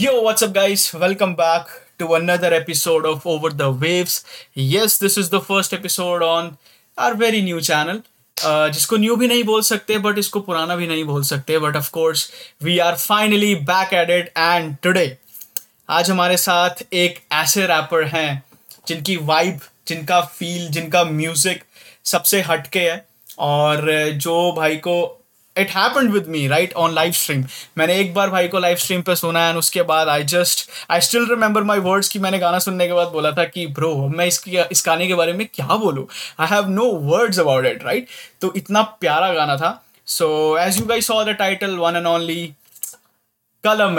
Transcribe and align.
Yo, 0.00 0.22
what's 0.22 0.40
up, 0.40 0.54
guys? 0.54 0.94
Welcome 0.94 1.34
back 1.34 1.66
to 1.98 2.14
another 2.14 2.54
episode 2.54 3.04
of 3.04 3.26
Over 3.26 3.50
the 3.50 3.70
Waves. 3.70 4.24
Yes, 4.54 4.96
this 4.96 5.18
is 5.18 5.28
the 5.28 5.42
first 5.42 5.74
episode 5.74 6.22
on 6.22 6.56
our 6.98 7.14
very 7.14 7.42
new 7.42 7.60
channel. 7.60 8.00
Uh, 8.36 8.70
जिसको 8.70 8.96
new 8.96 9.16
भी 9.16 9.28
नहीं 9.28 9.42
बोल 9.44 9.62
सकते 9.62 9.98
but 9.98 10.18
इसको 10.18 10.40
पुराना 10.40 10.76
भी 10.76 10.86
नहीं 10.86 11.04
बोल 11.04 11.22
सकते 11.22 11.58
but 11.58 11.76
of 11.76 11.90
course 11.90 12.30
we 12.62 12.78
are 12.78 12.96
finally 12.96 13.54
back 13.72 13.94
at 13.94 14.10
it 14.10 14.32
and 14.38 14.74
today 14.82 15.06
आज 15.88 16.10
हमारे 16.10 16.36
साथ 16.36 16.82
एक 16.92 17.20
ऐसे 17.32 17.66
रैपर 17.66 18.04
हैं 18.16 18.42
जिनकी 18.88 19.16
वाइब 19.32 19.60
जिनका 19.88 20.20
फील 20.38 20.68
जिनका 20.68 21.04
म्यूज़िक 21.04 21.64
सबसे 22.04 22.40
हटके 22.48 22.88
है 22.90 23.04
और 23.38 23.90
जो 24.18 24.52
भाई 24.56 24.76
को 24.76 25.00
it 25.60 25.70
happened 25.70 26.10
with 26.12 26.26
me 26.28 26.46
right 26.48 26.72
on 26.74 26.94
live 26.94 27.12
stream 27.12 27.44
मैंने 27.78 27.98
एक 28.00 28.12
बार 28.14 28.30
भाई 28.30 28.48
को 28.48 28.58
लाइव 28.58 28.76
स्ट्रीम 28.76 29.02
पे 29.02 29.16
सुना 29.16 29.48
एंड 29.48 29.58
उसके 29.58 29.82
बाद 29.90 30.08
I 30.08 30.24
just 30.32 30.68
I 30.90 31.00
still 31.00 31.26
remember 31.30 31.62
my 31.62 31.78
words 31.80 32.08
कि 32.08 32.18
मैंने 32.18 32.38
गाना 32.38 32.58
सुनने 32.58 32.86
के 32.86 32.92
बाद 32.92 33.08
बोला 33.12 33.32
था 33.32 33.44
कि 33.46 33.66
ब्रो 33.78 33.94
मैं 34.08 34.26
इसकी 34.26 34.58
इस 34.62 34.82
गाने 34.86 35.06
के 35.08 35.14
बारे 35.14 35.32
में 35.32 35.46
क्या 35.54 35.76
बोलूँ? 35.76 36.06
I 36.40 36.48
have 36.50 36.68
no 36.70 36.90
words 37.12 37.40
about 37.40 37.66
it 37.66 37.84
right 37.84 38.08
तो 38.40 38.52
इतना 38.56 38.82
प्यारा 39.00 39.32
गाना 39.34 39.56
था। 39.56 39.70
So 40.08 40.56
as 40.58 40.78
you 40.78 40.86
guy 40.86 41.00
saw 41.02 41.22
the 41.24 41.36
title 41.38 41.76
one 41.78 41.96
and 41.96 42.06
only 42.06 42.44
Kalam 43.64 43.98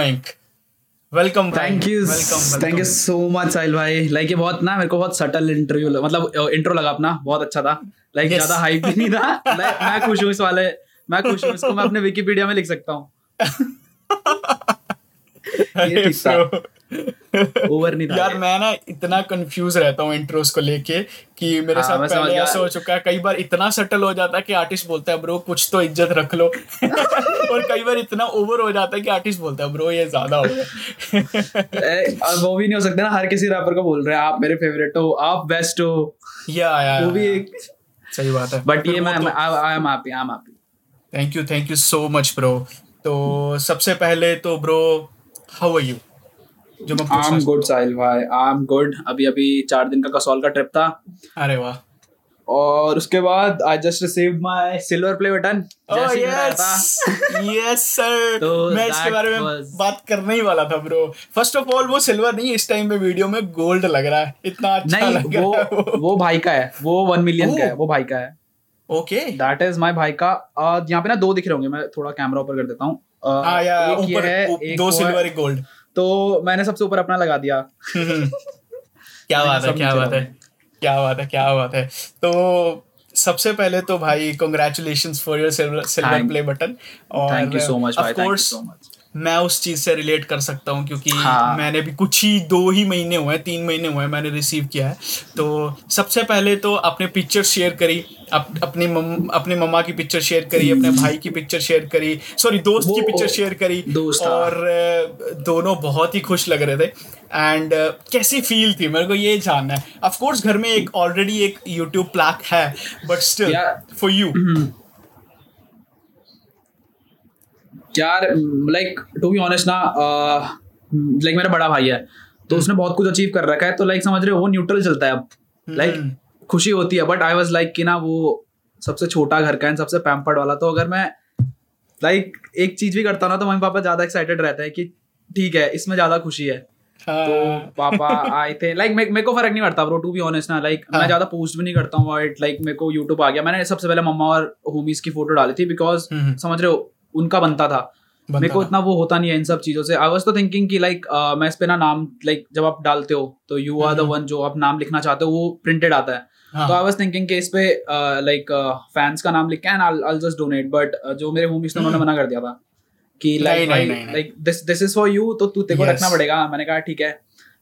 welcome 1.14 1.52
thank 1.52 1.88
you 1.88 2.06
thank 2.08 2.78
you 2.80 2.84
so 2.86 3.18
much 3.30 3.50
Sahil 3.54 3.74
भाई। 3.76 4.08
लाइक 4.10 4.30
ये 4.30 4.36
बहुत 4.36 4.62
ना 4.64 4.76
मेरे 4.78 4.90
को 4.90 4.98
बहुत 4.98 5.18
सटल 5.18 5.50
इंटरव्यू 5.50 5.90
मतलब 6.04 6.50
इंट्रो 6.54 6.74
लगा 6.74 6.90
अपना। 6.90 7.12
बहुत 7.24 7.42
अच्छा 7.42 7.62
था। 7.62 7.80
Like 8.16 8.30
like, 8.30 8.40
yes. 8.40 8.46
ज़्यादा 8.46 8.62
हाइप 8.62 8.86
भी 8.86 8.94
नहीं 8.96 9.10
था। 9.10 9.56
मैं 9.58 10.00
खुश 10.06 10.24
हूँ 10.24 10.32
इस 10.32 10.40
वाले 10.42 10.64
मैं 11.12 11.22
खुश 11.24 11.44
हूँ 11.44 11.54
इसको 11.54 11.72
मैं 11.74 11.84
अपने 11.84 12.00
विकीपीडिया 12.00 12.48
में 12.48 12.54
लिख 12.56 12.66
सकता 12.66 12.94
हूँ। 12.94 13.10
ओवर 17.72 17.96
नहीं 17.96 18.08
था। 18.08 18.16
यार 18.16 18.34
मैं 18.38 18.60
ना 18.60 18.72
इतना 18.90 19.22
कंफ्यूज 19.30 19.78
रहता 19.78 20.04
हूँ 20.04 20.14
इंट्रोस 20.16 20.50
को 20.52 20.62
लेके 20.62 21.02
कि 21.38 21.62
मेरे 21.62 21.82
हाँ, 21.82 21.90
साथ 21.90 22.08
पहले 22.10 22.34
ऐसा 22.36 22.60
हो 22.60 22.68
चुका 22.68 22.94
है 22.94 23.00
कई 23.06 23.20
बार 23.20 23.36
इतना 23.36 23.70
सटल 23.70 24.04
हो 24.04 24.14
जाता 24.14 24.38
है 24.38 24.44
कि 24.44 24.54
आर्टिस्ट 24.54 24.88
बोलता 24.88 25.12
है 25.12 25.22
ब्रो 25.22 25.38
कुछ 25.40 25.70
तो 25.72 25.82
इज़्ज़त 25.82 26.10
रख 26.12 26.36
लो। 26.36 26.48
और 27.52 27.62
कई 27.70 27.84
बार 27.84 27.98
इतना 27.98 28.26
ओवर 28.26 28.62
हो 28.62 28.72
जाता 28.72 28.98
है 28.98 29.02
कि 29.02 29.10
आर्टिस्ट 29.10 29.40
बोलता 29.40 29.64
है 29.64 29.72
ब्रो 29.74 29.92
ये 29.92 30.06
ज़्यादा 30.10 30.38
हो 30.38 30.44
गया। 30.44 30.64
वो 32.42 32.56
भी 32.56 32.68
नहीं 32.68 32.76
हो 32.76 32.82
सकता 32.82 33.04
ना 33.04 33.10
हर 33.10 33.28
किसी 33.28 33.48
रैपर 33.48 33.74
को 33.74 33.84
बोल 33.84 34.06
रहे 34.06 34.16
हैं 34.16 34.24
आप 34.24 34.42
मेरे 34.42 34.56
फेवरेट 34.56 34.98
हो 34.98 35.12
आप 35.30 35.46
बेस्ट 35.48 35.82
हो। 35.82 36.16
या 36.50 36.82
या 36.84 37.00
वो 37.06 37.12
भी 37.12 37.26
एक 37.28 37.52
सही 38.08 38.32
बात 38.32 38.54
है। 38.54 38.62
बट 38.66 38.88
ये 38.88 39.02
मैं 39.02 39.14
I 39.14 39.76
am 39.76 39.88
happy 39.88 40.12
I 40.12 40.22
am 40.22 40.32
happy 40.32 40.51
thank 41.14 41.36
you 41.36 41.44
thank 41.46 41.70
you 41.70 41.76
so 41.78 42.08
much 42.10 42.34
bro 42.38 42.54
तो 43.06 43.14
सबसे 43.60 43.94
पहले 43.96 44.34
तो 44.38 44.58
ब्रो 44.58 44.80
हाउ 45.52 45.78
आर 45.78 45.84
यू 45.84 45.96
जो 46.80 46.96
मैं 46.96 47.06
आई 47.14 47.32
एम 47.32 47.44
गुड 47.46 47.64
साहिल 47.64 47.94
भाई. 47.96 48.20
आई 48.34 48.52
एम 48.52 48.66
गुड 48.66 48.96
अभी 49.08 49.26
अभी 49.26 49.62
चार 49.70 49.90
दिन 49.90 50.04
का 50.04 50.10
कसौल 50.18 50.42
का 50.42 50.50
ट्रिप 50.50 50.70
था। 50.78 50.86
अरे 51.38 51.56
वाह। 51.58 51.78
और 52.48 52.98
उसके 52.98 53.20
बाद 53.22 53.62
I 53.68 53.78
just 53.78 54.04
receive 54.04 54.40
my 54.42 54.78
silver 54.80 55.14
play 55.16 55.32
button 55.32 55.64
yes 57.50 57.86
sir 57.88 58.74
मैं 58.76 58.88
इसके 58.88 59.12
बारे 59.12 59.30
में 59.30 59.40
was... 59.40 59.68
बात 59.80 60.02
करने 60.10 60.34
ही 60.34 60.42
वाला 60.42 60.64
था 60.64 60.78
ब्रो 60.80 61.06
फ़र्स्ट 61.36 61.56
ऑफ़ 61.58 61.70
ऑल 61.76 61.88
वो 61.88 62.00
सिल्वर 62.00 62.36
नहीं 62.36 62.54
इस 62.54 62.70
टाइम 62.70 62.90
में 62.90 62.98
वीडियो 62.98 63.28
में 63.28 63.42
गोल्ड 63.52 63.86
लग 63.86 64.06
रहा 64.06 64.20
है। 64.20 64.34
इतना 64.46 64.76
अच्छा 64.76 64.98
नहीं 64.98 65.14
लग 65.14 65.38
वो, 65.38 65.54
रहा 65.54 65.62
है 65.62 65.68
वो। 65.72 65.98
वो 66.00 66.16
भाई 66.18 66.40
का 66.40 66.52
है। 66.52 66.72
वो 66.84 67.06
वन 67.08 67.24
मिलियन 67.24 67.58
का 67.58 67.64
है 67.64 67.74
वो 67.74 67.88
भाई 67.88 68.04
का 68.04 68.18
है। 68.18 68.40
ओके 68.92 69.20
दैट 69.34 69.62
इज़ 69.62 69.80
माय 69.80 69.94
भाई 69.94 70.12
का 70.14 70.32
यहाँ 70.90 71.02
पे 71.02 71.10
ना 71.10 71.16
दो 71.18 71.34
दिख 71.34 71.48
रहे 71.48 71.54
होंगे 71.54 71.68
मैं 71.68 71.88
थोड़ा 71.88 72.12
कैमरा 72.12 72.42
ऊपर 72.42 72.56
कर 72.56 72.68
देता 72.68 72.86
हूँ 72.86 73.00
एक 73.24 74.26
है 74.26 74.76
दो 74.76 74.92
सिल्वर 74.92 75.26
एक 75.26 75.36
गोल्ड 75.36 75.64
तो 75.96 76.42
मैंने 76.46 76.66
सबसे 76.66 76.84
ऊपर 76.84 77.00
अपना 77.00 77.18
लगा 77.18 77.38
दिया 77.38 77.62
क्या 77.96 79.44
बात 79.46 79.66
है 79.66 79.74
क्या 79.74 79.96
बात 79.96 80.14
है 80.14 80.24
क्या 80.82 81.02
बात 81.02 81.20
है 81.20 81.26
क्या 81.26 81.54
बात 81.54 81.76
है 81.76 81.86
तो 82.24 82.32
सबसे 83.16 83.52
पहले 83.54 83.82
तो 83.82 83.98
भाई 83.98 84.34
congratulation 84.34 85.14
for 85.16 85.40
your 85.40 85.52
silver 85.52 86.28
play 86.28 86.42
button 86.42 86.76
और 87.12 87.32
थैंक 87.34 87.54
यू 87.54 87.60
सो 87.60 87.78
मच 87.78 87.98
भाई 87.98 88.14
थैंक 88.14 88.30
यू 88.30 88.36
सो 88.38 88.62
मच 88.62 88.91
मैं 89.16 89.36
उस 89.38 89.62
चीज़ 89.62 89.80
से 89.80 89.94
रिलेट 89.96 90.26
कर 90.26 90.40
सकता 90.40 90.72
हूँ 90.72 90.88
क्योंकि 90.88 91.10
हाँ. 91.10 91.58
मैंने 91.58 91.82
भी 91.82 91.92
कुछ 91.92 92.24
ही 92.24 92.40
दो 92.40 92.70
ही 92.72 92.86
महीने 92.86 93.16
हुए 93.16 93.34
हैं 93.36 93.44
तीन 93.44 93.66
महीने 93.66 93.88
हुए 93.88 94.04
हैं 94.04 94.12
मैंने 94.12 94.30
रिसीव 94.30 94.66
किया 94.66 94.88
है। 94.88 94.98
तो 95.38 95.76
सबसे 95.90 96.24
पहले 96.24 96.56
तो 96.56 96.74
अपने 96.74 97.08
पिक्चर 97.08 97.44
शेयर 97.44 97.76
करी 97.76 98.04
अप, 98.34 98.48
अपनी 98.64 98.88
मम, 98.88 99.28
अपने 99.34 99.56
मम्मा 99.56 99.82
की 99.82 99.94
पिक्चर 99.94 100.22
शेयर 100.22 100.46
करी 100.46 100.72
अपने 100.72 100.92
भाई 100.92 101.18
की 101.18 101.30
पिक्चर 101.30 101.60
शेयर 101.60 101.86
करी 101.86 102.20
सॉरी 102.38 102.60
दोस्त 102.60 102.90
की 102.90 103.02
पिक्चर 103.02 103.28
शेयर 103.28 103.54
करी 103.54 103.84
हाँ। 103.88 104.30
और 104.30 105.44
दोनों 105.46 105.76
बहुत 105.82 106.16
ही 106.16 106.20
खुश 106.20 106.48
लग 106.50 106.62
रहे 106.62 106.78
थे। 106.78 106.92
एंड 107.34 107.74
uh, 107.74 108.12
कैसी 108.12 108.42
फील 108.42 108.74
थी? 108.74 108.88
मेरे 108.88 109.08
को 109.08 109.16
ये 109.16 109.38
जानना 109.38 109.74
है। 109.74 109.84
ऑफ़ 110.04 110.20
कोर्स 110.20 110.46
घर 110.46 110.58
में 110.58 110.70
एक 110.70 110.90
ऑलरेडी 110.96 111.38
एक 111.38 111.60
यूट्यूब 111.68 112.06
प्लैक 112.06 112.46
है 112.46 112.76
बट 113.08 113.20
स्टिल 113.20 113.56
फॉर 113.98 114.12
यू 114.12 114.34
यार 117.96 118.28
लाइक 118.70 119.00
टू 119.22 119.30
बी 119.32 119.40
ऑनेस्ट 119.40 119.68
ना 119.68 119.82
लाइक 120.92 121.36
मेरा 121.38 121.50
बड़ा 121.50 121.70
भाई 121.70 121.90
है 121.90 122.06
तो 122.50 122.58
उसने 122.58 122.76
बहुत 122.76 122.96
कुछ 122.98 123.08
अचीव 123.08 123.32
कर 123.34 123.46
रखा 123.46 123.66
है 123.66 123.76
तो 123.76 123.86
लाइक 123.86 124.04
समझ 124.04 124.24
रहे 124.24 124.36
वो 124.36 124.48
न्यूट्रल 124.48 124.82
चलता 124.84 125.06
है 125.06 125.12
अब 125.12 125.28
लाइक 125.68 125.96
हम्म। 125.96 126.46
खुशी 126.50 126.70
होती 126.72 126.96
है 126.96 127.04
बट 127.06 127.22
आई 127.22 127.34
वॉज़ 127.34 127.52
लाइक 127.52 127.74
कि 127.76 127.84
ना 127.84 127.96
वो 127.98 128.46
सबसे 128.82 129.08
छोटा 129.08 129.42
घर 129.42 129.56
का 129.56 129.68
है 129.68 129.76
सबसे 129.76 130.00
पैम्पर्ड 130.00 130.38
वाला 130.38 130.56
तो 130.56 130.72
अगर 130.72 130.88
मैं 130.88 131.10
लाइक 132.02 132.38
एक 132.58 132.78
चीज़ 132.80 132.96
भी 132.96 133.04
करता 133.04 133.28
ना 133.28 133.38
तो 133.38 133.46
मम्मी 133.46 133.62
पापा 133.62 133.82
ज़्यादा 133.82 134.04
एक्साइटेड 134.04 134.42
रहते 134.42 134.64
हैं 134.64 134.72
कि 134.72 134.86
ठीक 135.32 135.56
है 135.56 135.70
इसमें 135.72 135.96
ज़्यादा 135.96 136.18
खुशी 136.18 136.46
है 136.46 136.58
हाँ। 137.00 137.26
तो 137.28 137.60
पापा 137.78 138.08
आए 138.34 138.54
थे 138.54 138.74
लाइक 138.74 138.92
मेरे 138.94 139.22
को 139.22 139.34
फ़र्क 139.36 139.52
नहीं 139.52 139.62
पड़ता 139.62 139.86
ब्रो 139.86 139.98
टू 139.98 140.12
बी 140.12 140.20
ऑनेस्ट 140.22 140.50
ना 140.52 140.60
लाइक 140.60 140.86
मैं 140.92 141.00
हाँ। 141.00 141.08
ज़्यादा 141.08 141.26
पोस्ट 141.26 141.58
भी 141.58 141.64
नहीं 141.64 141.74
करता 141.76 141.98
हूँ 141.98 142.20
लाइक 142.42 142.58
मेरे 142.62 142.76
को 142.76 142.92
यूट्यूब 142.92 143.22
आ 143.22 143.30
गया 143.30 143.44
मैंने 143.44 143.64
सबसे 143.66 143.88
पहले 143.88 144.02
मम्मा 144.02 144.26
और 144.28 144.56
होमीज 144.70 145.00
की 145.00 145.12
फ़ोटो 145.12 145.34
डाली 145.34 145.54
थी 145.54 145.66
बिकॉज़ 145.66 146.08
हम्म। 146.14 146.36
समझ 146.38 146.62
रहे 146.62 146.72
हो 146.72 146.91
उनका 147.16 147.40
बनता 147.40 147.68
था। 147.68 147.92
मेरे 148.30 148.48
को 148.50 148.62
इतना 148.64 148.80
वो 148.80 148.94
होता 148.96 149.18
नहीं 149.20 149.30
है 149.32 149.36
इन 149.38 149.44
सब 149.44 149.62
चीज़ों 149.62 149.84
से। 149.84 149.96
आई 149.96 150.10
वॉज़ 150.10 150.26
तो 150.26 150.34
थिंकिंग 150.34 150.70
कि 150.70 150.80
लाइक 150.80 151.06
uh, 151.08 151.38
मैं 151.40 151.48
इस 151.48 151.56
पे 151.56 151.68
ना 151.68 151.76
नाम 151.78 152.08
लाइक 152.26 152.46
जब 152.54 152.66
आप 152.66 152.82
डालते 152.84 153.14
हो 153.14 153.26
तो 153.50 153.58
यू 153.58 153.82
आर 153.82 153.96
द 153.96 154.00
वन 154.10 154.26
जो 154.26 154.42
आप 154.42 154.58
नाम 154.58 154.80
लिखना 154.80 155.00
चाहते 155.00 155.26
हो 155.26 155.32
वो 155.32 155.50
प्रिंटेड 155.64 155.94
आता 155.94 156.14
है। 156.14 156.26
हाँ. 156.54 156.68
तो 156.68 156.74
आई 156.74 156.84
वॉज़ 156.84 157.00
थिंकिंग 157.00 157.28
कि 157.28 157.38
इस 157.38 157.50
पे 157.56 157.64
लाइक 158.26 158.52
uh, 158.54 158.74
फैंस 158.94 159.18
uh, 159.18 159.24
का 159.24 159.32
नाम 159.32 159.50
लिख 159.50 159.60
के 159.60 159.70
and 159.70 159.82
I 159.82 160.20
just 160.20 160.38
donate 160.38 160.70
but 160.72 160.96
जो 161.20 161.32
मेरे 161.32 161.48
होम 161.48 161.62
उन्होंने 161.62 161.88
हम्म। 161.88 162.02
मना 162.02 162.16
कर 162.16 162.28
दिया 162.28 162.42
था 162.42 162.60
कि 163.22 163.38
like 163.40 163.70
like 163.70 164.34
this 164.40 164.64
this 164.66 164.82
is 164.82 164.96
for 164.96 165.10
you 165.10 165.34
तो 165.40 165.48
तू 165.48 165.62
तेरे 165.62 165.78
को 165.78 165.92
रखना 165.92 166.10
पड़ेगा। 166.10 166.48
मैंने 166.48 166.66
कहा 166.66 166.80
ठीक 166.82 167.02
है। 167.02 167.12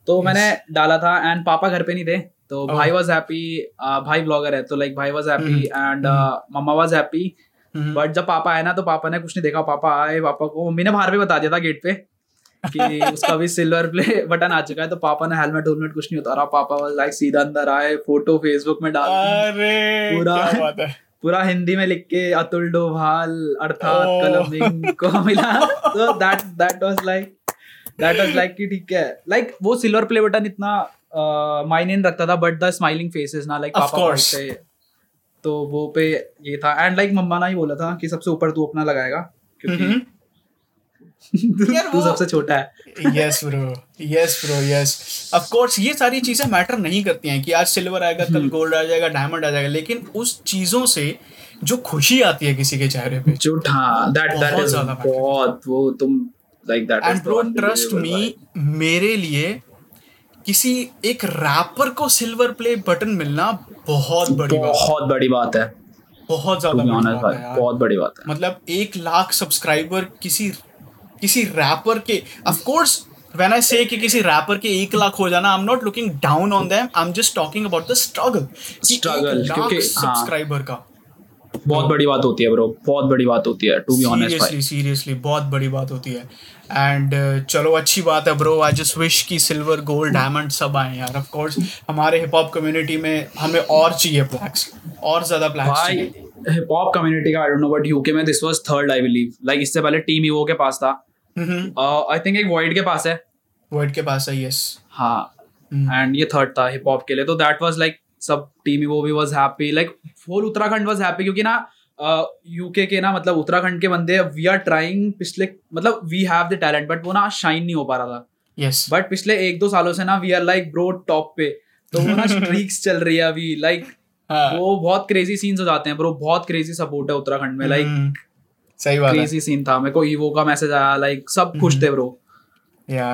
तो 0.08 0.22
मैंने 0.22 0.52
डाला 0.74 0.98
था 0.98 1.32
एंड 1.32 1.46
पापा 1.46 1.70
घर 1.70 1.84
पे 1.84 1.94
नहीं 1.94 2.06
थे 2.06 2.18
तो 2.18 2.66
oh. 2.66 2.74
भाई 2.74 2.92
वॉज़ 2.92 3.12
हैप्पी 3.12 3.72
भाई 4.06 4.22
ब्लॉगर 4.22 4.56
है 4.56 4.62
तो 4.64 4.76
लाइक 4.76 4.96
भाई 4.96 5.12
वॉज़ 5.12 5.30
हैप्पी 5.30 5.60
एंड 5.66 6.06
मम्मा 6.56 6.74
वॉज़ 6.74 6.96
हैप्पी 6.96 7.36
बट 7.76 7.98
हम्म। 7.98 8.12
जब 8.14 8.26
पापा 8.28 8.52
आए 8.52 8.64
ना 8.64 8.74
तो 8.74 8.84
पापा 8.84 9.10
ने 9.10 9.20
कुछ 9.20 9.38
नहीं 9.38 9.44
देखा। 9.44 9.62
पापा 9.64 9.96
आए 10.04 10.20
पापा 10.22 10.48
को 10.48 10.70
मम्मी 10.70 10.84
ने 10.84 10.92
बाहर 10.92 11.12
भी 11.12 11.18
बता 11.18 11.38
दिया 11.40 11.52
था 11.52 11.58
गेट 11.60 11.80
पे 11.84 11.94
कि 12.64 13.00
उसका 13.14 13.36
भी 13.38 13.48
सिल्वर 13.48 13.88
प्ले 13.88 14.24
बटन 14.28 14.52
आ 14.52 14.62
चुका 14.62 14.84
है। 14.84 14.90
तो 14.90 14.96
पापा 15.04 15.28
ने 15.28 15.36
हेलमेट 15.36 15.68
हेलमेट 15.68 15.94
कुछ 15.94 16.12
नहीं 16.12 16.22
उतारा। 16.22 16.46
पापा 16.56 16.78
लाइक 16.96 17.14
सीधा 17.14 17.42
अंदर 17.42 17.70
आए 17.70 17.96
फ़ोटो 18.08 18.38
फेसबुक 18.38 18.80
में 18.84 18.92
डाल 18.94 19.54
पूरा 20.16 20.88
पूरा 21.22 21.42
हिंदी 21.44 21.76
में 21.76 21.86
लिख 21.88 22.06
के 22.10 22.32
अतुल 22.34 22.70
डोभाल 22.72 23.32
अर्थात 23.62 24.08
कलमिंग 24.24 24.94
को 25.00 25.10
मिला। 25.26 25.52
तो 25.66 26.14
that 26.20 26.44
that 26.62 26.84
was 26.84 27.04
like 27.06 27.36
that 28.00 28.20
was 28.20 28.36
like 28.36 28.56
कि 28.56 28.68
ठीक 28.68 28.92
है। 28.92 29.08
लाइक 29.30 29.56
वो 29.64 29.76
सिल्वर 29.76 30.06
प्ले 30.06 30.22
बटन 30.22 30.46
इतना 30.46 30.78
मायने 31.16 31.96
नहीं 31.96 32.06
रखता 32.06 32.26
था 32.28 32.36
बट 32.36 32.60
द 32.60 32.70
स्माइलिंग 32.72 33.10
फेसेस 33.12 33.46
ना 33.48 33.58
लाइक 33.58 33.74
पापा 33.78 34.16
से 34.16 34.50
तो 35.44 35.58
वो 35.68 35.88
पे 35.88 36.06
ये 36.42 36.58
था। 36.58 36.86
एंड 36.86 36.98
लाइक 36.98 37.12
मम्मा 37.14 37.40
ने 37.40 37.48
ही 37.48 37.56
बोला 37.56 37.76
था 37.76 37.98
कि 38.02 38.10
सबसे 38.10 38.30
ऊपर 38.30 38.52
तू 38.52 38.66
अपना 38.66 38.84
लगाएगा 38.84 39.20
क्योंकि। 39.62 40.02
तू 41.92 42.02
सबसे 42.02 42.26
छोटा 42.26 42.56
है। 42.56 42.72
Yes 43.08 43.44
bro 43.44 43.74
yes 44.02 44.42
bro 44.46 44.62
yes 44.62 45.32
of 45.34 45.50
course 45.50 45.80
ये 45.80 45.94
सारी 45.94 46.22
चीज़ें 46.22 46.46
मैटर 46.48 46.78
नहीं 46.78 47.04
करती 47.04 47.30
हैं 47.30 47.42
कि 47.44 47.52
आज 47.52 47.68
सिल्वर 47.68 48.04
आएगा 48.04 48.26
कल 48.26 48.48
गोल्ड 48.50 48.74
हम्म। 48.74 48.86
आ 48.86 48.90
जाएगा 48.90 49.08
डायमंड 49.08 49.46
आ 49.46 49.52
जाएगा 49.52 49.70
लेकिन 49.70 50.06
उस 50.16 50.42
चीज़ों 50.44 50.86
से 50.86 51.20
जो 51.64 51.78
खुशी 51.78 52.22
आती 52.22 52.46
है 52.46 52.54
किसी 52.56 52.80
के 52.80 52.88
चेहरे 52.88 53.20
पे 53.20 53.32
जो 53.32 53.56
हाँ 53.68 54.12
दैट 54.14 54.34
दैट 54.34 54.60
इज़ 54.60 54.76
बहुत 54.76 55.62
वो 55.68 55.90
तुम 55.92 56.20
like 56.70 56.88
that 56.88 57.04
and 57.04 57.24
bro 57.24 57.42
trust 57.42 57.94
me 57.94 58.36
मेरे 58.58 59.16
लिए 59.16 59.62
किसी 60.50 60.72
एक 61.06 61.26
रैपर 61.26 61.90
को 61.98 62.08
सिल्वर 62.10 62.52
प्ले 62.60 62.76
बटन 62.88 63.10
मिलना 63.18 63.52
बहुत 63.88 64.32
बड़ी 64.32 64.58
बहुत 64.58 65.02
बात 65.02 65.10
बड़ी 65.10 65.28
बात 65.30 65.56
है 65.56 65.66
बहुत 66.30 66.60
ज़्यादा 66.60 66.84
बहुत 67.56 67.76
बड़ी 67.76 67.98
बात 67.98 68.14
है। 68.20 68.32
मतलब 68.32 68.60
एक 68.70 68.98
लाख 68.98 69.32
सब्सक्राइबर 69.34 70.08
किसी 70.24 70.50
किसी 71.22 71.44
रैपर 71.56 72.00
के 72.00 72.22
ऑफ़ 72.48 72.64
कोर्स 72.64 73.00
व्हेन 73.36 73.54
आई 73.54 73.62
से 73.62 73.84
कि 73.86 73.98
किसी 73.98 74.22
रैपर 74.22 74.58
के 74.58 74.70
एक 74.82 74.96
लाख 74.96 75.20
हो 75.20 75.30
जाना 75.30 75.52
I 75.52 75.60
am 75.60 75.66
not 75.66 75.84
looking 75.84 76.10
down 76.24 76.54
on 76.54 76.68
them 76.68 76.88
I 76.96 77.06
am 77.06 77.12
just 77.14 77.36
talking 77.36 77.66
about 77.66 77.92
the 77.92 77.94
struggle 78.04 78.48
struggle 78.86 79.48
क्योंकि 79.54 79.82
सब्सक्राइबर 79.82 80.56
हाँ। 80.56 80.66
का। 80.66 80.86
बहुत 81.54 81.86
बड़ी 81.86 82.06
बात 82.06 82.26
होती 82.26 82.44
है 82.44 82.50
ब्रो 82.52 82.68
बहुत 82.86 83.06
बड़ी 83.06 83.26
बात 83.26 83.48
होती 83.48 83.68
है 83.68 83.80
to 83.80 83.96
be 83.98 84.04
honest 84.06 84.36
seriously 84.36 84.62
seriously 84.62 85.14
बहुत 85.22 85.44
बड़ी 85.52 85.68
बात 85.70 85.92
होती 85.92 86.12
है। 86.12 86.24
एंड 86.72 87.14
uh, 87.14 87.46
चलो 87.46 87.72
अच्छी 87.74 88.02
बात 88.02 88.28
है 88.28 88.34
ब्रो 88.38 88.60
आई 88.62 88.72
जस्ट 88.74 88.98
विश 88.98 89.22
की 89.24 89.40
सिल्वर 89.40 89.82
गोल्ड 89.84 90.14
डायमंड 90.14 90.50
सब 90.52 90.78
आए 90.78 90.98
यार। 90.98 91.18
ऑफ़ 91.18 91.30
कोर्स 91.32 91.58
हमारे 91.90 92.20
हिप 92.20 92.36
हॉप 92.36 92.52
कम्युनिटी 92.54 92.98
में 92.98 93.28
हमें 93.40 93.60
और 93.60 93.94
चाहिए 93.94 94.24
प्लैक्स 94.26 94.72
और 95.04 95.24
ज़्यादा 95.24 95.48
प्लैक्स 95.48 95.70
भाई 95.72 95.96
चाहिए। 95.96 96.26
हिप 96.50 96.68
हॉप 96.72 96.94
कम्युनिटी 96.96 97.34
का 97.34 97.42
I 97.42 97.50
don't 97.50 97.62
know 97.62 97.70
but 97.70 97.88
UK 97.88 98.14
में 98.14 98.24
this 98.26 98.44
was 98.44 98.60
third 98.70 98.92
I 98.92 99.02
believe 99.02 99.34
like 99.46 99.62
इससे 99.62 99.82
पहले 99.82 100.00
टीम 100.02 100.26
ईवो 100.26 100.44
के 100.46 100.54
पास 100.56 100.80
था। 100.84 100.92
आई 102.12 102.20
थिंक 102.20 102.38
एक 102.38 102.48
वाइड 102.52 102.74
के 102.74 102.82
पास 102.84 103.08
है। 103.08 103.22
वर्ड 103.72 103.94
के 103.94 104.02
पास 104.02 104.30
है 104.30 104.42
यस 104.44 104.62
हाँ। 104.92 105.36
एंड 105.72 106.16
ये 106.16 106.26
थर्ड 106.34 106.58
था 106.58 106.68
हिप 106.68 106.88
हॉप 106.88 107.04
के 107.08 107.16
लिए। 107.16 107.26
तो 107.26 107.36
दैट 107.38 107.62
वाज 107.62 107.78
लाइक 107.80 108.00
सब 108.22 108.50
टीम 108.66 108.86
वो 108.90 109.02
भी 109.02 109.12
was 109.12 109.34
happy 109.34 109.72
like 109.72 109.90
whole 110.30 110.46
Uttarakhand 110.46 110.88
was 110.88 111.04
happy 111.04 111.24
क्योंकि 111.24 111.44
ना 111.44 111.56
यूके 112.48 112.86
के 112.86 113.02
ना 113.02 113.12
मतलब 113.14 113.38
उत्तराखंड 113.38 113.82
के 113.82 113.88
बंदे 113.88 114.20
वी 114.36 114.46
आर 114.48 114.58
ट्राइंग 114.66 115.12
पिछले 115.20 115.48
मतलब 115.74 116.02
we 116.10 116.24
have 116.26 116.48
the 116.50 116.60
talent 116.62 116.88
but 116.90 117.06
वो 117.06 117.14
ना 117.14 117.28
शाइन 117.38 117.64
नहीं 117.64 117.76
हो 117.76 117.84
पा 117.86 117.98
रहा 117.98 118.08
था। 118.08 118.28
यस 118.58 118.86
बट 118.92 119.10
पिछले 119.10 119.38
एक 119.48 119.60
दो 119.60 119.70
सालों 119.70 119.94
से 119.94 120.04
ना 120.04 120.18
we 120.18 120.32
are 120.32 120.44
like 120.44 120.72
bro 120.72 120.90
top 121.08 121.34
पे। 121.38 121.50
तो 121.94 122.00
वो 122.00 122.16
ना 122.16 122.26
स्ट्रीक्स 122.28 122.84
चल 122.84 122.98
रही 122.98 123.16
है 123.18 123.24
अभी 123.24 123.56
लाइक 123.60 123.86
हाँ। 124.30 124.50
वो 124.54 124.76
बहुत 124.80 125.06
क्रेजी 125.08 125.38
सीन्स 125.38 125.60
हो 125.60 125.66
जाते 125.66 125.90
हैं 125.90 125.98
ब्रो 125.98 126.14
बहुत 126.16 126.46
क्रेजी 126.46 126.74
सपोर्ट 126.74 127.10
है 127.12 127.16
उत्तराखंड 127.18 127.58
में 127.58 127.68
लाइक 127.68 127.86
हम्म, 127.86 128.14
सही 128.80 129.00
बात 129.00 129.14
क्रेजी 129.14 129.40
सीन 129.42 129.64
था। 129.64 129.78
मेरे 129.80 129.94
को 129.94 130.04
ईवो 130.06 130.30
का 130.32 130.44
मैसेज 130.46 130.72
आया 130.72 130.96
लाइक 130.98 131.30
सब 131.30 131.54
खुश 131.62 131.82
थे 131.82 131.90
ब्रो 131.92 132.08
या। 132.88 133.08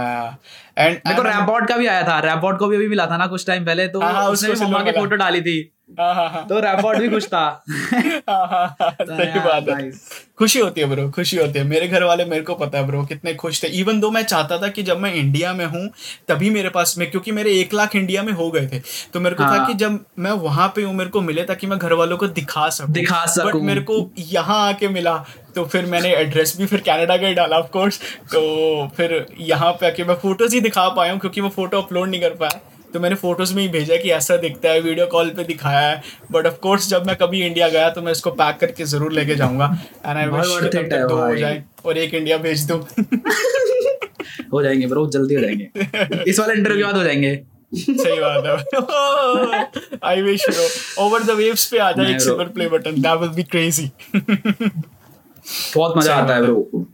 एंड 0.77 0.97
मेरे 0.97 1.15
को 1.15 1.23
रैपबॉट 1.23 1.67
का 1.67 1.77
भी 1.77 1.87
आया 1.87 2.03
था। 2.07 2.19
रैपबॉट 2.21 2.59
को 2.59 2.67
भी 2.67 2.75
अभी 2.75 2.87
मिला 2.87 3.05
था 3.07 3.17
ना 3.17 3.27
कुछ 3.27 3.45
टाइम 3.47 3.65
पहले 3.65 3.87
तो 3.87 4.01
हाँ, 4.01 4.13
हाँ, 4.13 4.29
उसने 4.29 4.53
मम्मा 4.65 4.83
की 4.83 4.91
फ़ोटो 4.91 5.15
डाली 5.15 5.41
थी। 5.41 5.61
तो 5.89 6.59
रैपबॉट 6.59 6.97
भी 6.97 7.09
खुश 7.09 7.25
था। 7.25 7.39
हाँ, 7.69 8.47
हाँ, 8.47 8.75
हाँ, 8.81 8.91
सही 9.01 9.39
बात 9.39 9.69
है. 9.69 9.91
खुशी 10.37 10.59
होती 10.59 10.81
है 10.81 10.87
ब्रो 10.87 11.09
खुशी 11.09 11.37
होती 11.37 11.59
है। 11.59 11.65
मेरे 11.65 11.87
घर 11.87 12.03
वाले 12.03 12.25
मेरे 12.25 12.43
को 12.43 12.55
पता 12.55 12.77
है 12.77 12.87
ब्रो 12.87 13.03
कितने 13.03 13.33
खुश 13.33 13.63
थे। 13.63 13.67
इवन 13.67 13.99
दो 13.99 14.09
मैं 14.11 14.23
चाहता 14.23 14.57
था 14.57 14.67
कि 14.67 14.83
जब 14.83 14.99
मैं 14.99 15.13
इंडिया 15.13 15.53
में 15.53 15.65
हूँ 15.65 15.89
तभी 16.27 16.49
मेरे 16.49 16.69
पास 16.69 16.95
में 16.97 17.09
क्योंकि 17.11 17.31
मेरे 17.31 17.53
एक 17.59 17.73
लाख 17.73 17.95
इंडिया 17.95 18.23
में 18.23 18.33
हो 18.33 18.49
गए 18.51 18.67
थे। 18.67 18.79
तो 19.13 19.19
मेरे 19.19 19.35
को 19.35 19.43
हाँ। 19.43 19.59
था। 19.59 19.65
कि 19.65 19.73
जब 19.73 19.99
मैं 20.19 20.31
वहाँ 20.31 20.67
पे 20.75 20.83
हूँ 20.83 20.93
मेरे 20.93 21.09
को 21.09 21.21
मिले 21.21 21.43
ताकि 21.43 21.67
मैं 21.67 21.79
घर 21.79 21.93
वालों 21.93 22.17
को 22.17 22.27
दिखा 22.27 22.69
सकूँ। 22.69 22.93
दिखा 22.93 23.25
सकूँ। 23.25 23.51
बट 23.51 23.65
मेरे 23.65 23.81
को 23.81 24.09
यहाँ 24.17 24.67
आके 24.67 24.87
मिला 24.87 25.17
तो 25.55 25.65
फिर 25.65 25.85
मैंने 25.85 26.15
एड्रेस 26.15 26.57
भी 26.57 26.65
फिर 26.65 26.79
कनाडा 26.79 27.17
का 27.17 27.27
ही 27.27 27.33
डाला 27.33 27.57
ऑफ़ 27.57 27.67
कोर्स 27.67 27.99
तो 28.33 28.87
फिर 28.97 29.25
यहाँ 29.39 29.71
पे 29.71 29.87
आके 29.87 30.03
मैं 30.03 30.15
फ़ोटोज़ 30.15 30.55
ही 30.55 30.61
दिखा 30.61 30.87
पाया 30.89 31.11
हूँ 31.11 31.19
क्योंकि 31.19 31.41
मैं 31.41 31.49
फ़ोटो 31.49 31.81
अपलोड 31.81 32.09
नहीं 32.09 32.21
कर 32.21 32.33
पाया। 32.35 32.59
तो 32.95 32.99
मैंने 32.99 33.15
फ़ोटोज़ 33.17 33.53
में 33.55 33.61
ही 33.61 33.67
भेजा 33.69 33.95
कि 33.97 34.09
ऐसा 34.11 34.35
दिखता 34.37 34.69
है 34.69 34.81
वीडियो 34.81 35.05
कॉल 35.07 35.29
पे 35.29 35.43
दिखाया 35.43 35.79
है। 35.79 36.01
बट 36.31 36.45
ऑफ़ 36.47 36.59
कोर्स 36.59 36.87
जब 36.89 37.07
मैं 37.07 37.15
कभी 37.15 37.41
इंडिया 37.45 37.67
गया 37.69 37.89
तो 37.89 38.01
मैं 38.01 38.11
इसको 38.11 38.31
पैक 38.33 38.57
करके 38.59 38.85
ज़रूर 38.85 39.11
लेके 39.13 39.35
जाऊँगा। 39.35 39.65
एंड 40.05 40.17
आई 40.17 40.23
है 40.23 40.29
दो 41.07 41.15
हो 41.17 41.35
जाए 41.35 41.63
और 41.85 41.97
एक 41.97 42.13
इंडिया 42.13 42.37
भेज 42.37 42.63
दूँ। 42.67 42.79
हो 44.53 44.61
जाएँगे 44.63 44.87
ब्रो 44.87 45.05
जल्दी 45.09 45.35
हो 45.35 45.41
जाएँगे। 45.41 46.23
इस 46.29 46.39
वाले 46.39 46.53
इंटरव्यू 46.53 46.77
के 46.77 46.83
बाद 46.83 46.97
हो 46.97 47.03
जाएँगे। 47.03 47.35
सही 47.75 48.19
बात 48.19 48.45
है। 48.45 48.55
I 50.03 50.21
wish 50.21 50.45
bro 50.49 51.05
over 51.05 51.23
the 51.23 51.37
waves 51.37 51.65
पे 51.71 51.77
आ 51.77 51.91
जाए 51.91 52.11
एक। 52.11 52.21
Silver 52.21 52.47
play 52.55 52.67
button 52.69 53.01
that 53.01 53.19
will 53.21 53.29
be 53.31 53.43
crazy 53.45 53.89
बहुत 54.15 55.97
मज़ा 55.97 56.15
आता 56.15 56.35
है। 56.35 56.41
Bro 56.41 56.85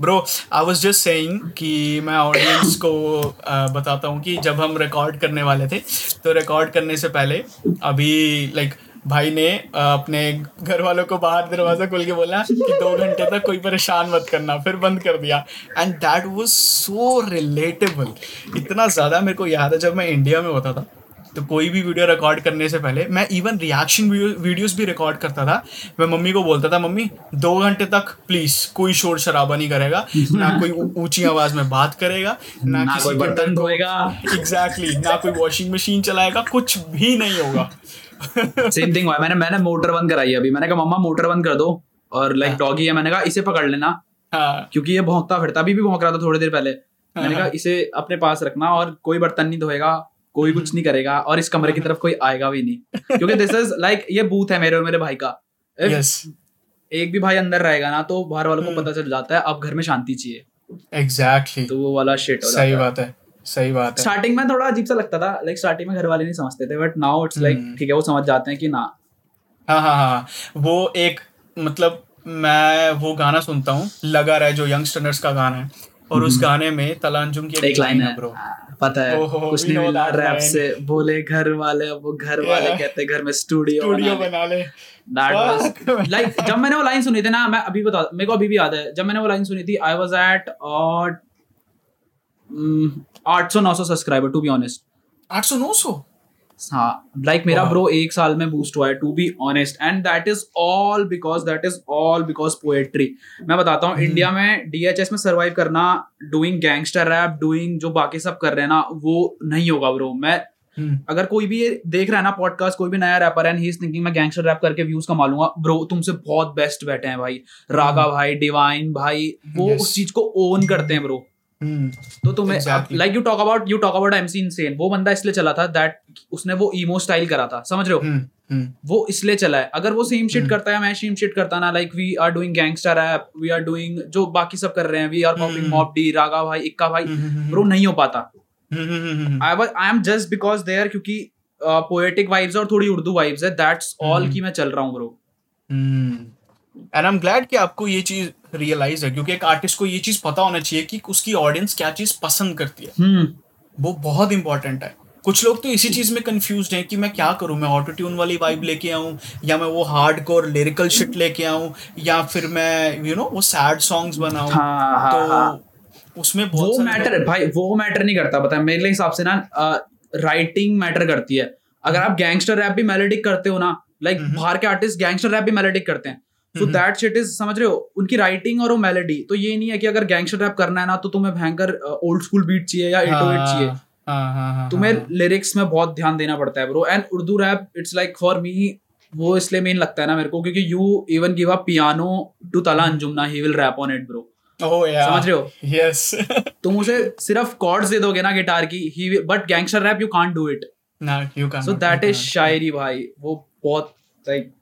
bro 0.00 0.24
I 0.52 0.64
was 0.64 0.82
just 0.82 1.00
saying 1.00 1.40
कि 1.58 2.00
मैं 2.04 2.16
ऑडियंस 2.16 2.76
को 2.76 2.92
अ, 3.20 3.66
बताता 3.72 4.08
हूँ 4.08 4.20
कि 4.22 4.36
जब 4.44 4.60
हम 4.60 4.76
रिकॉर्ड 4.78 5.18
करने 5.20 5.42
वाले 5.42 5.66
थे 5.68 5.78
तो 6.24 6.32
रिकॉर्ड 6.32 6.70
करने 6.70 6.96
से 6.96 7.08
पहले 7.08 7.42
अभी 7.82 8.52
लाइक 8.56 8.74
भाई 9.06 9.30
ने 9.30 9.48
अ, 9.48 9.78
अपने 9.78 10.32
घर 10.62 10.82
वालों 10.82 11.04
को 11.04 11.18
बाहर 11.18 11.48
दरवाज़ा 11.50 11.86
खोल 11.86 12.04
के 12.04 12.12
बोला 12.12 12.42
कि 12.50 12.54
दो 12.54 12.96
घंटे 12.96 13.24
तक 13.30 13.42
कोई 13.46 13.58
परेशान 13.58 14.10
मत 14.10 14.26
करना 14.30 14.56
फिर 14.58 14.76
बंद 14.84 15.02
कर 15.02 15.16
दिया। 15.18 15.44
And 15.78 15.94
that 15.96 16.26
was 16.26 16.50
so 16.50 17.20
relatable 17.28 18.12
इतना 18.58 18.86
ज़्यादा 18.88 19.20
मेरे 19.20 19.36
को 19.36 19.46
याद 19.46 19.72
है 19.72 19.78
जब 19.78 19.96
मैं 19.96 20.06
इंडिया 20.08 20.42
में 20.42 20.50
होता 20.50 20.72
था। 20.72 20.86
तो 21.36 21.44
कोई 21.44 21.68
भी 21.68 21.82
वीडियो 21.82 22.06
रिकॉर्ड 22.06 22.40
करने 22.40 22.68
से 22.68 22.78
पहले 22.78 23.06
मैं 23.10 23.26
इवन 23.32 23.58
रिएक्शन 23.58 24.10
वीडियोस 24.10 24.76
भी 24.76 24.84
रिकॉर्ड 24.84 25.16
करता 25.18 25.46
था। 25.46 25.62
मैं 26.00 26.06
मम्मी 26.08 26.32
को 26.32 26.42
बोलता 26.44 26.68
था 26.68 26.78
मम्मी 26.78 27.08
दो 27.34 27.54
घंटे 27.58 27.84
तक 27.86 28.14
प्लीज़ 28.28 28.56
कोई 28.74 28.92
शोर 28.94 29.18
शराबा 29.18 29.56
नहीं 29.56 29.68
करेगा 29.70 30.06
ना 30.16 30.48
कोई 30.60 30.70
ऊँची 31.02 31.24
आवाज़ 31.24 31.56
में 31.56 31.68
बात 31.70 31.94
करेगा 31.94 32.36
ना, 32.64 32.84
ना 32.84 32.94
किसी 32.94 33.04
कोई 33.04 33.16
बर्तन 33.16 33.54
धोएगा। 33.54 33.94
एग्जैक्टली 34.34 34.96
ना 34.98 35.16
कोई 35.16 35.32
वॉशिंग 35.32 35.72
मशीन 35.74 36.02
चलाएगा 36.02 36.44
कुछ 36.50 36.78
भी 36.90 37.16
नहीं 37.18 37.40
होगा। 37.40 37.70
सेम 38.68 38.94
थिंग 38.94 39.06
हुआ 39.06 39.18
मैंने 39.18 39.34
मैंने 39.34 39.58
मोटर 39.58 39.92
बंद 39.92 40.10
कराई 40.10 40.30
है 40.30 40.36
अभी। 40.36 40.50
मैंने 40.50 40.68
कहा 40.68 40.76
मम्मा 40.76 40.96
मोटर 40.98 41.26
बंद 41.28 41.44
कर 41.44 41.54
दो। 41.54 41.82
और 42.12 42.34
लाइक 42.36 42.56
डॉगी 42.56 42.86
है 42.86 42.92
मैंने 42.92 43.10
कहा 43.10 43.20
इसे 43.22 43.40
पकड़ 43.40 43.68
लेना। 43.70 44.00
हाँ। 44.32 44.68
क्योंकि 44.72 44.92
ये 44.92 45.00
भौंकता 45.00 45.38
फिरता 45.38 45.60
अभी 45.60 45.74
भी 45.74 45.82
भौंक 45.82 46.02
रहा 46.02 46.12
था 46.12 46.18
थोड़ी 46.22 46.38
देर 46.38 46.50
पहले। 46.50 46.70
मैंने 47.16 47.34
कहा 47.36 47.46
इसे 47.54 47.90
अपने 47.96 48.16
पास 48.16 48.42
रखना 48.42 48.68
और 48.74 48.96
कोई 49.02 49.18
बर्तन 49.18 49.46
नहीं 49.46 49.58
धोएगा। 49.58 49.92
कोई 50.34 50.52
कुछ 50.52 50.74
नहीं 50.74 50.84
करेगा 50.84 51.18
और 51.18 51.38
इस 51.38 51.48
कमरे 51.48 51.72
की 51.72 51.80
तरफ़ 51.80 51.98
कोई 51.98 52.14
आएगा 52.22 52.50
भी 52.50 52.62
नहीं। 52.62 53.00
क्योंकि 53.18 53.34
दिस 53.34 53.54
इज़ 53.54 53.72
लाइक 53.78 54.06
ये 54.10 54.22
बूथ 54.22 54.50
है 54.52 54.58
मेरे 54.58 54.76
और 54.76 54.84
मेरे 54.84 54.98
भाई 54.98 55.14
का। 55.14 55.42
यस 55.78 56.22
एक 56.92 57.12
भी 57.12 57.18
भाई 57.18 57.36
अंदर 57.36 57.60
रहेगा 57.62 57.90
ना 57.90 58.02
तो 58.02 58.24
बाहर 58.24 58.46
वालों 58.48 58.64
हम्म। 58.64 58.74
को 58.76 58.82
पता 58.82 58.92
चल 58.92 59.10
जाता 59.10 59.34
है 59.34 59.40
अब 59.46 59.60
घर 59.64 59.74
में 59.74 59.82
शांति 59.82 60.14
चाहिए। 60.14 60.44
Exactly 60.94 61.62
exactly. 61.62 61.68
तो 61.68 61.78
वो 61.78 61.94
वाला 61.96 62.16
शिट 62.16 62.44
हो 62.44 62.50
सही 62.50 62.70
है। 62.70 62.76
बात 62.76 62.98
है 62.98 63.14
सही 63.46 63.72
बात 63.72 63.98
है। 63.98 64.02
स्टार्टिंग 64.02 64.36
में 64.36 64.48
थोड़ा 64.48 64.66
अजीब 64.66 64.84
सा 64.86 64.94
लगता 64.94 65.18
था 65.18 65.30
लाइक 65.44 65.58
स्टार्टिंग 65.58 65.88
में 65.88 65.96
घर 65.98 66.06
वाले 66.06 66.24
नहीं 66.24 66.34
समझते 66.34 66.66
थे 66.66 66.78
but 66.78 66.96
now 66.96 67.24
it's 67.24 67.38
like 67.38 67.58
hmm. 67.58 67.76
ठीक 67.76 67.88
है 67.88 67.94
वो 67.94 68.00
समझ 68.00 68.24
जाते 68.24 68.50
हैं 68.50 68.60
कि 68.60 68.68
ना। 68.68 68.98
हाँ 69.68 69.80
हाँ 69.80 69.94
हाँ 69.94 70.26
वो 70.56 70.92
एक 70.96 71.20
मतलब 71.58 72.02
मैं 72.26 72.90
वो 72.92 73.14
गाना 73.14 73.40
सुनता 73.40 73.72
हूँ 73.72 73.90
लगा 74.04 74.36
रहा 74.36 74.48
है 74.48 74.54
जो 74.54 74.66
यंगस्टर्स 74.66 75.18
का 75.18 75.30
गाना 75.32 75.56
है। 75.56 75.70
और 76.14 76.24
उस 76.24 76.38
गाने 76.42 76.70
में 76.70 76.98
तलांजुम 77.00 77.48
की 77.48 77.56
हम्म। 77.56 77.66
एक 77.68 77.78
लाइन 77.78 78.02
है 78.02 78.14
ब्रो 78.16 78.34
पता 78.80 79.02
है 79.02 79.16
कुछ 79.16 79.66
नहीं 79.68 79.78
मिला 79.78 80.06
रैप 80.16 80.38
से 80.42 80.62
बोले 80.86 81.20
घर 81.22 81.50
वाले 81.62 81.88
अब 81.88 82.00
वो 82.04 82.12
घर 82.12 82.40
वाले 82.46 82.70
कहते 82.78 83.04
घर 83.04 83.22
में 83.22 83.32
स्टूडियो 83.40 83.82
स्टूडियो 83.82 84.14
बना 84.16 84.44
ले। 84.44 84.60
लाइक 86.10 86.40
जब 86.48 86.58
मैंने 86.58 86.76
वो 86.76 86.82
लाइन 86.82 87.02
सुनी 87.02 87.22
थी 87.22 87.28
ना 87.30 87.46
मैं 87.48 87.58
अभी 87.62 87.82
बता 87.84 88.08
मेरे 88.14 88.26
को 88.26 88.32
अभी 88.32 88.48
भी 88.48 88.56
याद 88.56 88.74
है 88.74 88.92
जब 88.94 89.06
मैंने 89.06 89.20
वो 89.20 89.26
लाइन 89.28 89.44
सुनी 89.44 89.64
थी 89.64 89.76
आई 89.88 89.94
वाज 89.96 90.14
एट 90.20 90.48
और 90.62 91.18
आठ 93.28 93.52
सौ 93.52 93.60
नौ 93.60 93.74
सौ 93.74 93.84
सब्सक्राइबर 93.84 94.30
टू 94.30 94.40
बी 94.40 94.48
ऑनेस्ट 94.50 94.82
आठ 95.30 95.44
सौ 95.44 95.56
नौ 95.56 95.72
सौ? 95.74 95.92
हाँ 96.60 97.10
लाइक 97.26 97.46
मेरा 97.46 97.64
ब्रो 97.64 97.88
एक 97.88 98.12
साल 98.12 98.36
में 98.36 98.50
बूस्ट 98.50 98.76
हुआ 98.76 98.88
है 98.88 98.94
to 98.94 99.12
be 99.12 99.28
honest 99.40 99.78
and 99.82 100.02
that 100.04 100.28
is 100.28 100.44
all 100.56 101.04
because 101.04 101.44
that 101.44 101.64
is 101.64 101.78
all 101.88 102.22
because 102.22 102.54
poetry 102.54 103.14
मैं 103.48 103.58
बताता 103.58 103.86
हूँ. 103.86 103.98
इंडिया 103.98 104.30
में 104.30 104.70
डीएचएस 104.70 105.12
में 105.12 105.18
सरवाइव 105.18 105.52
करना 105.52 105.84
डूइंग 106.22 106.60
गैंगस्टर 106.60 107.08
रैप 107.08 107.38
डूइंग 107.40 107.78
जो 107.80 107.90
बाकी 107.90 108.18
सब 108.18 108.38
कर 108.38 108.52
रहे 108.52 108.60
हैं 108.60 108.68
ना 108.68 108.84
वो 108.92 109.38
नहीं 109.44 109.70
होगा 109.70 109.92
ब्रो 109.92 110.12
मैं 110.12 110.40
अगर 111.08 111.26
कोई 111.26 111.46
भी 111.46 111.60
ये 111.62 111.82
देख 111.86 112.10
रहा 112.10 112.18
है 112.18 112.24
ना 112.24 112.30
पॉडकास्ट 112.30 112.78
कोई 112.78 112.90
भी 112.90 112.98
नया 112.98 113.18
रैपर 113.18 113.46
है 113.46 113.56
ही 113.58 113.68
इज़ 113.68 113.82
थिंकिंग 113.82 114.04
मैं 114.04 114.12
गैंगस्टर 114.12 114.42
रैप 114.42 114.58
करके 114.62 114.82
व्यूज़ 114.82 115.08
कमा 115.08 115.26
लूँगा 115.26 115.52
ब्रो 115.58 115.84
तुमसे 115.84 116.12
बहुत 116.12 116.54
बेस्ट 116.54 116.84
बैठे 116.86 117.08
हैं 117.08 117.18
भाई. 117.18 117.40
रागा 117.70 118.08
भाई 118.08 118.34
डिवाइन 118.34 118.92
भाई 118.92 119.34
वो. 119.56 119.74
उस 119.74 119.94
चीज़ 119.94 120.12
को 120.12 120.20
ओन 120.36 120.66
करते 120.66 120.94
हैं 120.94 121.02
ब्रो 121.02 121.26
तो 122.24 122.32
तुम्हें 122.32 122.58
like 122.92 123.14
you 123.14 123.20
talk 123.22 123.40
about 123.40 123.70
you 123.70 123.76
talk 123.78 123.94
about 123.94 124.14
MC 124.14 124.38
insane 124.38 124.76
वो 124.78 124.88
बंदा 124.90 125.12
इसलिए 125.12 125.34
चला 125.34 125.52
था 125.52 125.66
दैट 125.72 125.98
उसने 126.32 126.54
वो 126.54 126.70
ईमो 126.76 126.98
स्टाइल 126.98 127.26
करा 127.28 127.46
था। 127.46 127.62
समझ 127.68 127.88
रहे 127.88 127.96
हो? 127.96 128.02
वो 128.86 129.06
इसलिए 129.10 129.36
चला 129.36 129.58
है। 129.58 129.70
अगर 129.74 129.92
वो 129.92 130.04
सेम 130.04 130.28
शिट 130.28 130.42
हम्म। 130.42 130.50
करता 130.50 130.72
है 130.72 130.80
मैं 130.80 130.92
सेम 130.94 131.14
शिट 131.14 131.34
करता 131.34 131.58
ना 131.60 131.70
like 131.72 131.94
we 131.96 132.14
are 132.22 132.30
doing 132.30 132.54
gangster 132.54 132.96
rap 132.96 133.30
we 133.42 133.48
are 133.48 133.60
doing 133.62 134.00
जो 134.08 134.26
बाकी 134.32 134.56
सब 134.56 134.74
कर 134.74 134.86
रहे 134.86 135.00
हैं 135.00 135.08
वी 135.10 135.22
आर 135.22 135.34
कॉपिंग 135.34 135.58
हम्म। 135.58 135.70
मॉप 135.70 135.92
डी 135.94 136.10
रागा 136.12 136.42
भाई 136.44 136.60
इक्का 136.62 136.88
भाई 136.88 137.04
ब्रो 137.04 137.64
नहीं 137.64 137.86
हो 137.86 137.92
पाता। 137.92 138.18
I 138.70 139.56
was 139.56 139.68
I 139.76 139.88
am 139.88 140.02
just 140.02 140.30
because 140.30 140.64
there 140.64 140.88
क्योंकि 140.88 141.18
पोएटिक 141.60 142.30
वाइब्स 142.30 142.56
और 142.56 142.66
थोड़ी 142.70 142.88
उर्दू 142.88 143.12
वाइब्स 143.14 143.44
है। 143.44 143.50
That's 143.56 143.96
all 144.02 144.22
hmm. 144.22 144.32
की 144.32 144.40
मैं 144.40 144.50
चल 144.52 144.70
रहा 144.70 144.84
हूँ 144.84 144.94
bro 144.94 145.18
and 146.76 147.06
I 147.06 147.12
am 147.12 147.18
glad 147.18 147.46
कि 147.46 147.56
आपको 147.56 147.88
ये 147.88 148.00
चीज़ 148.02 148.28
रियलाइज़ 148.56 149.04
है 149.06 149.10
क्योंकि 149.10 149.32
एक 149.32 149.44
आर्टिस्ट 149.44 149.78
को 149.78 149.86
ये 149.86 149.98
चीज़ 149.98 150.20
पता 150.24 150.42
होना 150.42 150.60
चाहिए 150.60 150.84
कि 150.84 151.00
उसकी 151.08 151.34
ऑडियंस 151.34 151.74
क्या 151.74 151.90
चीज़ 151.90 152.12
पसंद 152.22 152.58
करती 152.58 152.84
है। 152.84 152.92
हम्म। 153.00 153.26
वो 153.78 153.92
बहुत 153.92 154.32
इंपॉर्टेंट 154.32 154.82
है। 154.84 154.94
कुछ 155.24 155.44
लोग 155.44 155.62
तो 155.62 155.68
इसी 155.68 155.88
चीज़ 155.88 156.12
में 156.14 156.22
कंफ्यूज 156.22 156.68
हैं 156.74 156.84
कि 156.84 156.96
मैं 156.96 157.10
क्या 157.10 157.32
करूँ? 157.32 157.56
मैं 157.56 157.68
ऑटो 157.68 157.92
ट्यून 157.92 158.14
वाली 158.14 158.36
वाइब 158.36 158.62
लेके 158.62 158.90
आऊँ 158.90 159.18
या 159.44 159.58
मैं 159.58 159.66
वो 159.66 159.82
हार्ड 159.84 160.22
कोर 160.24 160.48
लिरिकल 160.48 160.88
शिट 160.88 161.16
लेके 161.16 161.44
आऊँ 161.44 161.72
या 161.98 162.22
फिर 162.22 162.46
मैं 162.46 162.96
यू 162.98 163.04
you 163.04 163.16
नो 163.16 163.22
know, 163.22 163.34
वो 163.34 163.40
सैड 163.40 163.78
सॉन्ग्स 163.80 164.16
बनाऊँ। 164.16 164.50
हाँ, 164.50 165.00
हाँ, 165.00 165.12
तो 165.12 165.32
हाँ। 165.32 165.60
उसमें 166.16 166.50
बहुत 166.50 166.70
वो 166.70 166.78
मैटर 166.78 167.24
भाई 167.24 167.46
वो 167.46 167.74
मैटर 167.76 168.04
नहीं 168.04 168.16
करता 168.16 168.40
पता 168.40 168.56
है 168.56 168.62
मेरे 168.62 168.88
हिसाब 168.88 169.12
से 169.12 169.24
ना 169.24 169.34
राइटिंग 170.16 170.78
मैटर 170.78 171.06
करती 171.06 171.36
है। 171.36 171.54
अगर 171.84 171.98
आप 171.98 172.16
गैंगस्टर 172.16 172.58
रैप 172.58 172.72
भी 172.72 172.82
मेलोडिक 172.82 173.24
करते 173.24 173.48
हो 173.48 173.58
ना 173.58 173.76
लाइक 174.02 174.18
हम्म। 174.18 174.36
बाहर 174.36 174.58
के 174.58 174.66
आर्टिस्ट 174.66 174.98
गैंगस्टर 174.98 175.28
रैप 175.28 175.44
भी 175.44 175.50
मेलोडिक 175.50 175.86
करते 175.86 176.08
हैं। 176.08 176.20
सो। 176.54 176.66
दैट 176.68 176.96
शिट 176.96 177.16
इज़ 177.16 177.30
समझ 177.32 177.58
रहे 177.58 177.68
हो 177.68 177.76
उनकी 177.96 178.16
राइटिंग 178.16 178.62
और 178.62 178.70
वो 178.70 178.76
मेलोडी 178.78 179.14
तो 179.28 179.34
ये 179.34 179.56
नहीं 179.56 179.70
है 179.70 179.78
कि 179.78 179.86
अगर 179.86 180.04
गैंगस्टर 180.06 180.38
रैप 180.38 180.54
करना 180.58 180.80
है 180.80 180.86
ना 180.86 180.96
तो 180.96 181.08
तुम्हें 181.08 181.34
भयंकर 181.34 181.72
ओल्ड 182.04 182.22
स्कूल 182.22 182.44
बीट 182.46 182.66
चाहिए 182.66 182.90
या 182.90 182.98
हाँ, 183.00 183.20
808 183.20 183.46
चाहिए। 183.46 183.68
हाँ, 183.68 184.34
हाँ, 184.34 184.52
हाँ, 184.54 184.68
तुम्हें 184.70 185.06
लिरिक्स 185.12 185.56
में 185.56 185.68
बहुत 185.68 185.94
ध्यान 185.96 186.16
देना 186.16 186.36
पड़ता 186.36 186.60
है 186.60 186.66
bro 186.68 186.86
and 186.86 187.04
Urdu 187.12 187.36
rap 187.38 187.66
it's 187.78 187.94
like 187.94 188.16
for 188.20 188.40
me 188.40 188.78
वो 189.12 189.36
इसलिए 189.36 189.60
मेन 189.60 189.76
लगता 189.76 190.02
है 190.02 190.08
ना 190.08 190.16
मेरे 190.16 190.28
को 190.28 190.42
क्योंकि 190.42 190.64
you 190.72 191.06
even 191.10 191.34
give 191.34 191.52
a 191.52 191.56
piano 191.64 192.10
to 192.52 192.60
Talha 192.60 192.82
Anjum 192.82 193.12
ना 193.14 193.24
he 193.24 193.40
will 193.42 193.54
rap 193.54 193.76
on 193.78 193.94
it 193.94 194.06
bro 194.08 194.28
समझ 194.60 195.26
रहे 195.26 195.34
हो? 195.36 195.50
यस 195.66 196.10
तुम 196.64 196.76
उसे 196.78 196.98
सिर्फ़ 197.20 197.54
कॉर्ड्स 197.56 197.90
दे 197.90 197.98
दोगे 197.98 198.22
ना 198.22 198.30
गिटार 198.32 198.66
की 198.66 198.78
ही 198.96 199.18
but 199.26 199.46
gangster 199.46 199.82
rap 199.82 200.00
you 200.00 200.06
can't 200.08 200.34
do 200.34 200.48
it 200.48 200.64
ना 201.00 201.20
सो 201.60 201.72
दैट 201.84 202.04
इज़ 202.04 202.16
शायरी 202.16 202.70
भाई 202.70 203.06
वो 203.20 203.34
बहुत 203.64 203.94
लाइक 204.26 204.52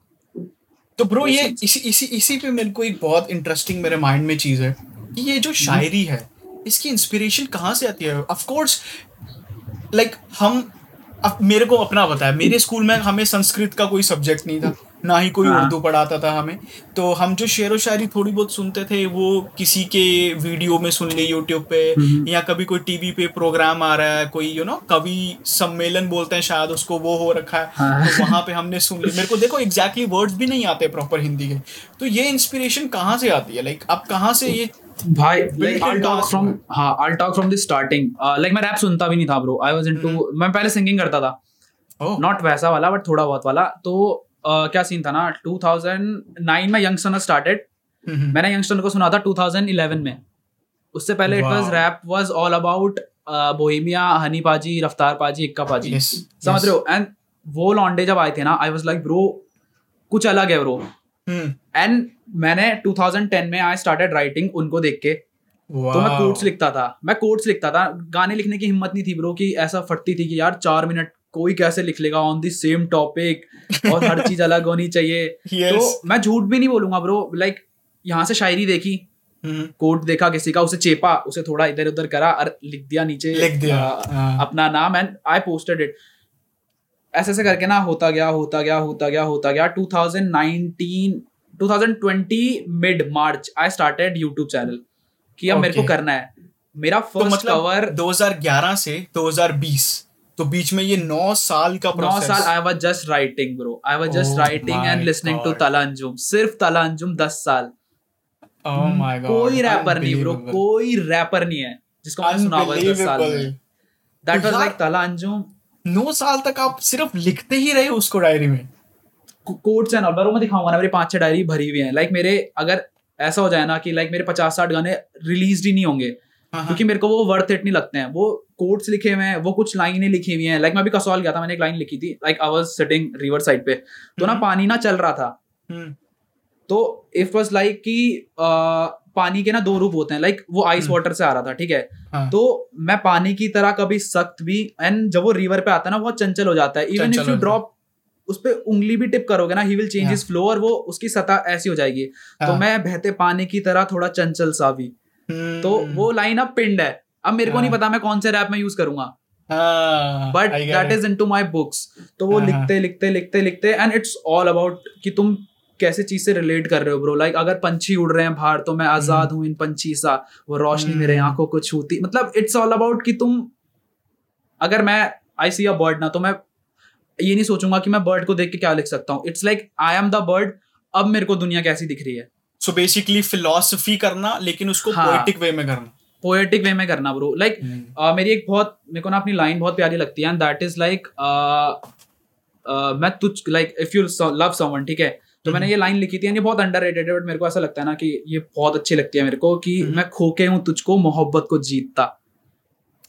तो 1.01 1.05
ब्रो 1.05 1.27
ये 1.27 1.43
इसी 1.63 1.81
इसी 1.81 2.07
इसी 2.07 2.37
पे 2.37 2.51
मेरे 2.51 2.71
को 2.71 2.83
एक 2.85 2.99
बहुत 3.03 3.31
इंटरेस्टिंग 3.31 3.83
मेरे 3.83 3.97
माइंड 3.97 4.27
में 4.27 4.37
चीज़ 4.39 4.63
है 4.63 4.75
कि 5.15 5.23
ये 5.23 5.39
जो 5.39 5.53
शायरी 5.53 6.03
है 6.05 6.19
इसकी 6.67 6.89
इंस्पिरेशन 6.89 7.47
कहाँ 7.47 7.75
से 7.75 7.87
आती 7.87 8.05
है? 8.05 8.23
ऑफ़ 8.23 8.45
कोर्स 8.47 8.81
लाइक 9.95 10.17
हम 10.39 10.71
अब 11.25 11.39
मेरे 11.43 11.65
को 11.65 11.77
अपना 11.77 12.07
बताया 12.07 12.33
मेरे 12.33 12.59
स्कूल 12.59 12.85
में 12.85 12.95
हमें 12.97 13.25
संस्कृत 13.25 13.75
का 13.75 13.85
कोई 13.85 14.03
सब्जेक्ट 14.03 14.47
नहीं 14.47 14.61
था। 14.61 14.75
ना 15.05 15.19
ही 15.19 15.31
कोई 15.31 15.49
हाँ। 15.49 15.63
उर्दू 15.63 15.79
पढ़ाता 15.81 16.19
था 16.19 16.31
हमें। 16.33 16.59
तो 16.97 17.13
हम 17.13 17.35
जो 17.35 17.47
शेर 17.47 17.73
व 17.73 17.77
शायरी 17.79 18.07
थोड़ी 18.07 18.33
बहुत 18.33 18.53
सुनते 18.53 18.85
थे 18.85 19.05
वो 19.07 19.41
किसी 19.59 19.85
के 19.85 20.03
वीडियो 20.35 20.79
में 20.79 20.91
सुन 20.91 21.11
ली 21.11 21.27
यूट्यूब 21.27 21.67
पे 21.71 21.81
या 22.31 22.41
कभी 22.41 22.65
कोई 22.65 22.79
टीवी 22.87 23.11
पे 23.13 23.27
प्रोग्राम 23.35 23.83
आ 23.83 23.95
रहा 23.95 24.19
है 24.19 24.27
कोई 24.29 24.49
यू 24.49 24.65
नो 24.65 24.77
कवि 24.91 25.37
सम्मेलन 25.47 26.09
बोलते 26.09 26.35
हैं 26.35 26.43
शायद 26.43 26.71
उसको 26.71 26.99
वो 26.99 27.17
हो 27.19 27.33
रखा 27.33 27.59
है 27.59 27.71
हाँ। 27.75 28.07
तो 28.07 28.23
वहाँ 28.23 28.43
पे 28.47 28.53
हमने 28.53 28.81
सुन 28.81 28.99
ली। 28.99 29.11
मेरे 29.17 29.29
को 29.29 29.37
देखो 29.37 29.59
एग्जैक्टली 29.59 30.03
exactly 30.03 30.21
वर्ड्स 30.21 30.35
भी 30.35 30.47
नहीं 30.47 30.65
आते 30.67 30.89
प्रॉपर 30.89 31.21
हिंदी 31.21 31.49
के। 31.49 31.59
तो 32.01 32.07
ये 32.07 32.29
इंस्पिरेशन 32.29 32.89
कहाँ 32.89 33.17
से 33.19 33.29
आती 33.31 33.57
है? 33.57 33.63
लाइक 33.63 33.85
आप 33.91 34.07
कहाँ 34.09 34.33
से 34.35 34.49
ये 34.49 34.71
भाई 35.09 35.43
talk 35.43 36.19
us, 36.21 36.31
from 36.31 36.47
man. 36.47 36.57
हाँ 36.71 36.97
I'll 36.99 37.17
talk 37.21 37.37
from 37.37 37.51
the 37.51 37.59
starting. 37.61 38.09
मैं 38.53 38.63
रैप 38.63 38.77
सुनता 38.77 39.09
भी 39.09 39.17
नहीं 39.17 39.27
था 39.27 39.39
ब्रो 39.39 39.61
आई 39.65 39.73
वाज 39.73 39.87
इनटू 39.89 40.31
मैं 40.39 40.51
पहले 40.53 40.71
सिंगिंग 40.71 40.99
करता 40.99 41.21
था। 41.21 41.39
नॉट 42.21 42.43
वैसा 42.43 42.71
वाला 42.71 42.91
बट 42.91 43.07
थोड़ा 43.09 43.25
बहुत 43.25 43.47
वाला। 43.47 43.65
तो 43.85 44.27
uh, 44.45 44.71
क्या 44.73 44.83
सीन 44.83 45.03
था 45.03 45.11
ना? 45.13 45.33
2009 45.47 46.67
में 46.71 46.81
यंगस्टर 46.81 47.19
स्टार्टेड 47.19 47.65
हम्म, 48.05 48.33
मैंने 48.35 48.53
यंगस्टर 48.55 48.81
को 48.81 48.91
सुना 48.91 49.09
था 49.11 49.23
2011 49.23 50.03
में। 50.03 50.17
उससे 50.95 51.15
पहले 51.15 51.39
it 51.39 51.45
was 51.45 51.73
rap 51.75 52.01
was 52.07 52.31
all 52.31 52.53
about 52.53 53.01
Bohemia 53.31 54.03
Honey 54.03 54.41
पाजी 54.41 54.81
रफ्तार 54.81 55.15
पाजी 55.15 55.45
इक्का 55.45 55.65
पाजी 55.65 55.93
Yes, 55.93 56.05
समझ 56.45 56.61
yes. 56.61 56.65
रहे 56.65 56.73
हो? 56.73 56.85
एंड 56.89 57.07
वो 57.49 57.73
लॉन्डे 57.73 58.07
जब 58.07 58.19
आए 58.19 58.31
थे 58.37 58.45
ना 58.45 58.57
आई 58.61 58.71
वाज 58.71 58.85
लाइक 58.85 59.03
ब्रो 59.03 59.47
कुछ 60.11 60.27
अलग 60.27 60.51
है 60.51 60.59
ब्रो 60.59 60.77
हम्म, 61.27 61.55
एंड 61.77 62.09
मैंने 62.37 62.83
2010 62.87 63.51
में 63.51 63.61
आई 63.61 63.77
स्टार्टेड 63.77 64.15
राइटिंग 64.15 64.51
उनको 64.55 64.81
देख 64.81 64.99
के। 65.03 65.15
तो 65.15 66.01
मैं 66.01 66.09
wow. 66.11 66.19
कोट्स 66.19 66.43
लिखता 66.45 66.71
था। 66.71 66.99
मैं 67.05 67.17
कोट्स 67.17 67.47
लिखता 67.47 67.71
था। 67.71 67.85
गाने 68.11 68.35
लिखने 68.35 68.59
की 68.59 68.67
हिम्मत 68.67 68.91
नहीं 68.95 69.05
थी 69.05 69.15
ब्रो 69.15 69.33
कि 69.35 69.53
ऐसा 69.59 69.81
फटती 69.81 70.15
थी 70.15 70.29
कि 70.29 70.41
यार 70.41 70.55
चार 70.55 70.87
मिनट 70.87 71.13
कोई 71.33 71.55
कैसे 71.55 71.83
लिख 71.83 72.01
लेगा 72.01 72.21
ऑन 72.21 72.41
दी 72.41 72.51
सेम 72.51 72.87
टॉपिक 72.87 73.47
और 73.93 74.05
हर 74.05 74.29
चीज़ 74.29 74.43
अलग 74.43 74.65
होनी 74.65 74.89
चाहिए। 74.89 75.39
Yes. 75.55 75.73
तो 75.73 76.09
मैं 76.09 76.21
झूठ 76.21 76.45
भी 76.45 76.59
नहीं 76.59 76.69
बोलूँगा 76.69 77.01
ब्रो 77.01 77.33
लाइक 77.35 77.55
like, 77.55 77.67
यहाँ 78.07 78.25
से 78.25 78.35
शायरी 78.35 78.67
देखी 78.67 79.09
हम्म, 79.45 79.69
कोट 79.79 80.05
देखा 80.05 80.29
किसी 80.29 80.53
का 80.53 80.63
उसे 80.63 80.77
चेपा 80.77 81.17
उसे 81.17 81.43
थोड़ा 81.43 81.67
इधर 81.67 81.87
उधर 81.87 82.07
करा 82.07 82.33
और 82.33 82.59
लिख 82.65 82.87
दिया 82.87 83.05
नीचे। 83.05 83.35
लिख 83.35 83.53
दिया, 83.53 83.77
आ, 83.77 84.13
हाँ। 84.13 84.47
अपना 84.47 84.71
नाम 84.71 84.97
एंड 84.97 85.17
आई 85.27 85.39
पोस्टेड 85.39 85.81
इट 85.81 85.95
ऐसे 87.15 87.31
ऐसे 87.31 87.45
करके 87.45 87.67
ना 87.67 87.79
होता 87.79 88.11
गया 88.11 88.27
होता 88.27 88.63
गया 88.63 88.77
होता 88.77 89.09
गया 89.09 89.23
होता 89.23 89.53
गया। 89.53 89.75
2019 89.75 91.13
2020 91.63 92.59
mid 92.69 93.13
March 93.13 93.51
I 93.59 93.71
started 93.71 94.15
YouTube 94.17 94.49
channel 94.49 94.81
कि 95.39 95.49
अब 95.49 95.59
okay. 95.59 95.69
मेरे 95.69 95.83
को 95.83 95.89
करना 95.89 96.13
है। 96.13 96.35
मेरा 96.77 97.01
फ़र्स्ट 97.01 97.31
तो 97.31 97.37
मतलब 97.37 97.57
कवर 97.57 97.91
2011 97.91 98.77
से 98.77 99.07
2020 99.15 100.07
तो 100.41 100.45
बीच 100.45 100.73
में 100.73 100.83
ये 100.83 100.97
नौ 100.97 101.35
साल 101.35 101.77
का 101.79 101.91
नौ 101.97 102.11
साल 102.21 102.43
I 102.43 102.61
was 102.63 102.77
just 102.81 103.09
writing 103.09 103.57
bro 103.59 103.81
I 103.87 103.97
was 103.97 104.11
just 104.11 104.31
Oh 104.31 104.39
writing 104.39 104.87
and 104.87 105.03
listening 105.05 105.39
to 105.39 105.51
God. 105.51 105.59
Talha 105.59 105.81
Anjum 105.81 106.15
सिर्फ़ 106.17 106.55
तला 106.61 106.81
अंजुम 106.81 107.15
दस 107.17 107.33
साल। 107.45 107.65
ओह 108.67 108.95
माय 108.95 109.21
गॉड 109.21 109.29
कोई 109.29 109.61
रैपर 109.63 110.01
नहीं 110.01 110.15
ब्रो 110.21 110.35
कोई 110.35 110.95
रैपर 111.11 111.47
नहीं 111.49 111.61
है 111.61 111.79
जिसको 112.05 112.23
मैंने 112.23 112.43
सुना 112.43 112.59
हुआ 112.59 112.77
दस 112.77 112.99
साल 112.99 113.21
में। 113.21 113.53
दैट 114.25 114.45
वाज 114.45 114.55
लाइक 114.55 114.73
तला 114.79 115.03
अंजुम 115.03 115.45
नौ 115.85 116.13
साल 116.13 116.41
तक 116.41 116.61
आप 116.61 116.79
सिर्फ़ 116.81 117.17
लिखते 117.17 117.57
ही 117.57 117.73
रहे 117.73 117.89
उसको 117.99 118.19
डायरी 118.19 118.47
में? 118.47 118.69
कोट्स 119.47 119.95
एंड 119.95 120.05
ऑल 120.05 120.33
मैं 120.33 120.41
दिखाऊँगा 120.41 120.71
ना 120.71 120.77
मेरी 120.77 120.89
पाँच 120.89 121.13
छह 121.13 121.19
डायरी 121.19 121.45
भरी 121.45 121.71
हुई 121.71 121.81
है। 121.81 121.93
लाइक 121.93 122.13
मेरे 122.13 122.53
अगर 122.57 122.85
ऐसा 123.19 123.43
हो 123.43 123.49
जाए 123.49 123.67
ना 123.67 123.79
कि 123.79 123.93
लाइक 123.93 124.11
मेरे 124.13 124.25
पचास 124.25 124.57
साठ 124.57 124.73
गाने 124.73 124.93
रिलीज़ 125.25 125.67
ही 125.67 125.73
नहीं 125.73 125.87
होंगे 125.87 126.17
हाँ, 126.53 126.67
क्योंकि 126.67 126.85
मेरे 126.85 126.99
को 126.99 127.09
वो 127.09 127.25
वर्थ 127.25 127.51
इट 127.51 127.65
नहीं 127.65 127.73
लगते 127.75 127.99
हैं। 127.99 128.07
वो 128.07 128.47
कोट्स 128.61 128.89
लिखे 128.89 129.13
हुए 129.13 129.25
हैं 129.25 129.37
वो 129.43 129.53
कुछ 129.53 129.77
लाइनें 129.77 130.09
लिखी 130.09 130.35
हुई 130.35 130.45
हैं 130.45 130.59
लाइक 130.61 130.75
मैं 130.75 130.83
अभी 130.83 130.91
कसौल 130.91 131.21
गया 131.21 131.33
था 131.33 131.41
मैंने 131.41 131.55
एक 131.55 131.61
लाइन 131.61 131.77
लिखी 131.77 131.99
थी 131.99 132.13
like 132.25 132.41
I 132.41 132.51
was 132.51 132.65
sitting 132.67 133.11
river 133.21 133.41
side 133.41 133.65
पे 133.67 133.75
तो 133.75 134.27
ना 134.27 134.33
हम्म। 134.33 134.41
पानी 134.41 134.67
ना 134.67 134.77
चल 134.79 134.97
रहा 134.97 135.13
था 135.13 135.29
हम्म, 135.69 135.95
तो 136.69 137.11
इफ़ 137.17 137.37
वाज 137.37 137.53
लाइक 137.53 137.81
कि 137.81 137.97
पानी 139.17 139.43
के 139.43 139.53
ना 139.53 139.61
दो 139.61 139.77
रूप 139.79 139.95
होते 139.95 140.15
हैं 140.15 140.21
लाइक 140.21 140.45
वो 140.51 140.65
आइस 140.65 140.85
हम्म। 140.85 140.95
वाटर 140.95 141.13
से 141.13 141.25
आ 141.25 141.33
रहा 141.33 141.43
था 141.43 141.53
ठीक 141.53 141.71
है 141.71 141.89
हाँ। 142.13 142.29
तो 142.31 142.43
मैं 142.81 142.97
पानी 142.99 143.35
की 143.35 143.49
तरह 143.49 143.73
कभी 143.73 143.99
सख्त 143.99 144.43
भी 144.43 144.61
एंड 144.83 145.11
जब 145.11 145.23
वो 145.23 145.33
रिवर 145.33 145.61
पे 145.61 145.71
आता 145.71 145.91
है 145.91 145.91
ना 145.91 145.99
बहुत 145.99 146.19
चंचल 146.19 146.49
हो 146.49 146.55
जाता 146.55 146.81
है 146.81 146.87
इवन 146.87 147.15
इफ़ 147.15 147.31
यू 147.31 147.37
ड्रॉप 147.37 147.77
उस 148.29 148.41
पे 148.45 148.53
उंगली 148.67 148.97
भी 148.97 149.07
टिप 149.07 149.27
करोगे 149.29 149.55
ना 149.55 149.63
he 149.63 149.77
will 149.77 149.89
change. 149.89 150.09
His 150.09 150.27
flow 150.27 150.45
और 150.47 150.59
वो 150.59 150.69
उसकी 150.89 151.09
सतह 151.09 151.45
ऐसी 151.49 151.69
हो 151.69 151.75
जाएगी 151.75 152.03
हाँ. 152.03 152.47
तो 152.47 152.53
हाँ। 152.53 152.61
मैं 152.61 152.83
बहते 152.83 153.11
पानी 153.19 153.47
की 153.47 153.61
तरह 153.61 153.85
थोड़ा 153.93 154.09
चंचल 154.09 154.53
सा 154.53 154.71
भी 154.73 154.93
हम्म, 155.29 155.61
तो 155.63 155.71
वो 155.95 156.11
लाइन 156.11 156.39
अब 156.39 156.53
पिंड 156.57 156.81
है 156.81 156.91
अब 157.25 157.35
मेरे 157.35 157.51
को 157.51 157.61
नहीं 157.61 157.71
हाँ। 157.71 157.79
पता 157.79 157.89
मैं 157.89 158.01
कौन 158.01 158.21
से 158.21 158.31
रैप 158.31 158.49
में 158.51 158.59
यूज़ 158.59 158.77
करूँगा। 158.77 159.05
हाँ, 159.51 160.33
but 160.33 160.51
that. 160.51 160.93
Is 160.93 161.07
into 161.07 161.27
my 161.27 161.45
books 161.53 161.87
तो 162.19 162.27
वो 162.27 162.39
हाँ, 162.39 162.47
लिखते 162.47 162.79
लिखते 162.81 163.11
लिखते 163.11 163.41
लिखते 163.41 163.73
एंड 163.73 163.93
इट्स 163.93 164.17
ऑल 164.27 164.49
अबाउट 164.49 164.89
कि 165.05 165.11
तुम 165.11 165.37
कैसे 165.81 166.03
चीज़ 166.03 166.25
से 166.25 166.33
रिलेट 166.33 166.67
कर 166.67 166.83
रहे 166.83 166.95
हो 166.95 167.01
ब्रो 167.01 167.15
लाइक 167.15 167.37
अगर 167.37 167.55
पंछी 167.59 167.95
उड़ 167.97 168.13
रहे 168.13 168.25
हैं 168.25 168.35
बाहर 168.35 168.61
तो 168.61 168.75
मैं 168.77 168.87
आज़ाद 168.87 169.33
हूँ 169.33 169.45
इन 169.47 169.55
पंछी 169.55 169.95
सा। 169.95 170.15
वो 170.49 170.57
रोशनी 170.59 170.95
मेरे 170.95 171.17
हम्म। 171.17 171.31
आँखों 171.31 171.47
को 171.47 171.61
छूती। 171.61 172.01
मतलब 172.03 172.33
इट्स 172.37 172.57
ऑल 172.57 172.73
अबाउट 172.73 173.05
कि 173.05 173.13
तुम 173.15 173.47
अगर 174.61 174.83
मैं 174.83 174.99
आई 175.41 175.51
सी 175.51 175.67
अ 175.67 175.73
बर्ड 175.75 176.01
ना 176.01 176.09
तो 176.09 176.21
मैं 176.21 176.35
ये 177.19 177.35
नहीं 177.35 177.45
सोचूँगा 177.45 177.79
कि 177.79 177.91
मैं 177.91 178.03
बर्ड 178.05 178.25
को 178.27 178.35
देख 178.35 178.51
के 178.53 178.59
क्या 178.59 178.73
लिख 178.73 178.87
सकता 178.87 179.13
हूँ। 179.13 179.23
It's 179.27 179.45
like 179.45 179.71
I 179.81 179.97
am 179.97 180.11
the 180.11 180.21
bird 180.27 180.53
अब 180.95 181.07
मेरे 181.07 181.27
को 181.27 181.37
दुनिया 181.37 181.61
कैसी 181.63 181.87
दिख 181.87 182.03
रही 182.05 182.15
है। 182.17 182.29
सो 182.61 182.73
बेसिकली 182.73 183.23
फिलोसफी 183.25 183.97
करना 183.97 184.37
लेकिन 184.43 184.71
उसको 184.71 184.93
हाँ। 184.93 185.07
पोएटिक 185.07 185.39
वे 185.39 185.53
में 185.53 185.67
करना। 185.67 185.93
पोएटिक 186.25 186.65
वे 186.65 186.73
में 186.75 186.87
करना 186.89 187.13
ब्रो 187.13 187.35
लाइक 187.39 187.59
हम्म। 187.63 188.15
मेरी 188.17 188.31
एक 188.31 188.45
बहुत 188.49 188.79
मेरे 188.89 189.03
को 189.03 189.11
ना 189.11 189.17
अपनी 189.17 189.33
लाइन 189.33 189.59
बहुत 189.61 189.77
प्यारी 189.77 189.97
लगती 189.97 190.23
है 190.23 190.29
एंड 190.29 190.39
दैट 190.39 190.63
इज़ 190.63 190.79
लाइक 190.79 191.09
मैं 192.97 193.11
तुझ 193.19 193.33
like 193.49 193.75
if 193.81 193.97
you 193.97 194.03
love 194.23 194.53
someone 194.53 194.85
ठीक 194.85 195.01
है? 195.01 195.19
तो 195.45 195.53
मैंने 195.53 195.69
ये 195.69 195.77
लाइन 195.77 195.97
लिखी 195.97 196.19
थी 196.19 196.27
ये 196.27 196.41
बहुत 196.41 196.61
अंडर 196.61 196.83
रेटेड 196.83 197.09
है 197.09 197.15
बट 197.15 197.27
मेरे 197.27 197.39
को 197.39 197.47
ऐसा 197.47 197.61
लगता 197.61 197.81
है 197.83 197.87
ना 197.87 197.95
कि 197.95 198.07
ये 198.29 198.39
बहुत 198.57 198.77
अच्छी 198.77 198.95
लगती 198.95 199.19
है 199.19 199.25
मेरे 199.25 199.37
को 199.37 199.57
कि 199.59 199.81
हम्म। 199.81 199.97
मैं 199.97 200.09
खोके 200.11 200.47
हूँ 200.47 200.63
तुझको 200.65 200.97
मोहब्बत 200.99 201.47
को 201.51 201.59
जीतता। 201.59 202.05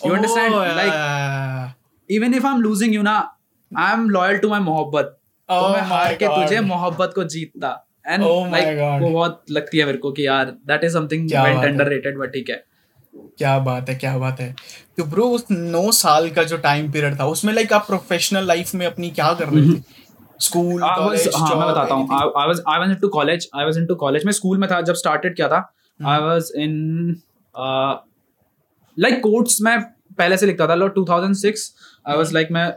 You 0.01 0.13
understand 0.13 0.53
Oh, 0.53 0.65
like 0.77 1.73
even 2.09 2.33
if 2.33 2.45
I 2.47 2.53
am 2.53 2.61
losing 2.61 2.95
you 2.95 3.01
ना 3.01 3.15
I 3.71 3.93
am 3.93 4.09
loyal 4.09 4.37
to 4.37 4.49
my 4.49 4.59
मोहब्बत। 4.61 5.17
तो 5.49 5.55
Oh 5.55 5.73
मैं 5.73 5.81
हार 5.89 6.13
के 6.15 6.27
तुझे 6.27 6.59
मोहब्बत 6.67 7.11
को 7.15 7.23
जीतता। 7.35 7.71
एंड 8.07 8.23
Oh 8.23 8.51
लाइक 8.51 9.01
वो 9.01 9.09
बहुत 9.09 9.43
लगती 9.51 9.77
है 9.77 9.85
मेरे 9.85 9.97
को 9.97 10.11
कि 10.11 10.27
यार 10.27 10.57
that 10.67 10.83
is 10.83 10.93
something 10.93 11.31
underrated 11.87 12.17
but 12.17 12.33
ठीक 12.33 12.49
है। 12.49 12.63
क्या 13.15 13.59
बात 13.59 13.89
है 13.89 13.95
क्या 13.95 14.17
बात 14.17 14.39
है। 14.39 14.55
तो 14.97 15.03
ब्रो 15.03 15.25
उस 15.25 15.45
नौ 15.51 15.91
साल 15.91 16.29
का 16.29 16.43
जो 16.43 16.57
टाइम 16.57 16.91
पीरियड 16.91 17.19
था 17.19 17.25
उसमें 17.25 17.53
लाइक 17.53 17.73
आप 17.73 17.87
प्रोफेशनल 17.87 18.47
लाइफ 18.47 18.75
में 18.75 18.85
अपनी 18.85 19.09
क्या 19.09 19.33
कर 19.33 19.47
रहे 19.47 19.75
थे? 19.75 19.83
स्कूल 20.39 20.83
हाँ 20.83 21.55
मैं 21.55 21.67
बताता 21.67 21.93
हूँ। 21.93 22.07
I, 22.09 22.21
I 22.21 22.47
was 22.49 22.61
I 22.73 22.77
was 22.79 22.95
into 22.95 23.09
college 23.09 23.45
I 23.55 23.65
was 23.69 23.77
into 23.77 23.95
college 24.03 24.25
मैं 24.25 24.31
स्कूल 24.31 24.57
में 24.57 24.69
था 24.69 24.81
जब 24.81 24.93
स्टार्टेड 24.93 25.35
किया 25.35 25.47
था 25.47 25.73
in 26.57 26.69
uh, 27.55 27.93
like 29.05 29.19
कोट्स 29.19 29.61
मैं 29.61 29.81
पहले 30.17 30.37
से 30.37 30.45
लिखता 30.45 30.67
था 30.67 30.75
लो 30.75 30.87
2006 30.87 31.53
I 32.09 32.23
was 32.23 32.33
like 32.33 32.51
मैं 32.51 32.73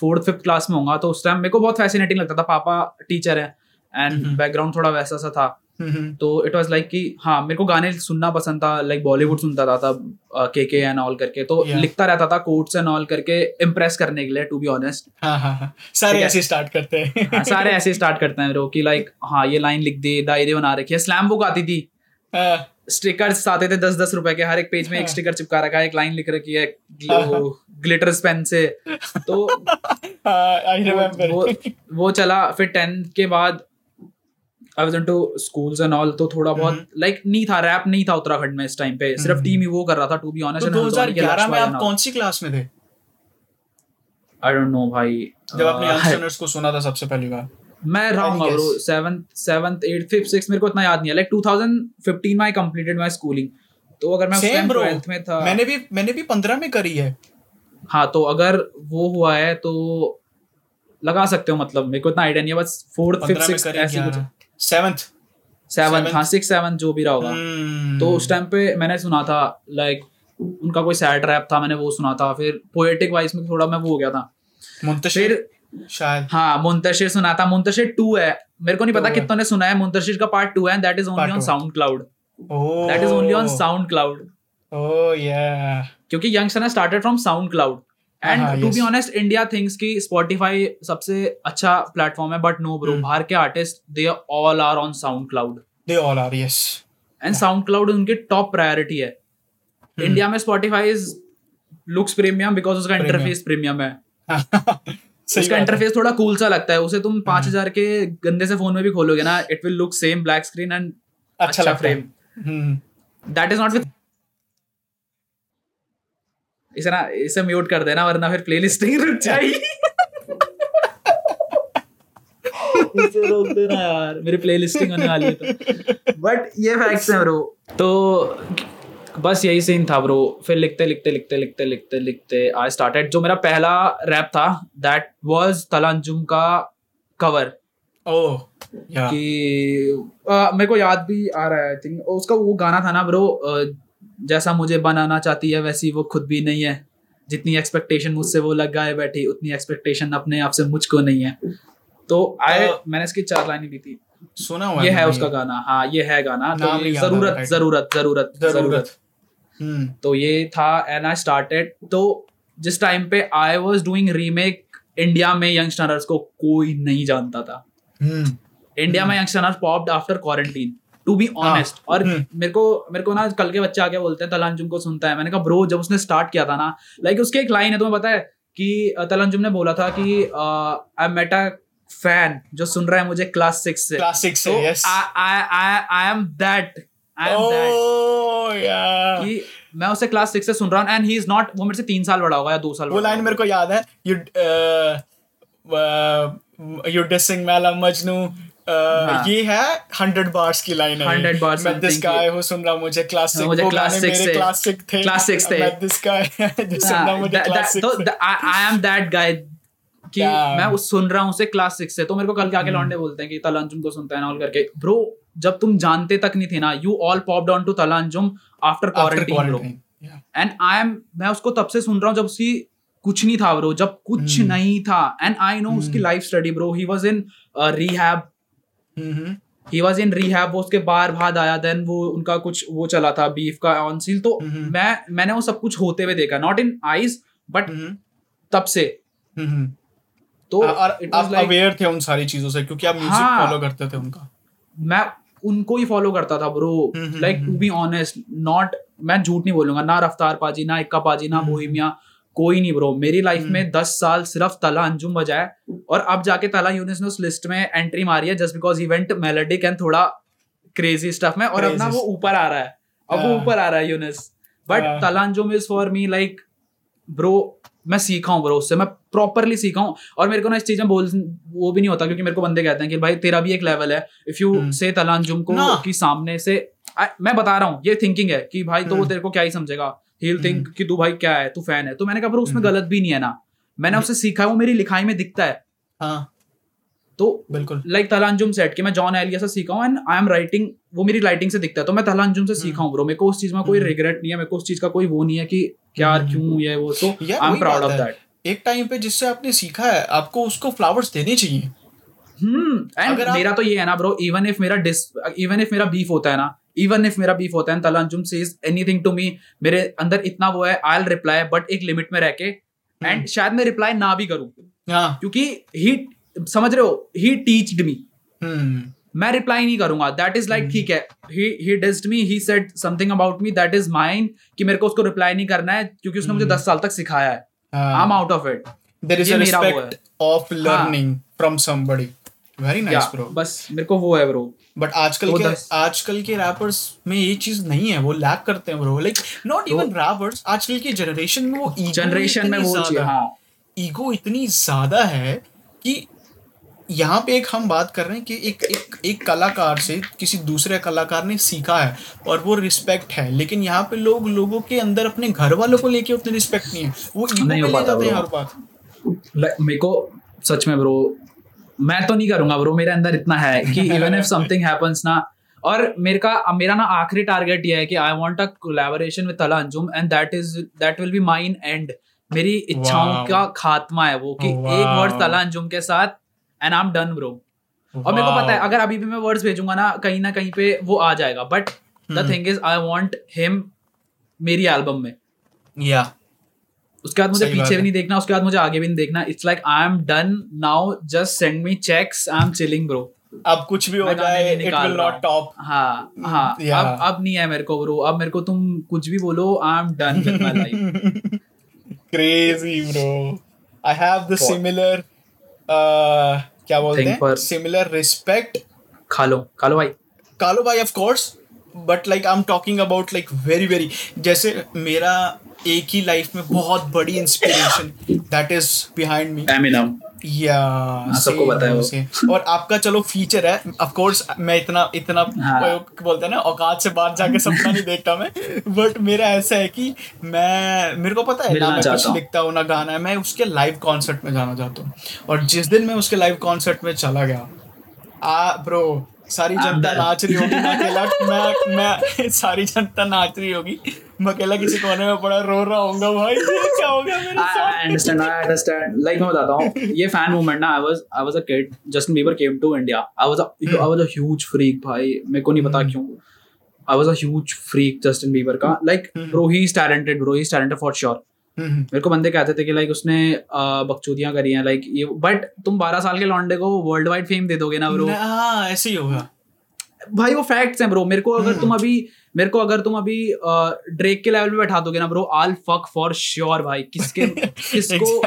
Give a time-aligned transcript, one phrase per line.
[0.00, 2.96] फोर्थ फिफ्थ क्लास में होऊँगा तो उस टाइम मेरे को बहुत फैसिनेटिंग लगता था पापा
[3.08, 3.56] टीचर है
[3.96, 7.64] एंड हम्म। बैकग्राउंड थोड़ा वैसा सा था। तो इट वाज लाइक कि हाँ मेरे को
[7.64, 10.18] गाने सुनना पसंद था लाइक बॉलीवुड सुनता था तब
[10.54, 11.80] के के एंड ऑल करके तो Yeah.
[11.80, 15.38] लिखता रहता था कोट्स एंड ऑल करके इम्प्रेस करने के लिए टू बी ऑनेस्ट हाँ
[15.38, 18.82] हाँ हाँ। सारे ऐसे स्टार्ट करते हैं। हाँ, सारे ऐसे स्टार्ट करते हैं ब्रो कि
[18.82, 21.88] लाइक हाँ ये लाइन लिख दी डायरी बना रखी है। स्लैम बुक आती थी।
[22.32, 25.32] हाँ, स्टिकर्स आते थे दस दस रुपए के हर एक पेज में एक हाँ। स्टिकर
[25.32, 26.64] चिपका रखा है एक लाइन लिख रखी है
[27.10, 28.66] हाँ। ग्लिटर्स पेन से।
[29.26, 29.44] तो
[30.26, 30.76] हाँ,
[31.28, 31.52] वो, वो
[31.94, 33.62] वो चला फिर टेंथ के बाद
[34.78, 38.14] I was into schools and all तो थोड़ा बहुत लाइक नहीं था रैप नहीं था
[38.14, 40.40] उत्तराखंड में इस टाइम पे। सिर्फ़ हम्म। टीम ही वो कर रहा था टू बी
[40.40, 42.68] ऑनेस्ट तो 2011 में आप कौन सी क्लास में थे?
[44.44, 47.48] आई डोंट नो भाई। जब आपने Uh, यंगस्टर्स को सुना था सबसे पहली बार।
[47.86, 48.78] मैं रहूँगा bro guess?
[48.78, 52.52] Seventh seventh eight fifth six मेरे को इतना याद नहीं है। लाइक 2015 में आई
[52.52, 53.48] कंप्लीटेड माय स्कूलिंग
[54.02, 56.70] तो अगर मैं उस टाइम ब्रो 12th में था मैंने भी मैंने भी पंद्रह में
[56.70, 57.16] करी है।
[57.88, 60.22] हाँ तो अगर वो हुआ है तो
[61.04, 63.58] लगा सकते हो मतलब। मेरे को इतना आइडिया नहीं है बस फोर्थ फिफ्थ पंद्रह में
[63.58, 65.08] सिक्स करी कुछ। सेवंथ
[65.70, 69.22] सेवन हाँ सिक्स सेवन जो भी रहा होगा। हम्म। तो उस टाइम पे मैंने सुना
[69.22, 69.40] था
[69.70, 70.00] लाइक
[70.40, 73.78] उनका कोई सैड रैप था मैंने वो सुना था। फिर पोएटिक वाइज में थोड़ा मैं
[73.78, 74.30] वो हो गया था।
[74.84, 75.48] मुंतशिर?
[75.90, 79.66] शायद। हाँ मुंतशिर सुना था। मुंतशिर टू है। मेरे को नहीं पता कितनों ने सुना
[79.66, 81.40] है। मुंतशिर का पार्ट टू है that is only on
[81.72, 82.06] SoundCloud
[82.40, 83.48] that is only on
[83.88, 84.28] SoundCloud
[84.72, 87.16] oh yeah क्योंकि यंगस्टर ने started from
[87.50, 87.80] SoundCloud
[88.22, 92.92] and to be honest India thinks कि स्पॉटिफाई सबसे अच्छा प्लेटफॉर्म है बट नो ब्रो
[92.92, 93.02] Hmm.
[93.02, 94.92] बाहर के artist they all are on
[95.30, 96.58] SoundCloud they all are yes
[97.20, 97.34] and
[97.66, 99.10] SoundCloud उनकी top priority है.
[99.10, 100.04] Hmm.
[100.04, 101.14] इंडिया में Spotify is
[101.90, 103.96] looks premium because उसका इंटरफेस प्रीमियम है.
[105.38, 106.80] उसका इंटरफेस थोड़ा कूल सा लगता है.
[106.80, 107.26] उसे तुम Hmm.
[107.26, 107.84] पाँच हज़ार के
[108.24, 110.92] गंदे से फ़ोन में भी खोलोगे ना it will look same black screen and
[111.40, 112.02] अच्छा। Frame
[113.24, 113.82] that is not with
[116.78, 119.60] इसे ना इसे म्यूट कर देना वरना फिर प्लेलिस्टिंग रुक जाएगी।
[123.00, 127.38] इसे रोक देना यार। मेरी प्लेलिस्टिंग होने वाली है तो। बट ये फैक्ट्स हैं ब्रो
[127.78, 127.88] तो
[129.20, 133.20] बस यही सीन था ब्रो फिर लिखते लिखते लिखते लिखते लिखते लिखते आई स्टार्टेड जो
[133.20, 133.72] मेरा पहला
[134.08, 134.46] रैप था
[134.78, 136.46] दैट वाज तलांजुम का
[137.20, 137.52] कवर
[138.06, 138.38] ओह
[138.74, 139.24] कि
[140.28, 143.24] मेरे को याद भी आ रहा है आई थिंक उसका वो गाना था ना ब्रो
[144.20, 146.86] जैसा मुझे बनाना चाहती है वैसी वो खुद भी नहीं है।
[147.30, 151.38] जितनी एक्सपेक्टेशन मुझसे वो लगाए बैठी उतनी एक्सपेक्टेशन अपने आप से मुझको नहीं है।
[152.08, 154.00] तो अ, मैंने इसकी चार लाइनें ली थी।
[154.36, 156.64] सुना हुआ ये है उसका गाना। हाँ ये है गाना। तो
[157.00, 158.98] ज़रूरत ज़रूरत ज़रूरत ज़रूरत।
[159.60, 162.26] हम्म। तो ये था एंड आई स्टार्टेड तो
[162.60, 164.64] जिस टाइम पे I was doing remake
[164.98, 167.66] India में यंगस्टरर्स को कोई नहीं जानता था।
[168.02, 168.36] हम्म।
[168.78, 173.14] इंडिया में youngsters popped after quarantine to be honest और हम्म। मेरे को मेरे को
[173.14, 175.80] ना कल के बच्चे आके बोलते हैं तलांजुम को सुनता है। मैंने कहा ब्रो जब
[175.80, 178.18] उसने स्टार्ट किया था ना लाइक उसके एक लाइन है तुम्हें पता है
[178.56, 181.48] कि तलांजुम ने बोला था कि आई मेट अ
[181.90, 186.24] फ़ैन जो सुन रहा है मुझे क्लास सिक्स से। क्लासिक से तो yes I am
[186.38, 186.84] that
[187.16, 188.82] I am that oh yeah
[189.24, 189.40] कि
[189.76, 191.82] मैं उसे क्लास सिक्स से सुन रहा हूँ एंड ही इज़ नॉट वो मेरे से
[191.82, 194.16] तीन साल बड़ा होगा या दो साल वो लाइन मेरे को याद है यू
[196.90, 199.62] यू डिसिंग मैला मजनू हाँ। ये है
[200.00, 203.46] हंड्रेड बार्स की लाइन है। 100 bars मैं दिस गाय। हूँ सुन रहा मुझे क्लासिक
[203.46, 207.16] मुझे गाने six मेरे से- क्लासिक थे। six थे। मैं दिस गाय जो सुन रहा
[207.16, 209.32] मुझे हाँ, that- क्लासिक तो आई एम दैट गाय
[210.14, 210.22] कि
[210.58, 212.70] मैं उस सुन रहा हूँ उसे क्लास सिक्स से। तो मेरे को कल के आके
[212.70, 215.76] हम्म। लौंडे बोलते हैं कि तलांजुम को सुनता है ना ऑल करके। ब्रो जब तुम
[215.78, 219.60] जानते तक नहीं थे ना you all popped on to तलांजुम after quarantine bro
[220.36, 222.52] and I am मैं उसको तब से सुन रहा हूँ जब उसकी
[223.04, 226.50] कुछ नहीं था ब्रो जब कुछ हम्म। नहीं था। एंड आई नो उसकी। Life study
[226.50, 227.24] bro he was in
[227.58, 228.22] rehab
[228.96, 233.10] he was in rehab वो उसके बाहर बाद आया देन वो उनका कुछ वो चला
[233.12, 236.60] था बीफ का ऑन सील तो। मैं मैंने वो सब कुछ होते हुए देखा नॉट
[236.60, 237.70] इन आईज बट
[238.52, 238.84] तब से।
[240.52, 243.96] तो आप अवेयर थे उन सारी चीज़ों से क्योंकि आप म्यूज़िक हाँ। फॉलो करते थे
[243.96, 244.28] उनका।
[244.76, 245.04] मैं
[245.44, 249.82] उनको ही फॉलो करता था bro like to be honest not मैं झूठ नहीं बोलूँगा
[249.82, 251.96] ना रफ्तार पाजी ना इक्का पाजी ना बोहिमिया।
[252.36, 255.48] कोई नहीं ब्रो मेरी लाइफ हम्म। में दस साल सिर्फ़ तला अंजुम बजाए
[255.88, 259.12] और अब जाके तला यूनिस ने उस लिस्ट में एंट्री मारी है just because event
[259.20, 260.04] melodic and थोड़ा
[260.76, 262.76] क्रेजी स्टफ़ में और अब ना वो ऊपर आ रहा है
[263.08, 264.30] अब वो हाँ। ऊपर आ रहा है यूनिस
[264.66, 266.40] बट हाँ। Talha Anjum is for me like
[267.08, 267.34] bro
[267.86, 270.80] मैं सीखा हूँ ब्रो उससे मैं प्रॉपरली सीखा हूँ और मेरे को ना इस चीज़
[270.80, 271.10] में बोल
[271.54, 273.62] वो भी नहीं होता क्योंकि मेरे को बंदे कहते हैं कि भाई तेरा भी एक
[273.62, 276.56] लेवल है इफ़ यू हम्म। से तलांजुम को कि सामने से
[277.20, 279.42] मैं बता रहा हूँ ये थिंकिंग है कि भाई तो वो हम्म। तेरे को क्या
[279.42, 279.88] ही समझेगा
[280.22, 281.48] ही थिंक कि तू भाई क्या है?
[281.48, 283.38] तू फ़ैन है। तो मैंने कहा ब्रो उसमें हम्म। गलत भी नहीं है ना।
[283.78, 285.64] मैंने उससे सीखा है वो मेरी लिखाई में दिखता है।
[286.00, 286.28] हाँ।
[287.18, 290.28] तो बिल्कुल। लाइक तलांजुम सेट कि मैं जॉन एलिया से सीखा हूँ एंड आई एम
[290.28, 293.16] राइटिंग वो मेरी राइटिंग से दिखता है। तो मैं तलांजुम से सीखा हूँ ब्रो मेरे
[293.16, 295.06] को उस चीज़ में कोई हम्म। रिग्रेट नहीं है मेरे को उस चीज़ का कोई
[295.06, 298.16] वो नहीं है कि यार हम्म। क्यों ये वो। तो I am proud of that
[298.46, 301.70] एक टाइम पे जिससे आपने सीखा है आपको उसको फ्लावर्स देने चाहिए।
[302.38, 305.04] हम्म। एंड मेरा तो ये है ना ब्रो इवन इफ़ मेरा डिस
[305.38, 308.56] इवन इफ़ मेरा बीफ होता है ना इवन इफ़ मेरा बीफ होता है Talha Anjum says
[308.66, 312.20] anything to me मेरे अंदर इतना वो है आई विल रिप्लाई बट एक लिमिट में
[312.20, 312.48] रह के।
[313.00, 314.52] एंड शायद मैं रिप्लाई ना भी करूँ।
[314.90, 315.44] हाँ। क्योंकि
[315.76, 315.98] ही
[316.38, 317.96] समझ रहे हो ही टीच्ड मी
[319.16, 320.98] मैं रिप्लाई नहीं करूँगा। दैट इज़ लाइक ठीक है।
[321.32, 324.86] He he dissed me he said something about me that is mine कि मेरे को
[324.86, 327.36] उसको रिप्लाई नहीं करना है क्योंकि उसने मुझे हम्म। दस साल तक सिखाया है।
[327.72, 328.64] I am out of it
[329.04, 329.36] there is a.
[329.36, 332.08] Respect of learning from somebody
[332.58, 336.36] very nice bro बस मेरे को वो है ब्रो बट आजकल तो के आजकल के
[336.36, 340.42] रैपर्स में ये चीज़ नहीं है वो लैक करते हैं bro like not even rappers
[340.46, 343.36] आजकल की जनरेशन में वो जनरेशन में वो हाँ।
[343.78, 345.34] ईगो इतनी ज़्यादा है
[345.82, 346.06] कि
[346.90, 350.38] यहाँ पे एक हम बात कर रहे हैं कि एक एक एक कलाकार से किसी
[350.38, 351.96] दूसरे कलाकार ने सीखा है
[352.28, 355.88] और वो रिस्पेक्ट है। लेकिन यहाँ पे लोग लोगों के अंदर अपने घर वालों को
[355.88, 358.52] लेके उतनी रिस्पेक्ट नहीं है। वो ego नहीं हो पाता हैं। हर बात।
[359.60, 360.12] मेरे को
[360.44, 361.16] सच में ब्रो
[361.78, 365.22] मैं तो नहीं करूँगा ब्रो मेरे अंदर इतना है कि इवन इफ़ समथिंग हैपेंस ना
[365.62, 369.36] और मेरे का मेरा ना आखिरी टारगेट ये है कि I want a collaboration with
[369.38, 371.92] Talha Anjum and that is that will be mine and
[372.30, 373.28] मेरी इच्छाओं Wow.
[373.30, 376.08] का खात्मा है वो कि एक वर्ड तला अंजुम के साथ
[376.60, 377.30] and I am done bro
[377.94, 380.50] और मेरे को पता है अगर अभी भी मैं वर्ड्स भेजूँगा ना कहीं ना कहीं
[380.56, 381.44] पे वो आ जाएगा.
[381.44, 381.70] But
[382.08, 382.28] the.
[382.30, 383.62] Thing is I want him
[384.40, 385.14] मेरी एल्बम में.
[385.76, 386.02] या
[387.04, 389.44] उसके बाद मुझे पीछे भी नहीं देखना उसके बाद मुझे आगे भी नहीं देखना। It's
[389.46, 393.12] like I am done now just send me cheques I am chilling bro
[393.46, 396.72] अब कुछ भी हो जाए इट विल नॉट टॉप हाँ। हाँ Yeah.
[396.72, 399.80] अब अब नहीं है मेरे को ब्रो अब मेरे को तुम कुछ भी बोलो I
[399.80, 401.40] am done with my life
[403.84, 404.50] i have the What?
[404.50, 404.96] similar
[405.68, 407.18] uh क्या बोलते हैं?
[407.44, 408.58] similar respect
[409.10, 409.88] खा लो खा लो भाई।
[410.40, 411.34] कालो भाई of course
[411.76, 415.12] but like I am talking about like very very जैसे मेरा
[415.66, 419.94] एक ही लाइफ में बहुत बड़ी inspiration that is behind me Eminem
[420.24, 420.58] या
[421.20, 423.62] सबको वो। और आपका चलो फीचर है.
[423.80, 425.60] ऑफ़ कोर्स मैं इतना इतना हाँ।
[426.02, 428.30] बोलते हैं ना औकात से बाहर जाके सपना नहीं देखता मैं.
[428.68, 429.94] बट मेरा ऐसा है कि
[430.24, 432.98] मैं मेरे को पता है ना मैं कुछ। लिखता हूँ ना गाना है.
[432.98, 434.92] मैं उसके लाइव कॉन्सर्ट में जाना चाहता हूँ.
[435.28, 437.48] और जिस दिन मैं उसके लाइव कॉन्सर्ट में चला गया
[438.22, 438.84] आ ब्रो
[439.36, 439.92] सारी जनता.
[439.92, 443.78] नाच रही होगी मैं अकेला मैं मैं सारी जनता नाच रही होगी
[444.20, 447.46] मैं अकेला किसी कोने में पड़ा रो रहा होऊँगा भाई ये क्या हो गया मेरे
[447.54, 448.98] साथ I understand, I understand.
[449.06, 451.72] Like मैं बताता हूँ ये fan movement ना was I was a kid.
[451.96, 453.00] Justin Bieber came to India.
[453.18, 453.48] I was a
[453.86, 456.04] I was a huge freak भाई मेरे को नहीं पता क्यों.
[456.88, 458.78] I was a huge freak Justin Bieber का.
[458.92, 461.16] Like bro he's talented bro he's talented for sure.
[461.16, 463.18] हम्म, मेरे को बंदे कहते थे कि लाइक उसने
[463.52, 467.46] बकचोदियाँ करी हैं लाइक ये बट तुम 12 साल के लौंडे को वर्ल्ड वाइड फेम
[467.46, 469.28] दे दोगे ना ब्रो हाँ ऐसे ही होगा।
[470.14, 471.94] भाई वो फैक्ट्स हैं ब्रो मेरे को अगर तुम अभी
[472.36, 473.16] मेरे को अगर तुम अभी
[473.92, 476.82] ड्रेक के लेवल पे बैठा दोगे ना bro all fuck for sure भाई.
[476.82, 477.26] किसके
[477.70, 478.20] किसको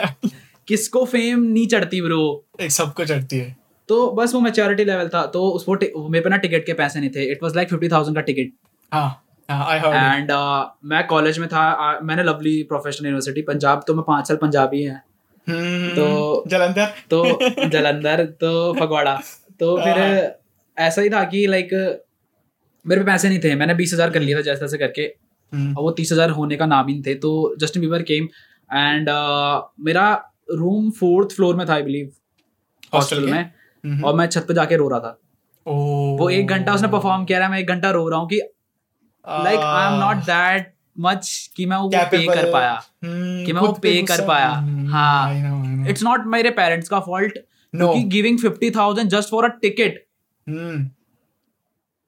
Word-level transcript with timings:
किसको 0.68 1.06
फेम 1.06 1.40
नहीं 1.42 1.68
चढ़ती 1.68 2.02
ब्रो 2.02 2.46
सबको 2.62 3.06
चढ़ती 3.06 3.38
है। 3.38 3.56
तो 3.90 4.12
बस 4.12 4.34
वो 4.34 4.42
मेच्योरिटी 4.42 4.86
लेवल 4.86 5.10
था 5.10 5.26
तो 5.28 5.48
उस 5.50 5.66
वो 5.68 6.08
मेरे 6.10 6.24
पे 6.24 6.30
ना 6.30 6.38
टिकट 6.38 6.66
के 6.66 6.74
पैसे 6.74 7.00
नहीं 7.00 7.10
थे. 7.10 7.32
It 7.32 7.44
was 7.44 7.56
like 7.56 7.70
fifty 7.70 7.90
thousand 7.90 8.16
का 8.16 8.22
टिकट 8.22 8.54
हाँ। 8.92 9.22
आई 9.50 9.80
हर्ड 9.80 9.96
एंड 9.96 10.32
मैं 10.86 11.08
कॉलेज 11.08 11.40
में 11.40 11.48
था 11.50 11.96
uh, 11.98 12.04
मैंने 12.04 12.24
लवली 12.24 12.64
प्रोफेशनल 12.64 13.06
यूनिवर्सिटी 13.06 13.42
पंजाब 13.42 13.84
तो 13.88 13.96
मैं 13.96 14.04
पाँच 14.08 14.28
साल 14.28 14.38
पंजाबी 14.38 14.82
है। 14.84 15.04
तो- 15.96 16.50
जलंधर। 16.50 16.86
तो 16.86 17.40
जलंधर 17.70 18.26
तो 18.26 18.74
फगवाड़ा। 18.74 19.22
तो 19.60 19.78
फिर 19.78 20.32
ऐसा 20.78 21.02
ही 21.02 21.10
था 21.10 21.24
कि 21.24 21.48
लाइक 21.48 21.74
मेरे 22.88 23.02
पे 23.02 23.06
पैसे 23.06 23.30
नहीं 23.30 23.40
थे। 23.40 23.56
मैंने 23.56 23.74
बीस 23.74 23.94
हज़ार 23.94 24.10
कर 24.10 24.20
लिया 24.20 24.38
था 24.38 24.42
जैसे 24.42 24.62
तैसे 24.62 24.78
करके। 24.78 25.02
हम्म, 25.54 25.76
और 25.76 25.84
वो 25.84 25.92
तीस 25.92 26.12
हज़ार 26.12 26.30
होने 26.30 26.56
का 26.56 26.66
नाम 26.66 26.88
ही 26.88 26.94
नहीं 26.94 27.04
थे। 27.04 27.16
तो 27.16 27.56
जस्टिन 27.60 27.82
बीबर 27.82 28.02
केम 28.02 28.24
एंड 28.74 29.10
मेरा 29.80 30.34
रूम 30.52 30.92
फोर्थ 30.92 31.36
फ्लोर 31.36 31.56
में 31.56 31.68
था 31.70 31.74
आई 31.74 31.82
बिलीव 31.82 32.12
हॉस्टल 32.94 33.20
में। 33.20 33.52
हम्म। 33.86 34.04
और 34.04 34.14
मैं 34.14 34.28
छत 34.28 34.46
पे 34.48 34.54
जाके 34.54 34.76
रो 34.76 34.90
रहा 34.90 35.00
था। 35.00 35.20
वो 35.68 36.30
एक 36.30 36.48
घंटा 36.48 36.74
उसने 36.74 36.88
परफॉर्म 36.88 37.26
किया 37.26 37.40
रहा। 37.40 37.48
है 37.48 37.52
मैं 37.52 37.60
एक 37.60 37.68
घंटा 37.68 37.92
रो 37.92 38.10
रहा 38.10 38.20
हूँ 38.20 38.30
कि 38.30 38.42
like 39.30 39.60
I 39.60 39.94
am 39.94 40.00
not 40.00 40.18
that 40.18 40.74
much 41.00 41.50
कि 41.56 41.66
मैं 41.66 41.78
वो 41.78 41.90
पे 41.90 42.26
कर 42.26 42.52
पाया। 42.52 42.72
हम्म, 43.04 43.46
कि 43.46 43.54
मैं 43.54 43.62
वो 43.62 43.72
पे 43.74 44.02
कर 44.02 44.28
पाया। 44.28 44.48
हम्म, 44.48 44.90
हाँ. 44.90 45.88
इट्स 45.90 46.04
नॉट 46.04 46.26
मेरे 46.26 46.50
पेरेंट्स 46.50 46.90
का 46.90 47.00
फॉल्ट. 47.00 47.38
क्योंकि 47.74 48.04
giving 48.04 48.40
fifty 48.40 48.72
thousand 48.72 49.10
just 49.10 49.30
for 49.30 49.46
a 49.46 49.48
ticket 49.48 50.04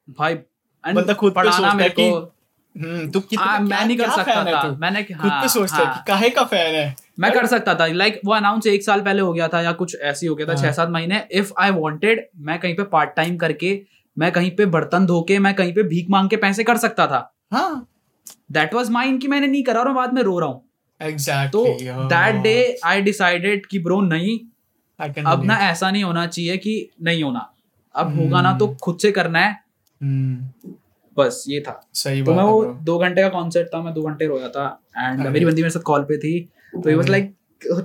भाई 0.10 0.36
बंदा 0.84 1.13
खुद 1.13 1.34
पढ़ाना 1.34 1.73
मेरे 1.73 1.89
को। 1.89 2.34
हम्म, 2.75 3.10
तू 3.12 3.19
कितना 3.19 3.45
हाँ, 3.45 3.60
मैं 3.60 3.86
नहीं 3.86 3.97
कर 3.97 4.10
सकता 4.10 4.43
था। 4.45 4.71
मैंने 4.80 5.03
खुद 5.03 5.32
हाँ, 5.32 5.41
पे 5.41 5.47
सोचता 5.47 5.77
है 5.77 5.86
हाँ। 5.86 5.93
कि 5.93 6.03
काहे 6.08 6.30
का 6.30 6.43
फ़ैन 6.43 6.75
है? 6.75 6.95
मैं 7.19 7.32
कर 7.32 7.45
सकता 7.45 7.73
था। 7.75 7.86
लाइक 7.86 8.19
वो 8.25 8.34
अनाउंस 8.34 8.67
एक 8.67 8.84
साल 8.84 9.01
पहले 9.01 9.21
हो 9.21 9.34
गया 9.34 9.47
था 9.47 9.62
या 9.62 9.71
कुछ 9.71 9.95
ऐसी 10.01 10.27
हो 10.27 10.36
गया 10.36 10.47
था 10.47 10.53
हाँ। 10.53 10.62
छह 10.62 10.71
सात 10.71 10.89
महीने। 10.89 11.21
इफ़ 11.32 11.51
आई 11.60 11.71
वांटेड 11.71 12.27
मैं 12.38 12.60
कहीं 12.60 12.75
पे 12.75 12.84
पार्ट 12.84 13.15
टाइम 13.15 13.38
करके 13.38 13.82
मैं 14.17 14.32
कहीं 14.32 14.51
पे 14.51 14.65
बर्तन 14.67 15.06
धो 15.06 15.21
के 15.21 15.39
मैं 15.39 15.53
कहीं 15.56 15.73
पे 15.73 15.84
भीख 15.84 16.10
मांग 16.10 16.30
के 16.30 16.38
पैसे 16.38 16.63
कर 16.63 16.77
सकता 16.77 17.08
था। 17.08 17.19
हाँ। 17.53 17.88
दैट 18.51 18.73
वाज 18.73 18.89
माइन 18.89 19.17
कि 19.17 19.27
मैंने 19.27 19.47
नहीं 19.47 19.63
करा 19.63 19.80
और 19.80 19.91
बाद 19.93 20.13
में 20.13 20.21
रो 20.21 20.38
रहा 20.39 20.49
हूँ। 20.49 20.63
तो 21.01 21.06
exactly 21.06 21.86
that 22.08 22.36
day 22.43 22.80
I 22.86 23.01
decided 23.01 23.65
कि 23.65 23.80
ब्रो 23.80 24.01
नहीं। 24.01 24.38
अब 25.25 25.43
ना 25.45 25.58
ऐसा 25.62 25.91
नहीं 25.91 26.03
होना 26.03 26.25
चाहिए 26.27 26.58
कि 26.58 26.89
नहीं 27.03 27.23
होना। 27.23 27.51
अब 27.95 28.15
होगा 28.15 28.41
ना 28.41 28.58
तो। 28.58 28.67
खुद 28.84 28.97
से 29.01 29.12
करना 29.12 29.39
है। 29.39 29.56
बस 31.17 31.43
ये 31.49 31.60
था। 31.60 31.80
सही 31.93 32.23
तो 32.23 32.34
मैं 32.34 32.43
वो 32.43 32.63
दो 32.86 32.97
घंटे 32.97 33.21
का 33.21 33.30
कॉन्सर्ट 33.30 33.67
था 33.67 33.82
मैं 33.82 33.93
दो 33.93 34.01
घंटे 34.01 34.25
रोया 34.27 34.49
था। 34.49 34.65
एंड 34.97 35.27
मेरी 35.27 35.45
बंदी 35.45 35.62
मेरे 35.62 35.71
साथ 35.71 35.82
कॉल 35.86 36.03
पे 36.03 36.17
थी। 36.17 36.39
तो 36.73 36.89
ही 36.89 36.95
वाज 36.95 37.10
लाइक 37.10 37.34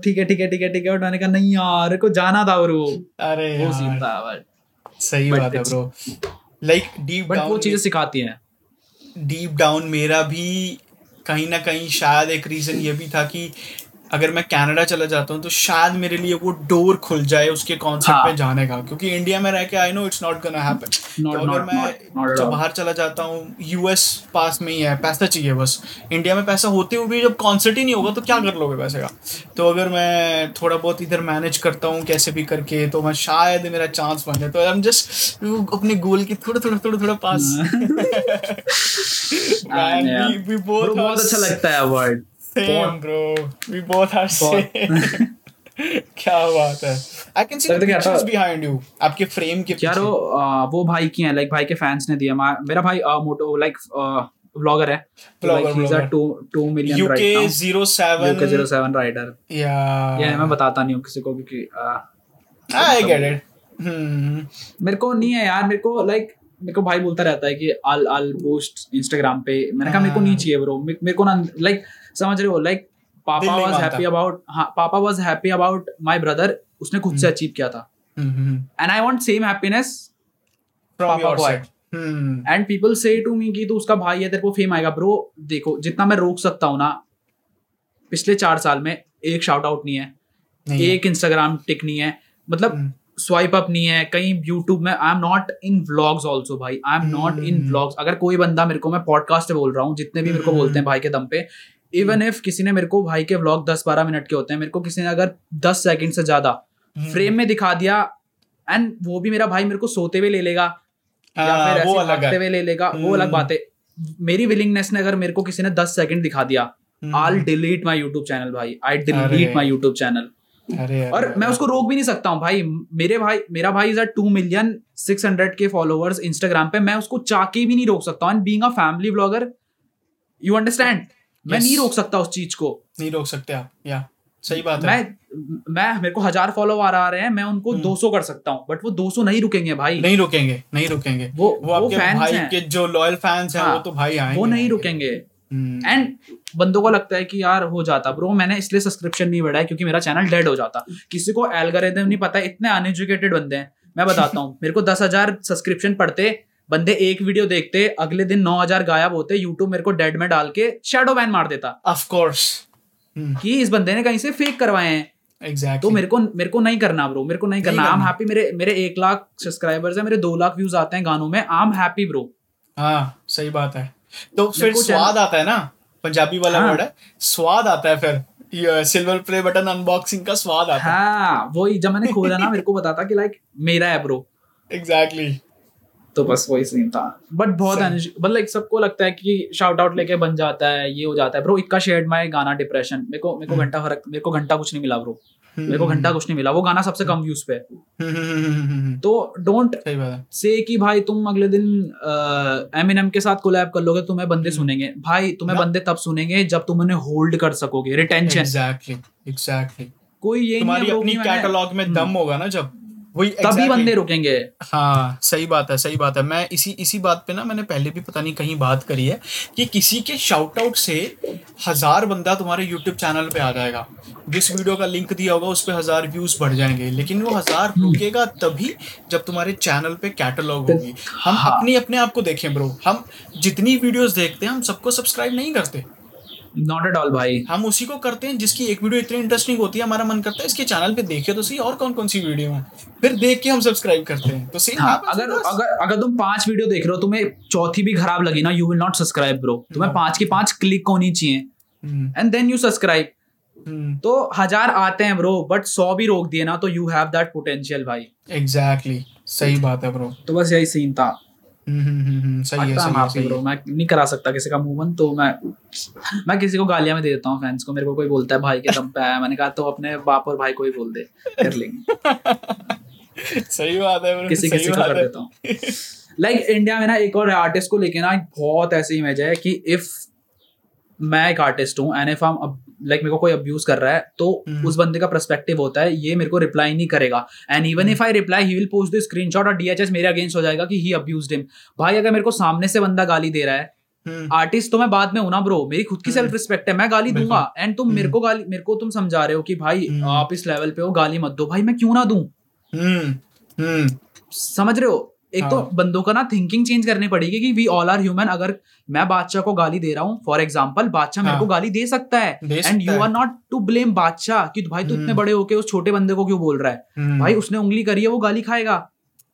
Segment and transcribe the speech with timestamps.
[0.05, 2.45] ठीक है ठीक है ठीक है ठीक है। और मैंने कहा नहीं यार को जाना
[2.45, 2.85] था ब्रो
[3.21, 4.45] अरे वो सीन था बट
[5.03, 5.93] सही but बात है ब्रो
[6.65, 8.41] लाइक डीप बट वो चीज़ें सिखाती हैं।
[9.19, 10.79] डीप डाउन मेरा भी
[11.27, 13.51] कहीं ना कहीं शायद एक रीजन ये भी था कि
[14.13, 17.77] अगर मैं कनाडा चला जाता हूँ तो शायद मेरे लिए वो डोर खुल जाए उसके
[17.77, 20.63] कॉन्सेप्ट हाँ। पे जाने का क्योंकि इंडिया में रह के I know it's not gonna
[20.63, 24.81] happen तो अगर not- मैं not- not बाहर चला जाता हूँ यूएस पास में ही
[24.81, 28.11] है पैसा चाहिए बस। इंडिया में पैसा होते हुए भी जब कॉन्सर्ट ही नहीं होगा
[28.11, 29.11] तो क्या कर लोगे पैसे का?
[29.57, 33.63] तो अगर मैं थोड़ा बहुत इधर मैनेज करता हूँ कैसे भी करके तो मैं शायद
[33.63, 35.09] मेरा चांस बन जाए। तो आई एम जस्ट
[35.73, 37.41] अपने गोल के थोड़ा थोड़ा थोड़ा थोड़ा पास।
[39.73, 42.25] Are बहुत अच्छा लगता है word
[42.57, 43.21] same, bro.
[43.75, 44.99] We both are same.
[46.19, 46.95] क्या बात है?
[47.37, 47.81] I can see the?
[47.81, 50.11] Pictures behind you आपके फ्रेम के यार वो
[50.73, 53.79] वो भाई की हैं लाइक भाई के फैंस ने दिया। मेरा भाई मोटो लाइक
[54.57, 54.97] व्लॉगर है
[55.45, 56.11] ही। Is a vlogger.
[56.57, 59.77] 2 million UK 07 UK 07 rider या
[60.21, 61.69] ये मैं बताता नहीं हूँ किसी को क्योंकि
[62.69, 63.43] आई गेट इट
[63.87, 64.47] हम्म
[64.85, 67.73] मेरे को नहीं है यार मेरे को लाइक मेरे को भाई बोलता रहता है कि
[67.87, 71.35] आल आल पोस्ट इंस्टाग्राम पे। मैंने कहा मेरे को नहीं चाहिए ब्रो मेरे को ना
[71.61, 71.83] लाइक
[72.15, 72.59] समझ रहे हो?
[72.59, 72.89] लाइक
[73.27, 77.53] पापा वाज हैप्पी अबाउट हाँ पापा was happy about my brother उसने खुद से अचीव
[77.57, 80.11] किया था। हम्म and I want same happiness
[81.01, 81.63] है।
[81.95, 84.91] हम्म। And people say to me कि तू उसका भाई है तेरे को फेम आएगा।
[84.91, 86.89] ब्रो देखो जितना मैं रोक सकता हूँ ना
[88.13, 90.15] पिछले चार साल में एक शाउट आउट नहीं है।
[90.67, 94.93] नहीं एक इंस्टाग्राम टिक नहीं है। मतलब हम्म। स्वाइप अप नहीं है। कहीं यूट्यूब में
[94.93, 97.69] I am not in vlogs also भाई। I am not in hmm.
[97.69, 100.51] Vlogs अगर कोई बंदा मेरे को मैं पॉडकास्ट बोल रहा हूँ जितने भी मेरे को
[100.51, 101.47] हम्म। बोलते हैं भाई के दम पे
[101.95, 104.59] इवन इफ़ किसी ने मेरे को भाई के व्लॉग दस बारह मिनट के होते हैं
[104.61, 106.53] मेरे को किसी ने अगर दस सेकंड से ज़्यादा।
[106.97, 108.01] फ्रेम में दिखा दिया
[108.69, 110.65] एंड वो भी मेरा भाई मेरे को सोते हुए ले लेगा
[111.37, 113.59] या हाँ, फिर वो अलग हुए ले लेगा वो अलग हम्म। बात। है
[114.21, 116.63] मेरी विलिंगनेस ने अगर मेरे को किसी ने दस सेकंड दिखा दिया।
[117.03, 120.29] I delete my YouTube channel भाई। I delete my YouTube channel
[120.69, 122.63] अरे और अरे। मैं उसको रोक भी नहीं सकता हूँ भाई।
[122.95, 127.19] मेरे भाई मेरा भाई is two million six hundred के फॉलोअर्स इंस्टाग्राम पे मैं उसको
[127.19, 129.49] चाके भी नहीं रोक सकता and being a family blogger
[130.43, 131.07] you understand
[131.47, 131.67] मैं Yes.
[131.67, 132.69] नहीं रोक सकता उस चीज़ को।
[133.01, 134.05] नहीं रोक सकते आप या
[134.45, 137.73] सही बात मैं, है। मैं मैं मेरे को हज़ार फॉलोवर आ रहे हैं मैं उनको
[137.73, 141.31] हम्म। 200 कर सकता हूँ बट वो 200 नहीं रुकेंगे भाई। नहीं रुकेंगे नहीं रुकेंगे।
[141.37, 143.93] वो वो वो आपके फैंस भाई हैं। के जो लॉयल फैंस हैं हाँ, वो तो
[143.93, 145.11] भाई आएँगे वो नहीं। रुकेंगे।
[145.53, 146.17] हम्म, एंड
[146.57, 149.85] बंदों को लगता है कि यार हो जाता। ब्रो मैंने इसलिए सब्सक्रिप्शन नहीं बढ़ाया क्योंकि
[149.85, 154.07] मेरा चैनल डेड हो जाता। किसी को एल्गोरिथम नहीं पता इतने अनएजुकेटेड बंदे हैं। मैं
[154.07, 156.29] बताता हूँ मेरे को दस हज़ार सब्सक्रिप्शन पड़ते
[156.73, 160.29] बंदे एक वीडियो देखते अगले दिन नौ हज़ार गायब होते यूट्यूब मेरे को डेड में
[160.29, 162.45] डाल के शेडो बैन मार देता। ऑफ़ कोर्स
[163.17, 165.11] कि इस बंदे ने कहीं से फेक करवाए हैं।
[165.43, 168.03] एग्जैक्टली तो मेरे को मेरे को नहीं करना ब्रो मेरे को नहीं करना। आई एम।
[168.03, 171.39] हैप्पी मेरे मेरे एक लाख सब्सक्राइबर्स है मेरे दो लाख व्यूज़ आते हैं गानों में।
[171.41, 172.29] आई एम हैप्पी ब्रो
[172.77, 173.85] हाँ सही बात है।
[174.37, 175.59] तो फिर स्वाद आता है ना?
[176.05, 180.71] पंजाबी वाला वर्ड हाँ। है। स्वाद आता है फिर। सिल्वर प्ले बटन अनबॉक्सिंग का स्वाद
[180.71, 183.87] आता है। हाँ वही जब मैंने खोला ना मेरे को बता था कि लाइक मेरा
[183.89, 184.27] है ब्रो
[184.71, 185.31] एग्जैक्टली
[186.17, 189.97] तो बस वही सीन था। बट बहुत मतलब लाइक सबको लगता है कि शाउट आउट
[189.97, 193.19] लेके बन जाता है ये हो जाता है। ब्रो इक्का शेयर्ड माय गाना डिप्रेशन मेरे
[193.19, 195.21] को मेरे को हम्म। घंटा फ़र्क मेरे को घंटा कुछ नहीं मिला ब्रो
[195.57, 197.59] मेरे को घंटा कुछ नहीं मिला। वो गाना सबसे कम व्यूज़ पे।
[199.01, 199.77] तो डोंट
[200.33, 201.65] से कि भाई तुम अगले दिन
[202.77, 206.45] एमिनम के साथ कोलैब कर लोगे तुम्हें बंदे हम्म। सुनेंगे। भाई तुम्हें बंदे तब सुनेंगे
[206.47, 208.97] जब तुम उन्हें होल्ड कर सकोगे। रिटेंशन एग्जैक्टली
[209.29, 209.91] एग्जैक्टली
[210.23, 212.71] कोई ये नहीं तुम्हारी अपनी कैटलॉग में दम होगा ना जब।
[213.15, 213.69] वही तभी.
[213.69, 217.45] बंदे रुकेंगे। हाँ सही बात है सही बात है। मैं इसी इसी बात पे ना
[217.45, 219.21] मैंने पहले भी पता नहीं कहीं बात करी है
[219.57, 220.95] कि किसी के शाउट आउट से
[221.67, 223.87] हज़ार बंदा तुम्हारे यूट्यूब चैनल पे आ जाएगा।
[224.29, 227.69] जिस वीडियो का लिंक दिया होगा उस पर हज़ार व्यूज़ बढ़ जाएँगे। लेकिन वो हज़ार
[227.69, 228.75] हम्म। रुकेगा तभी
[229.11, 233.05] जब तुम्हारे चैनल पे कैटलॉग होगी। हम हाँ। अपनी अपने आप को देखें ब्रो हम
[233.39, 235.85] जितनी वीडियोस देखते हैं हम सबको सब्सक्राइब नहीं करते।
[236.59, 239.79] नॉट एट ऑल भाई हम उसी को करते हैं जिसकी एक वीडियो इतनी इंटरेस्टिंग होती
[239.79, 242.21] है हमारा मन करता है इसके चैनल पे देखे तो सही और कौन कौन सी
[242.21, 242.65] वीडियो है?
[243.01, 246.49] फिर देख के हम सब्सक्राइब करते हैं। तो सेम हाँ, अगर अगर अगर तुम पाँच
[246.49, 249.57] वीडियो देख रहे हो तुम्हें चौथी भी खराब लगी ना you will not subscribe bro
[249.75, 251.39] तुम्हें हाँ। पाँच की पाँच क्लिक होनी चाहिए।
[252.19, 253.13] एंड देन यू सब्सक्राइब
[254.05, 257.33] तो हज़ार आते हैं ब्रो बट सौ भी रोक दिए ना तो यू हैव दैट
[257.35, 261.11] पोटेंशियल भाई एग्जैक्टली सही बात है ब्रो तो बस यही सीन था।
[261.69, 265.35] हम्म, सही है सही है सही मैं नहीं करा सकता किसी का मूवमेंट तो मैं
[266.29, 268.41] मैं किसी को गालियाँ में दे देता हूँ फैंस को। मेरे को कोई बोलता है
[268.41, 270.93] भाई के दम पे आया मैंने कहा तो अपने बाप और भाई को ही बोल
[270.93, 271.03] दे
[271.43, 271.95] कर लेंगे।
[273.41, 275.31] सही बात है किसी किसी को कर देता हूँ।
[276.21, 279.51] लाइक इंडिया में ना एक और आर्टिस्ट को लेके ना बहुत ऐसी इमेज है कि
[279.51, 280.12] इफ़
[281.01, 284.07] मैं एक आर्टिस्ट हूँ एंड इफ़ हम लाइक मेरे को कोई अब्यूज कर रहा है
[284.19, 287.67] तो हम्म। उस बंदे का पर्सपेक्टिव होता है ये मेरे को रिप्लाई नहीं करेगा। And
[287.67, 290.65] even if I reply he will post the screenshot और डीएचएस मेरे अगेंस्ट हो जाएगा
[290.65, 291.45] कि ही अब्यूज्ड हिम
[291.79, 293.71] भाई अगर मेरे को सामने से बंदा गाली दे रहा है
[294.07, 296.69] हम्म, आर्टिस्ट तो मैं बाद में हूँ ना ब्रो मेरी खुद की हम्म। सेल्फ रिस्पेक्ट
[296.69, 299.43] है मैं गाली दूँगा। एंड तुम मेरे को गाली मेरे को तुम समझा रहे हो
[299.43, 302.05] कि भाई हम्म। आप इस लेवल पे हो गाली मत दो। भाई मैं क्यों ना
[302.05, 302.21] दूँ?
[302.73, 303.15] हम्म,
[303.59, 303.89] हम्म,
[304.33, 305.12] समझ रहे हो?
[305.35, 308.27] एक तो हाँ। बंदों का ना थिंकिंग चेंज करनी पड़ेगी कि वी ऑल आर ह्यूमन
[308.29, 308.55] अगर
[308.89, 311.87] मैं बादशाह को गाली दे रहा हूँ फॉर एग्ज़ाम्पल बादशाह मेरे हाँ। को गाली दे
[311.87, 315.33] सकता है and you are not to blame Badshah कि भाई तू इतने हम्म। बड़े
[315.33, 316.85] होके उस छोटे बंदे को क्यों बोल रहा है?
[316.99, 318.77] हम्म, भाई उसने उंगली करी है वो गाली खाएगा।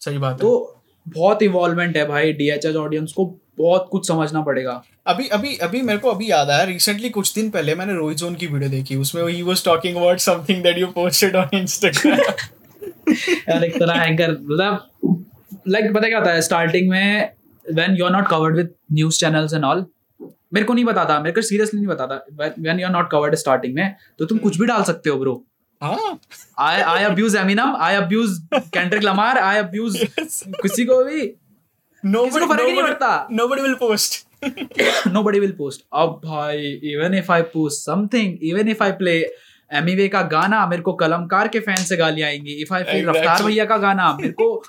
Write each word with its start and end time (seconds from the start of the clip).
सही 0.03 0.19
बात 0.19 0.33
है। 0.33 0.39
तो 0.39 0.81
बहुत 1.07 1.43
इवॉल्वमेंट 1.43 1.97
है 1.97 2.07
भाई 2.09 2.33
डीएचएस 2.33 2.77
ऑडियंस 2.77 3.13
को 3.13 3.25
बहुत 3.59 3.89
कुछ 3.91 4.07
समझना 4.09 4.41
पड़ेगा। 4.43 4.83
अभी 5.07 5.29
अभी 5.29 5.57
अभी 5.59 5.81
मेरे 5.83 5.99
को 5.99 6.11
अभी 6.11 6.31
याद 6.31 6.51
आया 6.51 6.65
रिसेंटली 6.65 7.11
कुछ 7.11 7.35
दिन 7.35 7.49
पहले 7.51 7.75
मैंने 7.75 7.95
रोहित 7.95 8.19
जोन 8.19 8.35
की 8.35 8.47
वीडियो 8.47 8.71
देखी 8.71 8.97
उसमें 8.97 9.23
he 9.25 9.41
was 9.43 9.65
talking 9.65 9.97
about 9.97 10.19
something 10.21 10.63
that 10.63 10.79
you 10.79 10.87
posted 10.93 11.37
on 11.37 11.57
Instagram 11.57 12.19
यार 13.49 13.65
एक 13.65 13.79
तरह 13.79 13.95
हैंकर 13.95 14.33
मतलब 14.33 15.25
लाइक 15.69 15.93
पता 15.95 16.09
क्या 16.09 16.19
होता 16.19 16.33
है? 16.33 16.41
स्टार्टिंग 16.43 16.91
में 16.91 17.31
when 17.67 17.97
you 17.97 18.05
are 18.05 18.13
not 18.13 18.29
covered 18.29 18.57
with 18.57 18.75
news 18.93 19.19
channels 19.21 19.55
and 19.55 19.65
all 19.65 19.85
मेरे 20.55 20.67
को 20.67 20.75
नहीं 20.75 20.85
था 20.87 21.19
मेरे 21.21 21.33
को 21.33 21.43
सीरियसली 21.43 21.81
नहीं 21.81 21.89
पता 21.89 22.07
था। 22.07 22.25
When 22.59 22.81
you 22.81 22.87
are 22.87 22.93
not 22.93 23.11
covered 23.11 23.35
starting 23.35 23.75
में 23.75 23.95
तो 24.19 24.25
तुम 24.27 24.39
कुछ 24.39 24.59
भी 24.61 24.67
डाल 24.67 24.83
सकते 24.83 25.11
हो 25.11 25.19
ब्रो 25.19 25.43
हाँ। 25.83 26.19
I 26.59 26.81
I 26.83 27.05
abuse 27.05 27.37
Eminem 27.37 27.75
I 27.81 27.95
abuse 27.95 28.39
Kendrick 28.55 29.03
Lamar 29.03 29.39
I 29.39 29.59
abuse 29.59 29.99
किसी 30.19 30.85
को 30.85 31.03
भी। 31.05 31.27
को 32.05 32.47
फ़र्क 32.47 32.61
नहीं 32.61 32.83
पड़ता। 32.83 33.29
nobody 33.31 33.63
will 33.63 33.77
post 33.79 34.17
nobody 35.15 35.39
will 35.45 35.55
post 35.61 35.81
अब 35.93 36.21
भाई 36.25 36.67
even 36.93 37.15
if 37.15 37.33
I 37.33 37.43
post 37.55 37.85
something 37.87 38.39
even 38.43 38.69
if 38.69 38.83
I 38.85 38.93
play 39.01 39.15
Emiway 39.71 40.09
का 40.09 40.23
गाना 40.33 40.67
मेरे 40.67 40.83
को 40.83 40.93
कलमकार 41.01 41.49
के 41.49 41.61
फ़ैन 41.61 41.85
से 41.85 41.97
गालियाँ 41.97 42.29
आएँगी। 42.29 42.53
If 42.63 42.75
I 42.75 42.83
Exactly. 42.83 43.09
रफ्तार 43.09 43.43
भैया 43.43 43.65
का 43.65 43.77
गाना 43.79 44.13
मेरे 44.21 44.33
को 44.33 44.63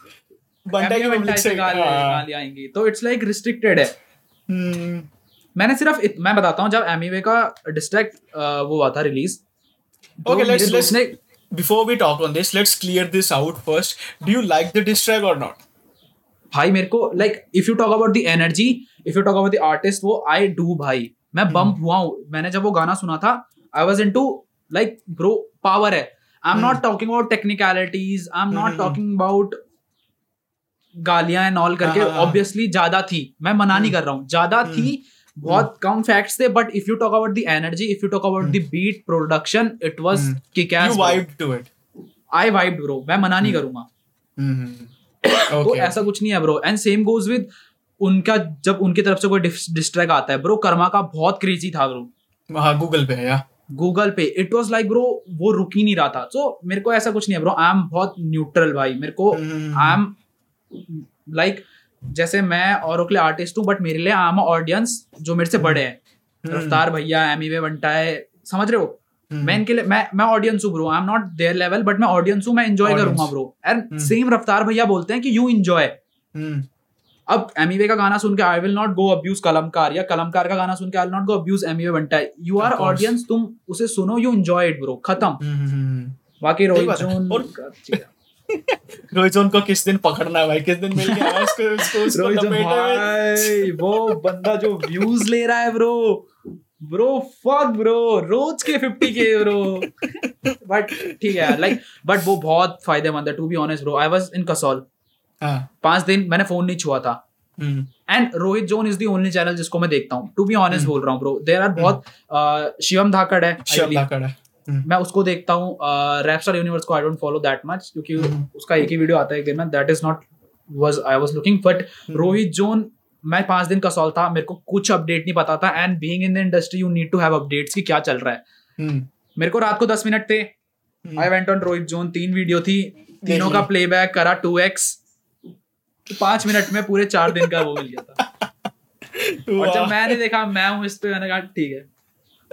बंटा 0.72 0.98
की 0.98 1.10
पब्लिक 1.10 1.38
से 1.38 1.56
गाली 1.56 1.82
हाँ। 1.82 2.26
आएँगी। 2.36 2.68
तो 2.68 2.88
इट्स 2.88 3.04
लाइक 3.04 3.24
रिस्ट्रिक्टेड 3.24 3.80
है। 3.80 3.86
हम्म, 4.50 5.02
मैंने 5.58 5.76
सिर्फ़ 5.76 6.00
इत, 6.00 6.16
मैं 6.20 6.36
बताता 6.36 6.64
हूँ 6.64 6.72
जब 6.72 6.86
एमीवे 6.90 7.22
का 7.22 7.54
डिस्ट्रैक्ट 7.70 8.16
वो 8.38 8.76
हुआ 8.76 8.90
था 8.90 9.02
release 9.02 9.40
Okay, 10.30 10.46
let's- 10.48 10.72
let's- 10.74 10.98
before 11.52 11.82
we 11.88 11.96
talk 12.02 12.22
on 12.26 12.34
this, 12.36 12.50
let's 12.56 12.74
clear 12.84 13.04
this 13.16 13.30
out 13.38 13.58
first. 13.68 13.96
Do 14.26 14.34
you 14.36 14.42
like 14.52 14.68
the 14.76 14.84
diss 14.88 15.02
track 15.06 15.26
or 15.30 15.34
not? 15.42 15.66
भाई 16.54 16.72
मेरे 16.72 16.88
को 16.88 17.12
like 17.16 17.46
if 17.56 17.66
you 17.70 17.74
talk 17.76 17.92
about 17.92 18.14
the 18.14 18.18
energy 18.18 18.68
if 19.08 19.16
you 19.18 19.22
talk 19.22 19.36
about 19.36 19.52
the 19.52 19.58
artist 19.64 20.02
वो 20.04 20.26
I 20.30 20.48
do 20.48 20.76
भाई। 20.76 21.12
मैं 21.36 21.52
bump 21.54 21.76
हुआ 21.80 21.98
हूँ। 21.98 22.26
मैंने 22.30 22.52
जब 22.52 22.64
वो 22.64 22.72
गाना 22.72 22.94
सुना 22.94 23.18
था 23.18 23.50
I 23.76 23.86
was 23.86 24.02
into 24.12 24.48
like 24.74 24.98
bro 25.10 25.52
power 25.64 25.94
है। 25.94 26.12
I 26.46 26.54
am 26.54 26.60
not 26.60 26.82
talking 26.84 27.10
about 27.10 27.30
technicalities 27.30 28.30
I 28.36 28.48
am 28.48 28.54
not 28.54 28.78
talking 28.78 29.16
about 29.16 29.56
गालियाँ 31.04 31.46
एंड 31.48 31.58
ऑल 31.58 31.76
करके 31.76 32.00
हाँ, 32.00 32.10
हाँ, 32.10 32.18
हाँ। 32.18 32.26
ऑब्वियसली 32.26 32.68
ज़्यादा 32.68 33.02
थी। 33.12 33.22
मैं 33.42 33.54
मना 33.54 33.78
नहीं 33.80 33.92
कर 33.92 34.04
रहा 34.04 34.14
हूँ। 34.16 34.28
ज़्यादा 34.28 34.64
थी 34.66 35.02
बहुत 35.38 35.78
कम 35.82 36.02
फैक्ट्स 36.04 36.40
थे 36.40 36.48
but 36.50 36.76
if 36.76 36.90
you 36.90 36.96
talk 36.96 37.14
about 37.14 37.34
the 37.34 37.44
energy 37.50 37.86
if 37.92 38.00
you 38.04 38.10
talk 38.10 38.26
about 38.26 38.46
the 38.48 38.64
beat 38.72 39.04
production 39.06 39.72
it 39.84 40.00
was 40.02 40.28
kick 40.56 40.74
You 40.74 40.98
vibed 40.98 41.36
to 41.42 41.52
it. 41.54 41.70
I 42.34 42.50
vibe 42.50 42.74
bro 42.82 43.04
मैं 43.08 43.18
मना 43.18 43.40
नहीं 43.40 43.54
करूँगा. 43.54 43.88
तो 45.64 45.76
ऐसा 45.78 46.02
कुछ 46.02 46.22
नहीं 46.22 46.32
है 46.34 46.40
bro 46.40 46.62
and 46.66 46.78
same 46.78 47.04
goes 47.04 47.30
with 47.30 47.48
उनका 48.02 48.36
जब 48.66 48.80
उनकी 48.82 49.02
तरफ़ 49.02 49.20
से 49.20 49.28
कोई 49.28 49.40
डिस्ट्रैक 49.40 50.12
आता 50.12 50.34
है 50.34 50.42
ब्रो 50.42 50.56
कर्मा 50.66 50.88
का 50.90 51.02
बहुत 51.16 51.40
क्रेजी 51.42 51.72
था 51.72 51.88
ब्रो 51.88 52.60
हाँ 52.60 52.78
गूगल 52.80 53.06
पे 53.06 53.14
या। 53.24 53.42
गूगल 53.80 54.10
पे। 54.12 54.24
इट 54.42 54.54
वाज 54.54 54.72
लाइक 54.72 54.88
ब्रो 54.90 55.02
वो 55.40 55.52
रुक 55.52 55.76
ही 55.76 55.84
नहीं 55.84 55.96
रहा 55.96 56.08
था। 56.10 56.24
सो 56.34 56.40
so, 56.40 56.68
मेरे 56.68 56.82
को 56.82 56.94
ऐसा 56.94 57.12
कुछ 57.12 57.28
नहीं 57.30 57.38
है 57.38 57.42
ब्रो 57.42 57.56
आई 57.60 57.72
एम 57.72 57.82
बहुत 57.90 58.14
न्यूट्रल 58.20 58.72
भाई. 58.74 58.94
मेरे 58.94 59.12
को 59.12 59.32
hmm, 59.32 59.78
I 59.80 59.94
am 59.94 60.06
like 60.72 61.56
like, 61.56 61.66
जैसे 62.04 62.42
मैं 62.42 62.74
और 62.74 63.04
के 63.04 63.14
लिए 63.14 63.22
आर्टिस्ट 63.24 63.58
हूँ 63.58 63.66
बट 63.66 63.82
मेरे 63.82 63.98
लिए 63.98 64.14
आई 64.14 64.30
एम 64.30 64.40
ऑडियंस 64.40 65.08
जो 65.22 65.36
मेरे 65.36 65.50
से 65.50 65.58
बड़े 65.58 65.82
हैं। 65.82 66.00
हम्म। 66.44 66.58
रफ्तार 66.58 66.90
भैया 66.90 67.32
एमी 67.32 67.50
वे 67.50 67.62
बंटा 67.62 67.90
है 67.90 68.28
समझ 68.46 68.70
रहे 68.72 68.82
हो? 68.82 68.96
मैं 69.32 69.56
इनके 69.56 69.74
लिए 69.74 69.84
मैं 69.84 70.08
मैं 70.16 70.26
ऑडियंस 70.26 70.66
हूँ 70.66 70.72
bro 70.74 70.90
I 70.90 71.00
am 71.00 71.06
not 71.06 71.22
there 71.38 71.56
level 71.56 71.84
but 71.84 72.00
मैं 72.00 72.08
ऑडियंस 72.08 72.48
हूँ 72.48 72.56
मैं 72.56 72.66
एंजॉय 72.66 72.96
करूँगा 72.96 73.26
ब्रो 73.26 73.56
एंड 73.66 73.98
सेम 74.00 74.34
रफ्तार 74.34 74.64
भैया 74.64 74.86
बोलते 74.86 75.14
हैं 75.14 75.22
कि 75.22 75.38
यू 75.38 75.50
एंजॉय 75.50 75.86
हम्म, 75.86 76.64
अब 77.28 77.48
एमीवे 77.58 77.88
का 77.88 77.96
गाना 77.96 78.18
सुन 78.18 78.36
के 78.38 78.44
I 78.44 78.60
will 78.60 78.74
not 78.76 78.94
go 78.96 79.08
abuse 79.10 79.40
Kalamkaar 79.40 79.94
या 79.94 80.04
कलमकार 80.04 80.48
का 80.48 80.56
गाना 80.56 80.76
सुन 80.76 80.90
के 80.92 80.98
I 80.98 81.06
will 81.06 81.16
not 81.16 81.26
go 81.26 81.34
abuse 81.34 81.64
Emiway 81.68 81.92
बनता 81.92 82.18
है 82.18 82.32
यू 82.40 82.60
आर 82.60 82.72
ऑडियंस 82.72 83.26
तुम 83.30 83.48
उसे 83.70 83.88
सुनो 83.88 84.18
यू 84.18 84.34
एंजॉय 84.34 84.70
इट 84.70 84.80
ब्रो 84.82 84.96
खत्म। 84.96 85.28
हम्म, 85.28 86.12
बाकी 86.42 86.68
रोहित। 86.68 86.90
जोन 86.92 87.28
रोहित 88.52 89.34
जोन 89.34 89.50
को 89.50 89.62
किस 89.62 89.86
दिन 89.86 89.98
पकड़ना 90.04 90.40
है 90.40 90.48
भाई? 90.48 90.60
किस 90.62 90.78
दिन 90.78 90.96
मिल 90.98 91.14
गया 91.14 91.32
उसको 91.44 91.64
उसको 91.76 92.00
उसको 92.00 92.22
रोहित 92.24 92.40
जोन 92.40 92.52
भाई 92.52 93.72
वो 93.82 94.08
बंदा 94.26 94.56
जो 94.56 94.74
व्यूज़ 94.88 95.30
ले 95.32 95.46
रहा 95.46 95.60
है 95.60 95.72
ब्रो 95.74 95.94
ब्रो 96.92 97.08
फक 97.46 97.74
ब्रो 97.78 98.20
रोज 98.20 98.64
के 98.64 98.78
50 98.78 99.12
के 99.14 99.38
ब्रो 99.38 99.64
बट 100.68 100.92
ठीक 101.22 101.36
है 101.36 101.58
लाइक 101.60 101.80
बट 102.06 102.20
वो 102.26 102.36
बहुत 102.38 102.78
फ़ायदेमंद 102.86 103.28
है 103.28 103.34
to 103.36 103.48
be 103.48 103.56
honest 103.56 103.84
bro 103.84 103.98
I 103.98 104.08
was 104.08 104.30
in 104.36 104.44
Kasol 104.44 104.86
हाँ। 105.42 105.58
पाँच 105.84 106.04
दिन 106.04 106.26
मैंने 106.30 106.44
फ़ोन 106.44 106.66
नहीं 106.66 106.78
छुआ 106.78 107.00
था। 107.00 107.12
हम्म, 107.58 107.86
and 108.10 108.32
Rohit 108.36 108.66
zone 108.66 108.88
is 108.88 108.98
the 109.00 109.04
only 109.10 109.32
channel 109.32 109.56
जिसको 109.56 109.80
मैं 109.80 109.90
देखता 109.90 110.16
हूँ। 110.16 110.30
टू 110.38 110.46
बी 110.46 110.56
ऑनेस्ट 110.56 110.86
बोल 110.88 111.02
रहा 111.02 111.12
हूँ 111.12 111.20
ब्रो 111.20 111.40
देर 111.44 111.62
आर 111.62 111.70
बहुत 111.70 112.04
शिवम 112.84 113.12
धाकड़ 113.12 113.44
है 113.46 113.58
I 113.58 113.66
शिव 113.68 113.84
believe. 113.84 114.00
धाकड़ 114.00 114.24
है। 114.24 114.28
हम्म, 114.28 114.49
मैं 114.70 114.98
उसको 114.98 115.24
देखता 115.24 115.54
हूँ 115.54 115.78
रैपस्टार 116.26 116.56
यूनिवर्स 116.56 116.86
को 116.86 116.94
I 116.94 117.02
don't 117.02 117.18
follow 117.20 117.40
that 117.40 117.62
much 117.66 117.90
क्योंकि 117.94 118.16
उसका 118.56 118.76
एक 118.76 118.90
ही 118.90 118.98
वीडियो 118.98 119.18
आता 119.18 119.34
है 119.34 119.40
एक 119.40 119.46
दिन 119.46 119.58
में। 119.58 119.70
That 119.70 119.90
is 119.90 120.06
not 120.06 120.24
was 120.70 121.00
I 121.08 121.18
was 121.18 121.34
looking 121.36 121.60
but 121.66 121.86
Rohit 122.10 122.52
zone 122.52 122.90
मैं 123.24 123.46
पाँच 123.48 123.68
दिन 123.68 123.80
का 123.80 123.90
सॉल्व 123.90 124.14
था 124.18 124.30
मेरे 124.30 124.46
को 124.46 124.56
कुछ 124.68 124.92
अपडेट 124.92 125.26
नहीं 125.26 125.34
पता 125.34 125.58
था 125.58 125.70
and 125.84 125.98
being 126.00 126.24
in 126.24 126.34
the 126.34 126.38
industry 126.38 126.80
you 126.80 126.90
need 126.90 127.12
to 127.12 127.18
have 127.18 127.36
updates 127.36 127.74
कि 127.74 127.82
क्या 127.82 128.00
चल 128.00 128.18
रहा 128.18 128.34
है। 128.34 128.44
हम्म, 128.78 129.08
मेरे 129.38 129.52
को 129.52 129.60
रात 129.60 129.80
को 129.80 129.86
दस 129.86 130.06
मिनट 130.06 130.30
थे। 130.30 130.42
I 131.06 131.30
went 131.30 131.50
on 131.50 131.60
Rohit 131.60 131.84
zone 131.88 132.10
तीन 132.12 132.34
वीडियो 132.34 132.62
थी। 132.62 132.82
तीनों 133.26 133.50
का 133.52 133.62
प्लेबैक 133.62 134.14
करा 134.14 134.34
टू 134.34 134.58
एक्स 134.60 134.96
पाँच 136.08 136.48
मिनट 136.48 136.72
में 136.74 136.84
पूरे 136.84 137.06
चार 137.06 137.32
दिन 137.32 137.48
का 137.48 137.62
वो 137.62 137.76
मिल 137.76 137.88
गया 137.88 138.04
था। 138.04 138.26
और 139.60 139.74
जब। 139.74 139.90
मैंने 139.90 140.16
देखा 140.16 140.46
मैं 140.46 140.70
हूँ 140.70 140.86
इस 140.86 140.98
पे 140.98 141.10
मैंने 141.10 141.28
कहा 141.28 141.40
ठीक 141.40 141.72
है। 141.72 141.86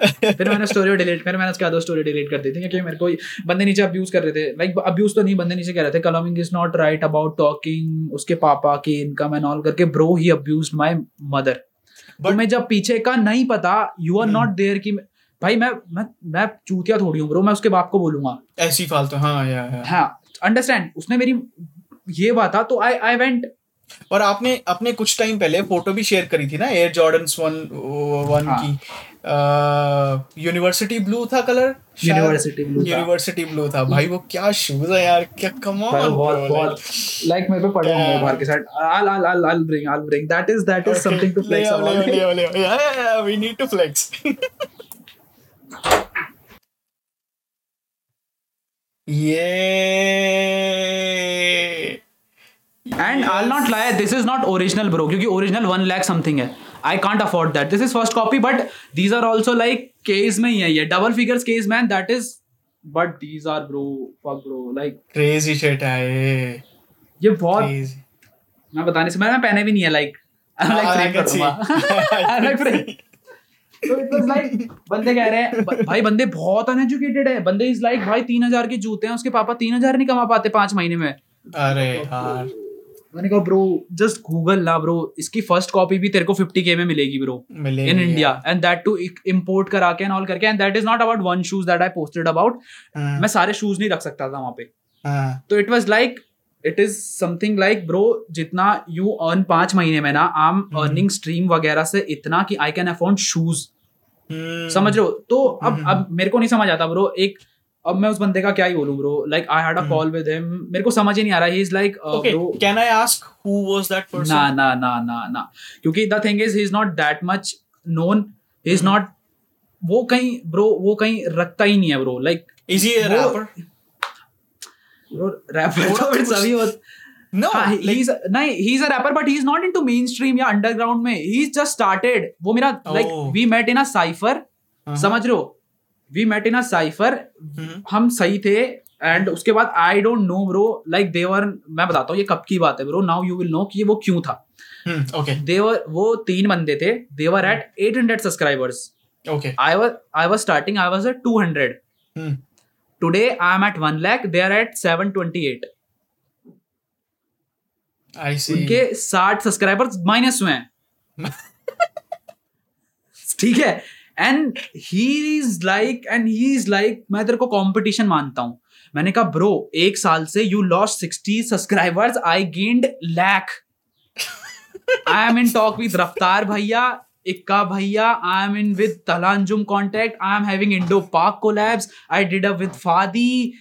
फिर 0.01 0.49
मैंने 0.49 0.67
स्टोरी 0.67 0.97
डिलीट 0.97 1.23
फिर 1.25 1.37
मैंने 1.37 1.51
उसके 1.51 1.65
बाद 1.65 1.79
स्टोरी 1.81 2.03
डिलीट 2.03 2.31
कर 2.31 2.39
दी 2.39 2.51
थी 2.51 2.61
क्योंकि 2.61 2.81
मेरे 2.81 2.97
को 2.97 3.09
बंदे 3.47 3.65
नीचे 3.65 3.83
अब्यूज 3.83 4.11
कर 4.11 4.23
रहे 4.23 4.33
थे। 4.33 4.51
लाइक 4.53 4.79
अब्यूज 4.87 5.15
तो 5.15 5.23
नहीं 5.23 5.35
बंदे 5.35 5.55
नीचे 5.55 5.73
कह 5.73 5.83
रहे 5.83 5.91
थे 5.91 6.01
कलमिंग 6.01 6.39
is 6.39 6.51
not 6.53 6.77
right 6.77 7.05
about 7.05 7.37
talking 7.39 8.13
उसके 8.13 8.35
पापा 8.35 8.77
की 8.77 9.01
इनकम 9.03 9.35
एंड 9.37 9.45
ऑल 9.45 9.63
करके 9.63 9.85
bro 9.85 10.15
he 10.17 10.31
abuse 10.31 10.71
my 10.75 10.99
mother 11.23 11.61
But- 12.21 12.31
तुम्हें 12.31 12.49
जब 12.49 12.67
पीछे 12.69 12.99
का 12.99 13.15
नहीं 13.17 13.45
पता 13.47 13.95
यू 14.01 14.19
आर 14.19 14.27
नॉट 14.27 14.49
देयर 14.49 14.79
कि 14.79 14.93
भाई 15.43 15.57
मैं 15.57 15.71
मैं 15.91 16.05
मैं 16.25 16.49
चूतिया 16.67 16.99
थोड़ी 16.99 17.21
हूँ 17.21 17.29
ब्रो 17.29 17.43
मैं 17.43 17.53
उसके 17.53 17.69
बाप 17.69 17.89
को 17.93 17.99
बोलूँगा। 17.99 18.39
ऐसी 18.59 18.87
फालतू 18.87 19.17
हाँ 19.17 19.47
या 19.47 19.65
या। 19.65 19.83
हाँ 19.87 20.21
अंडरस्टैंड 20.43 20.91
उसने 20.97 21.17
मेरी 21.17 21.35
ये 22.11 22.33
बात 22.33 22.55
था 22.55 22.63
तो 22.63 22.81
आई 22.81 22.95
आई 22.95 23.17
वेंट 23.17 23.47
और 24.13 24.23
आपने 24.23 24.61
अपने 24.69 24.93
कुछ 24.93 25.19
टाइम 25.19 25.39
पहले 25.39 25.63
फ़ोटो 25.63 25.93
भी 25.93 26.03
शेयर 26.03 26.25
करी 26.27 26.47
थी 26.49 26.59
ना 26.59 26.67
एयर 26.69 26.93
जॉर्डन्स 26.93 27.39
वन 27.41 27.53
वन 28.29 28.47
हाँ। 28.47 28.59
की। 28.63 28.79
यूनिवर्सिटी 30.39 30.99
ब्लू 31.07 31.25
था 31.27 31.41
colour 31.47 31.75
university 32.05 32.65
blue 32.65 32.85
university 32.87 33.45
blue 33.45 33.69
था। 33.69 33.83
भाई 33.85 34.07
वो 34.07 34.19
क्या 34.31 34.51
शूज़ 34.61 34.93
है 34.93 35.03
यार 35.05 35.25
क्या 35.39 35.51
कमाल 35.65 36.09
बहुत 36.09 36.49
बहुत 36.51 36.81
लाइक 37.27 37.47
मेरे 37.51 37.63
पे 37.63 37.71
पड़े 37.75 37.93
होंगे 37.93 38.19
बाहर 38.23 38.37
के 38.37 38.45
side 38.45 38.65
all 38.83 39.09
all 39.09 39.25
all 39.27 39.45
all 39.51 39.65
bring 39.67 39.89
all 39.93 40.01
bring 40.11 40.29
that 40.29 40.51
is 40.51 40.65
that 40.67 40.89
is 40.89 40.99
something 40.99 41.35
to 41.35 41.43
flex 41.43 41.71
on 41.73 41.83
okay 41.89 42.17
या 42.63 43.19
वी 43.21 43.37
नीड 43.37 43.57
टू 43.57 43.67
फ्लेक्स 43.67 44.11
ये 49.09 49.47
and 52.87 53.25
I 53.25 53.41
will 53.41 53.49
not 53.49 53.69
lie 53.71 53.93
this 53.93 54.13
is 54.13 54.27
not 54.27 54.45
original 54.55 54.89
bro 54.91 55.09
क्योंकि 55.09 55.27
original 55.27 55.67
1 55.69 55.87
lakh 55.87 56.03
something 56.05 56.41
है। 56.41 56.51
I 56.87 56.99
can't 57.05 57.23
afford 57.23 57.53
that 57.53 57.71
this 57.71 57.83
is 57.83 57.93
first 57.93 58.15
copy 58.15 58.39
but 58.41 58.61
these 58.97 59.15
are 59.15 59.25
also 59.25 59.55
like 59.55 59.91
case 60.07 60.39
में 60.39 60.51
ही 60.51 60.61
है 60.61 60.85
double 60.89 61.13
figures 61.15 61.45
case 61.45 61.67
man 61.69 61.87
that 61.89 62.11
is 62.11 62.35
but 62.85 63.15
these 63.17 63.47
are 63.47 63.61
bro 63.63 63.87
fuck 64.27 64.43
bro 64.47 64.73
like 64.77 65.01
crazy 65.15 65.55
shit 65.55 65.83
है 65.83 66.53
ये 67.21 67.31
बहुत 67.31 67.65
मैं 68.73 68.85
बताने 68.85 69.11
से 69.11 69.19
मैंने 69.19 69.39
पहने 69.39 69.63
भी 69.65 69.73
नहीं 69.73 69.83
है 69.83 69.91
लाइक 69.91 70.17
आई 70.59 70.69
लाइक 70.69 70.87
फ्रेम 70.89 71.13
करूँगा। 71.15 71.49
आई 72.27 72.41
लाइक 72.41 72.57
फ्रेम 72.59 72.79
तो 73.83 74.19
बंदे 74.91 75.15
कह 75.15 75.27
रहे 75.27 75.41
हैं 75.43 75.65
भाई 75.65 76.01
बंदे 76.03 76.27
बहुत 76.27 76.71
अनएजुकेटेड 76.71 77.29
है। 77.29 77.41
बंदे 77.45 77.67
इज़ 77.71 77.83
लाइक 77.83 78.01
भाई 78.05 78.23
तीन 78.23 78.45
हज़ार 78.45 78.67
के 78.67 78.77
जूते 78.85 79.07
हैं 79.07 79.15
उसके 79.15 79.31
पापा 79.31 79.55
तीन 79.55 79.75
हज़ार 79.75 79.97
नहीं 79.97 80.07
कमा 80.07 80.25
पाते 80.27 80.49
पाँच 80.51 80.75
महीने 80.75 80.97
में। 80.97 81.09
अरे 81.09 81.85
यार। 81.89 82.49
मैंने 83.15 83.29
कहा 83.29 83.39
ब्रो 83.41 83.87
जस्ट 83.93 84.21
गूगल 84.21 84.63
ला 84.65 84.79
ब्रो 84.79 85.15
इसकी 85.19 85.41
फ़र्स्ट 85.41 85.71
कॉपी 85.71 85.99
भी 85.99 86.09
तेरे 86.09 86.25
को 86.25 86.35
50 86.35 86.63
के 86.65 86.77
में 86.77 86.85
मिलेगी 86.85 87.19
bro 87.19 87.45
in 87.51 88.01
India 88.01 88.43
and 88.47 88.61
that 88.63 88.83
too 88.85 88.97
import 89.27 89.69
करा 89.69 89.93
के 89.93 90.05
एंड 90.05 90.13
ऑल 90.13 90.27
करके 90.27 90.47
and 90.47 90.59
that 90.59 90.77
is 90.77 90.87
not 90.87 91.03
about 91.03 91.21
one 91.23 91.43
shoes 91.43 91.67
that 91.67 91.83
I 91.83 91.89
posted 91.89 92.29
about 92.29 92.59
मैं 92.97 93.29
सारे 93.29 93.53
शूज़ 93.53 93.79
नहीं 93.79 93.91
रख 93.91 94.01
सकता 94.01 94.29
था 94.29 94.39
वहाँ 94.39 94.55
पे। 94.57 94.71
हाँ, 95.05 95.45
तो 95.51 95.59
it 95.59 95.71
was 95.71 95.89
like 95.89 96.21
it 96.65 96.81
is 96.81 96.99
something 96.99 97.59
like 97.59 97.87
bro 97.87 98.27
जितना 98.31 98.85
यू 98.91 99.11
अर्न 99.29 99.43
पाँच 99.43 99.75
महीने 99.75 100.01
में 100.01 100.13
ना 100.13 100.33
आई 100.37 100.51
एम 100.51 100.63
अर्निंग 100.79 101.11
स्ट्रीम 101.11 101.49
वगैरह 101.49 101.85
से 101.85 102.07
इतना 102.11 102.43
कि 102.43 102.57
I 102.57 102.73
can 102.73 102.87
afford 102.87 103.19
shoes 103.19 103.67
hmm, 104.31 104.69
समझ 104.69 104.97
रहे 104.97 105.05
हो? 105.07 105.11
तो 105.31 105.45
अब 105.45 105.85
अब 105.89 106.07
मेरे 106.11 106.31
को 106.31 106.39
नहीं 106.39 106.49
समझ 106.49 106.69
आता 106.69 106.87
ब्रो 106.87 107.15
एक 107.19 107.39
अब 107.87 107.97
मैं 107.97 108.09
उस 108.09 108.19
बंदे 108.19 108.43
का 108.43 108.51
क्या 108.51 108.67
ही 108.67 108.75
बोलूँ 108.75 108.97
bro 108.97 109.25
like 109.29 109.47
I 109.51 109.63
had 109.63 109.79
a 109.79 109.89
call 109.89 110.11
with 110.11 110.29
him 110.29 110.45
मेरे 110.71 110.83
को 110.85 110.91
समझ 110.91 111.17
ही 111.17 111.23
नहीं 111.23 111.33
आ 111.33 111.39
रहा 111.39 111.49
he 111.49 111.61
is 111.61 111.75
like 111.75 111.97
bro 112.07 112.53
can 112.63 112.79
I 112.79 112.87
ask 112.95 113.27
who 113.45 113.61
was 113.69 113.91
that 113.93 114.09
person? 114.15 114.29
ना 114.29 114.49
ना 114.51 114.75
ना 114.75 115.01
ना 115.01 115.27
ना. 115.31 115.51
क्योंकि 115.83 116.07
the 116.07 116.21
thing 116.25 116.43
is 116.43 116.57
he 116.57 116.63
is 116.63 116.73
not 116.73 116.87
that 116.87 117.21
much 117.25 117.55
known 117.87 118.25
he 118.67 118.73
is 118.73 118.85
not 118.85 119.09
वो 119.85 120.03
कहीं 120.05 120.41
ब्रो 120.47 120.65
वो 120.81 120.95
कहीं 120.95 121.25
रखता 121.29 121.65
ही 121.65 121.77
नहीं 121.77 121.91
है 121.91 121.99
ब्रो 121.99 122.19
लाइक 122.19 122.47
he 122.71 122.79
a 122.79 123.09
वो- 123.09 123.19
rapper? 123.19 123.47
ब्रो 125.11 125.29
रैपर 125.29 125.89
तो 125.89 126.11
कुछ- 126.11 126.33
सभी 126.33 126.51
होत 126.53 126.81
no 127.35 127.53
हाँ, 127.55 127.77
like 127.77 127.97
he's 127.97 128.11
नहीं 128.31 128.51
he 128.51 128.75
is 128.75 128.85
a 128.85 128.89
rapper 128.89 129.13
but 129.13 129.29
he 129.29 129.35
is 129.37 129.45
not 129.45 129.65
into 129.65 129.81
main 129.81 130.39
या 130.39 130.47
अंडरग्राउंड 130.47 131.03
में. 131.03 131.15
ही 131.15 131.43
इज़ 131.43 131.51
जस्ट 131.51 131.73
स्टार्टेड 131.73 132.33
वो 132.43 132.53
मेरा 132.53 132.71
like 132.89 133.07
Oh. 133.07 133.33
We 133.33 133.47
met 133.47 133.69
in 133.69 133.77
a 133.77 133.85
cypher 133.85 134.43
हाँ। 134.87 134.97
समझ 134.97 135.27
रहे 135.27 135.37
हो? 135.37 135.53
We 136.11 136.25
met 136.25 136.47
in 136.47 136.55
a 136.55 136.61
cypher 136.63 137.15
hmm, 137.59 137.83
हम 137.91 138.09
सही 138.17 138.39
थे 138.45 138.57
एंड 139.03 139.29
उसके 139.29 139.53
बाद 139.53 139.73
I 139.77 140.01
don't 140.01 140.21
know 140.21 140.47
bro 140.49 140.65
like 140.89 141.11
they were 141.13 141.45
मैं 141.71 141.87
बताता 141.89 142.13
हूँ 142.13 142.19
ये 142.19 142.27
कब 142.31 142.43
की 142.49 142.59
बात 142.59 142.81
है 142.81 142.87
bro 142.87 143.01
now 143.05 143.25
you 143.25 143.37
will 143.37 143.49
know 143.51 143.65
कि 143.73 143.83
वो 143.85 143.95
क्यों 144.05 144.21
था। 144.21 144.43
हम्म, 144.87 145.05
okay 145.21 145.37
देवर 145.47 145.85
वो 145.89 146.15
तीन 146.27 146.49
बंदे 146.49 146.77
थे 146.83 146.93
they were 147.17 147.45
at 147.45 147.73
800 147.87 148.19
subscribers 148.23 148.83
okay 149.25 149.53
I 149.61 149.75
was 149.75 149.93
I 150.17 150.27
was 150.27 150.41
starting 150.41 150.79
I 150.79 150.89
was 150.91 151.07
at 151.07 151.23
200 151.27 151.69
hmm, 152.17 152.37
today 153.03 153.29
I 153.31 153.55
am 153.55 153.65
at 153.65 153.79
1 153.81 153.99
lakh 154.03 154.27
they 154.27 154.41
are 154.41 154.53
at 154.53 154.77
728 154.85 155.67
I 158.15 158.31
see 158.43 158.55
उनके 158.55 158.79
60 158.95 159.43
सब्सक्राइबर्स 159.45 159.97
माइनस 160.07 160.39
हुए 160.43 160.53
हैं। 160.53 160.71
ठीक 163.39 163.59
है? 163.59 163.73
And 164.19 164.59
he 164.77 165.39
is 165.39 165.59
like 165.65 166.07
and 166.11 166.29
he 166.29 166.55
is 166.55 166.71
like 166.71 167.05
मैं 167.13 167.25
तेरे 167.27 167.39
को 167.39 167.47
competition 167.47 168.07
मानता 168.07 168.43
हूँ। 168.43 168.61
मैंने 168.95 169.13
कहा 169.13 169.25
ब्रो 169.31 169.71
एक 169.75 169.99
साल 169.99 170.25
से 170.27 170.43
you 170.43 170.63
lost 170.63 171.01
sixty 171.01 171.43
subscribers 171.43 172.17
I 172.25 172.45
gained 172.45 172.87
lakh 173.05 173.51
I 175.09 175.29
am 175.29 175.39
in 175.39 175.51
talk 175.51 175.79
with 175.79 175.97
Raftaar 175.97 176.45
भैया 176.45 177.01
इक्का 177.27 177.63
भैया 177.65 178.11
I 178.25 178.45
am 178.45 178.57
in 178.57 178.75
with 178.75 178.91
Talha Anjum 179.07 179.63
contact 179.65 180.19
I 180.23 180.37
am 180.37 180.45
having 180.45 180.73
Indo 180.73 181.01
Pak 181.13 181.39
collabs 181.43 181.91
I 182.11 182.25
did 182.25 182.47
up 182.47 182.59
with 182.59 182.71
Fadi 182.71 183.53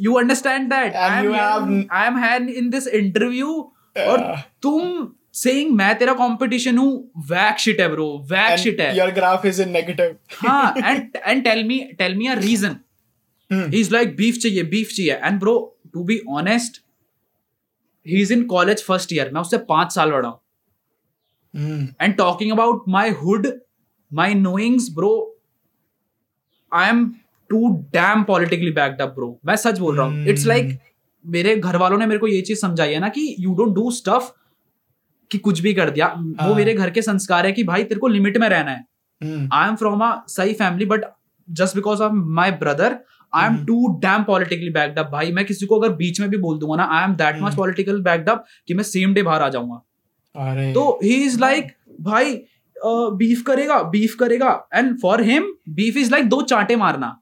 you 0.00 0.14
understand 0.14 0.68
that 0.72 0.96
I 0.96 1.24
am 1.24 1.84
I 1.92 2.06
am 2.06 2.18
Hahn 2.18 2.48
in 2.48 2.70
this 2.70 2.86
interview 2.86 3.72
और 3.98 4.26
तुम 4.62 5.08
saying 5.36 5.70
मैं 5.76 5.94
तेरा 5.98 6.12
competition 6.14 6.78
हूँ 6.78 6.90
wack 7.30 7.58
shit 7.60 7.80
है 7.80 7.88
bro 7.88 8.06
wack 8.30 8.50
And 8.50 8.60
shit 8.60 8.80
है 8.80 8.94
your 8.96 9.08
graph 9.16 9.44
is 9.50 9.58
in 9.64 9.72
negative. 9.76 10.14
हाँ 10.36 10.74
and 10.78 11.16
and 11.16 11.44
tell 11.44 11.64
me 11.64 11.78
tell 11.98 12.14
me 12.16 12.26
a 12.26 12.34
reason 12.40 12.76
Hmm. 13.50 13.66
He 13.72 13.80
is 13.80 13.92
like 13.92 14.14
beef 14.16 14.36
चाहिए 14.42 14.62
beef 14.70 14.88
चाहिए 14.94 15.12
and 15.14 15.38
bro 15.40 15.52
to 15.92 16.02
be 16.04 16.18
honest 16.36 16.80
he 18.06 18.20
is 18.22 18.32
in 18.32 18.42
college 18.46 18.82
first 18.84 19.12
year 19.12 19.30
मैं 19.34 19.40
उससे 19.40 19.58
पाँच 19.68 19.92
साल 19.94 20.10
बड़ा 20.10 20.28
हूँ 20.28 20.40
Hmm. 21.54 21.84
and 22.04 22.16
talking 22.16 22.50
about 22.54 22.88
my 22.94 23.04
hood 23.20 23.46
my 24.10 24.26
knowings 24.40 24.88
bro 24.96 25.12
i 26.72 26.82
am 26.88 26.98
too 27.50 27.68
damn 27.92 28.24
politically 28.30 28.72
backed 28.80 29.00
up 29.04 29.14
bro 29.14 29.28
मैं 29.46 29.56
सच 29.58 29.78
बोल 29.78 29.96
रहा 29.96 30.06
हूँ 30.06 30.26
इट्स 30.28 30.40
Hmm. 30.40 30.48
लाइक 30.48 30.78
मेरे 31.24 31.54
घर 31.56 31.76
वालों 31.76 31.98
ने 31.98 32.06
मेरे 32.06 32.18
को 32.20 32.26
ये 32.28 32.40
चीज़ 32.42 32.60
समझाई 32.60 32.92
है 32.92 32.98
ना 33.00 33.08
कि 33.10 33.24
यू 33.40 33.54
डोंट 33.54 33.74
डू 33.74 33.90
स्टफ़ 33.90 34.30
कि 35.30 35.38
कुछ 35.38 35.60
भी 35.60 35.72
कर 35.74 35.90
दिया। 35.90 36.06
वो 36.06 36.34
हाँ. 36.40 36.54
मेरे 36.54 36.74
घर 36.74 36.90
के 36.90 37.02
संस्कार 37.02 37.46
है 37.46 37.52
कि 37.52 37.64
भाई 37.64 37.84
तेरे 37.84 38.00
को 38.00 38.08
लिमिट 38.08 38.36
में 38.36 38.48
रहना 38.48 38.70
है. 38.70 38.84
आई 39.20 39.68
एम 39.68 39.76
फ्रॉम 39.76 40.04
अ 40.04 40.10
सही 40.28 40.52
family 40.54 40.86
but 40.86 41.04
just 41.48 41.74
because 41.76 42.02
of 42.02 42.12
my 42.12 42.50
brother 42.54 42.98
I 43.32 43.46
am. 43.46 43.56
Too 43.66 43.86
damn 44.00 44.24
politically 44.24 44.70
backed 44.70 44.98
up 44.98 45.10
भाई 45.12 45.32
मैं 45.32 45.44
किसी 45.44 45.66
को 45.66 45.78
अगर 45.80 45.94
बीच 45.96 46.20
में 46.20 46.28
भी 46.30 46.36
बोल 46.38 46.58
दूँगा 46.58 46.76
ना 46.76 46.84
I 46.92 47.04
am 47.04 47.14
that 47.16 47.40
much. 47.42 47.54
Political 47.56 48.00
backed 48.02 48.28
up 48.30 48.44
कि 48.68 48.74
मैं 48.74 48.84
सेम 48.84 49.14
डे 49.14 49.22
बाहर 49.22 49.42
आ 49.42 49.48
जाऊँगा। 49.48 50.72
तो 50.72 50.98
ही। 51.02 51.14
इज़ 51.16 51.38
लाइक 51.40 51.72
भाई 52.00 52.34
बीफ 52.76 53.42
करेगा 53.42 53.82
बीफ 53.90 54.14
करेगा। 54.20 54.50
And 54.74 54.96
for 55.00 55.22
him 55.24 55.52
beef 55.70 55.96
is 55.96 56.10
like 56.10 56.28
दो 56.28 56.40
चांटे 56.44 56.76
मारना। 56.76 57.16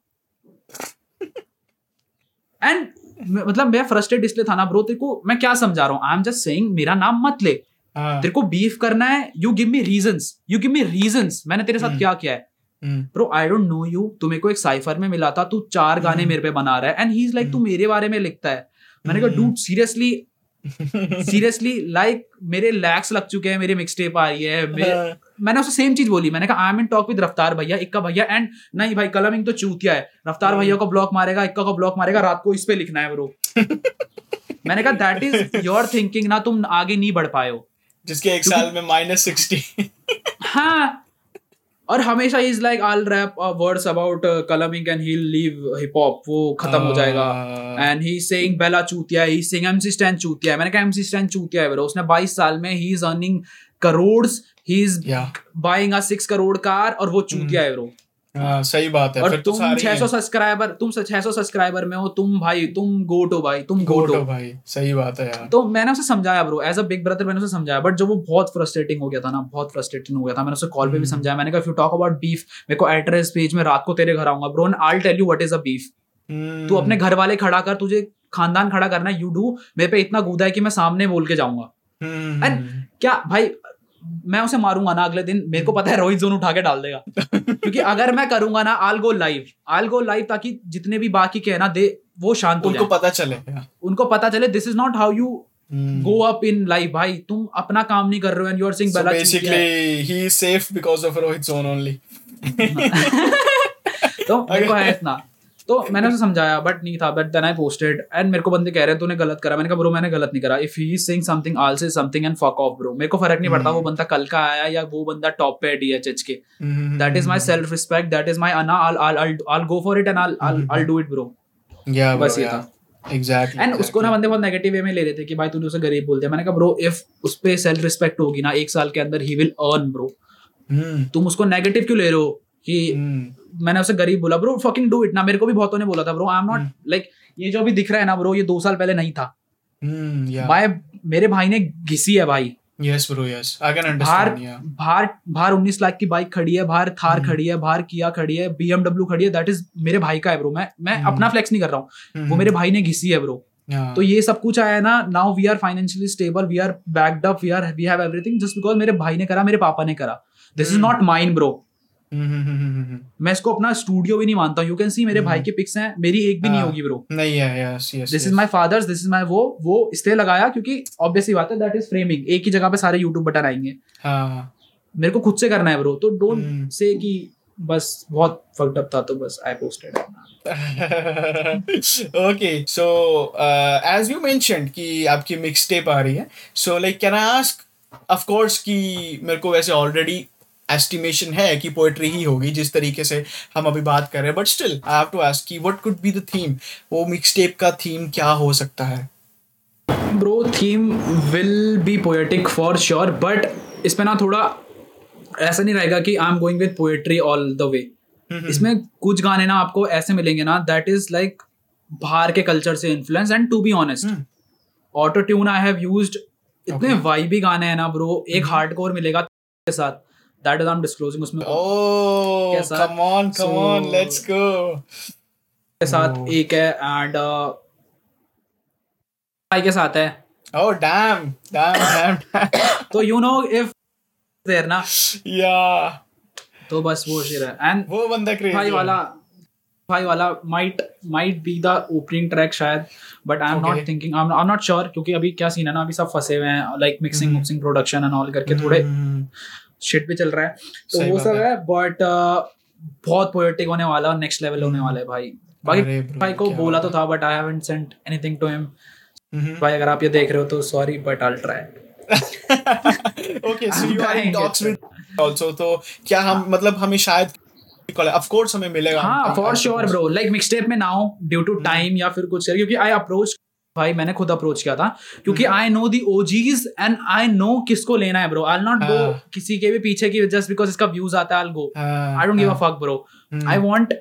एंड 2.63 2.87
मतलब 3.29 3.67
मैं 3.69 3.83
फ्रस्ट्रेट 3.85 4.25
इसलिए 4.25 4.45
था 4.49 4.55
ना 4.55 4.65
ब्रो 4.65 4.83
तेरे 4.83 4.99
को 4.99 5.23
मैं 5.27 5.39
क्या 5.39 5.55
समझा 5.57 5.87
रहा 5.87 5.97
हूँ? 5.97 6.01
आई 6.05 6.17
एम 6.17 6.23
जस्ट 6.23 6.39
सेइंग 6.39 6.75
मेरा 6.75 6.95
नाम 6.97 7.23
मत 7.27 7.43
ले। 7.43 7.53
हाँ. 7.97 8.21
तेरे 8.23 8.33
को 8.33 8.43
बीफ 8.49 8.77
करना 8.81 9.07
है 9.07 9.31
you 9.37 9.53
give 9.53 9.69
me 9.69 9.81
reasons 9.83 10.35
you 10.51 10.59
give 10.59 10.71
me 10.71 10.83
reasons 10.83 11.43
मैंने 11.47 11.65
तेरे 11.65 11.79
साथ 11.79 11.89
हम्म। 11.89 11.99
क्या 11.99 12.13
किया 12.15 12.33
है. 12.33 12.47
Bro 12.83 13.31
I 13.35 13.49
don't 13.49 13.69
know 13.69 13.85
you 13.87 14.07
तू 14.21 14.29
मेरे 14.29 14.41
को 14.41 14.51
एक 14.51 14.59
साइफर 14.59 14.99
में 14.99 15.09
मिला 15.09 15.31
था 15.31 15.45
तू 15.45 15.61
चार 15.73 16.01
गाने 16.01 16.23
हम्म। 16.23 16.29
मेरे 16.29 16.43
पे 16.43 16.51
बना 16.51 16.79
रहा 16.79 16.91
है 16.91 16.97
एंड 17.01 17.13
ही 17.13 17.25
इज़ 17.25 17.35
लाइक 17.35 17.51
तू 17.53 17.59
हम्म। 17.59 17.69
मेरे 17.69 17.87
बारे 17.87 18.09
में 18.09 18.19
लिखता 18.19 18.51
है 18.51 18.69
मैंने 19.05 19.21
कहा। 19.21 19.37
डूड 19.37 19.55
सीरियसली 19.59 20.13
सीरियसली 20.65 21.73
लाइक 21.93 22.27
मेरे 22.43 22.71
लैक्स 22.71 23.13
लग 23.13 23.27
चुके 23.27 23.49
हैं 23.49 23.59
मेरी 23.59 23.75
मिक्स 23.75 23.97
टेप 23.97 24.17
आ 24.19 24.29
रही 24.29 24.45
है 24.45 24.67
मेरे 24.69 24.91
हाँ. 24.91 25.19
मैंने 25.41 25.61
उससे 25.61 25.73
सेम 25.73 25.95
चीज़ 25.95 26.09
बोली 26.11 26.31
मैंने 26.31 26.47
कहा 26.47 26.65
I 26.65 26.73
am 26.73 26.81
in 26.81 26.87
talk 26.87 27.09
with 27.09 27.21
Raftaar 27.21 27.55
भैया 27.55 27.77
इक्का 27.79 28.01
भैया 28.01 28.25
एंड 28.27 28.49
नहीं 28.75 28.95
भाई 28.95 29.09
कलमिंग 29.09 29.45
तो 29.47 29.53
चूतिया 29.55 29.95
है 29.95 30.09
रफ्तार 30.29 30.53
हम्म। 30.53 30.63
भैया 30.63 30.77
को 30.77 30.87
ब्लॉक 30.87 31.11
मारेगा 31.15 31.45
इक्का 31.45 31.63
को 31.63 31.75
ब्लॉक 31.75 31.95
मारेगा 31.99 32.21
रात 32.21 32.41
को 32.45 32.55
इस 32.55 32.65
पे 32.65 32.75
लिखना 32.75 33.01
है 33.01 33.13
ब्रो 33.13 33.33
मैंने 34.67 34.83
कहा 34.83 34.93
दैट 34.93 35.23
इज़ 35.25 35.57
योर 35.65 35.87
थिंकिंग 35.87 36.29
ना 36.29 36.39
तुम 36.41 36.65
आगे 36.73 36.97
नहीं 36.97 37.13
बढ़ 37.13 37.27
पाए 37.27 37.51
हो 37.51 37.69
जिसके 38.07 38.31
एक 38.31 38.45
साल 38.45 38.71
में 38.75 38.83
माइनस 38.83 39.25
सिक्सटी 39.25 39.63
हाँ। 40.43 41.01
और 41.89 42.01
हमेशा 42.01 42.39
is 42.39 42.61
like 42.63 42.81
all 42.81 43.05
rap 43.05 43.35
words 43.57 43.87
about 43.87 44.23
calming 44.49 44.89
and 44.89 45.01
he 45.01 45.17
live 45.17 45.75
hip 45.81 45.93
hop 45.97 46.23
वो 46.29 46.53
खत्म 46.61 46.81
हो 46.83 46.95
जाएगा। 46.95 47.27
एंड 47.81 48.03
ही 48.03 48.19
सेइंग 48.21 48.57
बेला 48.59 48.81
चूतिया 48.83 49.25
ही 49.25 49.43
सेइंग 49.43 49.67
एमसी 49.67 49.91
स्टैन 49.91 50.17
चूतिया 50.17 50.53
है 50.53 50.59
मैंने 50.59 50.71
कहा 50.71 50.83
एमसी 50.83 51.03
स्टैन 51.03 51.27
चूतिया 51.27 51.63
है 51.63 51.71
ब्रो 51.71 51.85
उसने 51.85 52.03
22 52.03 52.37
साल 52.37 52.59
में 52.59 52.71
he 52.71 52.93
is 52.93 53.05
earning 53.05 53.41
crores 53.83 54.41
he 54.69 54.83
is 54.83 55.01
buying 55.59 55.93
a 55.93 56.01
6 56.01 56.27
crore 56.27 56.57
car 56.59 56.93
और 56.93 57.11
वो 57.11 57.21
चूतिया 57.23 57.63
है 57.63 57.73
ब्रो 57.73 57.91
हाँ 58.35 58.63
सही 58.63 58.89
बात 58.89 59.17
है 59.17 59.23
और 59.23 59.31
तो 59.31 59.37
तुम 59.43 59.55
सारे 59.57 59.83
600 59.83 60.07
सब्सक्राइबर 60.09 60.71
तुम 60.81 60.91
600 60.91 61.33
सब्सक्राइबर 61.33 61.85
में 61.85 61.97
हो 61.97 62.09
तुम 62.17 62.39
भाई 62.41 62.67
तुम 62.75 63.05
गोट 63.05 63.33
हो 63.33 63.41
भाई 63.43 63.63
तुम 63.63 63.85
गोट 63.85 64.07
गोटो 64.07 64.19
हो 64.19 64.25
भाई 64.25 64.53
सही 64.67 64.95
बात 64.95 65.21
है 65.21 65.27
यार 65.27 65.49
तो 65.53 65.63
मैंने 65.69 65.93
उसे 65.93 66.03
समझाया 66.03 66.43
bro 66.43 66.61
as 66.63 66.79
a 66.79 66.83
big 66.85 67.05
brother 67.05 67.25
मैंने 67.25 67.41
उसे 67.41 67.49
समझाया 67.49 67.81
बट 67.81 67.97
जब 67.97 68.09
वो 68.09 68.17
बहुत 68.29 68.51
फ्रस्ट्रेटिंग 68.53 69.03
हो 69.03 69.09
गया 69.09 69.21
था 69.21 69.31
ना 69.31 69.41
बहुत 69.53 69.73
फ्रस्ट्रेटिंग 69.73 70.19
हो 70.19 70.25
गया 70.25 70.35
था 70.35 70.45
मैंने 70.45 70.53
उसे 70.53 70.67
कॉल 70.69 70.89
पे 70.89 70.93
भी 70.93 70.99
हम्म। 70.99 71.11
समझाया 71.11 71.37
मैंने 71.37 71.51
कहा 71.51 71.59
if 71.59 71.69
you 71.69 71.75
talk 71.75 71.95
about 71.95 72.19
beef 72.19 72.45
मेरे 72.71 72.79
को 72.79 72.89
एड्रेस 72.89 73.31
पेज 73.31 73.55
में 73.55 73.63
रात 73.65 73.83
को 73.87 73.95
तेरे 73.95 74.15
घर 74.15 74.29
आऊँगा 74.29 74.49
bro 74.49 74.69
I 74.83 74.99
tell 75.01 75.19
you 75.19 75.27
what 75.27 75.43
is 75.43 75.55
a 75.55 75.59
beef. 75.59 75.89
तू 76.69 76.77
अपने 76.77 76.97
घर 76.97 77.15
वाले 77.15 77.37
खड़ा 77.37 77.61
कर 77.61 77.75
तुझे 77.75 78.03
खानदान 78.33 78.71
खड़ा 78.71 78.89
करना 78.89 79.11
यू 79.11 79.31
डू 79.31 79.57
मेरे 79.79 79.91
पे 79.91 80.01
इतना 80.01 80.21
गूदा 80.21 80.45
है 80.45 80.51
कि 80.51 80.61
मैं 80.61 80.71
सामने 80.73 81.07
बोल 81.07 81.27
के 81.27 81.37
जाऊँगा 81.37 81.71
Hmm. 82.01 82.43
And- 82.43 82.63
क्या 83.01 83.13
भाई 83.27 83.47
मैं 84.27 84.41
उसे 84.41 84.57
मारूँगा 84.57 84.95
ना 84.95 85.05
अगले 85.05 85.23
दिन 85.23 85.45
मेरे 85.49 85.65
को 85.65 85.73
पता 85.73 85.91
है 85.91 85.97
रोहित 85.97 86.19
जोन 86.19 86.33
उठा 86.33 86.53
के 86.53 86.63
डाल 86.63 86.83
देगा। 86.83 87.03
क्योंकि 87.19 87.79
अगर 87.79 88.13
मैं 88.13 88.29
करूँगा 88.29 88.63
ना 88.63 88.73
आल 88.73 88.99
गो 88.99 89.13
लाइव 89.13 89.45
आल 89.69 89.89
गो 89.89 90.01
लाइव 90.01 90.27
ताकि 90.29 90.61
जितने 90.67 90.99
भी 90.99 91.09
बाकी 91.09 91.41
के 91.41 91.51
हैं 91.51 91.59
ना 91.59 91.69
दे 91.69 92.01
वो 92.21 92.35
शांत 92.35 92.65
हो 92.65 92.71
उनको 92.71 92.85
पता 92.85 93.09
चले। 93.09 93.37
उनको 93.83 94.05
पता 94.05 94.29
चले 94.29 94.49
this 94.49 94.69
is 94.69 94.77
not 94.77 94.97
how 94.97 95.13
you. 95.13 95.47
Go 95.73 96.21
up 96.21 96.45
in 96.45 96.67
life 96.67 96.91
भाई। 96.91 97.13
तुम 97.29 97.49
अपना 97.55 97.83
काम 97.83 98.09
नहीं 98.09 98.21
कर 98.21 98.35
रहे 98.35 98.45
हो 98.45 98.51
एंड 98.51 98.61
यू 98.61 98.67
आर 98.67 98.73
सिंग 98.73 98.95
बेला 98.95 99.11
basically, 99.11 100.05
he 100.11 100.19
is 100.27 100.37
safe 100.45 100.79
because 100.79 101.05
of 101.11 101.23
Rohit 101.25 101.43
Zone 101.51 101.67
only. 101.67 101.95
तो 104.29 104.47
मेरे 104.51 104.67
को 104.67 104.75
है 104.75 104.91
इतना। 104.91 105.23
तो 105.69 105.85
मैंने 105.93 106.09
उसे 106.09 106.19
समझाया 106.19 106.59
बट 106.61 106.83
नहीं 106.85 106.97
था 106.99 107.11
but 107.11 107.27
then 107.33 107.45
I 107.45 107.53
posted 107.55 108.01
and 108.15 108.31
मेरे 108.31 108.43
को 108.43 108.51
बंदे 108.51 108.71
कह 108.71 108.85
रहे 108.85 108.91
हैं 108.91 108.99
तूने 108.99 109.15
गलत 109.17 109.41
करा 109.43 109.57
मैंने 109.57 109.69
कहा 109.69 109.79
ब्रो 109.79 109.91
मैंने 109.91 110.11
गलत 110.11 110.31
नहीं 110.35 110.43
करा 110.43 110.57
if 110.65 110.75
he 110.81 110.93
is 110.95 111.03
saying 111.03 111.23
something 111.23 111.59
I 111.59 111.77
say 111.77 111.89
something 111.91 112.25
and 112.27 112.37
fuck 112.37 112.61
off 112.61 112.79
bro 112.79 112.93
मेरे 112.95 113.09
को 113.09 113.19
फ़र्क 113.19 113.41
नहीं 113.41 113.51
पड़ता. 113.51 113.71
वो 113.71 113.81
बंदा 113.83 114.05
कल 114.05 114.27
का 114.27 114.45
आया 114.47 114.67
या 114.67 114.83
वो 114.93 115.05
बंदा 115.05 115.29
टॉप 115.39 115.59
पे 115.63 115.69
है 115.69 115.77
डीएचएच 115.77 116.23
के. 116.23 116.33
That 116.99 117.17
is 117.17 117.29
my 117.29 117.41
self 117.41 117.71
respect 117.71 118.11
that 118.11 118.29
is 118.29 118.41
my 118.41 118.53
अना 118.53 118.79
I 118.87 119.15
I 119.15 119.37
I 119.51 119.65
go 119.67 119.81
for 119.85 120.01
it 120.01 120.09
and 120.09 120.19
I 120.19 120.33
Hmm. 120.35 120.67
I 120.73 120.85
do 120.85 121.01
it 121.01 121.09
bro 121.11 121.25
bro, 121.89 122.17
बस 122.21 122.39
ये 122.39 122.47
था 122.47 122.71
Exactly. 123.05 123.61
एंड 123.61 123.75
उसको 123.75 124.01
ना 124.01 124.11
बंदे 124.11 124.29
बहुत 124.29 124.41
नेगेटिव 124.41 124.73
वे 124.73 124.83
में 124.83 124.93
ले 124.93 125.03
रहे 125.03 125.13
थे 125.15 125.25
कि 125.25 125.35
भाई 125.35 125.49
तूने 125.49 125.67
उसे 125.67 125.79
गरीब 125.79 126.07
बोल 126.07 126.21
दिया 126.21 126.31
मैंने 126.31 126.45
कहा 126.45 126.55
ब्रो 126.55 126.77
इफ़ 126.81 127.03
उस 127.25 127.35
पे 127.43 127.57
सेल्फ 127.57 127.83
रिस्पेक्ट 127.85 128.21
होगी 128.21 128.43
ना 128.43 128.51
एक 128.61 128.71
साल 128.71 128.91
के 128.91 129.01
अंदर 129.01 129.23
ही 129.23 129.35
विल 129.37 129.53
अर्न 129.63 129.91
ब्रो. 129.93 130.07
तुम 131.15 131.27
उसको 131.27 131.45
नेगेटिव 131.45 131.85
क्यों 131.85 131.99
ले 131.99 132.05
रहे 132.05 132.13
हो 132.13 132.41
कि 132.67 132.79
Hmm. 132.95 133.63
मैंने 133.63 133.81
उसे 133.81 133.95
गरीब 133.95 134.21
बोला 134.21 134.37
ब्रो 134.39 134.57
फकिंग 134.59 134.91
डू 134.91 135.03
इट 135.05 135.15
ना 135.15 135.23
मेरे 135.23 135.39
को 135.39 135.47
भी 135.47 135.53
बहुतों 135.53 135.79
ने 135.79 135.85
बोला 135.85 136.05
था 136.05 136.13
bro 136.13 136.29
I 136.29 136.39
am 136.39 136.47
not 136.47 136.59
hmm. 136.59 136.91
Like 136.91 137.09
ये 137.39 137.51
जो 137.51 137.61
अभी 137.61 137.73
दिख 137.73 137.91
रहा 137.91 138.01
है 138.01 138.07
ना 138.07 138.17
ब्रो 138.17 138.35
ये 138.35 138.43
दो 138.45 138.59
साल 138.61 138.77
पहले 138.77 138.95
नहीं 138.95 139.13
था 139.13 139.35
Hmm. 139.83 140.49
भाई 140.49 140.67
मेरे 141.07 141.29
भाई 141.29 141.49
ने 141.49 141.59
घिसी 141.61 142.15
है 142.15 142.25
भाई. 142.27 142.55
Yes. 142.81 143.05
I 143.09 143.73
can 143.73 143.85
बाहर 143.89 143.89
understand. 143.89 144.39
Yeah. 144.41 144.59
बाहर 144.77 145.09
बाहर 145.31 145.53
उन्नीस 145.53 145.81
लाख 145.83 145.97
की 145.97 146.07
बाइक 146.07 146.33
खड़ी 146.35 146.55
है 146.55 146.65
बाहर 146.65 146.91
थार 146.93 147.19
हम्म। 147.19 147.29
खड़ी 147.29 147.47
है 147.47 147.57
बाहर 147.59 147.83
किया 147.85 148.11
खड़ी 148.11 148.37
है 148.37 148.49
बीएमडब्ल्यू 148.55 149.05
खड़ी 149.07 149.25
है 149.25 149.31
दैट 149.31 149.49
इज़ 149.49 149.65
मेरे 149.81 149.99
भाई 150.01 150.19
का 150.19 150.31
है 150.31 150.39
ब्रो 150.39 150.51
मैं 150.53 150.69
मैं 150.81 150.95
हम्म। 150.95 151.13
अपना 151.13 151.29
फ्लेक्स 151.29 151.53
नहीं 151.53 151.63
कर 151.63 151.71
रहा 151.71 151.81
हूँ 151.81 151.89
Hmm. 152.17 152.31
वो 152.31 152.37
मेरे 152.37 152.51
भाई 152.53 152.71
ने 152.71 152.83
घिसी 152.83 153.11
है 153.11 153.19
ब्रो 153.19 153.45
Yeah. 153.69 153.95
तो 153.97 154.03
ये 154.03 154.23
सब 154.23 154.41
कुछ 154.41 154.59
आया 154.61 154.81
ना 154.81 155.01
now 155.11 155.35
we 155.35 155.47
are 155.47 155.57
financially 155.57 156.09
stable 156.09 156.47
we 156.47 156.59
are 156.59 156.75
backed 156.95 157.27
up 157.27 157.39
we 157.43 157.51
are 157.51 157.73
we 157.75 157.85
have 157.85 158.03
everything 158.03 158.41
just 158.41 158.57
because 158.57 158.77
मेरे 158.77 158.93
भाई 158.95 159.17
ने 159.17 159.27
करा 159.27 159.45
मेरे 159.45 159.59
पापा 159.59 159.85
ने 159.85 159.95
करा 159.95 160.21
this 160.57 160.67
is 160.67 160.75
hmm. 160.75 160.87
Not 160.87 161.03
mine 161.03 161.35
bro 161.35 161.49
मैं 163.21 163.33
इसको 163.33 163.55
अपना 163.55 163.73
स्टूडियो 163.73 164.19
भी 164.19 164.25
नहीं 164.25 164.35
मानता 164.35 164.63
यू 164.63 164.77
कैन 164.77 164.91
सी 164.91 165.05
मेरे 165.05 165.19
हम्म। 165.19 165.29
भाई 165.29 165.41
के 165.41 165.51
पिक्स 165.51 165.77
हैं। 165.77 165.95
मेरी 165.99 166.21
एक 166.21 166.43
भी 166.43 166.49
नहीं 166.49 166.59
हाँ। 166.59 166.67
होगी 166.67 166.83
ब्रो 166.83 167.07
नहीं 167.13 167.39
है 167.39 167.63
yes 167.63 167.93
yes 167.95 168.11
this 168.11 168.27
is 168.27 168.35
my 168.35 168.47
father's 168.47 168.85
this 168.85 169.01
is 169.01 169.09
my 169.09 169.23
वो 169.23 169.59
वो 169.63 169.91
इसलिए 169.95 170.17
लगाया 170.17 170.49
क्योंकि 170.49 170.85
ऑब्वियसली 171.01 171.35
बात 171.35 171.49
है 171.51 171.59
दैट 171.59 171.77
इज़ 171.77 171.85
फ्रेमिंग 171.85 172.29
एक 172.29 172.45
ही 172.45 172.51
जगह 172.51 172.69
पे 172.69 172.77
सारे 172.77 172.99
यूट्यूब 172.99 173.25
बटन 173.25 173.45
आएँगे। 173.45 173.75
हाँ। 174.03 174.55
मेरे 174.97 175.13
को 175.13 175.21
खुद 175.21 175.37
से 175.37 175.49
करना 175.49 175.71
है 175.71 175.79
ब्रो 175.79 175.95
तो 175.95 176.09
हम्म। 176.09 176.19
डोंट 176.19 176.73
से 176.73 176.95
कि 176.95 177.31
बस 177.61 178.07
बहुत 178.13 178.45
फक्ड 178.59 178.79
अप 178.79 178.91
था 178.95 179.01
तो 179.01 179.15
बस 179.15 179.41
I 179.47 179.55
posted 179.55 179.99
so 182.67 183.29
uh, 183.29 183.81
as 183.85 184.11
you 184.11 184.21
mentioned 184.21 184.71
कि 184.71 185.07
आपकी 185.07 185.37
मिक्स 185.37 185.69
टेप 185.69 185.89
आ 185.89 186.01
रही 186.01 186.15
है। 186.15 186.27
So 186.57 186.69
like 186.69 187.01
can 187.01 187.15
I 187.15 187.41
ask 187.41 187.55
of 188.11 188.19
course 188.31 188.59
कि 188.59 189.21
मेरे 189.23 189.39
को 189.39 189.51
वैसे 189.51 189.73
already 189.73 190.25
estimation 190.69 191.33
है 191.35 191.57
कि 191.57 191.69
पोएट्री 191.71 192.09
ही 192.11 192.23
होगी 192.23 192.51
जिस 192.51 192.73
तरीके 192.73 193.05
से 193.05 193.25
हम 193.57 193.65
अभी 193.65 193.81
बात 193.81 194.11
कर 194.13 194.19
रहे 194.19 194.29
हैं। 194.29 194.35
But 194.35 194.47
still 194.47 194.81
I 194.85 194.99
have 194.99 195.09
to 195.13 195.19
ask 195.19 195.49
कि 195.49 195.59
what 195.59 195.81
could 195.81 196.01
be 196.03 196.13
the 196.13 196.23
theme 196.35 196.57
वो 196.93 197.05
मिक्स 197.07 197.35
टेप 197.37 197.57
का 197.59 197.71
थीम 197.85 198.09
क्या 198.11 198.31
हो 198.33 198.53
सकता 198.53 198.85
है? 198.85 199.09
Bro 199.89 200.45
theme 200.53 200.91
will 201.31 201.79
be 201.85 201.97
poetic 201.99 202.49
for 202.49 202.77
sure 202.79 203.11
but 203.25 203.47
इस 203.87 203.95
पे 203.95 204.05
ना 204.05 204.15
थोड़ा 204.21 204.51
ऐसा 205.41 205.63
नहीं 205.63 205.75
रहेगा 205.75 206.01
कि 206.01 206.17
I 206.17 206.31
am 206.33 206.39
going 206.39 206.59
with 206.59 206.75
poetry 206.79 207.19
all 207.19 207.55
the 207.57 207.63
way 207.73 207.87
इसमें 208.51 208.77
कुछ 209.01 209.23
गाने 209.23 209.47
ना 209.47 209.55
आपको 209.55 209.87
ऐसे 209.89 210.15
मिलेंगे 210.15 210.45
ना 210.45 210.59
दैट 210.69 210.89
इज़ 210.89 211.09
लाइक 211.13 211.43
बाहर 211.93 212.33
के 212.33 212.43
कल्चर 212.43 212.77
से 212.77 212.93
influence 212.93 213.31
and 213.31 213.49
to 213.51 213.61
be 213.63 213.73
honest. 213.73 214.07
Auto 214.95 215.21
tune 215.21 215.49
I 215.49 215.61
have 215.61 215.79
used 215.79 216.17
इतने. 216.67 216.95
वाइबी 216.95 217.41
गाने 217.41 217.67
हैं 217.67 217.77
ना 217.77 217.89
ब्रो 217.89 218.25
एक 218.29 218.47
हार्डकोर 218.47 218.93
मिलेगा 218.93 219.21
के 219.21 219.73
साथ। 219.73 219.93
That 220.45 220.61
is 220.61 220.69
I 220.69 220.75
am 220.75 220.83
disclosing 220.83 221.23
उसमें 221.23 221.43
Oh, 221.43 222.57
कैसा? 222.57 222.77
come 222.79 223.01
on, 223.03 223.31
come 223.39 223.57
on, 223.61 223.85
So- 223.85 223.95
let's 223.95 224.19
go. 224.27 224.43
के 225.81 225.87
साथ 225.87 226.19
Oh. 226.19 226.29
एक 226.33 226.53
है 226.55 226.69
एंड 226.71 227.17
भाई 229.51 229.63
के 229.63 229.73
साथ 229.73 229.97
है 229.97 230.07
Oh, 230.57 230.71
damn, 230.83 231.23
damn, 231.53 231.81
damn, 231.85 232.19
damn. 232.33 232.85
तो 232.93 233.03
यू 233.03 233.19
नो 233.21 233.31
इफ़ 233.53 233.71
देर 234.47 234.67
ना 234.67 234.83
yeah, 234.83 235.91
तो 236.71 236.83
बस 236.83 237.05
वो 237.09 237.23
शेर 237.23 237.45
है 237.45 237.71
एंड 237.71 237.85
वो 237.89 238.07
बंदा 238.09 238.33
crazy. 238.33 238.55
भाई 238.55 238.71
वाला 238.71 238.97
भाई 239.89 240.05
वाला 240.05 240.29
might 240.53 240.83
might 241.15 241.43
be 241.43 241.59
the 241.65 241.73
opening 241.93 242.29
track 242.31 242.55
शायद 242.55 242.85
but 243.27 243.43
I 243.43 243.53
am 243.53 243.59
Okay. 243.59 243.69
Not 243.71 243.89
thinking 243.89 244.15
I 244.17 244.23
am 244.41 244.47
not 244.49 244.61
sure 244.63 244.89
क्योंकि 244.95 245.13
अभी 245.13 245.31
क्या 245.41 245.49
सीन 245.57 245.67
है 245.69 245.75
ना 245.75 245.81
अभी 245.83 245.93
सब 245.93 246.11
फंसे 246.13 246.37
हुए 246.37 246.47
हैं 246.49 246.79
like 246.81 246.99
mixing. 247.03 247.33
Mixing 247.33 247.61
production 247.61 248.05
and 248.05 248.15
all 248.15 248.33
करके 248.33 248.63
थोड़े 248.63 248.81
हम्म, 248.83 249.27
शिट 249.83 250.09
भी 250.09 250.15
चल 250.15 250.31
रहा 250.31 250.45
है 250.45 250.57
तो 250.93 251.03
वो 251.13 251.19
सब 251.19 251.37
है। 251.37 251.57
बट 251.65 251.99
बहुत 253.07 253.33
पोएटिक 253.33 253.69
होने 253.69 253.85
वाला 253.85 254.09
और 254.09 254.19
नेक्स्ट 254.19 254.43
लेवल 254.43 254.63
होने 254.63 254.81
वाला 254.81 255.01
है 255.01 255.07
भाई 255.07 255.33
बाकी 255.65 256.01
भाई 256.19 256.33
को 256.33 256.51
बोला 256.51 256.79
तो 256.79 256.91
था 256.91 257.07
but 257.07 257.25
I 257.25 257.35
haven't 257.35 257.63
sent 257.63 257.95
anything 258.09 258.39
to 258.39 258.47
him. 258.47 258.65
भाई 259.61 259.73
अगर 259.73 259.89
आप 259.89 260.03
ये 260.03 260.09
देख 260.09 260.33
रहे 260.33 260.43
हो 260.43 260.49
तो 260.49 260.63
sorry 260.63 260.99
but 260.99 261.23
I 261.23 261.35
try 261.37 261.63
okay, 263.51 263.69
so 263.71 263.85
I'm 263.85 263.93
you 263.93 264.03
are 264.03 264.17
in 264.17 264.25
trying 264.25 264.35
talks 264.35 264.61
it. 264.61 264.67
with 264.67 265.21
also. 265.21 265.51
तो 265.59 265.83
क्या 266.07 266.21
हम 266.21 266.45
मतलब 266.49 266.77
हमें 266.77 266.97
शायद 266.99 267.29
of 267.91 268.27
course 268.35 268.55
हमें 268.55 268.69
मिलेगा. 268.69 269.01
हाँ 269.01 269.35
for 269.37 269.57
sure 269.57 269.87
bro 269.87 270.09
like 270.09 270.31
mix 270.31 270.51
tape 270.51 270.69
में 270.69 270.77
नाउ 270.77 271.09
ड्यू 271.23 271.43
टू। 271.43 271.55
टाइम 271.55 271.97
या 271.97 272.09
फिर 272.09 272.27
कुछ 272.27 272.51
क्योंकि 272.51 272.75
आई 272.75 272.91
अप्रोच 272.91 273.35
भाई 273.77 273.93
मैंने 273.93 274.13
खुद 274.13 274.31
अप्रोच 274.31 274.63
किया 274.63 274.75
था 274.77 274.89
क्योंकि। 275.25 275.45
I 275.45 275.69
know 275.69 275.89
the 275.89 276.01
OGs 276.09 276.67
and 276.81 276.97
I 277.11 277.27
know 277.29 277.61
किसको 277.69 277.97
लेना 277.97 278.19
है 278.21 278.29
ब्रो 278.31 278.45
आई 278.45 278.59
नॉट 278.61 278.83
गो 278.83 278.97
हाँ। 278.97 279.23
किसी 279.35 279.59
के 279.59 279.71
भी 279.71 279.79
पीछे 279.87 280.11
की 280.11 280.27
जस्ट 280.35 280.49
बिकॉज़ 280.49 280.71
इसका 280.71 280.87
व्यूज़ 280.87 281.17
आता 281.17 281.39
है 281.39 281.45
आई 281.45 281.53
गो 281.53 281.73
हाँ, 281.77 282.21
आई 282.21 282.27
डोंट 282.27 282.39
गिव 282.39 282.51
अ 282.51 282.53
हाँ. 282.53 282.61
Fuck 282.61 282.79
bro. 282.81 283.07
I 283.49 283.59
want 283.59 283.95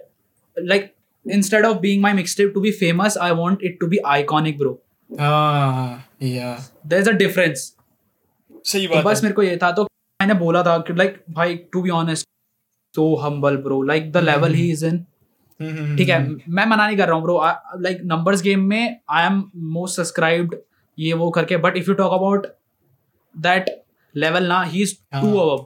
like 0.58 0.92
instead 1.26 1.66
of 1.66 1.76
being 1.84 2.02
my 2.04 2.10
mixtape 2.16 2.50
to 2.54 2.62
be 2.64 2.72
famous 2.78 3.14
i 3.26 3.28
want 3.36 3.62
it 3.68 3.76
to 3.82 3.88
be 3.92 4.00
iconic 4.14 4.58
bro 4.62 4.72
हाँ, 5.10 5.92
yeah. 6.22 6.58
there's 6.94 7.10
a 7.12 7.14
difference 7.22 7.64
सही 8.66 8.88
तो 8.88 8.96
बात 8.96 9.04
बस 9.06 9.24
मेरे 9.24 9.36
को 9.36 9.44
ये 9.44 9.56
था 9.62 9.72
तो 9.72 9.84
मैंने 10.20 10.34
बोला 10.40 10.64
था 10.64 10.78
कि 10.88 10.94
लाइक 10.94 11.16
भाई 11.38 11.56
to 11.74 11.82
be 11.82 11.90
honest 12.00 12.28
so 12.96 13.06
humble 13.22 13.56
bro 13.62 13.78
like 13.92 14.12
the 14.12 14.22
level 14.26 14.56
he 14.56 14.66
is 14.74 14.82
in 14.84 14.90
हम्म, 14.90 14.98
हम्म, 14.98 15.13
ठीक 15.60 16.10
है. 16.10 16.20
मैं 16.50 16.66
मना 16.66 16.86
नहीं 16.88 16.98
कर 16.98 17.08
रहा 17.08 17.16
हूँ 17.16 17.24
ब्रो 17.24 17.40
लाइक 17.82 18.02
नंबर्स 18.06 18.42
गेम 18.42 18.66
में 18.70 18.98
आई 19.12 19.26
एम 19.26 19.44
मोस्ट 19.74 19.96
सब्सक्राइब्ड 19.98 20.56
ये 20.98 21.14
वो 21.16 21.30
करके 21.32 21.58
but 21.60 21.78
if 21.78 21.90
you 21.90 21.94
talk 21.96 22.14
about 22.14 22.48
that 23.36 23.70
level 24.16 24.48
ना 24.48 24.62
he 24.64 24.82
is 24.82 24.96
too. 25.14 25.28
Above 25.30 25.66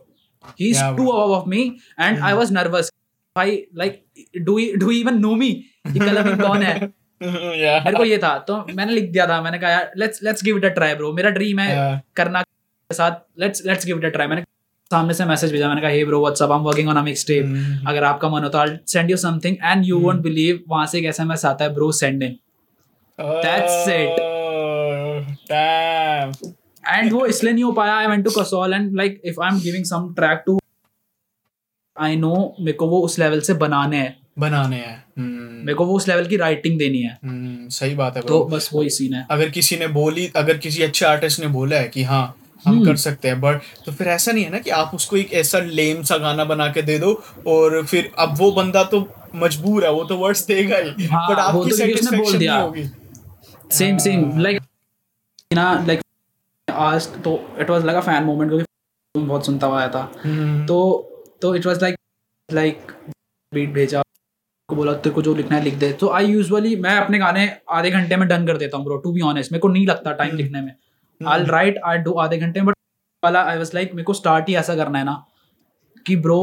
he 0.60 0.70
is 0.70 0.82
too. 0.98 1.08
Above 1.08 1.34
of 1.34 1.48
me 1.50 1.62
and 2.00 2.20
I 2.20 2.34
was 2.34 2.52
nervous 2.54 2.92
भाई 3.36 3.62
like 3.78 4.04
do 4.42 4.58
do 4.78 4.92
even 4.92 5.20
know 5.20 5.36
me 5.36 5.50
ये 5.88 6.00
colour 6.00 6.36
कौन 6.42 6.64
है 6.64 6.80
Yeah. 7.20 7.86
मेरे 7.86 7.98
को 7.98 8.04
ये 8.06 8.18
था 8.18 8.38
तो 8.48 8.56
मैंने 8.70 8.94
लिख 8.94 9.10
दिया 9.12 9.26
था 9.28 9.42
मैंने 9.42 9.60
कहा 9.60 9.70
यार 9.70 9.92
let's 9.98 10.22
let's 10.24 10.44
give 10.44 10.58
it 10.58 10.66
a 10.66 10.70
try 10.70 10.94
bro 10.96 11.12
मेरा 11.14 11.30
ड्रीम 11.30 11.60
है 11.60 11.68
Yeah. 11.70 12.02
करना 12.16 12.42
के 12.42 12.96
साथ 12.96 13.12
let's 13.40 13.66
let's 13.66 13.86
give 13.86 13.98
it 13.98 14.06
a 14.06 14.10
try 14.10 14.28
मैंने 14.28 14.44
सामने 14.92 15.14
से 15.14 15.26
मैसेज 15.26 15.52
भेजा 15.52 15.68
मैंने 15.68 15.82
कहा 15.82 15.90
hey 15.90 16.04
bro 16.06 16.20
whatsapp 16.22 16.52
I 16.52 16.58
am 16.58 16.64
working 16.64 16.90
on 16.90 16.98
a 16.98 17.02
mix 17.04 17.26
tape. 17.28 17.46
अगर 17.88 18.04
आपका 18.04 18.30
मन 18.30 18.44
हो 18.44 18.50
तो 18.50 18.58
I 18.58 18.78
send 18.88 19.12
you 19.12 19.18
something 19.18 19.56
and 19.64 19.86
you 19.86 20.00
won't 20.00 20.22
believe 20.22 20.64
वहाँ 20.70 20.86
से 20.86 21.00
एक 21.00 21.06
एसएमएस 21.06 21.46
आता 21.46 21.66
है 21.66 21.74
bro 21.74 21.92
send 21.92 22.24
in 22.24 22.36
it. 23.20 24.20
Oh, 24.20 25.22
damn. 25.52 26.54
And 26.90 27.12
वो 27.14 27.26
इसलिए 27.26 27.54
नहीं 27.54 27.64
हो 27.64 27.72
पाया 27.72 27.96
I 27.96 28.08
went 28.08 28.24
to 28.26 28.32
Kasol 28.32 28.74
and 28.74 28.96
like 28.98 29.22
if 29.26 29.42
I 29.42 29.50
am 29.50 29.60
giving 29.60 29.86
some 29.86 30.14
track 30.14 30.44
to 30.46 30.60
I 31.96 32.16
know 32.16 32.34
मेरे 32.60 32.78
को 32.78 32.88
वो 32.88 33.00
उस 33.02 33.20
लेवल 33.20 33.40
से 33.42 33.54
बनाने 33.54 33.98
हैं। 33.98 34.16
बनाने 34.40 34.76
हैं। 34.76 35.04
हम्म, 35.18 35.66
मेरे 35.66 35.74
को 35.74 35.86
वो 35.86 35.96
उस 35.96 36.08
लेवल 36.08 36.26
की 36.26 36.38
राइटिंग 36.38 36.78
देनी 36.80 37.02
है। 37.02 37.18
हम्म, 37.26 37.70
सही 37.70 37.96
बात 37.96 38.16
है 38.16 38.22
तो 38.22 38.44
बस 38.46 38.70
वही 38.74 38.90
सीन 38.90 39.14
है। 39.14 39.26
अगर 39.32 39.50
किसी 39.50 39.78
ने 39.78 39.88
बोली 39.88 40.32
अगर 40.36 40.58
किसी 40.58 40.84
अच्छे 40.84 41.06
आर्टिस्ट 41.06 41.40
ने 41.40 41.48
बोला 41.48 41.78
है 41.78 41.88
कि 41.88 42.04
हाँ 42.04 42.26
हम 42.66 42.74
हम्म। 42.74 42.86
कर 42.86 42.96
सकते 42.98 43.28
हैं 43.28 43.40
बट 43.42 43.62
तो 43.86 43.92
फिर 43.92 44.08
ऐसा 44.10 44.32
नहीं 44.32 44.44
है 44.44 44.50
ना 44.50 44.60
कि 44.60 44.70
आप 44.72 44.92
उसको 44.94 45.18
एक 45.18 45.34
ऐसा 45.36 45.60
लेम 45.72 46.02
सा 46.04 46.18
गाना 46.18 46.44
बना 46.46 46.68
के 46.72 46.82
दे 46.82 46.98
दो 47.00 47.12
और 47.48 47.84
फिर 47.86 48.12
अब 48.20 48.36
वो 48.38 48.52
बंदा 48.54 48.84
तो 48.86 49.08
मजबूर 49.36 49.86
है 49.86 49.92
वो 49.92 50.04
तो 50.04 50.18
वर्ड्स 50.18 50.46
देगा 50.48 50.78
ही 50.78 51.06
हाँ, 51.06 51.28
बट 51.30 51.36
वो 51.36 51.42
आपकी 51.42 51.70
तो 51.70 51.76
सेटिस्फेक्शन 51.78 52.38
दिया। 52.38 52.54
नहीं 52.54 52.64
होगी 52.64 52.90
सेम 53.74 53.98
सेम 53.98 54.40
लाइक 54.40 54.62
ना 55.52 55.72
लाइक 55.88 56.02
आज 56.68 57.08
तो 57.24 57.40
it 57.60 57.70
was 57.70 57.86
like 57.86 57.98
a 57.98 58.02
fan 58.02 58.24
moment 58.24 58.50
क्योंकि 58.52 59.26
बहुत 59.26 59.46
सुनता 59.46 59.68
हुआ 59.68 59.80
आया 59.80 59.90
था 59.90 60.12
हम्म, 60.24 60.66
तो 60.66 61.38
तो 61.42 61.56
it 61.56 61.66
was 61.66 61.82
like 61.82 61.96
like 62.50 62.92
beat 63.52 63.74
भेजा 63.74 64.02
को 64.70 64.76
बोला 64.76 64.94
तेरे 64.96 65.14
को 65.16 65.22
जो 65.22 65.34
लिखना 65.36 65.58
है 65.58 65.64
लिख 65.64 65.74
दे 65.76 65.92
तो 65.94 66.10
आई 66.12 66.26
यूजुअली 66.26 66.76
मैं 66.78 66.96
अपने 66.98 67.20
गाने 67.20 67.50
आधे 67.72 67.92
घंटे 67.92 68.16
में 68.16 68.28
डन 68.28 68.46
कर 68.48 68.58
देता 68.58 68.78
हूँ 68.78 68.86
ब्रो 68.86 68.98
टू 68.98 69.12
बी 69.12 69.22
ऑनेस्ट 69.24 69.52
मेरे 69.52 69.60
को 69.60 69.68
नहीं 69.68 69.86
लगता 69.88 70.12
टाइम 70.12 70.30
हम्म। 70.30 70.38
लिखने 70.38 70.62
में 70.62 70.74
आई 71.22 71.44
राइट 71.46 71.80
आई 71.86 71.98
डू 71.98 72.14
आधे 72.20 72.38
घंटे 72.38 72.62
बट 72.62 72.76
वाला 73.24 73.42
आई 73.44 73.58
वाज 73.58 73.72
लाइक 73.74 73.94
मेरे 73.94 74.04
को 74.04 74.14
स्टार्ट 74.14 74.50
ही 74.50 74.56
ऐसा 74.56 74.76
करना 74.76 75.00
है 75.00 75.06
ना 75.06 75.24
कि 76.06 76.16
ब्रो 76.16 76.42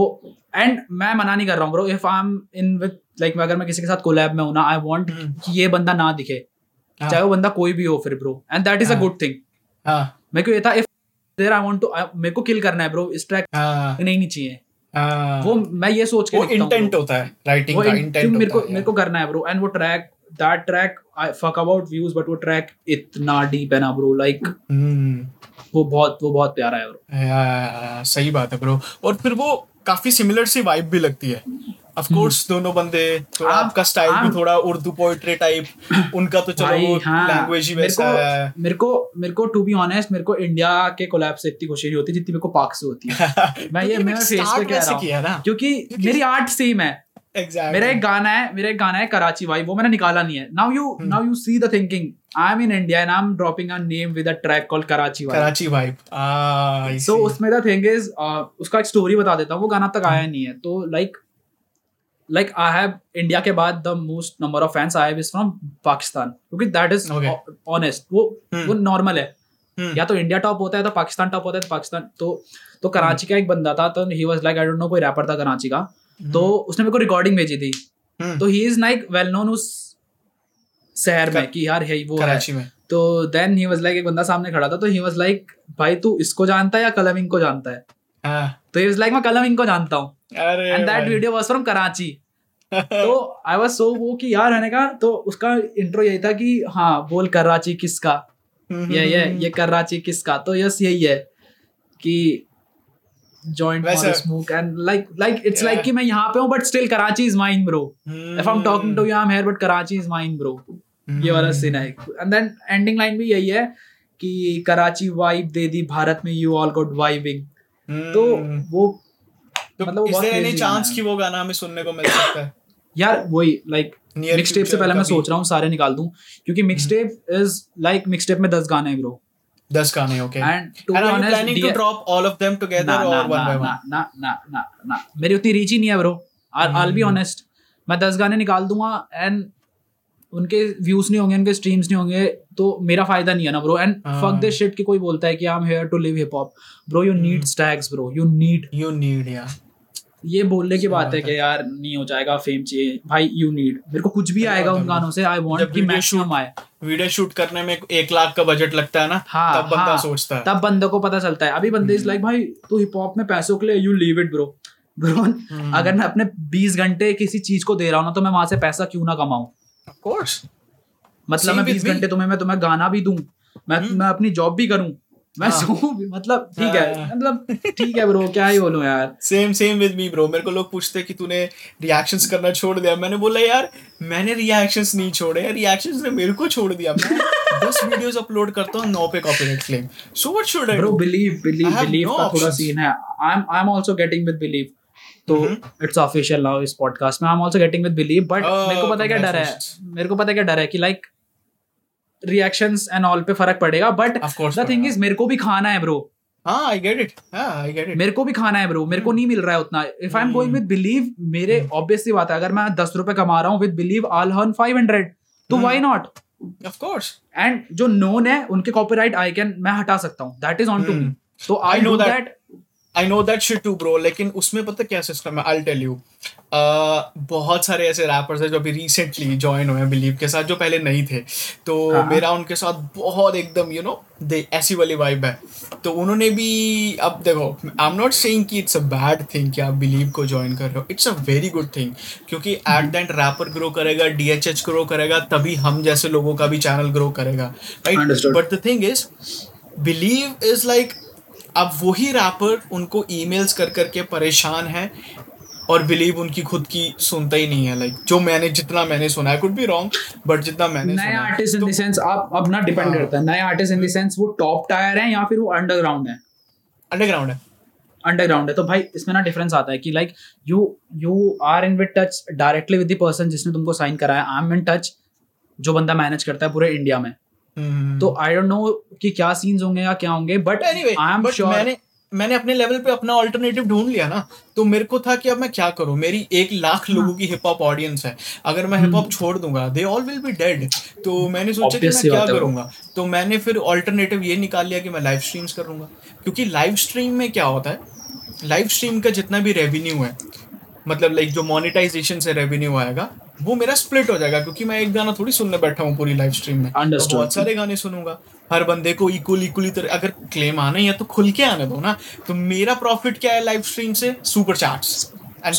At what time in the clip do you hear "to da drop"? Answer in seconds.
131.57-132.13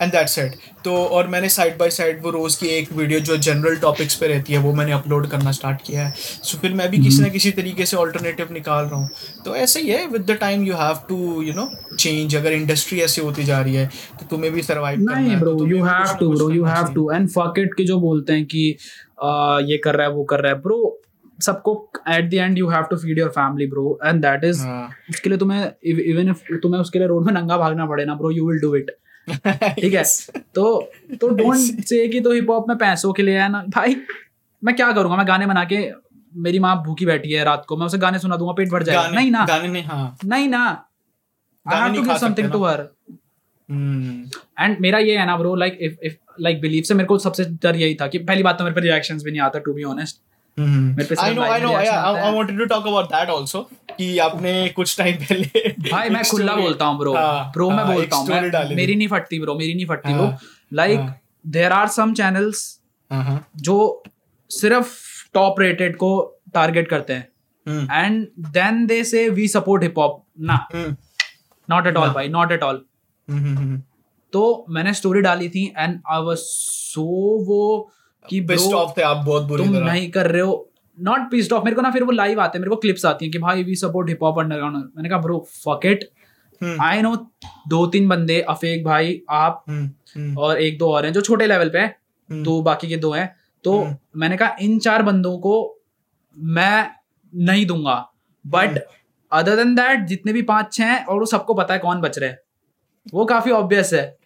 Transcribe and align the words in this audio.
and 0.00 0.12
that's 0.12 0.38
it 0.38 0.54
तो 0.84 0.94
और 0.96 1.26
मैंने 1.28 1.48
साइड 1.48 1.76
बाय 1.78 1.90
साइड 1.90 2.22
वो 2.22 2.30
रोज 2.30 2.54
की 2.56 2.66
एक 2.68 2.92
वीडियो 2.92 3.20
जो 3.20 3.36
जनरल 3.38 3.76
टॉपिक्स 3.80 4.14
पे 4.14 4.28
रहती 4.28 4.52
है 4.52 4.58
वो 4.58 4.72
मैंने 4.74 4.92
अपलोड 4.92 5.26
करना 5.30 5.52
स्टार्ट 5.52 5.82
किया 5.86 6.06
है। 6.06 6.12
सो 6.12 6.54
so, 6.54 6.60
फिर 6.62 6.72
मैं 6.72 6.88
भी 6.90 6.98
किसी 6.98 7.22
ना 7.22 7.28
किसी 7.28 7.50
तरीके 7.50 7.86
से 7.86 7.96
ऑल्टरनेटिव 7.96 8.52
निकाल 8.52 8.84
रहा 8.84 8.96
हूँ। 8.96 9.08
तो 9.44 9.54
ऐसे 9.56 9.80
ही 9.80 9.90
है 9.90 10.06
with 10.08 10.30
the 10.30 10.36
time 10.40 10.64
you 10.64 10.74
have 10.76 10.98
to 11.08 11.42
you 11.42 11.54
know 11.54 11.68
change 11.94 12.36
अगर 12.36 12.52
इंडस्ट्री 12.52 13.00
ऐसी 13.00 13.20
होती 13.20 13.44
जा 13.44 13.60
रही 13.60 13.74
है 13.74 13.86
तो 14.20 14.26
तुम्हें 14.30 14.52
भी 14.52 14.62
सर्वाइव 14.62 14.98
करना 14.98 15.20
नहीं 15.20 15.30
है 15.30 15.38
bro 15.40 15.66
you 15.66 15.84
have 15.84 16.16
to 16.20 16.32
bro 16.34 16.50
you 16.50 16.64
have 16.64 16.92
to 16.94 17.10
and 17.10 17.28
fuck 17.30 17.58
it 17.58 17.74
के 17.76 17.84
जो 17.84 17.98
बोलते 18.00 18.32
हैं 18.32 18.44
कि 18.46 18.76
आ, 19.22 19.58
ये 19.60 19.78
कर 19.84 19.96
रहा 19.96 20.06
है 20.06 20.12
वो 20.12 20.24
कर 20.24 20.40
रहा 20.40 20.52
है। 20.52 20.60
ब्रो 20.60 21.00
सबको 21.38 21.72
at 22.08 22.28
the 22.30 22.34
end 22.34 22.58
you 22.58 22.68
have 22.68 22.82
to 22.90 22.96
feed 22.96 23.18
your 23.18 23.30
family 23.30 23.66
bro 23.66 23.98
and 24.04 24.20
that 24.22 24.44
is. 24.44 24.66
उसके 25.10 25.30
लिए 25.30 25.38
तुम्हें 25.38 25.64
इवन 25.84 26.30
इफ़ 26.30 26.54
तुम्हें 26.62 26.80
उसके 26.80 26.98
लिए 26.98 27.08
रोड 27.08 27.26
में 27.26 27.32
नंगा 27.32 27.56
भागना 27.58 27.86
पड़े 27.86 28.04
ना 28.04 28.14
bro 28.14 28.30
you 28.30 28.50
will 28.50 28.60
do 28.60 28.74
it 28.76 28.90
ठीक 29.30 29.94
है? 29.94 30.04
तो 30.54 30.92
तो 31.20 31.28
डोंट 31.28 31.84
से 31.84 32.08
कि 32.12 32.20
तो 32.20 32.32
हिप 32.32 32.50
हॉप 32.50 32.68
में 32.68 32.76
पैसों 32.78 33.12
के 33.12 33.22
लिए 33.22 33.38
है 33.38 33.48
ना। 33.48 33.64
भाई 33.68 33.96
मैं 34.64 34.76
क्या 34.76 34.92
करूँगा? 34.92 35.16
मैं 35.16 35.28
गाने 35.28 35.46
बना 35.46 35.64
के 35.64 35.90
मेरी 36.36 36.58
माँ 36.58 36.76
भूखी 36.82 37.06
बैठी 37.06 37.32
है 37.32 37.44
रात 37.44 37.64
को 37.68 37.76
मैं 37.76 37.86
उसे 37.86 37.98
गाने 37.98 38.18
सुना 38.18 38.36
दूँगा 38.36 38.52
पेट 38.52 38.70
भर 38.70 38.82
जाएगा। 38.82 39.08
नहीं 39.08 39.30
ना। 39.30 39.44
गाने 39.48 39.68
नहीं 39.68 39.84
हाँ। 39.84 40.16
नहीं 40.24 40.48
ना। 40.48 40.64
I 41.66 41.80
have 41.80 41.94
to 41.94 42.02
give 42.02 42.18
something 42.18 42.50
to 42.52 42.64
her 42.64 42.88
and 44.60 44.76
मेरा 44.80 44.98
ये 44.98 45.16
है 45.18 45.26
ना 45.26 45.36
bro 45.36 45.54
like 45.54 45.78
if 45.80 45.94
if 46.02 46.14
like 46.40 46.60
Believe 46.60 46.82
से 46.82 46.94
मेरे 46.94 47.06
को 47.06 47.18
सबसे 47.18 47.44
डर 47.44 47.76
यही 47.76 47.94
था 47.94 48.06
कि 48.06 48.18
पहली 48.18 48.42
बात 48.42 48.58
तो 48.58 48.64
मेरे 48.64 48.74
पे 48.74 48.80
रिएक्शंस 48.80 49.22
भी 49.22 49.30
नहीं 49.30 49.40
आता 49.40 49.58
टू 49.58 49.72
बी 49.72 49.84
ऑनेस्ट 49.84 50.20
मेरे 50.58 51.04
पे 51.04 51.22
I 51.22 51.34
know 51.34 51.42
I 51.42 51.60
know 51.60 51.72
I 51.72 52.32
wanted 52.32 52.58
to 52.58 52.64
talk 52.64 52.86
about 52.86 53.04
that 53.04 53.28
also 53.28 53.70
कि 53.98 54.18
आपने 54.18 54.68
कुछ 54.76 54.96
टाइम 54.98 55.16
पहले 55.16 55.68
भाई 55.90 56.10
मैं 56.10 56.22
खुला 56.30 56.54
बोलता 56.56 56.84
हूँ 56.84 56.98
ब्रो 56.98 57.14
हाँ, 57.14 57.50
ब्रो 57.52 57.70
मैं 57.70 57.84
हाँ, 57.84 57.94
बोलता 57.94 58.16
हूँ। 58.16 58.74
मेरी 58.74 58.94
नहीं 58.94 59.08
फटती 59.08 59.38
ब्रो 59.40 59.54
मेरी 59.54 59.74
नहीं 59.74 59.86
फटती 59.86 60.12
हाँ, 60.12 60.18
ब्रो 60.18 60.48
लाइक 60.72 61.00
हाँ। 61.00 61.20
देर 61.46 61.72
आर 61.72 61.88
सम 61.88 62.14
चैनल्स 62.14 62.62
हाँ, 63.10 63.22
हाँ, 63.24 63.46
जो 63.56 64.02
सिर्फ़ 64.50 64.92
टॉप 65.34 65.60
रेटेड 65.60 65.96
को 65.96 66.10
टारगेट 66.54 66.88
करते 66.88 67.12
हैं। 67.12 67.28
And 67.66 68.26
then 68.52 68.84
they 68.86 69.02
say 69.04 69.28
we 69.30 69.46
support 69.48 69.82
hip 69.82 69.98
hop 69.98 70.22
ना 70.40 70.66
नॉट 70.74 71.86
एट 71.86 71.96
ऑल 71.96 72.10
भाई 72.10 72.28
नॉट 72.28 72.52
एट 72.52 72.62
ऑल। 72.62 72.84
तो 74.32 74.66
मैंने 74.68 74.92
स्टोरी 74.94 75.20
डाली 75.20 75.48
थी 75.48 75.64
एंड 75.78 75.98
आई 76.10 76.22
वाज 76.22 76.38
सो 76.38 77.02
वो 77.46 77.90
कि 78.24 78.40
bro, 78.46 78.56
off 78.74 78.96
थे 78.98 79.02
आप 79.02 79.16
बहुत 79.16 79.42
बुरी 79.42 79.64
तुम 79.64 79.76
नहीं 79.76 80.10
कर 80.10 80.30
रहे 80.30 80.42
हो। 80.42 80.70
नॉट 81.00 81.30
पिस्ड 81.30 81.52
ऑफ़ 81.52 81.64
मेरे 81.64 81.76
को 81.76 81.82
ना 81.82 81.90
फिर 81.90 82.02
वो 82.04 82.12
लाइव 82.12 82.40
आते 82.40 82.58
हैं 82.58 82.60
मेरे 82.60 82.70
को 82.70 82.76
क्लिप्स 82.76 83.06
आती 83.06 83.24
हैं 83.24 83.32
कि 83.32 83.38
भाई 83.38 83.64
we 83.64 83.74
support 83.74 84.08
hip 84.08 84.22
hop 84.22 84.38
underground 84.38 84.76
मैंने 84.76 85.08
कहा 85.08 85.18
bro 85.18 85.48
fuck 85.50 85.80
it 85.86 86.10
I 86.80 87.02
know 87.02 87.16
दो 87.68 87.86
तीन 87.86 88.08
बंदे 88.08 88.40
अफेक 88.40 88.84
भाई 88.84 89.22
आप 89.30 89.64
हम्म, 89.68 90.38
और 90.38 90.60
एक 90.60 90.78
दो 90.78 90.92
और 90.92 91.04
हैं 91.04 91.12
जो 91.12 91.20
छोटे 91.20 91.46
लेवल 91.46 91.68
पे 91.68 91.78
हैं 91.78 91.96
हम्म, 92.30 92.44
तो 92.44 92.62
बाकी 92.62 92.88
के 92.88 92.96
दो 92.96 93.12
हैं। 93.12 93.36
तो 93.64 93.82
हम्म। 93.82 93.96
मैंने 94.16 94.36
कहा 94.36 94.56
इन 94.60 94.78
चार 94.78 95.02
बंदों 95.02 95.38
को 95.38 95.82
मैं 96.38 96.90
नहीं 97.34 97.66
दूँगा। 97.66 98.12
बट। 98.46 98.78
अदर 99.32 99.56
देन 99.56 99.74
दैट 99.74 100.00
जितने 100.00 100.32
भी 100.32 100.42
पाँच 100.42 100.72
छह 100.72 100.84
हैं 100.84 101.04
और 101.04 101.18
वो 101.18 101.26
सबको 101.26 101.54
पता 101.54 101.74
है 101.74 101.80
कौन 101.80 102.00
बच 102.00 102.18
रहे 102.18 102.30
हैं। 102.30 102.38
वो 103.14 103.24
काफ़ी 103.24 103.50
ऑब्वियस 103.50 103.92
है। 103.92 104.18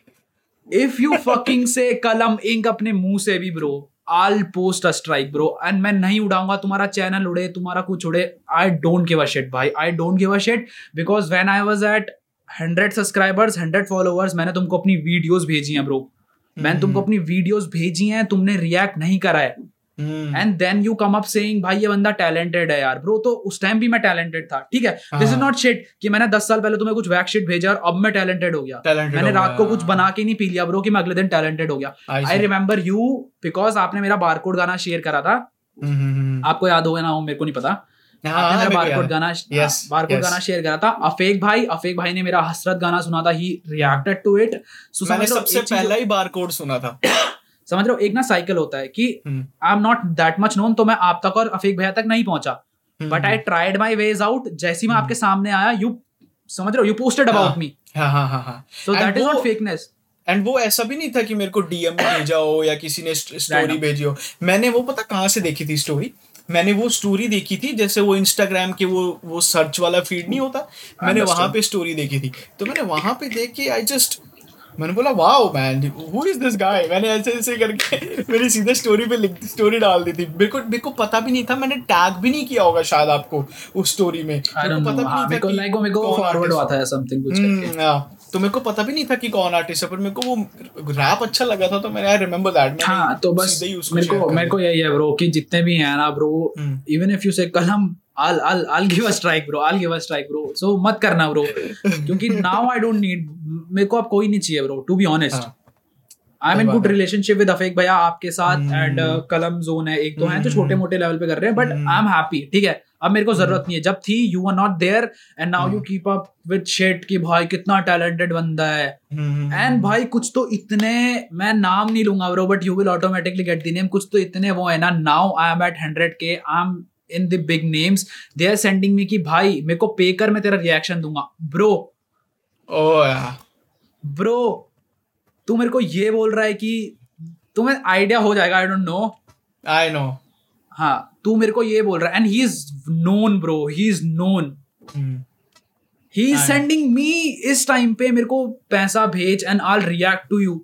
इफ़ 0.72 1.02
यू 1.02 1.16
फकिंग 1.16 1.66
से 1.66 1.94
कलम 1.94 2.38
इंक 2.44 2.66
अपने 2.66 2.92
मुँह 2.92 3.18
से 3.18 3.38
भी 3.38 3.50
bro 3.50 3.90
I'll 4.16 4.42
post 4.54 4.86
a 4.86 4.90
strike 4.90 5.32
bro 5.32 5.48
and 5.64 5.80
मैं 5.82 5.92
नहीं 5.92 6.20
उड़ाऊँगा 6.20 6.56
तुम्हारा 6.56 6.86
चैनल 6.88 7.26
उड़े 7.28 7.46
तुम्हारा 7.54 7.80
कुछ 7.82 8.06
उड़े। 8.06 8.22
I 8.56 8.70
don't 8.84 9.06
give 9.08 9.22
a 9.22 9.24
shit 9.26 9.50
भाई. 9.52 9.70
I 9.78 9.90
don't 9.92 10.18
give 10.18 10.34
a 10.34 10.38
shit 10.38 10.68
because 10.96 11.30
when 11.30 11.48
I 11.48 11.60
was 11.62 11.84
at 11.86 12.10
hundred 12.48 12.92
subscribers 12.92 13.58
hundred 13.58 13.86
followers 13.86 14.34
मैंने 14.34 14.52
तुमको 14.52 14.78
अपनी 14.78 14.96
वीडियोज़ 14.96 15.46
भेजी 15.46 15.74
हैं 15.74 15.84
ब्रो 15.84 16.08
मैंने 16.56 16.80
तुमको 16.80 17.00
अपनी 17.00 17.18
वीडियोज़ 17.18 17.68
भेजी 17.70 18.08
हैं 18.08 18.24
तुमने 18.26 18.56
रिएक्ट 18.56 18.98
नहीं 18.98 19.18
करा 19.18 19.40
है। 19.40 19.56
And 20.00 20.54
then 20.56 20.82
you 20.82 20.94
come 20.94 21.14
up 21.14 21.24
saying 21.24 21.62
भाई 21.62 21.78
ये 21.78 21.88
बंदा 21.88 22.10
टैलेंटेड 22.10 22.70
है 22.72 22.80
यार 22.80 22.98
ब्रो 22.98 23.18
तो 23.18 23.30
उस 23.30 23.60
टाइम 23.60 23.80
भी 23.80 23.88
मैं 23.88 24.00
टैलेंटेड 24.00 24.46
था 24.52 24.58
ठीक 24.72 24.84
है? 24.84 24.90
दिस 24.90 25.22
इज़ 25.22 25.30
हाँ। 25.30 25.40
नॉट 25.40 25.56
शिट 25.56 25.84
कि 26.02 26.08
मैंने 26.08 26.26
दस 26.26 26.48
साल 26.48 26.60
पहले 26.60 26.76
तुम्हें 26.76 26.94
कुछ 26.94 27.08
वैक 27.08 27.28
शिट 27.28 27.46
भेजा 27.46 27.72
और 27.72 27.80
अब 27.84 27.94
मैं 27.94 28.12
टैलेंटेड 28.12 28.56
हो 28.56 28.62
गया। 28.62 28.82
Talented 28.82 29.14
मैंने 29.14 29.30
रात 29.30 29.54
को 29.58 29.66
कुछ 29.66 29.82
बना 29.82 30.10
के 30.10 30.24
नहीं 30.24 30.34
पी 30.34 30.48
लिया 30.48 30.64
ब्रो 30.64 30.80
कि 30.80 30.90
मैं 30.90 31.00
अगले 31.00 31.14
दिन 31.14 31.28
टैलेंटेड 31.28 31.70
हो 31.70 31.78
गया। 31.78 31.94
आई 32.10 32.38
रिमेम्बर 32.38 32.80
यू 32.80 33.30
बिकॉज़ 33.42 33.78
आपने 33.78 34.00
मेरा 34.00 34.16
बारकोड 34.16 34.56
गाना 34.56 34.76
शेयर 34.76 35.00
करा 35.00 35.20
था। 35.22 35.34
हम्म, 35.84 35.94
हम्म, 35.94 36.14
हम्म। 36.14 36.44
आपको 36.44 36.68
याद 36.68 36.86
होगा 36.86 37.00
ना 37.00 37.08
हो 37.08 37.20
मेरे 37.20 37.38
को 37.38 37.44
नहीं 37.44 37.54
पता। 37.54 37.68
हाँ, 38.26 38.42
आपने 38.42 38.74
हाँ, 38.74 38.84
बारकोड 38.84 39.06
गाना 39.06 39.32
Yes, 39.32 39.72
बारकोड 39.90 40.16
yes. 40.16 40.22
गाना 40.22 40.38
शेयर 40.38 40.62
करा 40.62 40.76
था। 40.76 40.88
अफेक 40.88 41.40
भाई 41.40 41.64
अफेक 41.64 41.96
भाई 41.96 42.12
ने 42.12 42.22
मेरा 42.22 42.40
हसरत 42.40 42.76
गाना 42.76 43.00
सुना 43.00 43.22
था। 43.22 43.30
ही 43.30 43.50
रिएक्टेड 43.68 44.22
टू 44.22 44.36
इट 44.38 44.62
मैंने 45.10 45.26
सबसे 45.26 45.60
पहला 45.60 45.94
ही 45.94 46.04
बार 46.04 46.28
कोड 46.28 46.50
सुना 46.50 46.78
था। 46.78 46.98
समझ 47.68 47.86
रहे 47.86 47.94
हो? 47.94 47.98
एक 47.98 48.14
ना 48.14 48.22
साइकिल 48.22 48.56
होता 48.56 48.78
है 48.78 48.88
कि 48.88 49.06
हम्म, 49.26 49.46
I 49.62 49.72
am 49.72 49.82
not 49.82 50.04
that 50.20 50.40
much 50.40 50.56
known 50.58 50.74
तो 50.74 50.84
मैं 50.84 50.96
आप 51.02 51.20
तक 51.24 51.36
और 51.36 51.48
अफेक 51.54 51.76
भैया 51.78 51.90
तक 51.92 52.04
नहीं 52.06 52.24
पहुँचा। 52.24 52.50
हम्म, 53.00 53.10
but 53.10 53.24
I 53.26 53.36
tried 53.48 53.76
my 53.76 53.94
ways 53.96 54.22
out 54.22 54.48
जैसे 54.60 54.86
मैं 54.86 54.94
आपके 54.96 55.14
सामने 55.14 55.50
आया 55.52 55.70
यू 55.80 55.96
समझ 56.50 56.74
रहे 56.74 56.80
हो? 56.80 56.84
यू 56.84 56.94
पोस्टेड 56.94 57.28
अबाउट 57.28 57.58
मी 57.58 57.72
हाँ 57.96 58.10
हाँ 58.12 58.28
हाँ 58.28 58.42
हाँ। 58.42 58.64
So 58.86 58.94
that 58.94 59.16
is 59.16 59.24
not 59.24 59.42
fakeness 59.42 59.90
and 60.28 60.44
वो 60.46 60.58
ऐसा 60.60 60.84
भी 60.84 60.96
नहीं 60.96 61.10
था 61.10 61.22
कि 61.22 61.34
मेरे 61.34 61.50
को 61.50 61.60
डीएम 61.68 61.94
भेजा 61.96 62.36
हो 62.36 62.62
या 62.64 62.74
किसी 62.76 63.02
ने 63.02 63.14
स्टोरी 63.14 63.76
भेजी 63.78 64.04
हो। 64.04 64.14
मैंने 64.42 64.68
वो 64.68 64.80
पता 64.82 65.02
कहाँ 65.02 65.28
से 65.28 65.40
देखी 65.40 65.66
थी 65.68 65.76
स्टोरी 65.76 66.12
मैंने 66.50 66.72
वो 66.72 66.88
स्टोरी 66.88 67.28
देखी 67.28 67.56
थी 67.56 67.72
जैसे 67.72 68.00
वो 68.00 68.16
इंस्टाग्राम 68.16 68.72
के 68.72 68.84
वो 68.84 69.00
वो 69.24 69.40
सर्च 69.40 69.80
वाला 69.80 70.00
फ़ीड 70.00 70.28
नहीं 70.28 70.40
होता। 70.40 70.60
मैंने 71.02 71.22
वहाँ 71.22 71.48
पे 71.48 71.62
स्टोरी 71.62 71.94
देखी 71.94 72.20
थी। 72.20 72.32
तो 72.58 72.66
मैंने 72.66 72.80
वहाँ 72.82 73.12
पे 73.20 73.28
देख 73.28 73.52
के 73.52 73.68
आई 73.68 73.82
जस्ट 73.82 74.20
मैंने 74.80 74.92
बोला 74.92 75.10
wow 75.10 75.52
man 75.54 75.86
who 76.14 76.24
is 76.26 76.38
this 76.38 76.56
guy 76.56 76.86
मैंने 76.90 77.08
ऐसे 77.08 77.30
ऐसे 77.30 77.56
करके 77.56 77.96
मेरी 78.32 78.50
सीधे 78.50 78.74
स्टोरी 78.74 79.06
पे 79.06 79.16
लिख 79.16 79.44
स्टोरी 79.44 79.78
डाल 79.78 80.04
दी 80.04 80.12
थी। 80.12 80.26
मेरे 80.26 80.46
को 80.46 80.58
मेरे 80.58 80.78
को 80.78 80.90
पता 80.90 81.20
भी 81.20 81.32
नहीं 81.32 81.44
था 81.44 81.56
मैंने 81.56 81.76
टैग 81.90 82.20
भी 82.22 82.30
नहीं 82.30 82.46
किया 82.46 82.62
होगा 82.62 82.82
शायद 82.82 83.08
आपको 83.08 83.44
उस 83.76 83.92
स्टोरी 83.92 84.22
में। 84.22 84.34
मेरे 84.34 84.74
को 84.74 84.80
पता 84.80 84.92
भी 84.92 85.02
नहीं 85.02 85.14
था 85.14 85.26
मेरे 85.28 85.70
को 85.70 85.80
मेरे 85.80 85.94
को 85.94 86.16
फॉरवर्ड 86.16 86.52
हुआ 86.52 86.64
था 86.64 86.84
समथिंग 86.84 87.24
कुछ 87.24 87.38
हम्म, 87.38 87.80
हाँ, 87.80 88.18
तो 88.32 88.38
मेरे 88.38 88.50
को 88.50 88.60
पता 88.60 88.82
भी 88.82 88.92
नहीं 88.92 89.04
था 89.04 89.14
कि 89.14 89.28
कौन 89.28 89.54
आर्टिस्ट 89.54 89.84
है 89.84 89.90
पर 89.90 89.96
मेरे 89.96 90.10
को 90.10 90.22
वो 90.22 90.36
रैप 90.92 91.22
अच्छा 91.22 91.44
लगा 91.44 91.68
था 91.68 91.78
तो 91.78 91.88
मैंने 91.88 92.08
आई 92.08 92.16
रिमेम्बर 92.16 92.50
दैट 92.50 92.84
हाँ 92.84 93.18
तो 93.22 93.32
बस 93.32 93.60
मेरे 93.92 94.06
को 94.06 94.30
मेरे 94.30 94.48
को 94.48 94.60
यही 94.60 94.80
है 94.80 94.90
ब्रो 94.90 95.12
कि 95.12 95.28
जितने 95.28 95.62
भी 95.62 95.76
हैं 95.76 95.96
ना 95.96 96.10
ब्रो। 96.10 96.54
इवन 96.88 97.10
इफ़ 97.10 97.26
यू 97.26 97.32
से 97.32 97.46
कलम 97.46 97.94
I'll 98.18 98.40
I'll 98.46 98.64
I'll 98.76 98.88
give 98.88 99.06
a 99.06 99.12
strike 99.12 99.46
bro. 99.46 99.60
I'll 99.60 99.78
give 99.80 99.92
a 99.92 100.00
strike 100.00 100.28
bro. 100.30 100.42
So 100.62 100.76
मत 100.86 100.98
करना 101.02 101.28
bro. 101.32 101.44
क्योंकि 101.86 102.30
now 102.40 102.58
I 102.70 102.80
don't 102.84 103.06
need 103.06 103.28
मेरे 103.72 103.86
को 103.86 103.96
अब 103.96 104.08
कोई 104.10 104.28
नहीं 104.28 104.40
चाहिए 104.40 104.66
bro 104.66 104.82
to 104.90 104.98
be 105.02 105.14
honest। 105.14 105.48
I 106.42 106.54
am 106.54 106.60
in 106.60 106.68
good 106.68 106.86
relationship 106.86 107.36
with 107.38 107.50
अफेक 107.50 107.76
भैया 107.76 107.94
आपके 108.00 108.30
साथ 108.30 108.56
हम्म। 108.56 108.74
एंड 108.74 109.00
कलम 109.30 109.58
जोन 109.68 109.88
है। 109.88 109.96
एक 110.00 110.18
दो 110.18 110.26
हैं 110.26 110.42
जो 110.42 110.50
हम्म। 110.50 110.60
छोटे 110.60 110.74
मोटे 110.74 110.98
लेवल 110.98 111.16
पे 111.18 111.26
कर 111.26 111.38
रहे 111.38 111.50
हैं 111.50 111.54
but 111.56 111.72
hmm. 111.72 111.88
I 111.90 111.98
am 111.98 112.08
happy 112.08 112.40
ठीक 112.52 112.64
है? 112.64 112.82
अब 113.02 113.10
मेरे 113.12 113.26
को 113.26 113.34
ज़रूरत 113.34 113.64
नहीं 113.68 113.76
है। 113.76 113.82
जब 113.82 113.98
थी 114.08 114.14
you 114.32 114.46
are 114.48 114.54
not 114.54 114.76
there 114.78 115.10
and 115.38 115.50
now 115.50 115.62
you 115.62 115.68
hmm. 115.68 115.80
Keep 115.88 116.08
up 116.08 116.32
with 116.48 116.64
shit 116.74 117.04
कि 117.04 117.18
भाई 117.18 117.46
कितना 117.46 117.78
टैलेंटेड 117.88 118.32
बंदा 118.32 118.66
है। 118.66 118.86
एंड 119.54 119.80
भाई 119.82 120.04
कुछ 120.14 120.30
तो 120.34 120.48
इतने 120.52 120.92
मैं 121.32 121.52
नाम 121.54 121.90
नहीं 121.92 122.04
लूँगा 122.04 122.30
bro 122.30 122.46
but 122.46 122.64
you 122.66 122.74
will 122.76 122.88
automatically 122.88 123.44
get 123.44 123.64
the 123.64 123.74
name 123.74 123.88
कुछ 123.96 124.08
तो 124.12 124.18
इतने 124.18 124.50
वो 124.50 124.68
है 124.68 124.78
ना 124.78 124.90
now 125.00 125.34
I 125.38 125.52
am 125.52 125.62
at 125.64 125.82
hundred 125.82 126.14
K 126.20 126.34
I 126.36 126.62
am 126.62 126.76
in 127.10 127.28
the 127.28 127.44
big 127.46 127.64
names 127.70 128.06
they 128.38 128.46
are 128.46 128.56
sending 128.56 128.94
me 128.94 129.06
कि 129.06 129.18
भाई 129.18 129.60
मेरे 129.60 129.76
को 129.76 129.86
पे 129.98 130.12
कर 130.12 130.30
मैं 130.30 130.42
तेरा 130.42 130.56
रिएक्शन 130.56 131.00
दूँगा. 131.00 131.28
ब्रो 131.42 131.70
ओ 132.68 133.04
ब्रो 134.04 134.64
तू 135.48 135.56
मेरे 135.56 135.70
को 135.70 135.80
ये 135.80 136.10
बोल 136.10 136.34
रहा 136.34 136.44
है 136.44 136.54
कि 136.54 136.96
तुम्हें 137.56 137.76
आइडिया 137.86 138.18
हो 138.18 138.34
जाएगा 138.34 138.56
I 138.56 138.66
don't 138.66 138.84
know 138.84 139.14
I 139.64 139.90
know 139.90 140.06
हाँ 140.72 141.18
तू 141.24 141.36
मेरे 141.36 141.52
को 141.52 141.62
ये 141.62 141.82
बोल 141.82 142.00
रहा 142.00 142.10
है 142.10 142.16
and 142.16 142.26
he 142.26 142.42
is 142.42 142.58
known 142.88 143.40
bro 143.40 143.66
he 143.66 143.88
is 143.88 144.04
known 144.06 144.56
he 146.14 146.30
is. 146.32 146.38
Sending 146.38 146.90
me 146.94 147.10
इस 147.50 147.66
टाइम 147.68 147.94
पे 147.94 148.10
मेरे 148.10 148.26
को 148.26 148.46
पैसा 148.70 149.06
भेज 149.06 149.44
and 149.44 149.60
I 149.60 149.80
react 149.84 150.28
to 150.30 150.38
you 150.40 150.54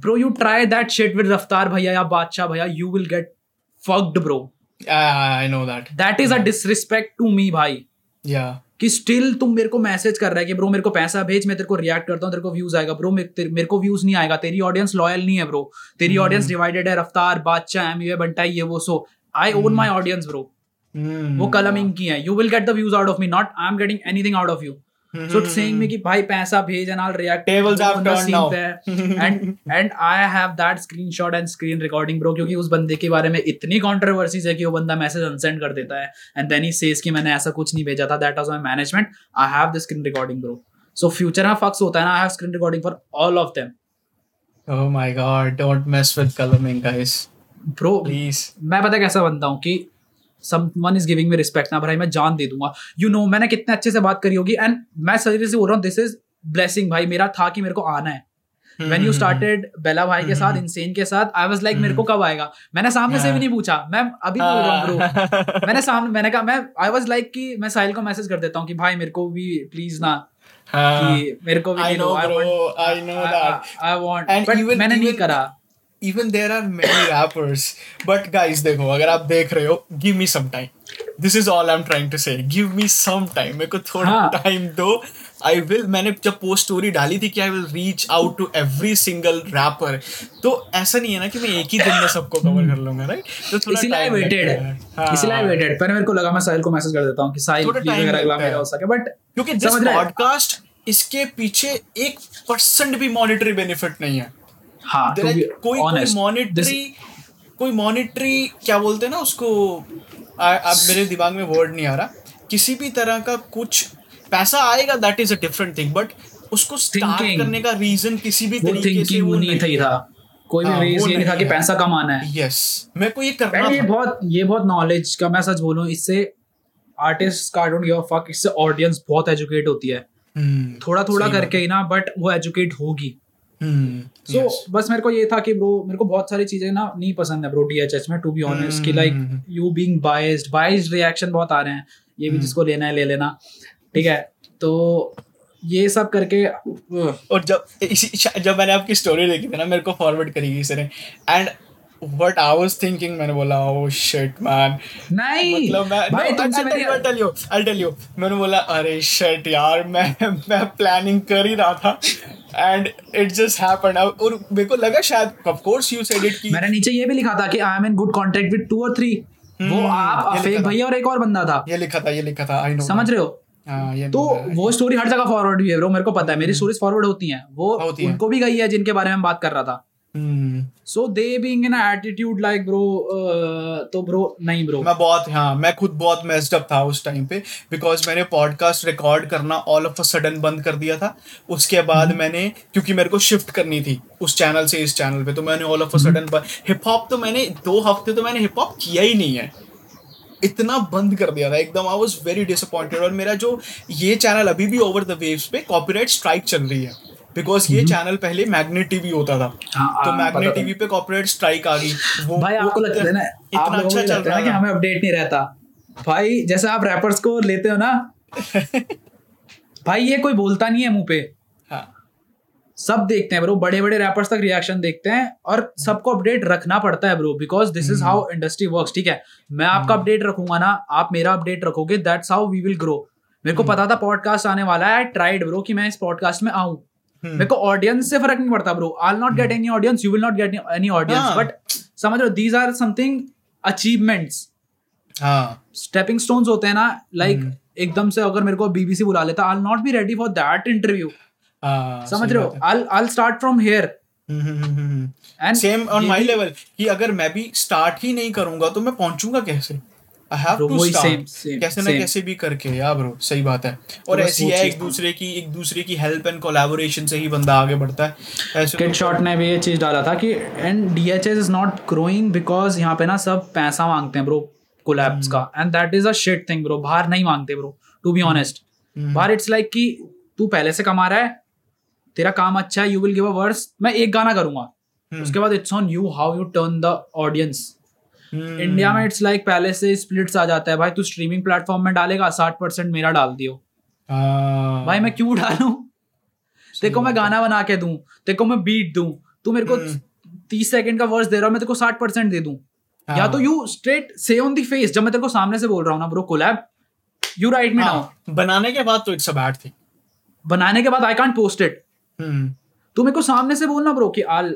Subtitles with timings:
[0.00, 3.34] bro you try that shit with Raftaar भैया या बादशाह भैया you will get
[3.84, 4.38] fucked bro
[4.80, 7.84] I know that that is a disrespect to me भाई
[8.24, 8.46] या
[8.80, 11.46] कि स्टिल तुम मेरे को मैसेज कर रहा है कि ब्रो मेरे को पैसा भेज
[11.46, 14.14] मैं तेरे को रिएक्ट करता हूँ तेरे को व्यूज़ आएगा। ब्रो मेरे को व्यूज़ नहीं
[14.16, 18.16] आएगा। तेरी ऑडियंस लॉयल नहीं है ब्रो तेरी। ऑडियंस डिवाइडेड है रफ्तार बादशाह एम यू
[18.16, 20.50] बंटा ये वो so I own my audience bro
[20.94, 21.38] Hmm.
[21.38, 23.76] वो कलम इनकी है। You will get the views out of me not I am
[23.78, 24.72] getting anything out of you
[25.14, 27.56] so saying me कि भाई पैसा भेज and I react Hmm.
[27.56, 28.42] Tables have turned now.
[28.52, 33.28] And and I have that screenshot and screen recording bro क्योंकि उस बंदे के बारे
[33.28, 36.72] में इतनी कंट्रोवर्सीज है कि वो बंदा मैसेज अनसेंड कर देता है एंड देन ही
[36.74, 39.78] सेज कि मैंने ऐसा कुछ नहीं भेजा था that was my management I have the
[39.78, 40.60] screen recording bro
[40.96, 43.70] so future में फक्स होता है ना I have screen recording for all of them
[44.68, 47.12] Oh my god, don't mess with coloring, guys.
[47.76, 48.40] Bro Please.
[48.64, 49.72] मैं पता कैसा बनता हूँ कि
[50.44, 53.32] someone is giving me respect ना भाई मैं जान दे दूँगा। यू you नो know,
[53.32, 56.16] मैंने कितने अच्छे से बात करी होगी एंड मैं सीरियसली बोल रहा हूँ दिस इज़
[56.46, 58.26] ब्लेसिंग भाई मेरा था कि मेरे को आना है।
[58.78, 62.02] when you started बेला भाई के साथ इंसेन के साथ आई वाज लाइक मेरे को
[62.02, 62.50] कब आएगा?
[62.74, 64.98] मैंने सामने से भी नहीं पूछा। मैं अभी बोल रहा हूँ
[65.66, 68.58] मैंने सामने मैंने कहा मैं आई वाज लाइक कि मैं साहिल को मैसेज कर देता
[68.58, 70.14] हूँ कि भाई मेरे को भी प्लीज़ ना
[70.68, 71.94] कि मेरे को भी आई.
[71.94, 73.60] I know that.
[73.82, 75.40] I want but मैंने नहीं करा।
[76.00, 77.74] Even there are many rappers.
[78.06, 80.68] But guys देखो अगर आप देख रहे हो give me some time.
[81.22, 82.34] This is all I'm trying to say.
[82.56, 83.54] Give me some time.
[83.54, 84.30] मेरे को थोड़ा हाँ.
[84.34, 85.02] टाइम दो.
[85.46, 88.94] I will मैंने जब पोस्ट स्टोरी डाली थी कि I will reach out to every
[89.02, 89.92] single rapper.
[90.42, 93.06] तो ऐसा नहीं है ना कि मैं एक ही दिन में सबको कवर कर लूँगा
[93.06, 95.12] राइट तो थोड़ा इसीलिए आई वेटेड है। हाँ.
[95.14, 97.40] इसीलिए आई वेटेड पहले मेरे को लगा मैं साहिल को मैसेज कर देता हूँ कि
[97.40, 99.94] साहिल प्लीज़ अगर अगला है। मेरा हो सके। बट क्योंकि दिस हैं?
[99.94, 102.18] पॉडकास्ट इसके पीछे एक
[102.48, 104.37] परसेंट भी मॉनिटरी बेनिफिट नहीं है।
[104.88, 106.82] हाँ कोई honest, मॉनिटरी
[107.58, 109.48] कोई मॉनिटरी क्या बोलते हैं ना उसको
[110.40, 112.10] अब मेरे दिमाग में वर्ड नहीं आ रहा।
[112.50, 113.86] किसी भी तरह का कुछ
[114.30, 116.12] पैसा आएगा that is a different thing but
[116.52, 119.90] उसको स्टार्ट करने का रीजन किसी भी तरीके से वो नहीं थी था।
[120.50, 122.58] कोई भी हाँ, रेस वो ये नहीं था कि है। पैसा कमाना है। यस
[122.96, 126.32] मेरे को ये करना ये बहुत ये बहुत नॉलेज का मैं सच बोलूँ इससे
[126.98, 129.98] आर्टिस्ट का डोंट गिव अ फक इससे ऑडियंस बहुत एजुकेट होती है।
[130.36, 133.16] हम्म, थोड़ा थोड़ा करके ही ना बट वो एजुकेट होगी।
[133.60, 134.56] सो yes.
[134.70, 137.44] बस मेरे को ये था कि ब्रो मेरे को बहुत सारी चीज़ें ना नहीं पसंद
[137.44, 139.40] है ब्रो डीएचएच में टू बी ऑनेस्ट कि like hmm.
[139.50, 141.86] You being biased biased reaction बहुत आ रहे हैं
[142.18, 143.36] ये भी हम्म। जिसको लेना है ले लेना
[143.94, 144.20] ठीक है
[144.60, 145.14] तो
[145.62, 149.92] ये सब करके और जब इसी जब मैंने आपकी स्टोरी देखी थी ना मेरे को
[149.94, 150.80] फॉरवर्ड करी किसी sir
[151.28, 151.48] and
[152.02, 154.78] what I was thinking मैंने बोला ओह शिट मैन
[155.12, 159.00] नहीं। मतलब मैं भाई तुमसे मेरी I tell you I tell you मैंने बोला अरे
[159.02, 161.98] शिट यार मैं मैं प्लानिंग कर ही रहा था.
[162.56, 166.50] एंड इट जस्ट हैपेंड और मेरे को लगा शायद of course you said it कि
[166.50, 168.94] मैंने नीचे ये भी लिखा था कि I am in good contact with two और
[168.98, 169.14] थ्री
[169.60, 172.46] वो हम्म, आप अफेक भैया और एक और बंदा था। ये लिखा था ये लिखा
[172.46, 173.26] था आई नो समझ रहे हो?
[173.68, 174.20] हाँ ये तो
[174.54, 177.06] वो स्टोरी हर जगह फॉरवर्ड भी है ब्रो मेरे को पता है। मेरी स्टोरीज फॉरवर्ड
[177.06, 179.62] होती हैं। वो। होती हैं। उनको भी गई है जिनके बारे में बात कर रहा
[179.62, 179.84] था।
[180.16, 183.10] So they being in attitude like bro
[183.92, 187.26] तो ब्रो नहीं ब्रो मैं बहुत हाँ मैं खुद बहुत मेस्ड अप था उस टाइम
[187.26, 191.16] पे बिकॉज़ मैंने पॉडकास्ट रिकॉर्ड करना ऑल ऑफ़ अ सडन बंद कर दिया था।
[191.48, 192.18] उसके बाद hmm.
[192.18, 195.64] मैंने क्योंकि मेरे को शिफ्ट करनी थी उस चैनल से इस चैनल पे तो मैंने
[195.64, 199.02] all of a sudden hip hop तो मैंने दो हफ़्ते तो मैंने हिप हॉप किया
[199.02, 199.52] ही नहीं है।
[200.44, 204.48] इतना बंद कर दिया था एकदम आई वॉज़ वेरी डिसअपॉइंटेड और मेरा जो ये चैनल
[204.48, 207.07] अभी भी ओवर द वेव्स पे कॉपीराइट स्ट्राइक चल रही है।
[207.38, 211.26] बिकॉज़ ये चैनल पहले मैग्नेट टीवी होता था। हाँ, तो हाँ, मैग्नेट टीवी पे कॉपीराइट
[211.26, 211.92] स्ट्राइक आ गई।
[212.26, 215.12] वो भाई आपको लगता है ना इतना अच्छा चल लगता है कि हमें अपडेट नहीं
[215.12, 215.42] रहता।
[216.06, 217.92] भाई जैसे आप रैपर्स को लेते हो ना
[219.86, 221.18] भाई ये कोई बोलता नहीं है मुँह पे।
[221.70, 221.84] हाँ।
[222.78, 226.78] सब देखते हैं ब्रो बड़े बड़े रैपर्स तक रिएक्शन देखते हैं और सबको अपडेट रखना
[226.78, 229.22] पड़ता है bro because this is how industry works ठीक है?
[229.52, 232.96] मैं आपका अपडेट रखूँगा ना आप मेरा अपडेट रखोगे that's how we will grow
[233.44, 236.42] मेरे को पता था पॉडकास्ट आने वाला है आई ट्राइड ब्रो कि मैं इस पॉडकास्ट
[236.42, 236.76] में आऊँ।
[237.22, 240.22] मेरे को ऑडियंस से फ़र्क नहीं पड़ता bro I not get any audience you will
[240.22, 241.36] not get any audience.
[241.36, 241.52] But
[241.96, 243.20] समझ रहे दीज आर समथिंग
[243.64, 244.48] अचीवमेंट्स
[245.14, 249.44] हाँ। स्टेपिंग स्टोन्स होते हैं ना लाइक एकदम से अगर मेरे को बीबीसी बुला लेता
[249.44, 251.10] I not be ready for that interview
[252.10, 252.54] समझ रहे हो?
[252.62, 253.84] I I start from here
[254.28, 258.94] and same on my level कि अगर मैं भी स्टार्ट ही नहीं करूँगा तो मैं
[258.96, 259.78] पहुंचूँगा कैसे?
[260.32, 263.66] I have to start same, same, कैसे ना कैसे भी करके यार ब्रो सही बात
[263.66, 267.28] है। और ऐसी है एक दूसरे की एक दूसरे की हेल्प एंड कोलैबोरेशन से ही
[267.28, 268.16] बंदा आगे बढ़ता है।
[268.56, 272.32] किड तो- शॉट ने भी ये चीज़ डाला था कि and DHS is not growing
[272.32, 274.40] because यहाँ पे ना सब पैसा मांगते हैं ब्रो
[274.84, 278.22] कोलैब्स का। And that is a shit thing bro बाहर नहीं मांगते ब्रो टू बी
[278.22, 278.62] ऑनेस्ट
[278.96, 281.40] बाहर इट्स लाइक कि तू पहले से कमा रहा है
[282.16, 284.72] तेरा काम अच्छा है you will give a verse मैं एक गाना करूँगा।
[285.12, 287.77] उसके बाद it's on you how you turn the audience
[288.32, 291.92] India में इट्स लाइक पहले से स्प्लिट्स आ जाता है। भाई तू स्ट्रीमिंग प्लेटफॉर्म में
[291.94, 293.52] डालेगा साठ परसेंट मेरा डाल दियो।
[294.08, 295.72] हाँ, भाई मैं क्यों डालूं?
[296.74, 299.10] देखो मैं गाना बना के दूँ देखो मैं बीट दूँ
[299.44, 299.76] तू मेरे को
[300.50, 302.54] तीस सेकंड का वर्स दे रहा हूँ मैं तेरे को साठ परसेंट दे दूँ।
[303.08, 305.84] या तो यू स्ट्रेट से ऑन दी फेस जब मैं तेरे को सामने से बोल
[305.84, 306.66] रहा हूँ ना bro collab
[307.38, 309.72] you right me now बनाने के बाद तो इट्स अ बैड थिंग
[310.44, 311.84] बनाने के बाद आई कांट पोस्ट इट
[312.96, 314.54] तू मेरे को सामने से बोलना ब्रो कि आल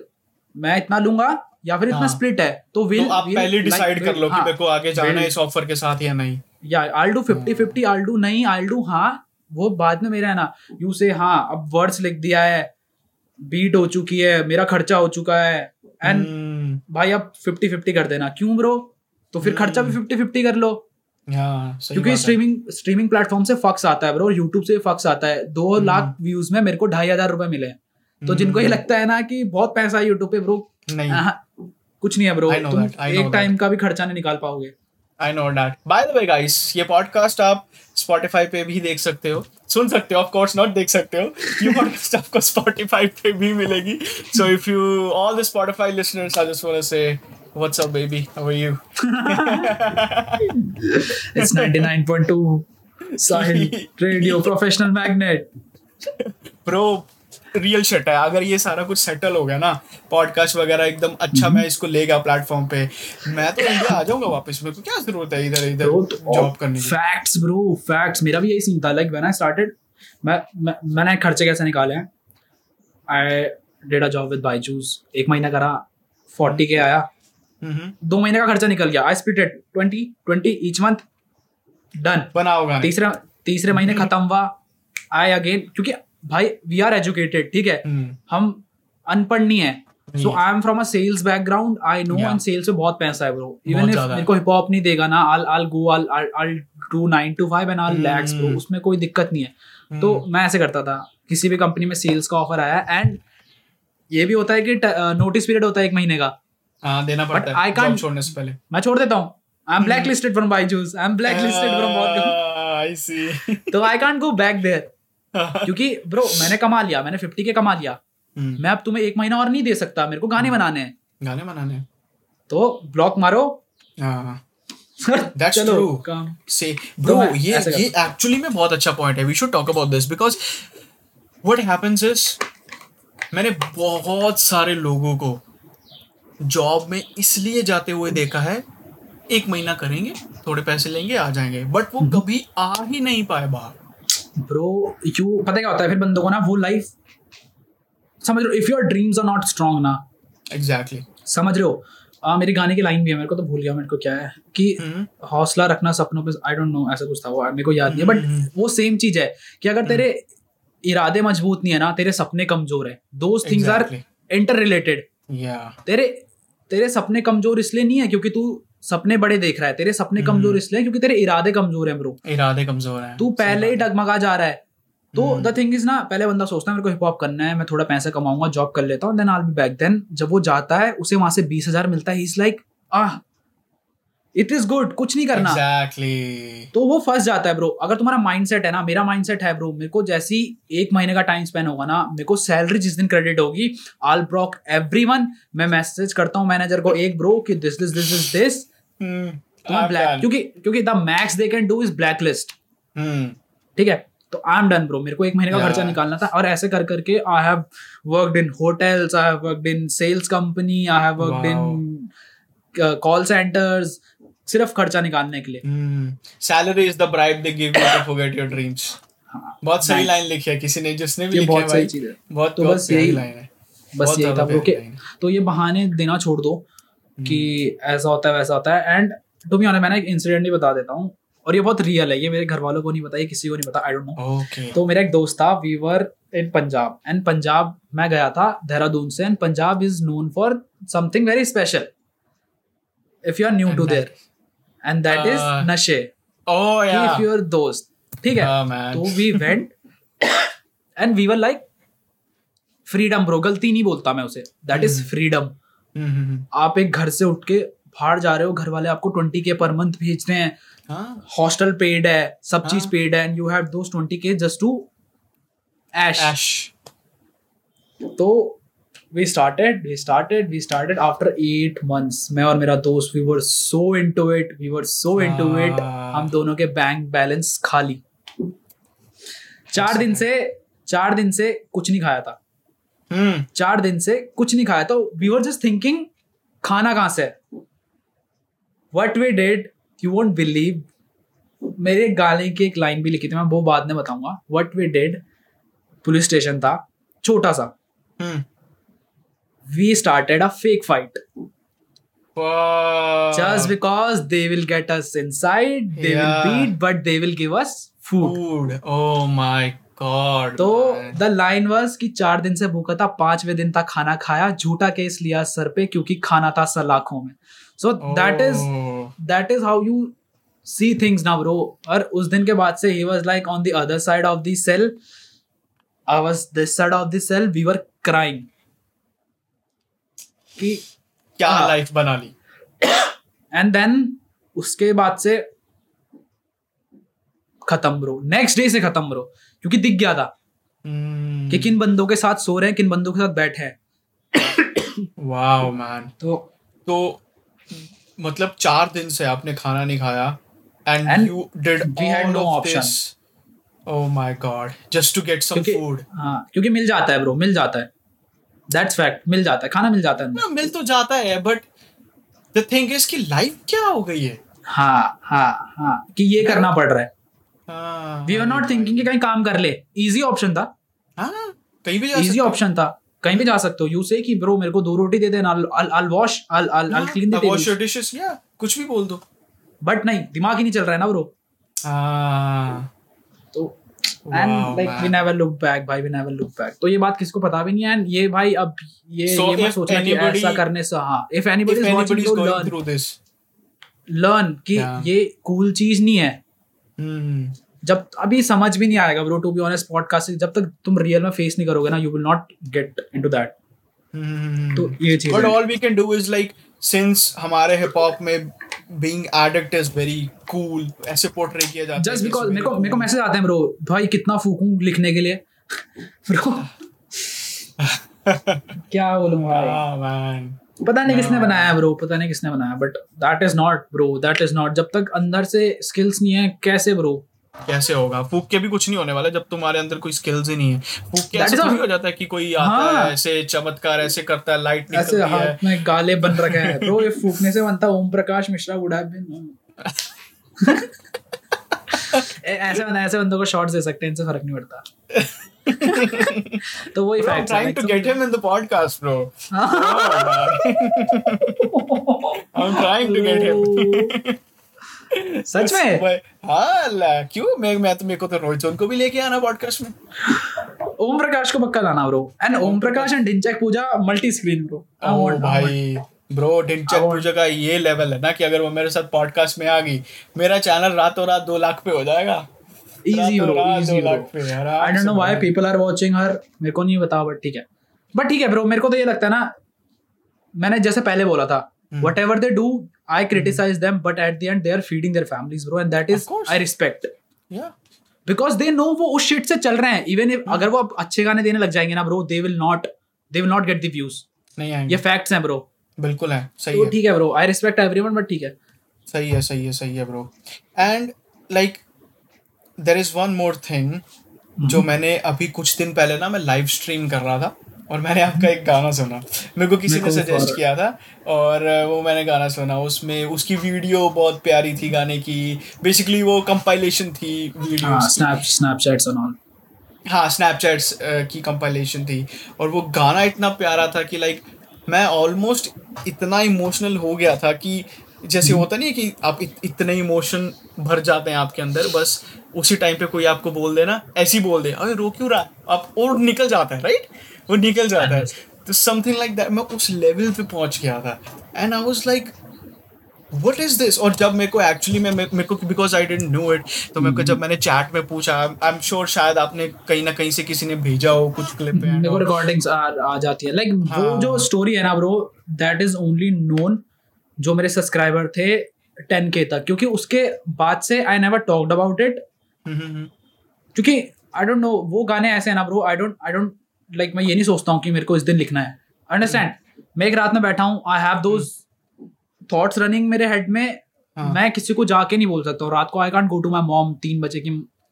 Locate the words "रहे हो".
148.42-148.52, 151.56-151.82, 258.36-258.52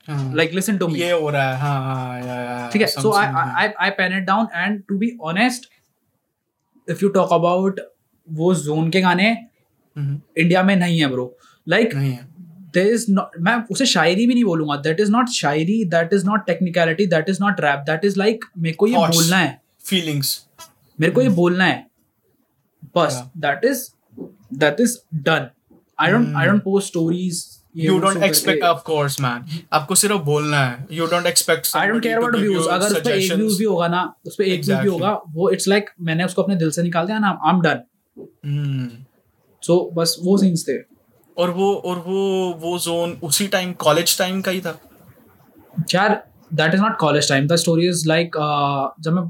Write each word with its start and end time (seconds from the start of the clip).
लाइक 0.08 0.52
लिसन 0.54 0.78
टू 0.78 0.88
मी 0.88 1.00
ये 1.00 1.10
हो 1.10 1.30
रहा 1.30 1.50
है 1.50 1.58
हाँ 1.58 1.80
हाँ 1.82 2.70
ठीक 2.70 2.82
है? 2.82 2.88
So 2.88 3.12
I 3.12 3.68
I 3.68 3.90
pen 3.90 4.16
it 4.18 4.24
down 4.24 4.46
and 4.54 4.82
to 4.88 4.98
be 4.98 5.16
honest 5.22 5.70
if 6.88 6.98
you 7.02 7.08
talk 7.08 7.32
about 7.32 7.80
वो 8.28 8.54
जोन 8.56 8.90
के 8.90 9.00
गाने 9.00 9.30
हम्म, 9.30 10.20
इंडिया 10.38 10.62
में 10.62 10.74
नहीं 10.76 11.00
है 11.00 11.06
bro 11.10 11.34
like 11.66 11.94
there 12.74 12.86
is 12.86 13.06
not 13.10 13.30
मैं 13.40 13.54
उसे 13.70 13.86
शायरी 13.86 14.26
भी 14.26 14.34
नहीं 14.34 14.44
बोलूँगा. 14.44 14.76
That 14.78 15.00
is 15.00 15.10
not 15.10 15.28
shayari 15.30 15.84
that 15.90 16.12
is 16.14 16.26
not 16.26 16.46
technicality 16.46 17.06
that 17.06 17.28
is 17.28 17.38
not 17.40 17.60
rap 17.60 17.84
that 17.86 18.04
is 18.04 18.18
like 18.18 18.44
मेरे 18.58 18.74
को 18.76 18.86
ये 18.86 18.94
Thoughts. 18.94 19.16
बोलना 19.16 19.36
है. 19.36 19.60
फीलिंग्स 19.84 20.38
मेरे 20.98 21.12
को 21.12 21.22
ये 21.22 21.28
बोलना 21.38 21.64
है. 21.64 21.86
बस 22.96 23.22
that 23.38 23.64
is 23.64 23.88
that 24.54 24.80
is 24.80 24.98
done 25.14 25.48
I 25.98 26.12
don't 26.12 26.34
I 26.36 26.46
don't 26.46 26.62
post 26.64 26.88
stories 26.88 27.44
you 27.74 27.98
don't 27.98 28.22
expect 28.22 28.64
of 28.64 28.82
course 28.86 29.20
man 29.20 29.44
आपको 29.72 29.94
सिर्फ़ 29.94 30.22
बोलना 30.22 30.64
है. 30.64 30.86
You 30.92 31.06
don't 31.06 31.26
expect 31.26 31.76
I 31.76 31.88
don't 31.88 32.02
care 32.02 32.16
about 32.18 32.36
views 32.36 32.68
अगर 32.68 32.86
उस 32.86 33.00
पे 33.04 33.12
एक 33.14 33.32
व्यूज़ 33.32 33.58
भी 33.58 33.64
होगा 33.64 33.88
ना 33.88 34.02
उस 34.26 34.36
पे 34.38 34.44
एक 34.44 34.64
व्यूज़ 34.64 34.80
भी 34.80 34.88
होगा 34.88 35.12
वो 35.28 35.50
इट्स 35.50 35.68
लाइक 35.68 35.90
मैंने 36.00 36.24
उसको 36.24 36.42
अपने 36.42 36.56
दिल 36.56 36.70
से 36.70 36.82
निकाल 36.82 37.06
दिया 37.06 37.18
ना 37.18 37.38
आई 37.44 37.54
एम 37.54 37.60
डन 37.62 37.82
हम्म, 38.46 38.88
सो 39.62 39.78
बस 39.94 40.16
वो 40.22 40.36
सीन्स 40.38 40.68
थे। 40.68 40.78
और 41.36 41.50
वो 41.50 41.72
और 41.74 41.98
वो 41.98 42.22
वो 42.60 42.78
जोन 42.78 43.12
उसी 43.24 43.46
टाइम 43.48 43.72
कॉलेज 43.80 44.16
टाइम 44.18 44.40
का 44.42 44.50
ही 44.50 44.60
था। 44.60 44.78
यार 45.94 46.14
that 46.52 46.74
is 46.74 46.80
not 46.80 46.96
college 46.98 47.28
time 47.28 47.46
the 47.48 47.56
story 47.56 47.88
is 47.88 48.06
like 48.08 48.36
जब 49.00 49.12
मैं 49.12 49.24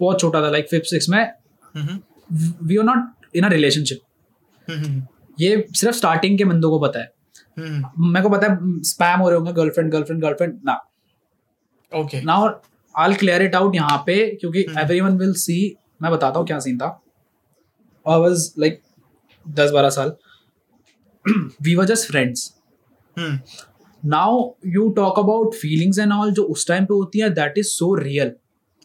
बहुत 0.00 0.20
छोटा 0.20 0.42
था 0.42 0.50
लाइक 0.50 0.68
फिफ्थ 0.70 0.86
सिक्स 0.86 1.08
में 1.08 1.22
we 1.74 2.76
are 2.76 2.84
not 2.84 3.36
in 3.36 3.44
a 3.44 3.48
relationship 3.48 5.08
ये 5.38 5.66
सिर्फ़ 5.76 5.96
स्टार्टिंग 5.96 6.38
के 6.38 6.44
बंदों 6.44 6.70
को 6.70 6.78
पता 6.80 7.00
है। 7.00 7.12
हम्म, 7.56 8.08
मेरे 8.08 8.22
को 8.22 8.30
पता 8.30 8.46
है 8.46 8.82
स्पैम 8.84 9.20
हो 9.20 9.28
रहे 9.28 9.38
होंगे 9.38 9.52
गर्लफ्रेंड 9.52 9.90
गर्लफ्रेंड 9.92 10.22
गर्लफ्रेंड 10.22 10.60
ना। 10.64 10.74
Okay 11.92 12.20
now 12.22 12.48
I 12.94 13.14
clear 13.14 13.42
it 13.42 13.54
out 13.54 13.74
यहाँ 13.74 14.02
पे 14.06 14.14
क्योंकि। 14.36 14.60
एवरी 14.78 15.00
वन 15.00 15.16
विल 15.18 15.32
सी 15.36 15.76
मैं 16.02 16.10
बताता 16.12 16.38
हूँ 16.38 16.46
क्या 16.46 16.58
सीन 16.60 16.78
था। 16.78 16.88
आई 18.06 18.18
वॉज़ 18.20 18.50
लाइक 18.58 18.80
दस 19.46 19.70
बारह 19.70 19.90
साल। 19.90 20.16
We 21.62 21.74
were 21.74 21.84
just 21.86 22.10
friends 22.10 22.52
now 24.02 24.50
you 24.66 24.88
talk 24.96 25.18
about 25.18 25.54
feelings 25.54 25.98
and 25.98 26.12
all 26.12 26.32
जो 26.32 26.42
उस 26.42 26.66
टाइम 26.68 26.84
पे 26.84 26.94
होती 26.94 27.18
है 27.18 27.30
that 27.30 27.58
is 27.58 27.66
so 27.68 27.94
real 27.94 28.32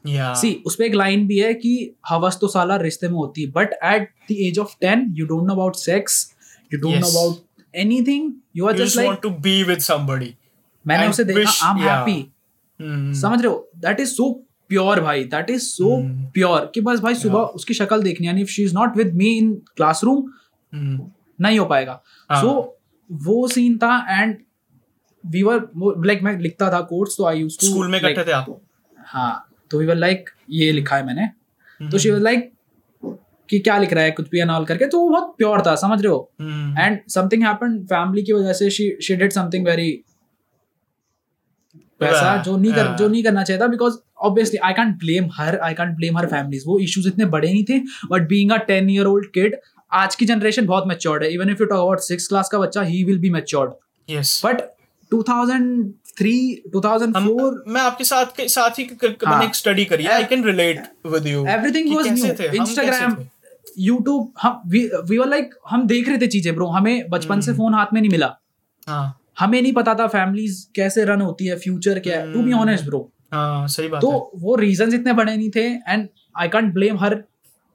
see 0.05 0.53
उस 0.65 0.75
पे 0.75 0.85
एक 0.85 0.95
लाइन 0.95 1.27
भी 1.27 1.37
है 1.39 1.53
कि 1.53 1.95
हवस 2.09 2.37
तो 2.41 2.47
साला 2.47 2.75
रिश्ते 2.77 3.07
में 3.07 3.15
होती 3.15 3.43
है 3.43 3.51
but 3.51 3.73
at 3.83 4.09
the 4.31 4.35
age 4.47 4.59
of 4.59 4.75
ten 4.81 5.05
you 5.17 5.25
don't 5.25 5.47
know 5.47 5.53
about 5.53 5.75
sex 5.75 6.35
you 6.73 6.79
don't 6.79 6.95
know. 6.95 7.07
About 7.07 7.43
anything 7.75 8.33
you 8.55 8.65
are 8.67 8.77
just 8.77 8.97
like 8.97 9.19
to 9.23 9.29
be 9.29 9.63
be 9.63 9.69
with 9.69 9.83
somebody. 9.85 10.29
मैंने 10.85 11.07
उसे 11.07 11.23
देखा 11.23 11.51
आई 11.67 11.71
एम 11.71 11.87
हैप्पी 11.87 13.13
समझ 13.19 13.41
रहे 13.41 13.51
हो? 13.51 13.69
दैट 13.77 13.99
इज़ 13.99 14.09
सो 14.09 14.44
प्योर 14.69 14.99
भाई 15.01 15.23
that 15.25 15.49
is 15.49 15.61
so. 15.63 15.97
Pure 16.33 16.71
कि 16.75 16.81
बस 16.81 16.99
भाई 16.99 17.15
सुबह 17.15 17.39
yeah. 17.39 17.55
उसकी 17.55 17.73
शक्ल 17.73 18.01
देखनी 18.03 18.27
यानी 18.27 18.45
she 18.47 18.63
is 18.63 18.73
not 18.75 18.97
with 18.97 19.13
me 19.15 19.29
in 19.37 19.53
classroom 19.75 20.23
नहीं 21.39 21.59
हो 21.59 21.65
पाएगा। 21.65 22.01
हाँ. 22.29 22.41
सो 22.41 22.79
वो 23.09 23.47
सीन 23.47 23.77
था 23.77 24.21
एंड 24.21 24.37
वी 25.23 25.43
वर 25.43 25.69
लाइक 26.05 26.23
मैं 26.23 26.37
लिखता 26.39 26.71
था 26.71 26.79
कोर्स 26.89 27.15
तो 27.17 27.25
आई 27.25 27.39
यूज्ड 27.39 27.61
टू 27.61 27.67
स्कूल 27.67 27.91
में 27.91 27.97
इकट्ठे 27.99 28.23
थे 28.23 28.31
आप? 28.31 28.59
हाँ 28.99 29.47
तो 29.71 29.79
वी 29.79 29.85
वर 29.85 29.95
लाइक 29.95 30.29
ये 30.51 30.71
लिखा 30.71 30.95
है 30.95 31.05
मैंने। 31.05 31.21
हम्म, 31.21 31.89
तो 31.89 31.97
शी 31.97 32.09
वाज 32.11 32.21
लाइक 32.21 32.51
कि 33.49 33.59
क्या 33.59 33.77
लिख 33.77 33.93
रहा 33.93 34.03
है 34.03 34.11
कुछ 34.11 34.29
भी 34.29 34.39
एंड 34.39 34.65
करके 34.67 34.85
तो 34.85 34.99
वो 34.99 35.09
बहुत 35.09 35.33
प्योर 35.37 35.61
था 35.61 35.75
समझ 35.75 36.01
रहे 36.01 36.11
हो? 36.11 36.31
एंड 36.79 36.99
समथिंग 37.09 37.43
हैपेंड 37.43 37.83
फैमिली 37.85 38.23
की 38.23 38.33
वजह 38.33 38.53
से 38.53 38.69
she 38.69 38.89
she 39.03 39.15
did 39.15 39.31
something 39.31 39.65
very 39.65 39.89
वैसा 42.01 42.19
हाँ, 42.21 42.43
जो 42.43 42.55
नहीं 42.57 42.73
कर 42.73 42.85
हाँ. 42.85 42.95
जो 42.97 43.07
नहीं 43.07 43.23
करना 43.23 43.43
चाहिए 43.43 43.61
था 43.61 43.67
because 43.67 43.97
obviously 44.23 44.57
I 44.59 44.73
can't 44.73 44.97
blame 44.99 45.29
her 45.33 45.57
I 45.59 45.73
can't 45.73 45.95
blame 45.95 46.17
her 46.17 46.25
families 46.27 46.63
वो 46.67 46.79
इश्यूज़ 46.79 47.07
इतने 47.07 47.25
बड़े 47.25 47.47
नहीं 47.47 47.63
थे 47.63 47.79
but 48.11 48.27
being 48.29 48.51
a 48.51 48.57
10 48.69 48.89
year 48.91 49.05
old 49.05 49.31
kid 49.33 49.55
आज 49.91 50.15
की 50.15 50.25
जनरेशन 50.25 50.65
बहुत 50.65 50.87
मैच्योर्ड 50.87 51.23
है. 51.23 51.31
Even 51.33 51.49
if 51.49 51.61
you 51.61 51.65
talk 51.65 51.79
about 51.79 51.99
six 52.01 52.27
class 52.27 52.49
का 52.49 52.59
बच्चा 52.59 52.81
he 52.83 53.03
will 53.03 53.19
be 53.19 53.29
matured 53.29 53.71
yes. 54.09 54.39
But 54.45 54.61
2003 55.11 56.71
2004 56.75 57.15
हम 57.15 57.63
मैं 57.67 57.81
आपके 57.81 58.03
साथ 58.03 58.35
के 58.37 58.47
साथ 58.47 58.79
ही 58.79 58.83
हाँ. 59.03 59.31
मैंने 59.31 59.45
एक 59.45 59.55
स्टडी 59.55 59.85
करी 59.85 60.03
है 60.03 60.11
I 60.11 60.23
can 60.23 60.43
relate 60.43 60.83
with 61.07 61.27
you 61.27 61.45
everything 61.47 61.95
was 61.95 62.07
new 62.09 62.51
Instagram 62.61 63.17
YouTube 63.79 64.31
हम 64.41 64.61
वी 64.67 65.17
वर 65.17 65.27
लाइक 65.27 65.53
हम 65.69 65.87
देख 65.87 66.09
रहे 66.09 66.17
थे 66.17 66.27
चीज़ें 66.27 66.55
ब्रो 66.55 66.67
हमें 66.67 67.09
बचपन 67.09 67.41
से 67.41 67.51
हम्म। 67.51 67.63
फ़ोन 67.63 67.73
हाथ 67.73 67.93
में 67.93 68.01
नहीं 68.01 68.11
मिला। 68.11 68.35
हाँ। 68.87 69.19
हमें 69.37 69.61
नहीं 69.61 69.73
पता 69.73 69.93
था 69.93 70.07
फैमिलीज़ 70.07 70.65
कैसे 70.75 71.05
रन 71.05 71.21
होती 71.21 71.45
है 71.45 71.55
फ्यूचर 71.57 71.99
क्या 71.99 72.19
है। 72.19 72.31
To 72.33 72.41
be 72.41 72.51
hmm. 72.51 72.61
Honest 72.61 72.85
bro 72.85 73.09
हाँ 73.33 73.67
सही 73.67 73.87
बात 73.87 74.01
तो 74.01 74.11
है। 74.11 74.41
वो 74.41 74.55
रीजंस 74.55 74.93
इतने 74.93 75.13
बड़े 75.13 75.35
नहीं 75.35 75.49
थे 75.55 75.65
and 75.87 76.07
I 76.35 76.47
can't 76.47 76.73
blame 76.73 76.97
her 76.99 77.17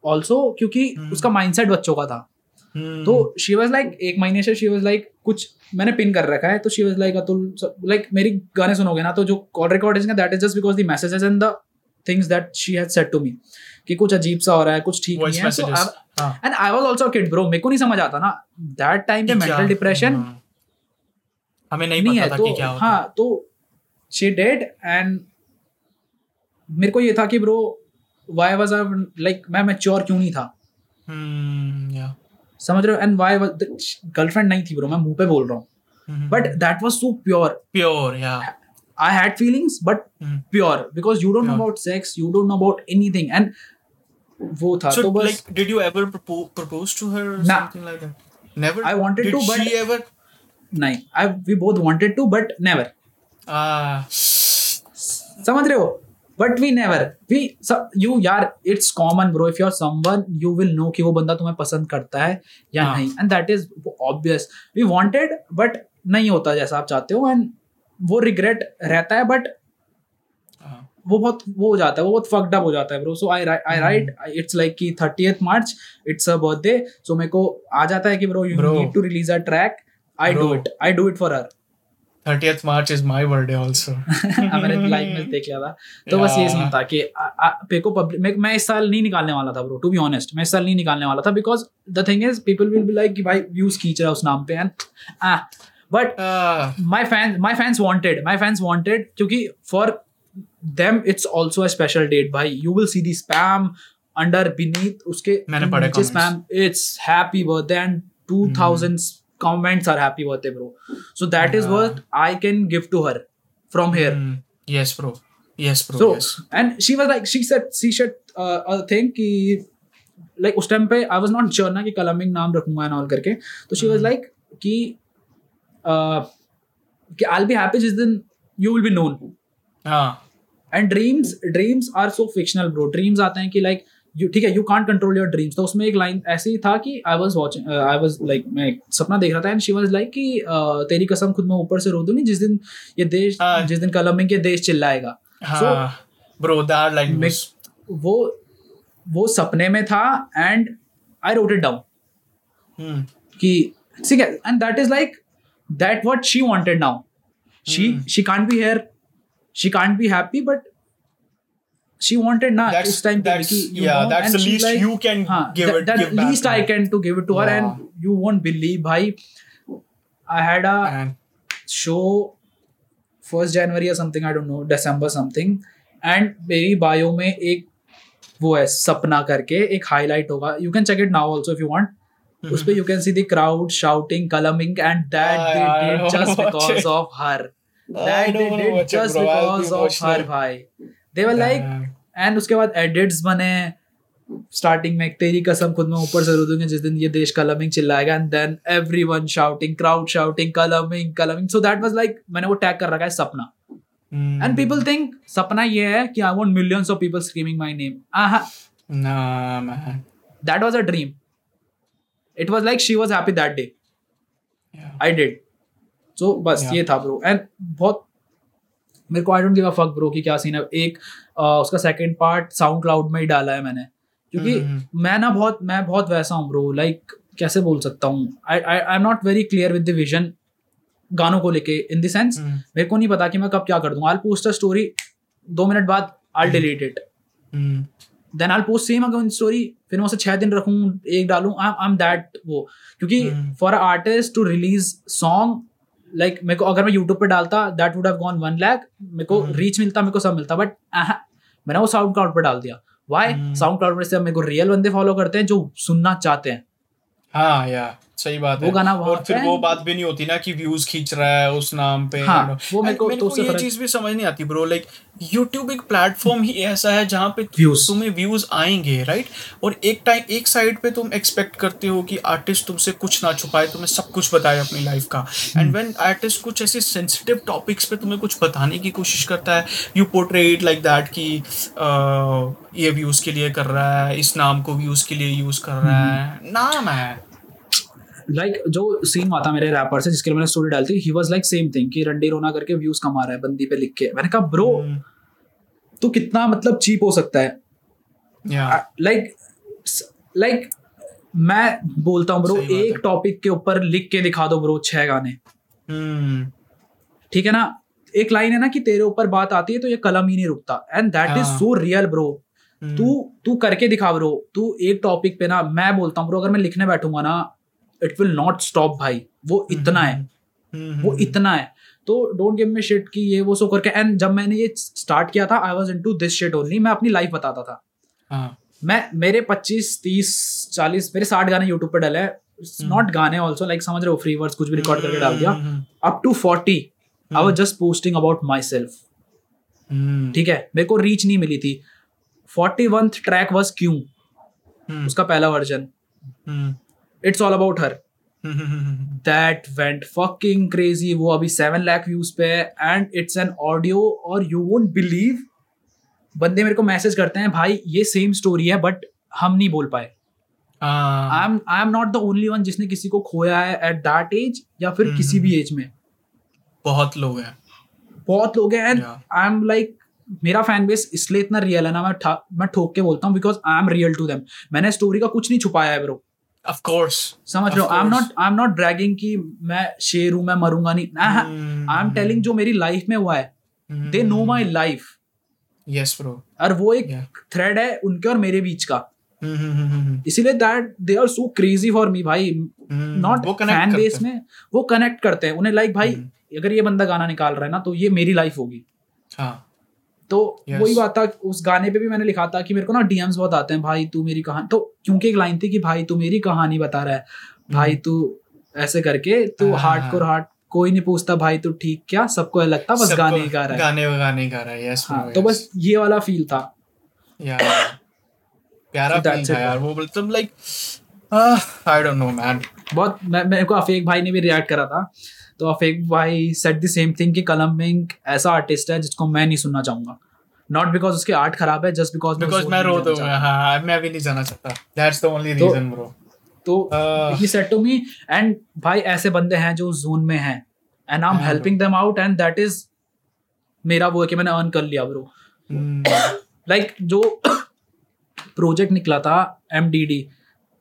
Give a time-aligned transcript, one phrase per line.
[0.05, 2.27] also क्योंकि हम्म। उसका माइंडसेट बच्चों का था।
[2.75, 6.29] हम्म, तो शी वॉज़ लाइक एक महीने से शी वॉज़ लाइक कुछ मैंने पिन कर
[6.29, 7.55] रखा है तो she was like Atul
[7.85, 11.23] like मेरी गाने सुनोगे ना तो जो call recording that is just because the messages
[11.23, 11.55] and the
[12.07, 13.31] things that she has said to me
[13.89, 15.75] कि कुछ अजीब सा हो रहा है कुछ ठीक नहीं है।
[16.21, 18.31] हाँ। And I was also kid bro मेरे को नहीं समझ आता ना।
[18.61, 20.43] दैट टाइम पे मेंटल डिप्रेशन हाँ।
[21.71, 23.51] हमें नहीं, नहीं पता था तो, कि क्या हाँ तो
[24.13, 25.21] शी डेड एंड
[26.71, 27.83] मेरे को ये था कि bro
[28.31, 28.85] why was I
[29.19, 30.55] like मैं मैच्योर क्यों नहीं था?
[31.11, 32.11] Hmm, yeah.
[32.61, 33.03] समझ रहे हो?
[33.03, 33.39] एंड वाई
[34.07, 35.67] गर्लफ्रेंड नहीं थी ब्रो मैं मुँह पे बोल रहा हूँ।
[36.29, 38.17] But that was so pure pure
[38.99, 42.81] I had feelings but pure because you don't know about sex you don't know about
[43.11, 43.53] anything and
[44.43, 47.57] वो था so, तो बस like, did you ever propose to her or nah.
[47.57, 48.15] something like that?
[48.57, 48.85] Never.
[48.85, 49.99] I wanted did to, but she ever
[50.73, 52.91] नहीं। I we both wanted to but never
[55.45, 56.03] समझ रहे हो?
[56.39, 57.39] But we never we
[57.99, 61.55] you यार it's common bro if your someone you will know कि वो बंदा तुम्हें
[61.57, 62.41] पसंद करता है
[62.75, 62.97] या हाँ.
[62.97, 63.67] नहीं। And that is
[64.03, 65.77] obvious we wanted but
[66.07, 67.49] नहीं होता जैसा आप चाहते हो। एंड
[68.01, 69.49] वो रिग्रेट रहता है बट
[70.61, 73.15] हाँ। वो बहुत वो हो जाता है। वो बहुत फक्ड अप हो जाता है bro
[73.15, 75.75] so I I right it's like कि thirty March
[76.09, 77.45] it's a birthday so मेरे को
[77.75, 79.77] आ जाता है कि bro you need to release a track
[80.29, 80.57] do Bro.
[80.57, 81.49] It I do it for her
[82.29, 83.91] 30th March is my birthday also
[84.41, 85.77] मैंने live में देख लिया था
[86.11, 89.03] तो बस ये सीन था कि आ- आ- पे को पब्लिक मैं, इस साल नहीं
[89.03, 91.65] निकालने वाला था ब्रो टू बी ऑनेस्ट मैं इस साल नहीं निकालने वाला था because
[91.91, 94.45] the thing is people will be like कि भाई व्यूज़ खींच रहा है उस नाम
[94.45, 94.71] पे and
[95.93, 99.87] but ah my fans my fans wanted my fans wanted क्योंकि for
[100.81, 103.69] them it's also a special date भाई you will see the spam
[104.17, 105.91] under beneath उसके मैंने पढ़े.
[105.91, 106.03] Hmm.
[106.03, 107.99] spam it's happy birthday and
[108.33, 110.69] 2000 comments are happy birthday bro
[111.21, 111.59] so that yeah.
[111.61, 113.17] is what I can give to her
[113.73, 114.31] from here Hmm.
[114.77, 115.13] yes bro
[115.59, 116.31] yes bro so yes
[116.61, 119.29] and she was like she said she said uh, a thing कि
[120.45, 123.07] like उस time पे I was not sure ना कि कलमिंग नाम रखूँगा and all
[123.09, 123.35] करके
[123.71, 124.05] तो she was Hmm.
[124.09, 124.31] Like
[124.63, 124.75] कि
[125.85, 126.25] uh,
[127.19, 128.21] कि आई बी हैप्पी जिस दिन
[128.59, 129.19] you will be known
[129.85, 130.11] ah
[130.73, 133.85] and dreams dreams are so fictional bro dreams आते हैं कि लाइक
[134.17, 136.77] यू ठीक है you can't control your dreams तो उसमें एक लाइन ऐसे ही था
[136.77, 139.91] कि I was watching I was like मैं सपना देख रहा था एंड शी वाज
[139.91, 142.61] लाइक कि uh, तेरी कसम खुद मैं ऊपर से रो दूँगी जिस दिन
[142.99, 143.67] ये देश हाँ.
[143.67, 145.19] जिस दिन कलमिंग के देश चिल्लाएगा
[146.95, 147.45] line मैं- was
[147.91, 148.41] वो
[149.09, 150.77] वो सपने में था and
[151.25, 151.83] I wrote it down.
[153.41, 153.75] कि
[154.09, 155.13] ठीक है and that is like
[155.73, 157.03] that what she wanted now
[157.67, 158.01] she.
[158.09, 158.89] She can't be here
[159.57, 160.61] she can't be happy but
[162.01, 164.67] she wanted ना That's- टाइम पे that's- कि you yeah, know, that's and the least
[164.67, 166.67] like- you can हाँ, give that, it- that give least back I her.
[166.73, 167.51] can to give it to yeah.
[167.51, 169.15] her and you won't believe भाई
[170.29, 171.17] I had a and
[171.79, 172.03] show
[173.25, 175.57] first जनवरी या something I don't know दिसंबर something
[176.03, 177.67] and मेरी bio में एक
[178.43, 181.69] वो है सपना करके एक हाईलाइट होगा you can check it now also if you
[181.73, 181.89] want
[182.43, 182.55] Mm-hmm.
[182.55, 186.39] उस पे you can see the crowd shouting Kalam Ink and that Ah, they did just
[186.41, 187.43] because of her
[187.89, 190.57] that they did just because of her भाई
[191.15, 191.63] they were like
[192.19, 193.73] and उसके बाद edits बने।
[194.53, 197.71] Starting में तेरी कसम खुद में ऊपर से रो दूँगे जिस दिन ये देश Kalam Ink
[197.73, 202.55] चिल्लाएगा। And then everyone shouting crowd shouting Kalam Ink Kalam Ink so that was like मैंने वो
[202.57, 203.53] टैग कर रखा है सपना.
[204.13, 208.01] एंड पीपल थिंक सपना ये है कि I want millions of people screaming my name
[208.93, 209.99] Nah, man.
[210.43, 211.13] That was a dream
[212.37, 213.71] it was like she was happy that day
[215.03, 215.39] I did
[216.19, 216.69] so बस.
[216.73, 218.05] ये था ब्रो एंड बहुत
[219.11, 221.79] मेरे को I don't give a fuck bro कि क्या scene है एक uh, उसका
[221.79, 223.87] सेकंड पार्ट साउंड क्लाउड में ही डाला है मैंने
[224.35, 228.29] क्योंकि हम्म। मैं ना बहुत मैं बहुत वैसा हूँ ब्रो लाइक कैसे बोल सकता हूँ
[228.49, 230.33] I I am not very clear with the vision
[231.11, 232.59] गानों को लेके इन द सेंस Hmm.
[232.77, 234.91] मेरे को नहीं पता कि मैं कब क्या कर दूँगा आई पोस्ट अ स्टोरी
[235.49, 236.99] दो मिनट बाद I delete it.
[238.35, 241.87] Then I post same again story फिर मैं उसे छह दिन रखूँ एक डालूं आई
[241.87, 242.67] एम दैट वो
[243.01, 243.21] क्योंकि.
[243.61, 245.63] For a artist to release song
[246.15, 249.25] like मेरे को अगर मैं यूट्यूब पे डालता that would have gone one lakh मेरे
[249.25, 249.45] को.
[249.47, 253.35] रीच मिलता मेरे को सब मिलता बट मैंने वो साउंड क्लाउड पर डाल दिया। वाई.
[253.55, 256.65] साउंड क्लाउड पर से मेरे को रियल बंदे फॉलो करते हैं जो सुनना चाहते हैं।
[257.35, 260.37] हाँ या सही बात वो है गाना और फिर वो बात भी नहीं होती ना
[260.37, 263.43] कि व्यूज़ खींच रहा है उस नाम पे हाँ, वो मेरे को मेरे तो को
[263.43, 264.87] ये चीज़ भी समझ नहीं आती ब्रो लाइक
[265.35, 267.87] यूट्यूब एक प्लेटफॉर्म ही ऐसा है जहाँ पे Views.
[267.87, 269.27] तुम्हें व्यूज़ आएँगे राइट
[269.65, 273.33] और एक टाइम एक साइड पे तुम एक्सपेक्ट करते हो कि आर्टिस्ट तुमसे कुछ ना
[273.33, 275.27] छुपाए तुम्हें सब कुछ बताए अपनी लाइफ का।
[275.57, 279.67] एंड वेन आर्टिस्ट कुछ ऐसे सेंसिटिव टॉपिक्स पे तुम्हें कुछ बताने की कोशिश करता है
[279.97, 281.27] यू पोर्ट्रेट लाइक दैट कि
[282.83, 285.73] ये व्यूज़ के लिए कर रहा है इस नाम को व्यूज़ के लिए यूज़ कर
[285.73, 287.30] रहा है। नाम है।
[288.31, 290.99] लाइक like, जो सीन हुआ था मेरे रैपर से जिसके लिए मैंने स्टोरी डाली थी
[291.01, 293.77] he was like same thing कि रंडी रोना करके व्यूज़ कमा रहा है बंदी पे
[293.77, 295.01] लिख के। मैंने कहा ब्रो हम्म,
[296.03, 297.59] तू कितना मतलब चीप हो सकता है?
[298.45, 298.79] Yeah.
[299.01, 299.35] लाइक
[300.37, 300.69] लाइक
[301.37, 305.31] मैं बोलता हूँ ब्रो एक टॉपिक के ऊपर लिख के दिखा दो ब्रो छह गाने।
[305.89, 306.51] हम्म,
[307.33, 307.77] ठीक है ना?
[308.15, 310.47] एक लाइन है ना कि तेरे ऊपर बात आती है तो ये कलम ही नहीं
[310.47, 311.47] रुकता। And that is.
[311.59, 312.43] So real bro
[312.83, 313.09] तू
[313.45, 316.61] तू करके दिखा ब्रो तू एक टॉपिक पे ना मैं बोलता हूँ ब्रो अगर मैं
[316.61, 317.33] लिखने बैठूँगा ना
[318.05, 320.31] इट विल नॉट स्टॉप भाई वो इतना है।
[320.75, 321.75] हम्म, वो इतना है।
[322.07, 325.31] तो डोंट गिव मी शिट कि ये वो सो करके। एंड जब मैंने ये स्टार्ट
[325.31, 327.83] किया था I was into this shit only मैं अपनी लाइफ बताता था।
[328.31, 330.31] हाँ, मैं मेरे 25 30
[330.73, 332.33] 40 मेरे 60 गाने यूट्यूब पे डले। हैं
[332.83, 335.51] नॉट गाने ऑल्सो लाइक समझ रहे हो फ्री वर्ड्स कुछ भी रिकॉर्ड करके डाल दिया।
[335.51, 336.79] हम्म, up to 40
[337.37, 338.91] I was just posting about myself
[339.91, 340.71] hmm, ठीक है?
[340.77, 341.81] मेरे को रीच नहीं मिली थी।
[342.47, 343.95] फोर्टी वन ट्रैक वॉज़ क्यों?
[344.89, 345.89] हम्म, उसका पहला version
[346.49, 346.75] hmm,
[347.25, 347.99] it's all about her
[348.45, 348.95] hmm, hmm,
[349.25, 354.09] that went fucking crazy वो अभी सेवन लाख व्यूज़ पे है एंड इट्स एन ऑडियो
[354.25, 355.39] और यू वोंट बिलीव
[356.35, 359.05] बंदे मेरे को मैसेज करते हैं भाई ये सेम स्टोरी है बट
[359.41, 360.11] हम नहीं बोल पाए.
[360.81, 364.35] I am I am not the only one जिसने किसी को खोया है एट दैट
[364.35, 365.91] एज या फिर हम्म, किसी भी एज में।
[366.85, 367.57] बहुत लोग हैं।
[368.29, 369.97] बहुत लोग हैं एंड आई एम लाइक
[370.45, 373.57] मेरा फ़ैन बेस इसलिए इतना रियल है ना मैं मैं ठोक के बोलता हूँ because
[373.67, 374.43] I am real to them
[374.73, 376.23] मैंने स्टोरी का कुछ नहीं छुपाया है ब्रो
[376.65, 377.15] ऑफ़ कोर्स
[377.47, 377.85] समझ हो?
[377.85, 382.05] I am not I am not dragging कि मैं शेर हूँ मैं मरूँगा नहीं। आई
[382.05, 383.55] एम टेलिंग जो मेरी लाइफ में हुआ है।
[383.91, 385.07] They know life
[385.89, 387.25] yes bro और वो एक Yeah.
[387.53, 388.97] थ्रेड है उनके और मेरे बीच का।
[389.43, 392.51] हम्म, इसीलिए that they are so crazy for me भाई।
[392.93, 394.41] नॉट वो फ़ैन बेस में
[394.75, 397.71] वो कनेक्ट करते हैं। उन्हें लाइक भाई हम्म। अगर ये बंदा गाना निकाल रहा है
[397.71, 398.85] ना तो ये मेरी लाइफ होगी।
[399.39, 399.70] हाँ।
[400.31, 400.39] तो
[400.71, 400.81] Yes.
[400.81, 403.37] वही बात था उस गाने पे भी मैंने लिखा था कि मेरे को ना डीएम्स
[403.37, 406.17] बहुत आते हैं भाई तू मेरी कहानी तो क्योंकि एक लाइन थी कि भाई तू
[406.17, 407.25] मेरी कहानी बता रहा है
[407.73, 408.15] भाई तू
[408.75, 412.27] ऐसे करके तू हम्म। हाँ, हार्ड कोर हार्ड कोई नहीं पूछता भाई तू ठीक क्या
[412.35, 413.79] सबको लगता बस गाने ही गा रहा है?
[413.79, 416.61] गाने गाने गा रहा है यस हाँ तो बस ये वाला फील था।
[417.41, 417.63] यार
[418.95, 420.53] प्यारा फील था यार वो मतलब like
[421.89, 422.61] I don't know man
[422.95, 425.03] बहुत मैं मेरे को अफेक भाई ने भी रिएक्ट करा था।
[425.61, 429.47] तो अफेक भाई सेट द सेम थिंग कि कलम मिंग ऐसा आर्टिस्ट है जिसको मैं
[429.47, 430.19] नहीं सुनना चाहूँगा।
[430.71, 434.11] नॉट बिकॉज़ उसके आर्ट खराब है जस्ट बिकॉज़ बिकॉज़ मैं रो दूँगा हाँ मैं भी
[434.11, 436.15] नहीं जाना चाहता। That's the only to- reason bro
[436.67, 436.89] तो.
[437.41, 440.57] He said to me and भाई ऐसे बंदे हैं जो जोन में हैं।
[441.09, 442.85] एंड आई एम हाँ, helping them out and that is
[443.85, 445.29] मेरा वो है कि मैंने अर्न कर लिया ब्रो
[446.69, 447.23] लाइक जो
[448.57, 449.37] प्रोजेक्ट निकला था
[449.75, 450.27] M D D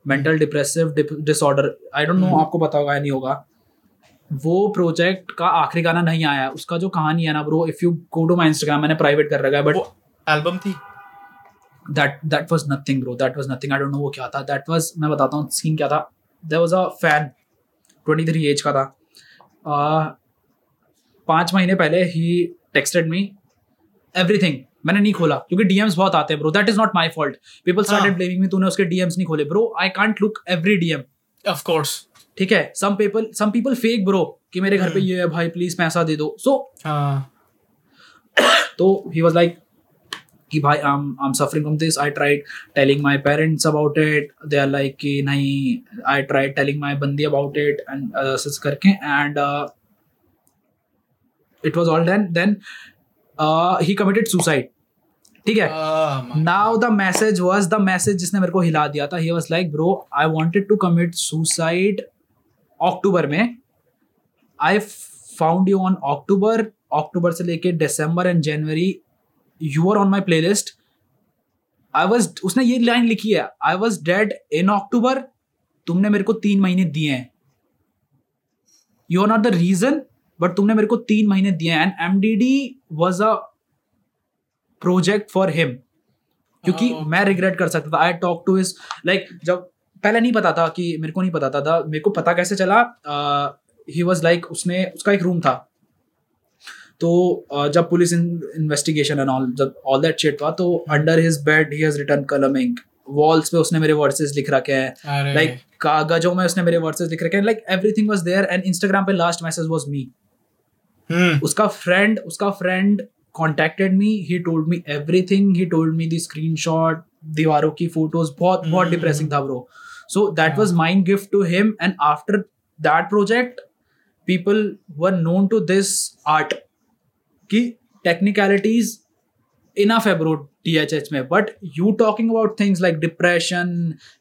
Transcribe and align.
mental 0.05 0.37
depressive 0.39 0.93
disorder 1.21 1.75
I 1.95 2.05
don't 2.05 2.19
know. 2.19 2.37
आपको 2.39 2.57
पता 2.59 2.77
होगा 2.77 2.93
या 2.93 2.99
नहीं 2.99 3.11
होगा 3.11 3.43
वो 4.33 4.67
प्रोजेक्ट 4.67 5.31
का 5.31 5.45
आखिरी 5.45 5.81
गाना 5.81 6.01
नहीं 6.01 6.25
आया। 6.25 6.41
है। 6.41 6.51
उसका 6.51 6.77
जो 6.77 6.89
कहानी 6.89 7.25
है 7.25 7.33
ना 7.33 7.43
bro 7.43 7.67
if 7.67 7.77
you 7.83 7.91
go 7.91 8.27
to 8.27 8.35
my 8.35 8.47
Instagram 8.47 8.81
मैंने 8.81 8.95
प्राइवेट 8.95 9.29
कर 9.29 9.41
रखा 9.41 9.57
है 9.57 9.63
बट 9.63 9.75
एल्बम 10.29 10.57
थी? 10.57 10.75
That 11.91 12.19
that 12.25 12.51
was 12.51 12.63
nothing 12.69 13.01
bro 13.01 13.15
that 13.15 13.37
was 13.37 13.51
nothing 13.51 13.73
I 13.73 13.79
don't 13.79 13.91
know 13.91 13.97
वो 13.97 14.09
क्या 14.09 14.27
था। 14.27 14.41
दैट 14.41 14.63
वाज 14.69 14.91
मैं 14.97 15.09
बताता 15.09 15.37
हूँ 15.37 15.49
सीन 15.49 15.77
क्या 15.77 15.87
था। 15.87 16.11
There 16.45 16.61
was 16.61 16.73
a 16.73 16.83
fan 17.01 17.29
23 18.05 18.45
age 18.45 18.61
का 18.61 18.71
था। 18.71 18.97
uh, 19.59 20.19
पाँच 21.27 21.53
महीने 21.53 21.75
पहले 21.75 22.03
ही 22.03 22.55
टेक्सटेड 22.73 23.09
मी 23.09 23.31
एवरीथिंग 24.17 24.57
मैंने 24.85 24.99
नहीं 24.99 25.13
खोला 25.13 25.35
क्योंकि 25.35 25.63
डीएम्स 25.63 25.95
बहुत 25.95 26.15
आते 26.15 26.33
हैं 26.33 26.41
bro 26.41 26.51
that 26.51 26.69
is 26.69 26.77
not 26.77 26.89
my 26.95 27.09
fault 27.09 27.35
people 27.65 27.83
started. 27.83 28.15
Blaming 28.15 28.41
me 28.41 28.47
तूने 28.47 28.67
उसके 28.67 28.85
डीएम्स 28.85 29.17
नहीं 29.17 29.27
खोले। 29.27 29.43
Bro 29.43 29.75
I 29.79 29.89
can't 29.89 30.21
look 30.21 30.39
every 30.49 30.77
DM 30.77 31.03
of 31.49 31.63
course 31.63 32.08
ठीक 32.39 32.51
है? 32.51 32.71
Some 32.75 32.95
people 32.95 33.25
some 33.33 33.51
people 33.51 33.75
fake 33.75 34.05
bro 34.05 34.23
कि 34.53 34.61
मेरे 34.61 34.77
घर 34.77 34.89
पे 34.89 34.99
हम्म। 34.99 35.09
ये 35.09 35.17
है 35.19 35.25
भाई 35.27 35.47
प्लीज़ 35.49 35.77
पैसा 35.77 36.03
दे 36.03 36.15
दो। 36.15 36.35
सो 36.39 36.55
हाँ। 36.85 37.31
तो 38.77 39.11
ही 39.15 39.21
वाज 39.21 39.33
लाइक 39.35 39.57
कि 40.51 40.59
भाई 40.59 40.77
I 40.77 40.93
am 40.93 41.15
I 41.21 41.27
am 41.27 41.33
suffering 41.33 41.65
from 41.65 41.77
this 41.77 41.97
I 41.99 42.09
tried 42.09 42.43
telling 42.75 43.01
my 43.01 43.17
parents 43.17 43.67
about 43.67 43.97
it 43.97 44.31
they 44.47 44.57
are 44.57 44.67
like 44.67 44.95
कि 44.95 45.21
नहीं 45.25 45.77
आई 46.07 46.21
ट्राइड 46.21 46.55
टेलिंग 46.55 46.79
माय 46.81 46.95
बंदी 46.95 47.23
अबाउट 47.23 47.57
इट 47.57 47.83
एंड 47.89 48.11
सच 48.37 48.57
करके 48.57 48.89
and 48.89 49.37
it 51.63 51.77
was 51.77 51.87
all 51.87 52.05
done 52.05 52.27
then 52.31 52.55
he 53.81 53.93
committed 53.93 54.27
suicide 54.27 54.69
ठीक 55.45 55.57
है? 55.57 55.69
Now 56.37 56.77
the 56.77 56.85
message 56.93 57.39
was 57.39 57.67
the 57.67 57.73
message 57.81 58.15
जिसने 58.17 58.39
मेरे 58.39 58.51
को 58.51 58.61
हिला 58.61 58.87
दिया 58.87 59.07
था 59.07 59.17
he 59.17 59.31
was 59.31 59.47
like 59.51 59.71
bro 59.71 59.93
I 60.13 60.25
wanted 60.29 60.67
to 60.69 60.75
commit 60.75 61.13
suicide 61.15 62.01
October 62.81 63.27
में। 63.27 63.57
I 64.59 64.79
found 64.79 65.69
you 65.69 65.79
on 65.79 65.95
October 66.05 66.61
October 66.93 67.31
से 67.31 67.43
लेके 67.43 67.71
दिसंबर 67.73 68.27
and 68.27 68.41
January 68.41 68.89
you 69.61 69.89
are 69.91 69.97
on 69.97 70.09
my 70.09 70.21
playlist 70.41 70.77
I 71.93 72.05
was 72.07 72.29
उसने 72.43 72.63
ये 72.63 72.77
लाइन 72.79 73.05
लिखी 73.05 73.33
है 73.33 73.49
आई 73.63 73.75
वॉज़ 73.75 74.03
डेड 74.05 74.33
इन 74.53 74.69
अक्टूबर 74.69 75.21
तुमने 75.87 76.09
मेरे 76.09 76.23
को 76.23 76.33
तीन 76.39 76.59
महीने 76.59 76.85
दिए 76.85 77.11
हैं। 77.11 77.29
You 79.09 79.21
are 79.21 79.27
not 79.27 79.39
the 79.39 79.53
reason 79.55 80.01
but 80.39 80.55
तुमने 80.55 80.73
मेरे 80.73 80.87
को 80.87 80.95
तीन 81.11 81.27
महीने 81.27 81.51
दिए 81.51 81.71
हैं। 81.71 81.83
And 81.83 81.93
M 82.01 82.19
D 82.21 82.35
D 82.35 82.81
was 82.93 83.23
a 83.23 83.33
project 84.81 85.31
for 85.31 85.49
him 85.49 85.77
क्योंकि 86.63 86.89
Oh, 86.89 87.05
मैं 87.07 87.23
रिग्रेट 87.25 87.57
कर 87.57 87.67
सकता 87.67 87.89
था। 87.89 87.97
I 88.03 88.13
talk 88.21 88.43
to 88.45 88.55
his 88.55 88.73
like 89.05 89.27
जब 89.45 89.69
पहले 90.03 90.19
नहीं 90.19 90.31
पता 90.33 90.51
था 90.51 90.67
कि 90.75 90.95
मेरे 90.99 91.13
को 91.13 91.21
नहीं 91.21 91.31
पता 91.31 91.49
था, 91.49 91.61
था। 91.61 91.83
मेरे 91.87 91.99
को 91.99 92.09
पता 92.09 92.33
कैसे 92.33 92.55
चला 92.55 92.79
ही 93.87 94.03
वॉज़ 94.03 94.23
लाइक 94.23 94.45
उसने 94.51 94.83
उसका 94.95 95.11
एक 95.11 95.23
रूम 95.23 95.39
था। 95.39 95.53
तो 97.01 97.09
uh, 97.55 97.67
जब 97.69 97.89
पुलिस 97.89 98.13
इन्वेस्टिगेशन 98.13 99.19
एंड 99.19 99.29
ऑल 99.29 99.51
जब 99.57 99.75
ऑल 99.85 100.01
दैट 100.01 100.19
शिट 100.19 100.41
था 100.41 100.51
तो 100.51 100.73
under 100.91 101.19
his 101.19 101.41
bed 101.43 101.73
he 101.73 101.81
has 101.81 101.97
written 101.97 102.23
Kalam Ink 102.29 102.77
walls 103.09 103.49
पे 103.49 103.57
उसने 103.57 103.79
मेरे 103.79 103.93
वर्सेस 103.93 104.33
लिख 104.35 104.49
रखे 104.49 104.73
हैं। 104.73 105.33
लाइक 105.35 105.59
कागजों 105.81 106.33
में 106.35 106.45
उसने 106.45 106.63
मेरे 106.63 106.77
वर्सेस 106.79 107.09
लिख 107.09 107.23
रखे 107.23 107.37
हैं। 107.37 107.43
Like 107.43 107.63
everything 107.69 108.09
was 108.09 108.21
there 108.23 108.47
and 108.51 108.63
Instagram 108.63 109.05
पे 109.05 109.13
last 109.13 109.43
message 109.43 109.67
was 109.69 109.89
me 109.89 110.09
hmm. 111.09 111.39
उसका 111.43 111.67
फ्रेंड 111.77 112.19
उसका 112.19 112.49
friend 112.63 113.07
contacted 113.37 113.93
me 113.97 114.07
he 114.27 114.37
told 114.45 114.69
me 114.69 114.77
everything 114.93 115.49
he 115.57 115.65
told 115.73 115.91
me 115.97 116.05
the 116.13 116.17
screenshot 116.21 117.03
दीवारों 117.35 117.69
की 117.71 117.87
फ़ोटोज़ 117.87 118.31
बहुत 118.39 118.65
बहुत. 118.67 118.87
डिप्रेसिंग 118.87 119.31
था 119.31 119.39
bro 119.41 119.57
so 120.09 120.29
that 120.31 120.57
was 120.57 120.73
mind 120.73 121.05
gift 121.05 121.31
to 121.31 121.43
him 121.45 121.73
and 121.81 121.93
after 122.03 122.37
that 122.79 123.09
project 123.09 123.61
people 124.27 124.63
were 124.97 125.11
known 125.17 125.47
to 125.47 125.59
this 125.67 125.93
art 126.27 126.53
कि 127.49 127.67
technicalities 128.05 128.97
enough 129.77 130.07
है 130.07 130.17
bro 130.17 130.33
THH 130.67 131.11
में 131.11 131.21
but 131.29 131.51
you 131.75 131.91
talking 131.97 132.29
about 132.29 132.57
things 132.57 132.81
like 132.81 132.99
depression 132.99 133.69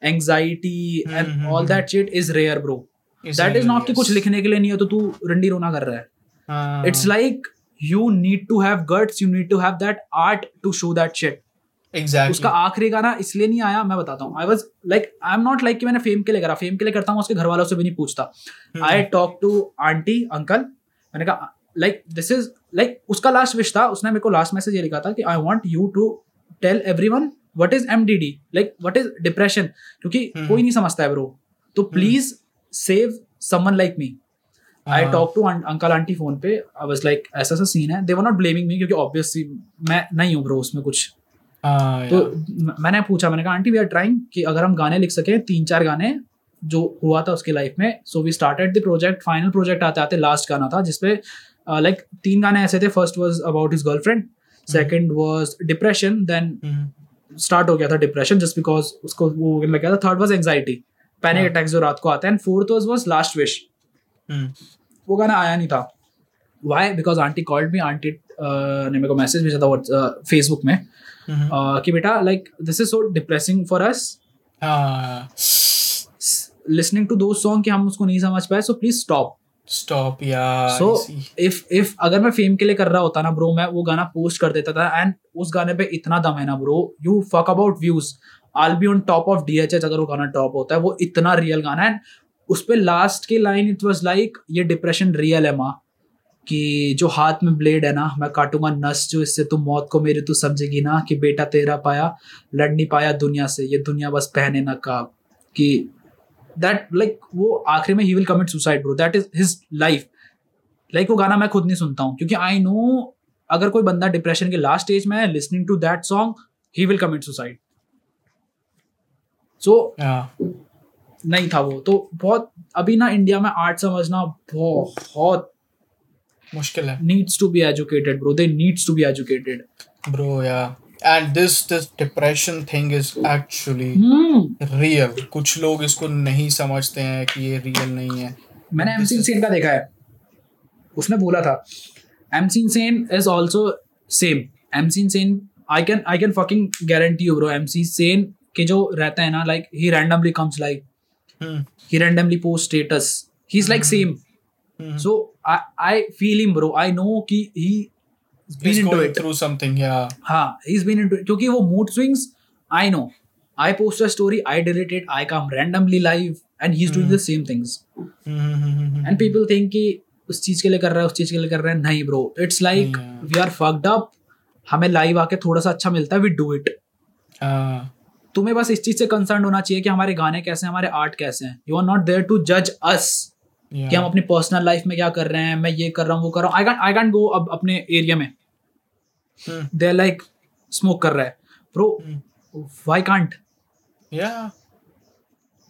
anxiety 0.03 1.03
and 1.03 1.27
Hmm, 1.29 1.47
all 1.47 1.59
hmm, 1.59 1.67
that 1.67 1.89
shit 1.89 2.15
is 2.21 2.31
rare 2.37 2.61
bro. 2.61 2.77
That 3.23 3.55
is 3.55 3.65
not 3.67 3.85
कि 3.87 3.93
कुछ 3.93 4.09
लिखने 4.11 4.41
के 4.41 4.47
लिए 4.47 4.59
नहीं 4.59 4.71
है 4.71 4.77
तो 4.77 4.85
तू 4.85 4.99
रंडी 5.27 5.47
रोना 5.49 5.71
कर 5.71 5.83
रहा 5.83 5.95
है 5.95 6.07
हाँ, 6.49 6.85
it's 6.87 7.05
like 7.07 7.47
you 7.79 8.09
need 8.09 8.47
to 8.49 8.59
have 8.61 8.85
guts 8.91 9.21
you 9.21 9.27
need 9.29 9.49
to 9.49 9.57
have 9.57 9.73
that 9.77 9.97
art 10.17 10.45
to 10.63 10.71
show 10.73 10.93
that 10.93 11.15
shit 11.15 11.41
exactly. 11.93 12.31
उसका 12.31 12.49
आखिरी 12.49 12.89
गाना 12.89 13.15
इसलिए 13.19 13.47
नहीं 13.47 13.61
आया 13.61 13.83
मैं 13.83 13.97
बताता 13.97 14.25
हूँ। 14.25 14.39
I 14.39 14.45
was 14.45 14.63
like 14.87 15.11
I 15.23 15.33
am 15.33 15.41
not 15.41 15.63
like 15.63 15.79
कि 15.79 15.85
मैंने 15.85 15.99
फेम 15.99 16.21
के 16.23 16.31
लिए 16.31 16.41
करा। 16.41 16.53
फेम 16.55 16.77
के 16.77 16.85
लिए 16.85 16.93
करता 16.93 17.11
हूँ 17.11 17.19
उसके 17.19 17.33
घर 17.33 17.47
वालों 17.47 17.65
से 17.65 17.75
भी 17.75 17.83
नहीं 17.83 17.95
पूछता। 17.95 18.31
I 18.83 19.01
talk 19.13 19.37
to 19.41 19.51
aunty 19.81 20.21
uncle 20.33 20.59
मैंने 20.59 21.25
कहा 21.25 21.55
लाइक 21.77 22.03
दिस 22.13 22.31
इज़ 22.31 22.49
लाइक 22.75 22.99
उसका 23.09 23.31
लास्ट 23.31 23.55
विश 23.55 23.75
था। 23.75 23.87
उसने 23.89 24.11
मेरे 24.11 24.19
को 24.19 24.29
लास्ट 24.29 24.53
मैसेज 24.53 24.75
ये 24.75 24.81
लिखा 24.81 24.99
था 24.99 25.11
कि 25.11 25.21
I 25.23 25.37
want 25.39 25.61
you 25.67 25.87
to 25.95 26.07
tell 26.61 26.81
every 26.85 27.09
one 27.09 27.31
what 27.57 27.73
is 27.73 27.87
M 27.91 28.05
D 28.05 28.17
D 28.17 28.29
like 28.55 28.75
what 28.83 28.97
is 28.97 29.07
depression 29.23 29.69
क्योंकि 30.01 30.31
हम्म। 30.35 30.47
कोई 30.47 30.61
नहीं 30.61 30.71
समझता 30.71 31.03
है 31.03 31.09
ब्रो 31.09 31.25
तो 31.75 31.83
please 31.93 32.33
save 32.73 33.19
someone 33.41 33.75
like 33.75 33.95
me 33.99 34.15
I 34.87 35.05
talk 35.11 35.31
to 35.35 35.41
uncle 35.43 35.91
aunty 35.91 36.15
phone 36.15 36.39
पे। 36.39 36.55
आई 36.55 36.87
वाज 36.87 37.05
लाइक 37.05 37.23
ऐसा 37.35 37.55
सा 37.55 37.63
सीन 37.65 37.91
है। 37.91 38.05
दे 38.05 38.13
वर 38.13 38.23
नॉट 38.23 38.33
ब्लेमिंग 38.35 38.67
मी 38.67 38.77
क्योंकि 38.77 38.93
ऑब्वियसली 38.95 39.43
मैं 39.89 40.07
नहीं 40.13 40.35
हूँ 40.35 40.43
ब्रो 40.43 40.59
उसमें 40.59 40.83
कुछ। 40.83 41.09
तो 41.63 42.17
मैंने 42.81 43.01
पूछा 43.01 43.29
मैंने 43.29 43.43
कहा 43.43 43.53
आंटी 43.53 43.71
वी 43.71 43.77
आर 43.77 43.85
ट्राइंग 43.85 44.19
कि 44.33 44.43
अगर 44.43 44.63
हम 44.63 44.75
गाने 44.75 44.97
लिख 44.97 45.11
सके 45.11 45.37
तीन 45.47 45.65
चार 45.65 45.83
गाने 45.83 46.15
जो 46.61 46.99
हुआ 47.03 47.21
था 47.27 47.33
उसकी 47.33 47.51
लाइफ 47.51 47.75
में 47.79 47.99
so 48.05 48.23
we 48.23 48.31
started 48.31 48.77
the 48.77 48.81
project 48.83 49.23
final 49.23 49.49
project 49.49 49.83
आते 49.83 50.01
आते 50.01 50.17
लास्ट 50.17 50.49
गाना 50.49 50.69
था 50.73 50.81
जिसपे 50.81 51.07
लाइक 51.07 51.95
uh, 51.95 52.01
like, 52.01 52.21
तीन 52.23 52.41
गाने 52.41 52.63
ऐसे 52.63 52.79
थे 52.79 52.87
first 52.87 53.17
was 53.17 53.41
about 53.45 53.73
his 53.73 53.83
girlfriend 53.83 54.23
second 54.67 55.11
was 55.15 55.55
depression 55.63 56.23
then 56.25 56.91
start 57.37 57.69
हो 57.69 57.75
गया 57.77 57.89
था 57.89 57.95
डिप्रेशन 57.97 58.39
जस्ट 58.39 58.55
बिकॉज़ 58.55 58.91
उसको 59.03 59.29
वो 59.29 59.61
लग 59.63 59.81
गया 59.81 59.91
था 59.91 59.97
third 60.05 60.19
was 60.19 60.31
anxiety 60.31 60.73
panic. 61.23 61.51
Attacks 61.51 61.71
जो 61.71 61.79
रात 61.79 61.99
को 62.03 62.09
आते 62.09 62.27
हैं 62.27 62.33
and 62.33 62.39
fourth 62.39 62.71
was 62.71 62.85
was 62.87 63.03
last 63.07 63.37
wish 63.37 63.59
वो 65.07 65.15
गाना 65.15 65.37
आया 65.37 65.55
नहीं 65.55 65.67
था। 65.67 65.81
Why 66.63 66.93
because 66.93 67.19
aunty 67.19 67.41
called 67.43 67.71
me 67.71 67.79
aunty 67.79 68.11
ने 68.41 68.89
मेरे 68.89 69.07
को 69.07 69.15
मैसेज 69.15 69.43
भेजा 69.43 69.59
था 69.59 70.07
फेसबुक 70.29 70.65
में। 70.65 70.77
कि 71.29 71.91
बेटा 71.91 72.19
like 72.21 72.49
this 72.63 72.81
is 72.81 72.89
so 72.89 73.01
depressing 73.09 73.65
for 73.65 73.81
us 73.81 74.19
listening 76.69 77.07
to 77.07 77.15
two 77.15 77.33
song 77.33 77.63
कि 77.63 77.69
हम 77.69 77.87
उसको 77.87 78.05
नहीं 78.05 78.19
समझ 78.19 78.45
पाए 78.45 78.61
so 78.61 78.73
please 78.73 79.01
stop 79.01 79.35
stop, 79.67 80.21
yeah, 80.23 80.69
so. 80.69 81.05
If 81.39 81.61
if 81.71 81.93
अगर 81.99 82.19
मैं 82.19 82.31
फेम 82.31 82.55
के 82.55 82.65
लिए 82.65 82.75
कर 82.75 82.87
रहा 82.87 83.01
होता 83.01 83.21
ना 83.21 83.31
ब्रो 83.31 83.53
मैं 83.55 83.65
वो 83.65 83.83
गाना 83.83 84.03
पोस्ट 84.03 84.41
कर 84.41 84.51
देता 84.51 84.71
था 84.71 85.01
एंड 85.01 85.13
उस 85.35 85.51
गाने 85.53 85.73
पे 85.73 85.83
इतना 85.93 86.19
दम 86.19 86.37
है 86.37 86.45
ना 86.45 86.55
bro 86.55 86.77
you 87.01 87.21
fuck 87.33 87.49
about 87.49 87.79
views 87.79 88.13
all 88.55 88.75
be 88.75 88.87
on 88.87 88.99
top 88.99 89.27
of 89.29 89.43
DHH 89.45 89.85
अगर 89.85 89.99
वो 89.99 90.05
गाना 90.05 90.25
टॉप 90.25 90.55
होता 90.55 90.75
है 90.75 90.81
वो 90.81 90.97
इतना 91.01 91.33
रियल 91.33 91.61
गाना 91.61 91.81
है 91.81 91.99
उस 92.49 92.63
पे 92.63 92.75
लास्ट 92.75 93.25
की 93.25 93.37
लाइन 93.37 93.69
इट 93.69 93.83
वॉज़ 93.83 94.03
लाइक 94.05 94.37
ये 94.51 94.63
डिप्रेशन 94.63 95.13
रियल 95.15 95.45
है 95.45 95.55
माँ. 95.55 95.71
कि 96.47 96.95
जो 96.99 97.07
हाथ 97.07 97.43
में 97.43 97.55
ब्लेड 97.57 97.85
है 97.85 97.93
ना 97.93 98.09
मैं 98.19 98.29
काटूँगा 98.29 98.69
नस 98.75 99.07
जो 99.11 99.21
इससे 99.21 99.43
तू 99.43 99.57
मौत 99.57 99.87
को 99.91 99.99
मेरी 99.99 100.21
तू 100.21 100.33
समझेगी 100.33 100.81
ना 100.81 101.03
कि 101.09 101.15
बेटा 101.15 101.45
तेरा 101.45 101.75
पाया 101.77 102.15
लड़ 102.55 102.71
नहीं 102.71 102.87
पाया 102.87 103.11
दुनिया 103.11 103.47
से 103.47 103.65
ये 103.65 103.77
दुनिया 103.77 104.09
बस 104.09 104.31
पहने 104.35 104.61
ना 104.61 104.73
का 104.73 105.01
कि 105.55 105.67
दैट 106.57 106.87
लाइक 106.93 107.19
वो 107.35 107.55
आखिरी 107.67 107.93
में 107.97 108.03
ही 108.03 108.13
will 108.13 108.25
commit 108.25 108.49
suicide 108.49 108.81
bro 108.81 108.95
that 108.95 109.15
is 109.15 109.25
his 109.35 109.59
life 109.73 110.09
like 110.93 111.09
वो 111.09 111.15
गाना 111.15 111.37
मैं 111.37 111.49
खुद 111.49 111.65
नहीं 111.65 111.75
सुनता 111.75 112.03
हूँ 112.03 112.15
क्योंकि 112.17 112.35
आई 112.35 112.59
नो 112.59 113.15
अगर 113.49 113.69
कोई 113.69 113.83
बंदा 113.83 114.07
डिप्रेशन 114.07 114.49
के 114.51 114.57
लास्ट 114.57 114.85
स्टेज 114.85 115.07
में 115.07 115.17
है 115.17 115.31
listening 115.31 115.67
to 115.67 115.75
that 115.75 116.03
song 116.03 116.35
he 116.75 116.85
will 116.85 116.97
commit 116.97 117.23
suicide 117.23 117.57
so. 119.61 119.95
नहीं 121.25 121.47
था 121.49 121.59
वो. 121.59 121.79
तो 121.79 122.09
बहुत 122.15 122.51
अभी 122.75 122.95
ना 122.95 123.09
इंडिया 123.09 123.39
में 123.39 123.49
आर्ट 123.49 123.79
समझना 123.79 124.23
बहुत 124.53 125.53
मुश्किल 126.55 126.85
है। 126.85 126.97
Needs 127.05 127.39
to 127.39 127.49
be 127.49 127.61
educated 127.61 128.19
bro 128.19 128.33
they 128.33 128.47
needs 128.47 128.87
to 128.87 128.93
be 128.93 129.03
educated 129.03 129.63
yeah. 130.43 130.69
And 131.09 131.35
this 131.35 131.53
this 131.67 131.85
depression 132.01 132.57
thing 132.69 132.87
is 132.95 133.09
actually 133.33 133.89
hmm 133.97 134.67
real. 134.81 135.21
कुछ 135.31 135.57
लोग 135.59 135.83
इसको 135.83 136.07
नहीं 136.07 136.49
समझते 136.49 137.01
हैं 137.01 137.25
कि 137.25 137.43
ये 137.43 137.57
रियल 137.57 137.89
नहीं 137.89 138.19
है। 138.19 138.35
मैंने 138.73 138.91
This 138.91 138.99
एमसी 139.01 139.23
सेन 139.23 139.41
का 139.41 139.49
देखा 139.49 139.69
है। 139.69 139.89
उसने 140.97 141.17
बोला 141.17 141.41
था 141.41 141.63
MC 142.31 142.67
Sen 142.69 143.07
is 143.13 143.29
also 143.29 143.61
same 144.09 144.43
MC 144.79 145.09
Sen 145.09 145.41
I 145.71 145.83
can 145.83 146.01
I 146.07 146.17
can 146.17 146.31
fucking 146.31 146.67
guarantee 146.83 147.25
you 147.25 147.35
bro 147.35 147.49
MC 147.49 147.83
Sen 147.85 148.23
के 148.55 148.63
जो 148.63 148.89
रहता 148.93 149.23
है 149.23 149.31
ना 149.31 149.43
like 149.43 149.63
he 149.75 149.89
randomly 149.89 150.31
comes 150.31 150.59
like 150.59 150.83
hmm, 151.41 151.65
he 151.91 151.99
randomly 152.01 152.37
posts 152.45 152.65
status. 152.67 153.05
He's 153.51 153.67
like 153.69 153.85
same. 153.89 154.09
Hmm. 154.79 154.97
I 155.49 155.57
i 155.91 155.93
feel 156.19 156.43
him 156.45 156.53
bro 156.57 156.69
i 156.81 156.89
know 156.97 157.21
कि 157.29 157.39
he's 157.55 158.57
been 158.57 158.67
He's 158.67 158.77
into 158.79 158.91
going 158.91 159.09
it 159.09 159.17
through 159.17 159.33
something 159.37 159.77
yeah 159.77 160.09
हाँ 160.23 160.45
he's 160.67 160.85
been 160.85 161.01
into 161.05 161.17
it 161.17 161.25
क्योंकि 161.25 161.47
वो 161.47 161.59
mood 161.71 161.93
swings 161.95 162.27
I 162.71 162.83
know 162.89 163.01
I 163.57 163.71
post 163.73 164.01
a 164.01 164.09
story 164.09 164.39
I 164.45 164.61
delete 164.61 164.91
it 164.91 165.09
I 165.09 165.25
come 165.25 165.49
randomly 165.53 165.99
live 165.99 166.39
and 166.59 166.75
he's 166.75 166.91
doing 166.91 167.09
the 167.09 167.19
same 167.25 167.45
things 167.45 167.75
hmm, 167.99 169.05
and 169.07 169.19
people 169.19 169.47
think 169.51 169.69
कि 169.71 169.83
उस 170.29 170.41
चीज़ 170.41 170.61
के 170.63 170.69
लिए 170.69 170.79
कर 170.79 170.91
रहा 170.91 170.99
है 170.99 171.05
उस 171.05 171.13
चीज़ 171.13 171.31
के 171.31 171.37
लिए 171.37 171.49
कर 171.49 171.61
रहा 171.61 171.73
है 171.73 171.79
नहीं 171.81 172.03
bro 172.05 172.21
it's 172.41 172.61
like. 172.61 172.97
We 173.23 173.39
are 173.39 173.49
fucked 173.49 173.87
up 173.87 174.11
हमें 174.67 174.87
लाइव 174.89 175.19
आके 175.19 175.35
थोड़ा 175.45 175.61
सा 175.61 175.69
अच्छा 175.69 175.89
मिलता 175.89 176.15
है 176.15 176.21
वी 176.21 176.29
डू 176.41 176.53
इट 176.53 176.69
हाँ 177.41 177.95
तुम्हें 178.35 178.55
बस 178.55 178.71
इस 178.71 178.83
चीज़ 178.83 178.97
से 178.97 179.05
कंसर्न 179.07 179.43
होना 179.43 179.61
चाहिए 179.61 179.81
कि 179.83 179.89
हमारे 179.89 180.13
गाने 180.13 180.41
कैसे 180.41 180.65
हैं 180.65 180.69
हमारे 180.69 180.87
आर्ट 180.95 181.15
कैसे 181.15 181.45
हैं 181.45 181.59
you 181.69 181.77
are 181.77 181.83
not 181.85 182.05
there 182.05 182.21
to 182.31 182.37
जज 182.43 182.71
अस 182.83 183.09
yeah. 183.71 183.89
कि 183.89 183.95
हम 183.95 184.05
अपनी 184.05 184.21
पर्सनल 184.29 184.63
लाइफ 184.65 184.83
में 184.87 184.97
क्या 184.97 185.09
कर 185.09 185.27
रहे 185.27 185.43
हैं 185.43 185.55
मैं 185.55 185.69
ये 185.71 185.89
कर 185.89 186.05
रहा 186.05 186.17
हूँ 186.17 186.23
वो 186.23 186.29
कर 186.31 186.41
रहा 186.41 186.49
हूँ। 186.49 186.57
आई 186.57 186.63
कैंट 186.63 186.79
आई 186.97 187.09
गो 187.11 187.25
अब 187.39 187.49
अपने 187.51 187.75
एरिया 187.91 188.15
में। 188.15 188.31
दे 189.75 189.91
लाइक 189.91 190.23
स्मोक 190.71 191.01
कर 191.01 191.13
रहा 191.13 191.25
है। 191.25 191.37
Bro. 191.75 191.89
Why 192.87 193.01
can't 193.01 193.35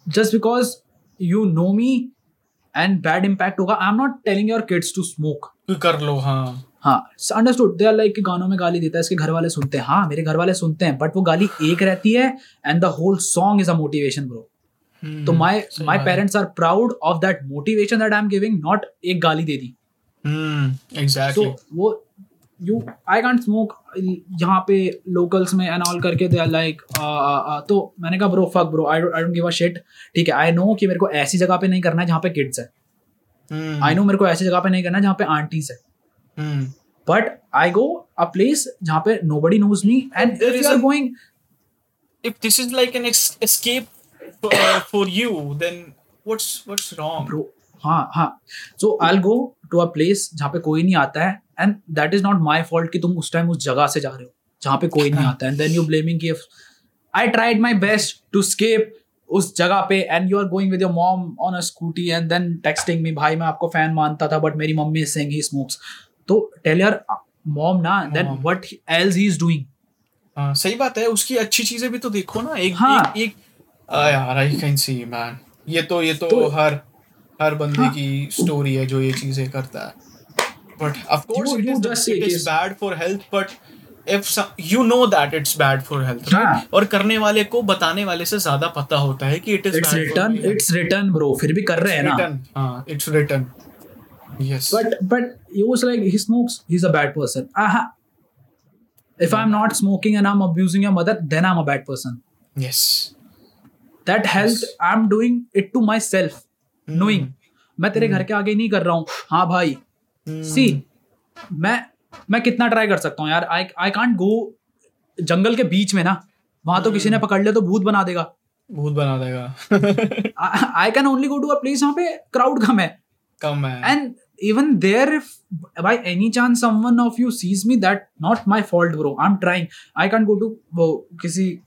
just 0.07 0.31
because 0.34 0.76
you 1.19 1.43
know 1.45 1.71
me 1.73 1.91
and 2.76 3.01
bad 3.03 3.26
impact 3.26 3.59
होगा 3.59 3.73
I 3.76 3.89
am 3.89 3.95
not 3.95 4.23
telling 4.26 4.49
your 4.49 4.61
kids 4.69 4.93
to 4.95 5.03
smoke 5.03 5.51
कर 5.81 5.99
लो 6.01 6.15
हाँ। 6.17 6.65
हाँ 6.84 6.99
अंडरस्टूड 7.35 7.76
दे 7.77 7.85
आर 7.85 7.93
लाइक 7.93 8.13
गानों 8.26 8.47
में 8.47 8.57
गाली 8.59 8.80
देता 8.80 8.97
है 8.97 9.01
इसके 9.01 9.15
घर 9.15 9.31
वाले 9.31 9.49
सुनते 9.49 9.77
हैं। 9.77 9.85
हाँ 9.85 10.07
मेरे 10.07 10.21
घर 10.23 10.38
वाले 10.38 10.53
सुनते 10.53 10.85
हैं 10.85 10.97
बट 10.97 11.15
वो 11.15 11.21
गाली 11.21 11.49
एक 11.63 11.84
रहती 11.84 12.13
है 12.13 12.27
and 12.65 12.81
the 12.81 12.85
whole 12.99 13.17
song 13.23 13.61
is 13.61 13.71
a 13.71 13.73
motivation 13.73 14.27
bro 14.27 14.49
तो 15.03 15.31
सही 15.31 15.38
माई 15.38 15.61
बात 15.88 15.99
है. 15.99 16.05
Parents 16.05 16.35
are 16.35 16.45
proud 16.55 16.93
of 17.03 17.17
that 17.26 17.39
motivation 17.45 17.99
that 17.99 18.13
I 18.13 18.19
am 18.19 18.27
giving 18.30 18.59
not 18.63 18.85
एक 19.05 19.19
गाली 19.21 19.43
दे 19.43 19.57
दी। 19.57 19.73
हम्म, 20.23 20.73
सो 20.73 21.01
exactly 21.01 21.47
वो 21.73 21.91
यू 22.59 22.81
आई 23.09 23.21
कांट 23.21 23.41
स्मोक 23.41 23.73
यहाँ 24.41 24.59
पे 24.67 24.77
लोकल्स 25.09 25.53
में 25.53 25.65
एंड 25.67 25.84
ऑल 25.88 26.01
करके 26.01 26.27
दे 26.27 26.38
आर 26.38 26.47
लाइक 26.47 26.81
तो 27.69 27.77
मैंने 27.99 28.17
कहा 28.17 28.27
bro 28.30 28.51
fuck 28.55 28.71
bro 28.71 28.85
I 28.88 29.01
don't 29.01 29.31
give 29.34 29.47
a 29.47 29.51
shit 29.59 29.77
ठीक 30.15 30.27
है 30.30 30.34
आई 30.35 30.51
नो 30.51 30.73
कि 30.80 30.88
मेरे 30.88 30.99
को 30.99 31.09
ऐसी 31.21 31.38
जगह 31.38 31.57
पे 31.57 31.67
नहीं 31.67 31.81
करना 31.81 32.01
है 32.01 32.07
जहाँ 32.07 32.19
पे 32.23 32.30
किड्स 32.30 32.59
है। 32.59 32.65
आई 33.84 33.95
नो 33.95 34.03
मेरे 34.03 34.17
को 34.17 34.27
ऐसी 34.27 34.45
जगह 34.45 34.59
पे 34.59 34.69
नहीं 34.69 34.84
करना 34.84 34.97
है 34.97 35.01
जहाँ 35.03 35.15
पे 35.19 35.23
आंटीज 35.38 35.71
है। 35.71 35.77
But 37.07 37.31
I 37.55 37.69
go 37.71 37.85
a 38.19 38.23
place 38.34 38.67
जहाँ 38.84 39.01
पे 39.05 39.19
nobody 39.41 39.59
knows 39.59 39.88
me 39.88 39.97
and 40.17 40.41
if 40.43 40.55
you 40.55 40.69
are 40.69 40.77
going 40.80 41.09
if 42.23 42.34
this 42.43 42.57
is 42.61 42.71
like 42.76 42.95
an 42.99 43.05
ex- 43.09 43.38
escape 43.45 43.85
for, 44.43 45.07
you 45.07 45.55
then 45.59 45.93
what's 46.25 46.47
what's 46.67 46.93
wrong? 46.99 47.25
Bro 47.25 47.47
हाँ 47.83 48.09
हाँ। 48.15 48.41
सो 48.81 48.97
आई 49.03 49.17
गो 49.17 49.35
टू 49.71 49.77
अ 49.77 49.85
प्लेस 49.85 50.29
जहाँ 50.33 50.49
पे 50.51 50.59
कोई 50.59 50.83
नहीं 50.83 50.95
आता 50.95 51.25
है 51.25 51.41
and 51.59 51.75
that 51.91 52.13
is 52.13 52.23
not 52.23 52.41
my 52.41 52.61
fault 52.61 52.91
कि 52.91 52.99
तुम 52.99 53.17
उस 53.17 53.31
टाइम 53.33 53.49
उस 53.49 53.63
जगह 53.63 53.87
से 53.87 53.99
जा 53.99 54.09
रहे 54.09 54.23
हो 54.23 54.31
जहाँ 54.61 54.77
पे 54.77 54.87
कोई 54.87 55.09
नहीं 55.09 55.25
आता 55.25 55.45
है। 55.45 55.57
देन 55.57 55.71
यू 55.71 55.83
ब्लेमिंग 55.83 56.19
कि 56.19 56.33
I 57.13 57.27
tried 57.27 57.61
my 57.61 57.73
best 57.83 58.23
to 58.33 58.41
escape 58.41 58.93
उस 59.29 59.55
जगह 59.57 59.81
पे 59.89 59.99
and 60.01 60.31
you 60.31 60.39
are 60.39 60.45
going 60.45 60.71
with 60.71 60.81
your 60.81 60.91
mom 60.91 61.35
on 61.39 61.55
a 61.55 61.59
scooty 61.59 62.07
and 62.09 62.29
then 62.29 62.53
texting 62.63 63.01
me 63.03 63.11
भाई 63.11 63.35
मैं 63.35 63.47
आपको 63.47 63.67
फ़ैन 63.67 63.93
मानता 63.93 64.27
था 64.27 64.39
बट 64.39 64.55
मेरी 64.55 64.73
mummy 64.73 65.01
is 65.01 65.13
saying 65.13 65.31
he 65.31 65.41
smokes 65.41 65.79
तो 66.27 66.39
टेल 66.63 66.81
योर 66.81 66.99
मॉम 67.47 67.81
ना 67.81 68.03
then 68.13 68.37
what 68.41 68.65
else 68.89 69.15
he 69.15 69.25
is 69.25 69.39
doing 69.39 69.65
सही 70.37 70.75
बात 70.75 70.97
है 70.97 71.05
उसकी 71.07 71.35
अच्छी 71.37 71.63
चीज़ें 71.63 71.91
भी 71.91 71.97
तो 71.97 72.09
देखो 72.09 72.41
ना 72.41 72.55
एक 72.55 72.75
हाँ. 72.75 73.13
एक, 73.17 73.21
एक 73.21 73.35
यार 73.91 74.37
आई 74.37 74.55
कैन 74.61 74.75
सी 74.75 75.03
मैन 75.07 75.37
ये 75.67 75.81
तो 75.81 76.01
ये 76.03 76.13
तो, 76.13 76.29
तो- 76.29 76.51
हर 76.53 76.79
हर 77.39 77.55
बंदे 77.55 77.83
हाँ. 77.83 77.93
की 77.93 78.29
स्टोरी 78.31 78.73
है 78.75 78.85
जो 78.85 79.01
ये 79.01 79.11
चीज़ें 79.13 79.49
करता 79.51 79.85
है 79.87 80.07
but 80.81 81.05
of 81.09 81.25
course 81.27 81.53
it 81.59 81.69
is 81.69 82.11
it 82.11 82.23
is 82.23 82.45
bad 82.49 82.75
for 82.77 82.95
health 82.97 83.21
but 83.33 83.51
if 84.07 84.39
you 84.61 84.83
know 84.83 85.05
that 85.07 85.33
it's 85.33 85.57
bad 85.57 85.81
for 85.81 86.03
health 86.05 86.33
हाँ. 86.33 86.63
और 86.73 86.85
करने 86.85 87.17
वाले 87.17 87.43
को 87.43 87.61
बताने 87.61 88.05
वाले 88.05 88.25
से 88.25 88.39
ज़्यादा 88.39 88.67
पता 88.75 88.97
होता 88.97 89.25
है 89.25 89.39
कि 89.39 89.53
it 89.53 89.67
is 89.67 89.77
it's 89.77 89.93
return 89.93 90.37
it's 90.51 90.71
return 90.73 91.11
bro 91.13 91.35
फिर 91.41 91.53
भी 91.53 91.61
कर 91.61 91.79
रहे 91.79 91.95
हैं 91.95 92.03
ना 92.03 92.39
हाँ 92.57 92.85
it's 92.89 93.09
return 93.09 93.45
yes 94.41 94.71
but 94.75 94.85
But 94.85 95.09
but 95.11 95.23
he 95.51 95.63
was 95.63 95.83
like 95.83 96.01
he 96.01 96.17
smokes. 96.17 96.63
He's 96.67 96.83
a 96.83 96.89
bad 96.89 97.13
person. 97.13 97.49
Aha. 97.57 97.83
If 99.19 99.33
I'm 99.33 99.51
not 99.51 99.75
smoking 99.75 100.15
and 100.15 100.27
I'm 100.27 100.41
abusing 100.41 100.83
your 100.83 100.91
mother, 100.91 101.15
then 101.33 101.45
I'm 101.45 101.57
a 101.57 101.63
bad 101.63 101.85
person. 101.85 102.21
Yes 104.07 104.15
That 104.15 104.26
health, 104.26 104.61
Yes. 104.61 104.76
I'm 104.81 105.07
doing 105.09 105.45
it 105.53 105.73
to 105.73 105.81
myself, 105.81 106.31
knowing 106.89 107.26
मैं 107.80 107.91
तेरे 107.91 108.07
घर 108.07 108.23
के 108.23 108.34
आगे 108.34 108.55
नहीं 108.55 108.69
कर 108.69 108.84
रहा 108.84 108.95
हूँ 108.95 109.05
हाँ 109.30 109.47
भाई 109.47 109.77
सी 110.27 110.84
मैं 111.53 111.85
मैं 112.30 112.41
कितना 112.41 112.67
ट्राई 112.67 112.88
कर 112.88 112.97
सकता 112.97 113.23
हूँ 113.23 113.31
यार 113.31 113.43
आई 113.43 113.65
आई 113.80 113.89
कांट 113.89 114.15
गो 114.15 114.53
जंगल 115.21 115.55
के 115.55 115.63
बीच 115.63 115.93
में 115.93 116.03
ना 116.03 116.27
वहाँ 116.67 116.84
तो 116.84 116.91
किसी 116.91 117.09
ने 117.09 117.17
पकड़ 117.17 117.41
लिया 117.41 117.53
तो 117.53 117.61
भूत 117.61 117.81
बना 117.81 118.03
देगा 118.03 118.34
भूत 118.71 118.93
बना 118.93 119.17
देगा 119.17 120.71
I 120.76 120.91
can 120.91 121.07
only 121.07 121.27
go 121.27 121.39
to 121.39 121.47
a 121.47 121.59
place 121.61 121.84
वहाँ 121.84 121.95
पे 121.95 122.15
क्राउड 122.34 122.65
कम 122.65 122.80
है 122.80 122.99
कम 123.41 123.65
है 123.65 123.95
and 123.95 124.13
even 124.49 124.80
there 124.80 125.19
if 125.19 125.23
by 125.84 125.97
any 125.97 126.31
chance 126.31 126.59
someone 126.59 126.99
of 126.99 127.19
you 127.19 127.31
sees 127.31 127.65
me 127.65 127.76
that 127.76 128.07
not 128.27 128.47
my 128.47 128.61
fault 128.61 128.91
bro 128.91 129.17
i'm 129.19 129.38
trying 129.38 129.67
i 129.95 130.07
can't 130.09 130.27
go 130.27 130.39
to 130.39 130.51
वो 130.73 131.07
किसी 131.21 131.59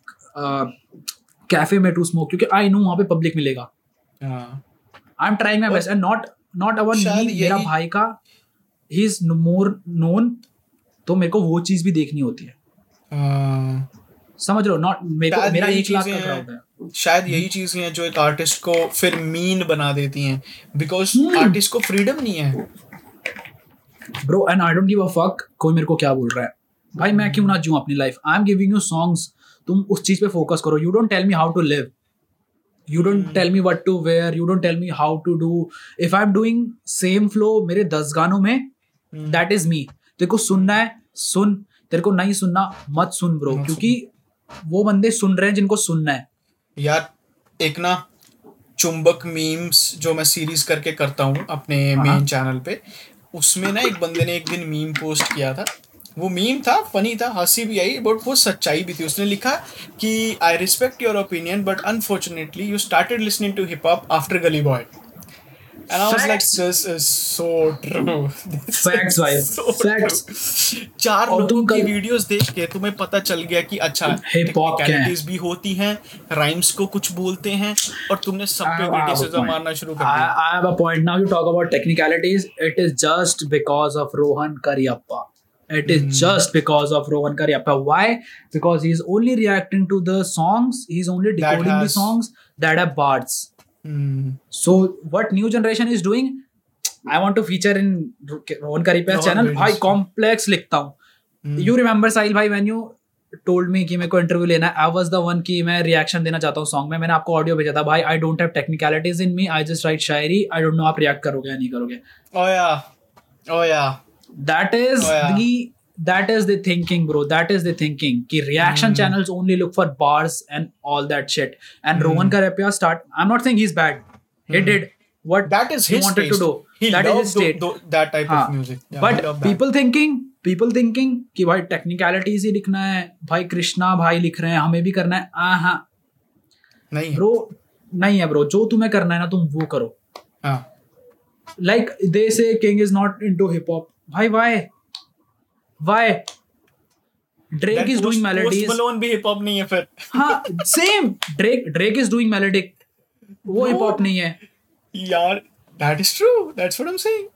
cafe 1.53 1.79
में 1.79 1.93
to 1.93 2.05
smoke 2.05 2.31
क्योंकि 2.31 2.47
आई 2.55 2.69
नो 2.69 2.79
वहाँ 2.79 2.97
पे 2.97 3.05
पब्लिक 3.07 3.37
मिलेगा। 3.37 3.71
I 4.23 5.29
am 5.29 5.37
trying 5.37 5.61
my 5.63 5.71
best 5.71 5.91
and 5.91 6.01
not 6.01 6.27
not 6.57 6.79
our 6.79 6.97
मेरा 7.27 7.59
भाई 7.59 7.87
का 7.89 8.05
ही 8.91 9.05
इज़ 9.05 9.19
मोर 9.27 9.81
नोन 9.89 10.37
तो 11.07 11.15
मेरे 11.17 11.31
को 11.31 11.41
वो 11.43 11.61
चीज़ 11.63 11.85
भी 11.85 11.93
देखनी 11.93 12.21
होती 12.21 12.45
है। 12.45 12.55
हाँ। 13.11 13.89
समझ 14.39 14.67
रहे 14.67 14.73
हो? 14.73 14.81
नॉट 14.81 14.97
मेरे 15.03 15.37
को 15.37 15.51
मेरा 15.53 15.67
एक 15.69 15.91
लाख 15.91 16.07
का 16.07 16.19
क्राउड 16.21 16.51
है। 16.51 16.91
शायद 16.95 17.29
यही 17.29 17.49
चीज़ें 17.49 17.83
हैं 17.83 17.93
जो 17.93 18.05
एक 18.05 18.19
आर्टिस्ट 18.19 18.63
को 18.63 18.75
फिर 18.89 19.17
मीन 19.17 19.65
बना 19.69 19.93
देती 19.93 20.23
हैं। 20.23 20.41
Because 20.77 21.17
Hmm. 21.19 21.37
आर्टिस्ट 21.39 21.73
को 21.73 21.79
फ्रीडम 21.81 22.23
नहीं 22.23 22.35
है। 22.35 22.67
Bro 24.27 24.47
and 24.51 24.63
I 24.63 24.75
don't 24.75 24.87
give 24.87 25.03
a 25.03 25.09
fuck 25.09 25.47
कोई 25.59 25.75
मेरे 25.75 25.87
को 25.87 25.97
क्या 25.97 26.13
बोल 26.15 26.31
रहा 26.37 26.45
है। 26.45 26.53
भाई 26.95 27.13
मैं 27.13 27.33
क्यों 27.33 27.47
ना 27.47 27.57
जीऊं 27.57 27.77
अपनी 27.81 27.95
life 27.95 28.17
I 28.27 28.39
am 28.39 28.45
giving 28.45 28.73
you 28.73 28.81
songs 28.81 29.33
तुम 29.69 29.81
उस 29.91 30.03
चीज़ 30.03 30.21
पे 30.21 30.29
फोकस 30.29 30.61
करो। 30.65 30.79
You 30.79 30.91
don't 30.91 31.11
tell 31.11 31.27
me 31.27 31.35
how 31.35 31.53
to 31.53 31.61
live 31.61 31.91
you 32.89 33.03
don't 33.03 33.33
tell 33.35 33.51
me 33.51 33.61
what 33.61 33.85
to 33.87 33.99
wear 34.05 34.37
you 34.37 34.47
don't 34.47 34.63
tell 34.63 34.79
me 34.81 34.89
how 34.91 35.17
to 35.27 35.35
do 35.39 35.69
if 36.01 36.17
I 36.17 36.23
am 36.23 36.33
doing 36.33 36.67
same 36.89 37.29
flow 37.29 37.65
मेरे 37.67 37.85
दस 37.87 38.13
गानों 38.17 38.41
में. 38.41 38.71
That 39.13 39.53
is 39.53 39.69
me 39.69 39.87
तेरे 40.19 40.27
को 40.27 40.39
सुनना 40.39 40.75
है 40.75 40.91
सुन. 41.17 41.55
तेरे 41.91 42.03
को 42.03 42.11
नहीं 42.13 42.33
सुनना 42.33 42.71
मत 42.91 43.11
सुन 43.13 43.39
ब्रो 43.39 43.55
क्योंकि 43.57 44.09
वो 44.67 44.83
बंदे 44.85 45.11
सुन 45.11 45.37
रहे 45.37 45.49
हैं 45.49 45.55
जिनको 45.55 45.77
सुनना 45.77 46.13
है। 46.13 46.29
यार 46.77 47.13
एक 47.61 47.79
ना 47.79 47.93
चुंबक 48.79 49.27
मीम्स 49.27 49.81
जो 50.01 50.15
मैं 50.15 50.25
सीरीज़ 50.25 50.67
करके 50.69 50.93
करता 50.93 51.25
हूँ 51.25 51.47
अपने 51.51 51.77
हाँ। 51.95 52.05
मेन 52.05 52.25
चैनल 52.27 52.59
पे 52.59 52.81
उसमें 53.35 53.73
ना 53.73 53.81
एक 53.81 54.01
बंदे 54.01 54.25
ने 54.25 54.37
एक 54.37 54.49
दिन 54.51 54.67
मीम 54.69 54.93
पोस्ट 54.93 55.33
किया 55.35 55.53
था। 55.55 55.65
वो 56.19 56.29
मीम 56.29 56.61
था 56.61 56.81
फनी 56.81 57.15
था 57.15 57.29
हँसी 57.29 57.65
भी 57.65 57.79
आई 57.79 57.99
बट 57.99 58.19
वो 58.25 58.35
सच्चाई 58.35 58.85
भी 58.85 58.95
थी। 58.95 59.05
उसने 59.05 59.25
लिखा 59.25 59.51
कि 60.01 60.39
I 60.43 60.57
respect 60.57 61.03
your 61.03 61.17
opinion 61.17 61.65
but 61.65 61.81
unfortunately 61.81 62.65
you 62.65 62.79
started 62.79 63.21
listening 63.21 63.55
to 63.55 63.65
hip 63.65 63.87
hop 63.87 64.13
after 64.13 64.39
Gully 64.39 64.61
Boy 64.61 64.85
And 65.91 66.03
I 66.03 66.13
was 66.13 66.27
like, 66.27 66.41
this 66.41 66.87
is 66.87 67.07
so 67.09 67.77
true. 67.85 68.29
Facts, 68.71 69.19
चार 71.01 71.27
लोगों 71.27 71.67
की 71.67 71.83
वीडियोस 71.83 72.27
देख 72.27 72.51
के 72.51 72.67
तुम्हें 72.67 72.97
पता 72.97 73.19
चल 73.19 73.43
गया 73.43 73.61
कि 73.61 73.77
अच्छा 73.77 74.07
भी 75.27 75.37
होती 75.37 75.75
है 75.75 75.99
राइम्स 76.33 76.73
को 76.73 76.87
कुछ 76.87 77.13
बोलते 77.13 77.51
हैं 77.51 77.75
और 78.11 78.21
तुमने 78.25 78.47
सब 78.47 78.65
मारना 79.51 79.75
शुरू 79.75 79.95
कर 79.95 80.05
Rohan 84.15 84.55
Cariappa 84.65 85.32
It 85.81 85.91
is 85.91 86.03
mm. 86.03 86.13
just 86.21 86.53
because 86.53 86.93
of 86.93 87.09
Rohan 87.09 87.37
Karyappa. 87.37 87.75
Why? 87.83 88.23
Because 88.53 88.83
he's 88.83 89.03
only 89.17 89.37
reacting 89.37 89.89
to 89.89 90.01
the 90.09 90.23
songs. 90.31 90.85
He's 90.89 91.09
only 91.09 91.35
decoding 91.35 91.81
the 91.85 91.89
songs 91.89 92.33
that 92.59 92.79
have 92.79 92.95
bards. 92.95 93.37
Hmm. 93.85 94.33
So 94.51 94.75
what 95.17 95.33
new 95.33 95.51
generation 95.51 95.89
is 95.89 96.03
doing? 96.03 96.33
I 97.09 97.19
want 97.19 97.37
to 97.37 97.43
feature 97.43 97.77
in 97.85 98.13
Rohan 98.33 98.85
Karyappa's 98.91 99.25
channel. 99.25 99.53
भाई 99.55 99.79
complex 99.87 100.49
लिखता 100.49 100.77
हूँ. 100.77 100.93
Hmm. 101.45 101.63
You 101.69 101.79
remember 101.83 102.11
साहिल 102.19 102.35
भाई 102.35 102.49
when 102.57 102.69
you 102.73 102.83
told 103.49 103.73
me 103.75 103.85
कि 103.89 103.97
मेरे 103.97 104.09
को 104.11 104.21
interview 104.21 104.47
लेना 104.47 104.67
है 104.67 104.75
I 104.85 104.91
was 104.95 105.09
the 105.11 105.25
one 105.27 105.41
कि 105.47 105.63
मैं 105.63 105.81
रिएक्शन 105.83 106.25
देना 106.25 106.39
चाहता 106.39 106.61
हूँ 106.61 106.67
सॉन्ग 106.69 106.91
में 106.91 106.99
मैंने 106.99 107.13
आपको 107.13 107.35
ऑडियो 107.37 107.57
भेजा 107.57 107.73
था 107.77 107.83
भाई 107.83 108.03
I 108.13 108.19
don't 108.25 108.41
have 108.43 108.51
technicalities 108.61 109.23
in 109.23 109.35
me 109.35 109.47
I 109.59 109.65
just 109.73 109.87
write 109.87 110.01
shayari 110.01 110.45
I 110.55 110.63
don't 110.63 110.75
know 110.75 110.85
आप 110.93 110.99
रिएक्ट 111.01 111.23
करोगे 111.25 111.51
या 111.51 111.57
नहीं 111.57 111.71
करोगे 111.71 112.01
Oh 113.53 113.63
yeah. 113.63 113.97
Oh. 114.33 114.45
That 114.51 114.75
is 114.75 115.05
Oh, 115.05 115.15
yeah. 115.15 115.39
The 115.39 115.73
that 116.09 116.31
is 116.35 116.47
the 116.49 116.55
thinking 116.67 117.03
bro 117.09 117.21
that 117.31 117.51
is 117.55 117.65
the 117.65 117.73
thinking 117.81 118.21
कि 118.31 118.39
reaction 118.45 118.93
Hmm. 118.93 118.99
channels 119.01 119.29
only 119.33 119.57
look 119.63 119.75
for 119.75 119.85
bars 119.99 120.37
and 120.59 120.71
all 120.93 121.09
that 121.11 121.35
shit 121.35 121.53
and 121.85 121.99
Hmm. 122.01 122.07
Rohan 122.07 122.31
Karapia 122.35 122.71
start 122.77 123.03
I'm 123.23 123.29
not 123.33 123.45
saying 123.47 123.59
he's 123.63 123.75
bad 123.79 123.99
he 124.49 124.61
mm. 124.61 124.65
did 124.69 124.87
what 125.25 125.51
That 125.53 125.75
is 125.77 125.87
he 125.91 125.97
his 125.97 126.07
wanted 126.07 126.23
taste. 126.23 126.33
to 126.35 126.47
do 126.47 126.49
He 126.85 126.91
that 126.95 127.09
is 127.11 127.19
his 127.21 127.31
state 127.35 127.61
tho- 127.65 127.71
tho- 127.75 127.91
that 127.97 128.11
type 128.17 128.33
हाँ. 128.35 128.41
of 128.47 128.55
music. 128.55 128.79
Yeah, 128.97 129.05
but 129.05 129.21
that. 129.27 129.43
people 129.45 129.75
thinking 129.79 130.17
people 130.49 130.73
thinking 130.79 131.13
कि 131.37 131.45
भाई 131.53 131.61
technicalities 131.75 132.45
ही 132.47 132.53
लिखना 132.59 132.85
है 132.87 133.05
भाई 133.35 133.45
कृष्णा 133.55 133.95
भाई 134.05 134.19
लिख 134.27 134.41
रहे 134.41 134.51
हैं 134.51 134.59
हमें 134.59 134.83
भी 134.89 134.91
करना 135.01 135.17
है 135.17 135.31
आ 135.51 135.55
हाँ 135.67 135.77
नहीं 136.95 137.15
ब्रो 137.17 137.31
नहीं 137.93 138.19
है 138.19 138.27
ब्रो 138.35 138.45
जो 138.57 138.65
तुम्हें 138.75 138.91
करना 138.91 139.15
है 139.15 139.21
ना 139.21 139.27
तुम 139.37 139.47
वो 139.59 139.67
करो 139.77 139.95
हाँ 140.45 140.59
like 141.71 141.91
they 142.17 142.27
say 142.41 142.51
king 142.67 142.79
is 142.89 142.93
not 143.01 143.23
into 143.31 143.49
hip 143.57 143.71
भाई 144.13 144.29
why 144.29 144.57
why 145.81 146.11
Drake 147.53 147.89
is 147.91 148.03
doing 148.03 148.23
melodies 148.23 148.69
Malone 148.71 148.99
भी 149.01 149.09
हिप 149.11 149.27
हॉप 149.27 149.43
नहीं 149.43 149.59
है 149.59 149.65
फिर। 149.67 149.87
हाँ 150.15 150.43
same 150.67 151.09
Drake 151.37 151.69
Drake 151.69 151.99
is 151.99 152.11
doing 152.11 152.31
melodic 152.31 152.75
वो 153.47 153.67
हिप 153.67 153.83
हॉप 153.83 154.01
नहीं 154.01 154.19
है। 154.19 154.39
यार 154.95 155.35
that 155.79 156.01
is 156.01 156.17
true 156.17 156.53
that's 156.57 156.81
what 156.81 156.89
I 156.89 156.93
am 156.93 156.99
saying 156.99 157.29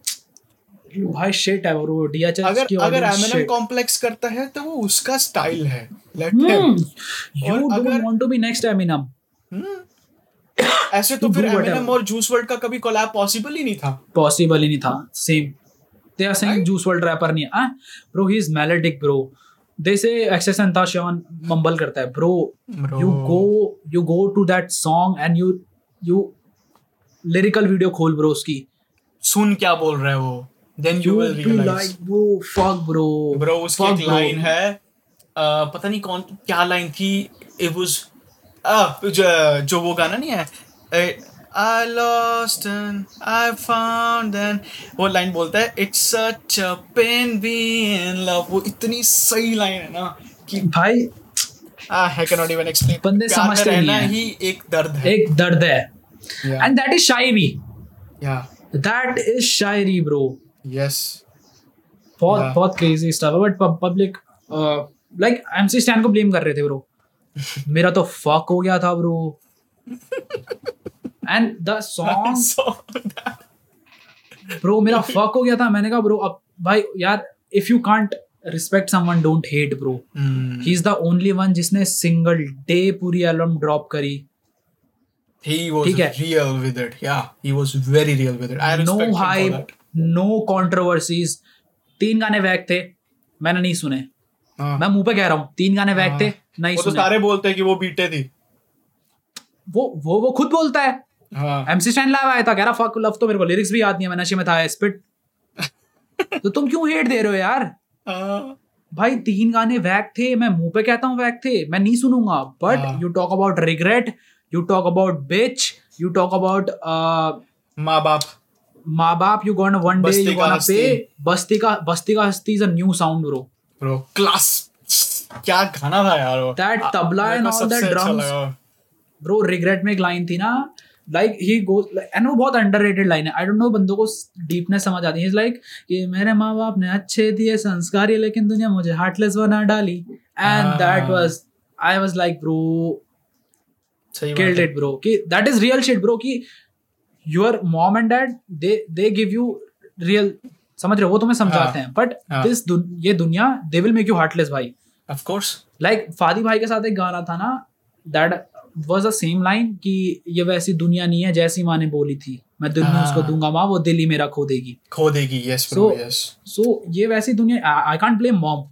भाई 1.14 1.32
शिट 1.34 1.66
है 1.66 1.74
वो 1.76 2.06
डिया 2.06 2.30
चल 2.30 2.42
अगर 2.44 2.76
अगर 2.82 3.02
एमएनएम 3.04 3.44
कॉम्प्लेक्स 3.46 4.00
करता 4.00 4.28
है 4.28 4.46
तो 4.48 4.62
वो 4.62 4.72
उसका 4.84 5.16
स्टाइल 5.18 5.66
है। 5.66 5.88
Let 6.16 6.34
him 6.34 6.76
you 7.46 7.56
don't 7.58 8.04
want 8.04 8.20
to 8.20 8.26
be 8.26 8.38
next 8.38 8.64
Eminem 8.64 9.06
ऐसे 10.94 11.16
तो 11.16 11.28
फिर 11.32 11.44
एमएनएम 11.46 11.88
और 11.90 12.02
जूस 12.04 12.30
वर्ल्ड 12.30 12.48
का 12.48 12.56
कभी 12.58 12.78
कोलैब 12.78 13.10
पॉसिबल 13.14 13.54
ही 13.56 13.64
नहीं 13.64 13.76
था। 13.76 13.90
पॉसिबल 14.14 14.62
ही 14.62 14.68
नहीं 14.68 14.78
था. 14.78 15.08
Same 15.14 15.52
they 16.20 16.26
are 16.30 16.34
saying 16.40 16.54
Right? 16.58 16.66
juice 16.70 16.86
world 16.90 17.04
rapper 17.08 17.32
नहीं 17.32 17.44
है 17.44 17.50
ah 17.62 17.66
bro 18.16 18.26
he 18.32 18.38
is 18.42 18.50
melodic 18.58 18.98
bro 19.04 19.16
they 19.78 19.94
say 20.02 20.12
access 20.36 20.60
Antashawan 20.64 21.20
mumble 21.52 21.78
करता 21.78 22.00
है 22.00 22.12
bro 22.18 22.30
Bro. 22.84 23.00
you 23.04 23.10
go 23.30 23.40
you 23.96 24.02
go 24.12 24.18
to 24.38 24.44
that 24.52 24.72
song 24.78 25.16
and 25.26 25.40
you 25.42 25.50
you 26.02 26.22
lyrical 27.24 27.68
video 27.74 27.90
खोल 28.00 28.16
bro 28.16 28.30
उसकी 28.38 28.56
सुन 29.22 29.54
क्या 29.64 29.74
बोल 29.74 29.96
रहा 30.00 30.10
है 30.12 30.18
वो 30.18 30.46
you 30.78 31.12
you 31.12 31.18
will 31.20 31.34
be 31.36 31.44
realize 31.50 31.92
like 31.92 32.02
bro 32.08 32.24
fuck 32.54 32.82
bro 32.88 33.06
bro 33.44 33.56
उसकी 33.66 33.84
fuck, 33.84 33.92
एक 34.00 34.06
bro. 34.06 34.12
लाइन 34.14 34.38
है 34.38 34.72
अ, 34.72 35.64
पता 35.74 35.88
नहीं 35.88 36.00
कौन 36.00 36.20
क्या 36.46 36.64
लाइन 36.64 36.90
थी 37.00 37.08
इट 37.60 37.72
वाज 37.76 37.98
जो, 39.04 39.60
जो 39.66 39.80
वो 39.80 39.94
गाना 39.94 40.16
नहीं 40.16 40.30
है 40.30 40.46
I 41.56 41.86
lost 41.86 42.66
and 42.66 43.04
I 43.22 43.52
found 43.52 44.34
and 44.34 44.60
वो 44.96 45.06
लाइन 45.06 45.32
बोलता 45.32 45.58
है 45.58 45.74
it's 45.78 46.14
such 46.14 46.60
a 46.60 46.74
pain 46.74 47.40
be 47.40 47.84
in 47.96 48.16
love 48.16 48.46
वो 48.50 48.62
इतनी 48.66 49.02
सही 49.02 49.54
लाइन 49.54 49.82
है 49.82 49.92
ना 49.92 50.18
कि 50.48 50.60
भाई 50.60 51.08
I 51.90 52.24
can 52.26 52.40
not 52.40 52.50
even 52.50 52.66
explain 52.66 52.98
बंदे 53.04 53.28
समझते 53.28 53.70
रहना 53.70 53.92
हैं। 53.92 54.38
एक 54.38 54.62
दर्द 54.70 54.90
है। 54.90 55.14
एक 55.14 55.34
दर्द 55.34 55.64
है। 55.64 55.90
And 56.46 56.78
that 56.78 56.92
is 56.92 56.98
शायरी। 56.98 57.60
या 58.24 58.48
that 58.76 59.18
is 59.36 59.40
shayari 59.40 60.00
bro 60.00 60.34
yes 60.66 61.22
बहुत 62.20 62.40
Yeah. 62.40 62.54
बहुत 62.54 62.78
क्रेजी 62.78 63.12
स्टफ़ 63.12 63.34
है। 63.34 63.40
But 63.40 63.58
public 63.62 64.18
like 65.20 65.42
MC 65.58 65.80
Stan 65.80 66.02
को 66.02 66.08
ब्लेम 66.08 66.30
कर 66.30 66.42
रहे 66.42 66.54
थे 66.54 66.62
ब्रो 66.62 66.88
मेरा 67.68 67.90
तो 67.90 68.02
फक 68.02 68.46
हो 68.50 68.60
गया 68.60 68.78
था 68.78 68.94
bro 68.94 69.40
and 71.30 71.56
the 71.60 71.78
song 71.82 72.94
bro 74.60 74.80
मेरा 74.80 75.00
फक 75.00 75.32
हो 75.36 75.42
गया 75.42 75.56
था। 75.56 75.68
मैंने 75.70 75.90
कहा 75.90 76.00
ब्रो 76.00 76.16
अब 76.18 76.40
भाई 76.62 76.82
यार 76.98 77.26
if 77.52 77.66
you 77.70 77.78
can't 77.88 78.14
respect 78.46 78.90
someone 78.90 79.22
don't 79.22 79.46
hate 79.52 79.78
bro. 79.78 79.94
He 80.16 80.72
is 80.72 80.82
the 80.84 80.88
only 81.02 81.32
one 81.32 81.52
जिसने 81.52 81.84
सिंगल 81.84 82.44
डे 82.68 82.90
पूरी 83.00 83.22
एल्बम 83.24 83.58
ड्रॉप 83.58 83.88
करी। 83.92 84.16
He 85.44 85.56
was 85.70 85.84
ठीक 85.86 85.98
है। 85.98 86.12
real 86.14 86.52
with 86.60 86.78
it. 86.82 86.94
Yeah 87.02 87.22
he 87.44 87.52
was 87.56 87.72
very 87.88 88.14
real 88.20 88.36
with 88.38 88.52
it. 88.52 88.60
I 88.60 88.76
no 88.76 88.84
respect 88.84 89.02
him 89.02 89.12
for 89.12 89.18
hype 89.18 89.66
no 89.96 90.38
controversies 90.48 91.36
तीन 92.00 92.20
गाने 92.20 92.40
वैक 92.40 92.66
थे 92.70 92.78
मैंने 93.40 93.60
नहीं 93.60 93.74
सुने। 93.74 93.96
हाँ। 94.58 94.78
मैं 94.78 94.88
मुँह 94.88 95.04
पे 95.04 95.14
कह 95.14 95.26
रहा 95.26 95.36
हूँ 95.36 95.48
तीन 95.56 95.76
गाने 95.76 95.94
वैक 95.94 96.20
थे 96.20 96.24
हाँ। 96.24 96.34
नहीं 96.60 96.76
वो 96.76 96.82
सुने. 96.82 96.94
तो 96.94 97.00
सारे 97.00 97.18
बोलते 97.18 97.48
हैं 97.48 97.56
कि 97.56 97.62
वो 97.62 97.74
बीटे 97.76 98.08
थी। 98.08 98.22
वो 99.68 99.92
वो 100.04 100.20
वो 100.20 100.30
खुद 100.30 100.46
बोलता 100.48 100.80
है 100.80 100.90
हाँ। 100.90 101.05
एमसी 101.72 101.92
स्टैंड 101.92 102.10
लाइव 102.10 102.28
आया 102.30 102.42
था 102.42 102.54
कह 102.54 102.64
रहा 102.64 102.72
फक 102.72 102.92
लव 102.98 103.16
तो 103.20 103.26
मेरे 103.26 103.38
को 103.38 103.44
लिरिक्स 103.44 103.72
भी 103.72 103.80
याद 103.80 103.96
नहीं 103.96 104.04
है 104.04 104.10
मैं 104.10 104.16
नशे 104.16 104.36
में 104.36 104.46
था 104.46 104.66
स्पिट 104.66 105.00
तो 106.42 106.48
तुम 106.48 106.68
क्यों 106.68 106.90
हेट 106.90 107.08
दे 107.08 107.22
रहे 107.22 107.32
हो 107.32 107.38
यार? 107.38 107.62
हाँ, 108.08 108.58
भाई 108.94 109.16
तीन 109.16 109.52
गाने 109.52 109.78
वैक 109.78 110.12
थे 110.18 110.34
मैं 110.36 110.48
मुँह 110.48 110.70
पे 110.74 110.82
कहता 110.82 111.06
हूँ 111.06 111.18
वैक 111.18 111.40
थे 111.44 111.68
मैं 111.68 111.78
नहीं 111.78 111.96
सुनूँगा 111.96 112.42
but. 112.62 113.02
You 113.02 113.08
talk 113.08 113.32
about 113.32 113.60
regret 113.60 114.16
you 114.54 114.62
talk 114.62 114.86
about 114.86 115.20
bitch 115.20 115.72
you 116.00 116.08
talk 116.08 116.34
about 116.34 116.70
माँ 117.78 118.02
बाप। 118.04 118.20
माँ 118.88 119.18
बाप 119.18 119.46
you 119.46 119.54
gonna 119.54 119.78
one 119.78 120.02
day 120.02 120.16
you 120.16 120.34
gonna 120.34 120.56
pay 120.68 121.08
बस्ती 121.22 121.58
का 121.58 121.78
बस्ती 121.84 122.14
का 122.14 122.22
हस्ती 122.22 122.54
is 122.54 122.64
a 122.64 122.66
new 122.66 122.92
sound 122.92 123.26
bro 123.26 123.50
bro 123.82 123.98
class 124.16 124.70
क्या 125.44 125.64
गाना 125.64 126.02
था 126.04 126.16
यार 126.16 126.40
वो? 126.40 126.54
All 127.50 127.60
सबसे 127.60 127.74
that 127.74 127.84
अच्छा 127.84 128.04
drums. 128.04 128.22
लगा। 128.22 128.56
ब्रो 129.22 129.40
रिग्रेट 129.40 129.84
में 129.84 129.92
एक 129.92 129.98
लाइन 129.98 130.26
थी 130.26 130.38
ना 130.38 130.74
लाइक 131.12 131.38
ही 131.42 131.60
गोज 131.60 131.98
एंड 131.98 132.28
वो 132.28 132.34
बहुत 132.34 132.56
अंडररेटेड 132.56 133.06
लाइन 133.06 133.26
है. 133.26 133.32
आई 133.32 133.46
डोंट 133.46 133.58
नो 133.58 133.70
बंदों 133.70 133.96
को 133.96 134.06
डीपनेस 134.46 134.84
समझ 134.84 135.04
आती 135.04 135.22
है. 135.22 135.30
लाइक 135.30 135.60
कि 135.88 136.06
मेरे 136.06 136.32
माँ 136.32 136.54
बाप 136.56 136.78
ने 136.78 136.88
अच्छे 136.88 137.30
दिए 137.32 137.56
संस्कारी 137.56 138.16
लेकिन 138.16 138.48
दुनिया 138.48 138.68
मुझे 138.68 138.92
हार्टलेस 138.92 139.36
बना 139.36 139.62
डाली. 139.62 139.96
एंड 139.98 140.66
हाँ। 140.66 140.76
That 140.78 141.10
was 141.10 141.40
I 141.78 141.98
was 141.98 142.16
like 142.16 142.40
bro 142.40 143.02
है। 144.14 144.34
it 144.34 144.74
bro. 144.76 144.90
कि 145.06 145.16
that 145.32 145.48
is 145.48 145.60
real 145.62 145.82
shit 145.88 145.98
bro. 146.02 146.16
कि 146.22 146.42
your 147.26 147.52
mom 147.72 147.96
and 148.00 148.12
dad 148.12 148.30
they 148.62 148.76
they 148.98 149.10
give 149.18 149.34
you 149.34 149.46
real 150.06 150.30
समझ 150.78 150.98
रहे 150.98 151.04
हो? 151.04 151.10
वो 151.10 151.18
तुम्हें 151.18 151.34
समझाते 151.34 151.78
हाँ, 151.78 151.86
हैं. 151.86 151.92
बट 151.92 152.12
हाँ। 152.32 152.42
दिस 152.42 152.64
ये 153.06 153.12
दुनिया 153.12 153.62
they 153.64 153.80
will 153.80 153.92
make 153.92 154.08
you 154.08 154.14
heartless 154.14 154.48
भाई. 154.48 154.74
Of 155.08 155.20
course. 155.30 155.54
लाइक 155.82 156.06
फादी 156.12 156.42
भाई 156.42 156.58
के 156.58 156.66
साथ 156.66 156.84
एक 156.84 156.94
गाना 156.94 157.20
था 157.22 157.36
ना 157.36 157.66
that 158.08 158.34
was 158.76 159.06
a 159.06 159.10
same 159.10 159.42
line 159.42 159.72
कि 159.74 160.22
ये 160.28 160.42
वैसी 160.42 160.72
दुनिया 160.72 161.06
नहीं 161.06 161.22
है 161.24 161.32
जैसी 161.32 161.62
माँ 161.62 161.78
ने 161.78 161.86
बोली 161.86 162.16
थी 162.16 162.40
मैं 162.62 162.72
दिल 162.72 162.82
में 162.82 162.90
हाँ। 162.90 163.04
उसको 163.04 163.22
दूँगा 163.22 163.50
माँ 163.50 163.64
वो 163.66 163.78
दिल 163.78 163.96
ही 163.96 164.06
मेरा 164.06 164.26
खो 164.26 164.44
देगी 164.46 164.76
खो 164.92 165.10
देगी 165.10 165.40
So- 165.56 165.90
yes. 165.98 166.16
सो 166.46 166.82
ये 166.90 167.06
वैसी 167.06 167.32
दुनिया 167.32 167.74
I 167.90 167.96
can't 167.96 168.18
blame 168.18 168.36
mom 168.38 168.64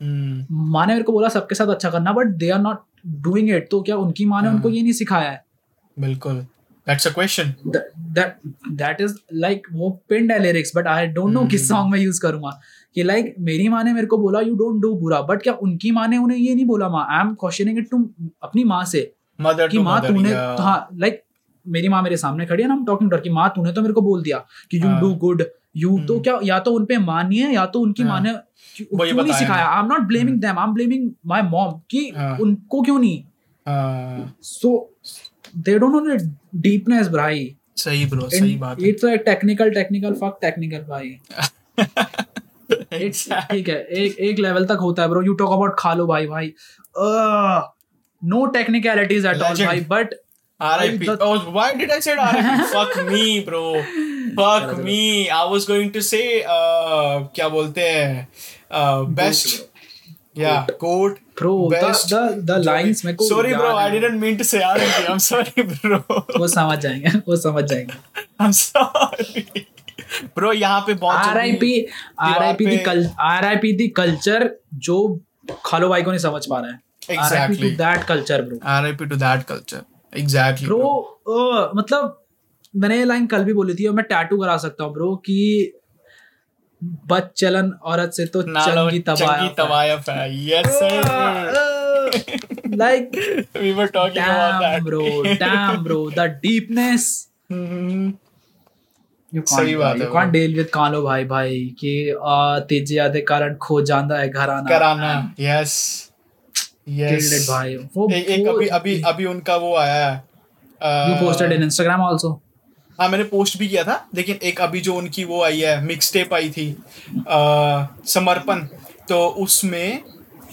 Hmm. 0.00 0.44
माँ 0.72 0.86
ने 0.86 0.92
मेरे 0.92 1.04
को 1.04 1.12
बोला 1.12 1.28
सबके 1.28 1.54
साथ 1.54 1.68
अच्छा 1.68 1.90
करना 1.90 2.12
but 2.12 2.26
they 2.36 2.48
are 2.50 2.60
not 2.60 2.78
doing 3.22 3.50
it 3.50 3.68
तो 3.70 3.80
क्या 3.82 3.96
उनकी 3.96 4.24
माँ 4.24 4.40
ने 4.42 4.48
हाँ। 4.48 4.54
उनको 4.54 4.68
ये 4.70 4.82
नहीं 4.82 4.92
सिखाया 4.92 5.30
है 5.30 5.44
बिल्कुल 5.96 6.46
That's 6.86 7.06
a 7.06 7.10
question. 7.10 7.50
that 8.14 8.38
that 8.78 9.00
is 9.06 9.12
like 9.42 9.66
वो 9.72 9.90
पिंड 10.08 10.32
है 10.32 10.38
lyrics 10.42 10.72
but 10.76 10.86
I 10.86 11.06
don't 11.08 11.32
know 11.32 11.44
किस। 11.46 11.68
सॉन्ग 11.68 11.92
में 11.92 11.98
यूज़ 12.00 12.20
करूँगा 12.20 12.50
कि 12.96 13.02
लाइक 13.02 13.34
मेरी 13.40 13.68
माँ 13.68 13.82
ने 13.84 13.92
मेरे 13.92 14.06
को 14.06 14.18
बोला 14.18 14.40
यू 14.40 14.54
डोंट 14.54 14.80
डू 14.82 14.94
बुरा 14.94 15.20
बट 15.22 15.42
क्या 15.42 15.52
उनकी 15.62 15.90
माँ 15.90 16.06
ने 16.08 16.18
उन्हें 16.18 16.38
ये 16.38 16.54
नहीं 16.54 16.64
बोला 16.66 16.88
माँ 16.88 17.06
I 17.10 17.20
am 17.20 17.34
questioning 17.34 17.78
it 17.78 17.90
to 17.90 17.98
अपनी 18.42 18.64
माँ 18.64 18.84
से 18.84 19.10
Mother 19.40 19.68
कि 19.70 19.78
माँ 19.78 20.00
तूने. 20.06 20.32
हाँ 20.32 20.88
लाइक 20.94 21.22
मेरी 21.66 21.88
माँ 21.88 22.02
मेरे 22.02 22.16
सामने 22.16 22.46
खड़ी 22.46 22.62
है 22.62 22.68
ना 22.68 22.78
टॉकिंग 22.86 23.10
टू 23.10 23.16
कि 23.16 23.30
माँ 23.30 23.48
तूने 23.56 23.72
तो 23.72 23.82
मेरे 23.82 23.94
को 23.94 24.00
बोल 24.00 24.22
दिया 24.22 24.38
कि 24.70 24.78
यू। 24.78 24.88
डू 25.00 25.14
गुड 25.16 25.44
यू 25.76 25.98
तो। 26.08 26.18
क्या 26.20 26.38
या 26.42 26.58
तो 26.58 26.72
उनपे 26.72 26.98
मानिए 26.98 27.48
या 27.48 27.66
तो 27.66 27.80
उनकी। 27.80 28.04
माँ 28.04 28.20
ने 28.20 28.32
क्यों 28.76 29.22
नहीं 29.22 29.32
सिखाया 29.32 29.66
I 29.66 29.82
am 29.82 29.86
not 29.86 30.00
blaming 30.00 30.40
them 30.40 30.58
I 30.58 30.66
am 30.66 30.74
blaming 30.74 31.10
my 31.26 31.42
mom 31.42 31.72
कि 31.90 32.08
हाँ। 32.16 32.36
उनको 32.40 32.82
क्यों 32.82 32.98
नहीं 32.98 33.24
so 34.42 34.70
they 35.56 35.78
don't 35.78 35.92
know 35.94 36.16
deepness 36.60 37.08
भाई 37.08 37.56
सही 37.76 38.06
ब्रो 38.06 38.28
सही 38.28 38.56
बात 38.56 38.80
है 38.80 38.88
it's 38.88 39.04
like 39.04 39.22
technical 39.26 39.70
technical 39.70 40.14
fuck 40.14 40.38
technical 40.40 40.84
भाई 40.88 41.18
इट्स 43.02 43.28
ठीक 43.50 43.68
है 43.68 43.82
एक 43.98 44.18
एक 44.20 44.38
लेवल 44.38 44.64
तक 44.64 44.78
होता 44.80 45.02
है 45.02 45.08
ब्रो 45.08 45.22
यू 45.22 45.34
टॉक 45.34 45.52
अबाउट 45.52 45.74
खा 45.78 45.92
लो 45.94 46.06
भाई 46.06 46.26
भाई 46.26 46.52
टेक्निकलिटीज 48.46 49.26
एट 49.26 49.42
ऑल 49.42 49.54
Legend. 49.54 49.66
भाई 49.66 49.80
but 49.80 50.14
RIP. 50.62 51.04
the- 51.08 51.16
Oh, 51.26 51.36
why 51.52 51.66
did 51.76 51.90
I 51.90 52.00
say 52.00 52.14
RIP? 52.14 52.64
Fuck 52.72 52.96
me, 53.04 53.44
bro. 53.44 53.82
Fuck 54.40 54.78
me. 54.88 55.28
I 55.30 55.44
was 55.52 55.64
going 55.70 55.92
to 55.94 56.02
say 56.08 56.24
uh, 56.40 57.22
क्या 57.34 57.48
बोलते 57.48 57.80
हैं 57.80 58.28
uh, 58.72 59.04
best. 59.20 59.46
Yeah, 60.38 60.66
goat. 60.82 61.16
Bro, 61.40 61.68
best. 61.70 62.08
the- 62.08 62.42
the 62.50 62.58
भी- 62.58 62.66
lines 62.66 63.04
मेरे 63.04 63.16
को 63.16 63.28
Sorry, 63.28 63.54
bro. 63.54 63.70
I 63.76 63.88
didn't 63.94 64.20
mean 64.20 64.36
to 64.36 64.44
say 64.44 64.58
RIP. 64.58 65.08
I'm 65.10 65.18
sorry, 65.18 65.62
bro. 65.62 66.00
वो 66.38 66.48
समझ 66.48 66.78
जाएँगे 66.78 67.18
वो 67.28 67.36
समझ 67.36 67.64
जाएँगे 67.64 67.94
I'm 68.44 68.52
sorry. 68.52 69.66
Bro, 70.38 70.52
यहाँ 70.54 70.80
पे 70.80 70.94
बहुत 70.94 71.16
R 71.16 71.38
I 71.38 71.52
P 71.52 71.86
R 72.20 72.56
the 72.56 72.76
कल 72.76 73.02
दी 73.72 73.88
कल्चर 73.88 74.50
जो 74.74 75.20
खालो 75.66 75.88
भाई 75.88 76.02
को 76.02 76.10
नहीं 76.10 76.20
समझ 76.20 76.46
पा 76.46 76.60
रहा 76.60 76.70
है 76.70 76.89
मतलब 81.76 82.16
मैंने 82.76 82.96
ये 82.98 83.04
लाइन 83.04 83.26
कल 83.26 83.44
भी 83.44 83.52
बोली 83.52 83.74
थी 83.74 83.86
और 83.86 83.94
मैं 83.94 84.04
टैटू 84.08 84.38
करा 84.42 84.56
सकता 84.64 84.84
हूँ 84.84 84.92
ब्रो 84.94 85.14
कि 85.26 85.72
बच 86.82 87.30
चलन 87.36 87.70
औरत 87.92 88.10
से 88.16 88.26
तो 88.26 88.42
चंगी 88.42 89.48
तवायफ 89.56 90.08
yes 90.08 90.78
like 92.76 93.10
we 93.60 93.72
were 93.72 93.86
talking 93.86 94.24
bro 94.84 95.02
bro 95.82 96.10
the 96.10 96.26
deepness 96.42 97.08
सही 99.32 99.74
बात 99.76 99.96
है 100.00 100.06
डील 100.30 100.54
विद 100.56 100.66
कालो 100.74 101.02
भाई 101.02 101.24
भाई 101.24 101.58
कि 101.80 101.92
तेज़ी 102.68 102.96
आदे 102.98 103.20
कारण 103.32 103.54
खो 103.62 103.80
जाता 103.90 104.18
है 104.20 104.28
घर 104.28 104.50
आना। 104.50 104.68
यस. 105.40 106.09
Killed 106.88 107.42
it 107.42 107.48
भाई 107.48 107.76
वो 107.76 108.12
एक 108.12 108.26
एक 108.26 108.48
अभी 108.48 108.66
अभी 108.66 109.02
अभी 109.02 109.24
उनका 109.24 109.56
वो 109.56 109.76
आया 109.76 110.08
है। 110.08 110.24
अ, 110.82 111.22
posted 111.22 111.48
in 111.48 111.58
Instagram 111.58 112.00
also? 112.10 112.34
हाँ 113.00 113.08
मैंने 113.08 113.24
पोस्ट 113.24 113.58
भी 113.58 113.68
किया 113.68 113.84
था 113.84 114.08
लेकिन 114.14 114.38
एक 114.42 114.60
अभी 114.60 114.80
जो 114.80 114.94
उनकी 114.94 115.24
वो 115.24 115.42
आई 115.44 115.60
है 115.60 115.84
मिक्स 115.84 116.12
टेप 116.12 116.34
आई 116.34 116.50
थी 116.50 116.76
समर्पण 118.06 118.58
तो 119.08 119.28
उसमें 119.28 120.02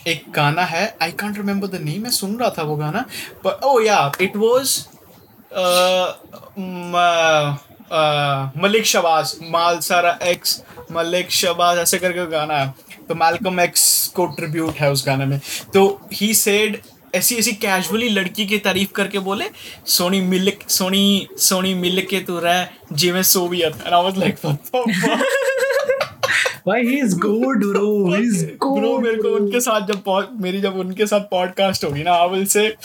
एक 0.08 0.24
गाना 0.32 0.62
है 0.62 0.98
I 1.02 1.12
can't 1.12 1.38
remember 1.38 1.68
the 1.68 1.76
name 1.76 2.04
मैं 2.04 2.10
सुन 2.10 2.38
रहा 2.38 2.50
था 2.50 2.64
वो 2.64 2.76
गाना 2.76 3.06
पर 3.44 3.60
ओ 3.64 3.80
yeah 3.80 4.12
it 4.22 4.36
was 4.36 4.86
Malik 8.64 8.86
Shahbaz 8.86 9.36
मालसारा 9.44 10.20
x 10.24 10.64
Malik 10.92 11.32
Shahbaz 11.32 11.78
ऐसे 11.78 11.98
करके 11.98 12.26
गाना 12.26 12.58
है। 12.58 12.74
तो 13.10 13.16
मैलकम 13.16 13.60
एक्स 13.60 14.08
को 14.08 14.26
ट्रिब्यूट 14.26 14.76
है 14.76 14.92
उस 14.92 15.04
गाने 15.08 15.26
में। 15.26 15.40
तो 15.74 16.10
ही 16.14 16.34
सेड 16.34 16.82
ऐसी 17.16 17.36
ऐसी 17.36 17.52
कैजुअली 17.52 18.10
लड़की 18.10 18.46
की 18.46 18.58
तारीफ़ 18.58 18.92
करके 18.92 19.20
बोले 19.20 19.46
सोनी 19.86 20.22
मिल 20.22 20.52
सोनी 20.68 21.28
सोनी 21.38 21.74
मिल 21.74 22.02
के 22.10 22.20
तू 22.20 22.40
रह 22.40 22.68
जिਵੇਂ 22.94 23.24
Soviet 23.24 23.84
and 23.86 23.94
I 23.94 24.04
was 24.04 24.18
like 24.18 24.36
what 24.46 24.56
the 24.56 25.22
भाई 26.68 26.82
he 26.82 26.96
is 27.04 27.14
good 27.14 27.62
bro 27.64 27.90
he 28.12 28.24
is 28.24 28.42
good 28.44 28.80
bro 28.80 29.00
मेरे 29.00 29.18
को 29.18 29.30
उनके 29.30 29.60
साथ 29.60 29.82
जब 29.82 30.28
मेरी 30.42 30.62
जब 30.62 30.78
उनके 30.78 31.06
साथ 31.06 31.20
पॉडकास्ट 31.20 31.86
होगी 31.86 32.04
ना 32.04 32.12
I 32.12 32.28
will 32.28 32.46
say 32.46 32.76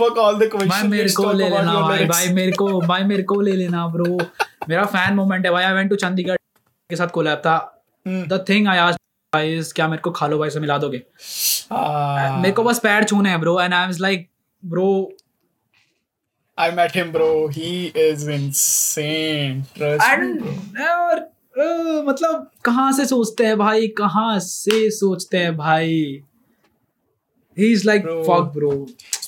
fuck 0.00 0.18
all 0.18 0.38
the 0.38 0.50
भाई 0.54 0.82
मेरे 0.88 1.08
को 1.12 1.32
ले 1.32 1.48
लेना 1.48 1.80
भाई 1.80 2.04
भाई 2.04 2.28
मेरे 2.32 2.52
को 2.52 2.80
भाई 2.80 3.04
मेरे 3.04 3.22
को 3.22 3.40
ले 3.40 3.52
लेना 3.52 3.86
ब्रो 3.88 4.18
मेरा 4.68 4.84
फ़ैन 4.84 5.14
मोमेंट 5.14 5.46
है 5.46 5.52
भाई 5.52 5.64
आई 5.64 5.72
वेंट 5.74 5.90
टू 5.90 5.96
चंडीगढ़ 5.96 6.36
के 6.90 6.96
साथ 6.96 7.08
कोलैब 7.08 7.38
था। 7.38 7.56
The 8.06 8.44
thing 8.48 8.68
I 8.68 8.78
asked 8.78 9.36
guys 9.36 9.72
क्या 9.72 9.88
मेरे 9.88 10.02
को 10.02 10.10
खालो 10.10 10.38
भाई 10.38 10.50
से 10.50 10.60
मिला 10.60 10.78
दोगे 10.78 11.02
Ah. 11.72 12.40
मेरे 12.40 12.52
को 12.52 12.62
बस 12.62 12.78
पैर 12.78 13.04
छूने 13.04 13.30
हैं 13.30 13.40
bro 13.40 13.60
and 13.60 13.74
I 13.74 13.86
was 13.86 14.00
like 14.00 14.28
bro 14.62 14.90
I 16.58 16.68
met 16.76 16.94
him, 16.98 17.10
bro. 17.14 17.26
He 17.56 17.72
is 18.04 18.22
insane. 18.36 19.58
Trust 19.74 20.04
I 20.04 20.16
me. 20.16 20.86
और 20.86 21.20
मतलब 22.08 22.50
कहाँ 22.64 22.90
से 22.92 23.04
सोचते 23.06 23.46
हैं 23.46 23.58
भाई 23.58 23.86
कहाँ 23.98 24.38
से 24.38 24.90
सोचते 24.90 25.38
हैं 25.38 25.56
भाई 25.56 26.00
he 27.58 27.72
is 27.72 27.86
like 27.86 28.02
fuck 28.02 28.52
bro 28.54 28.70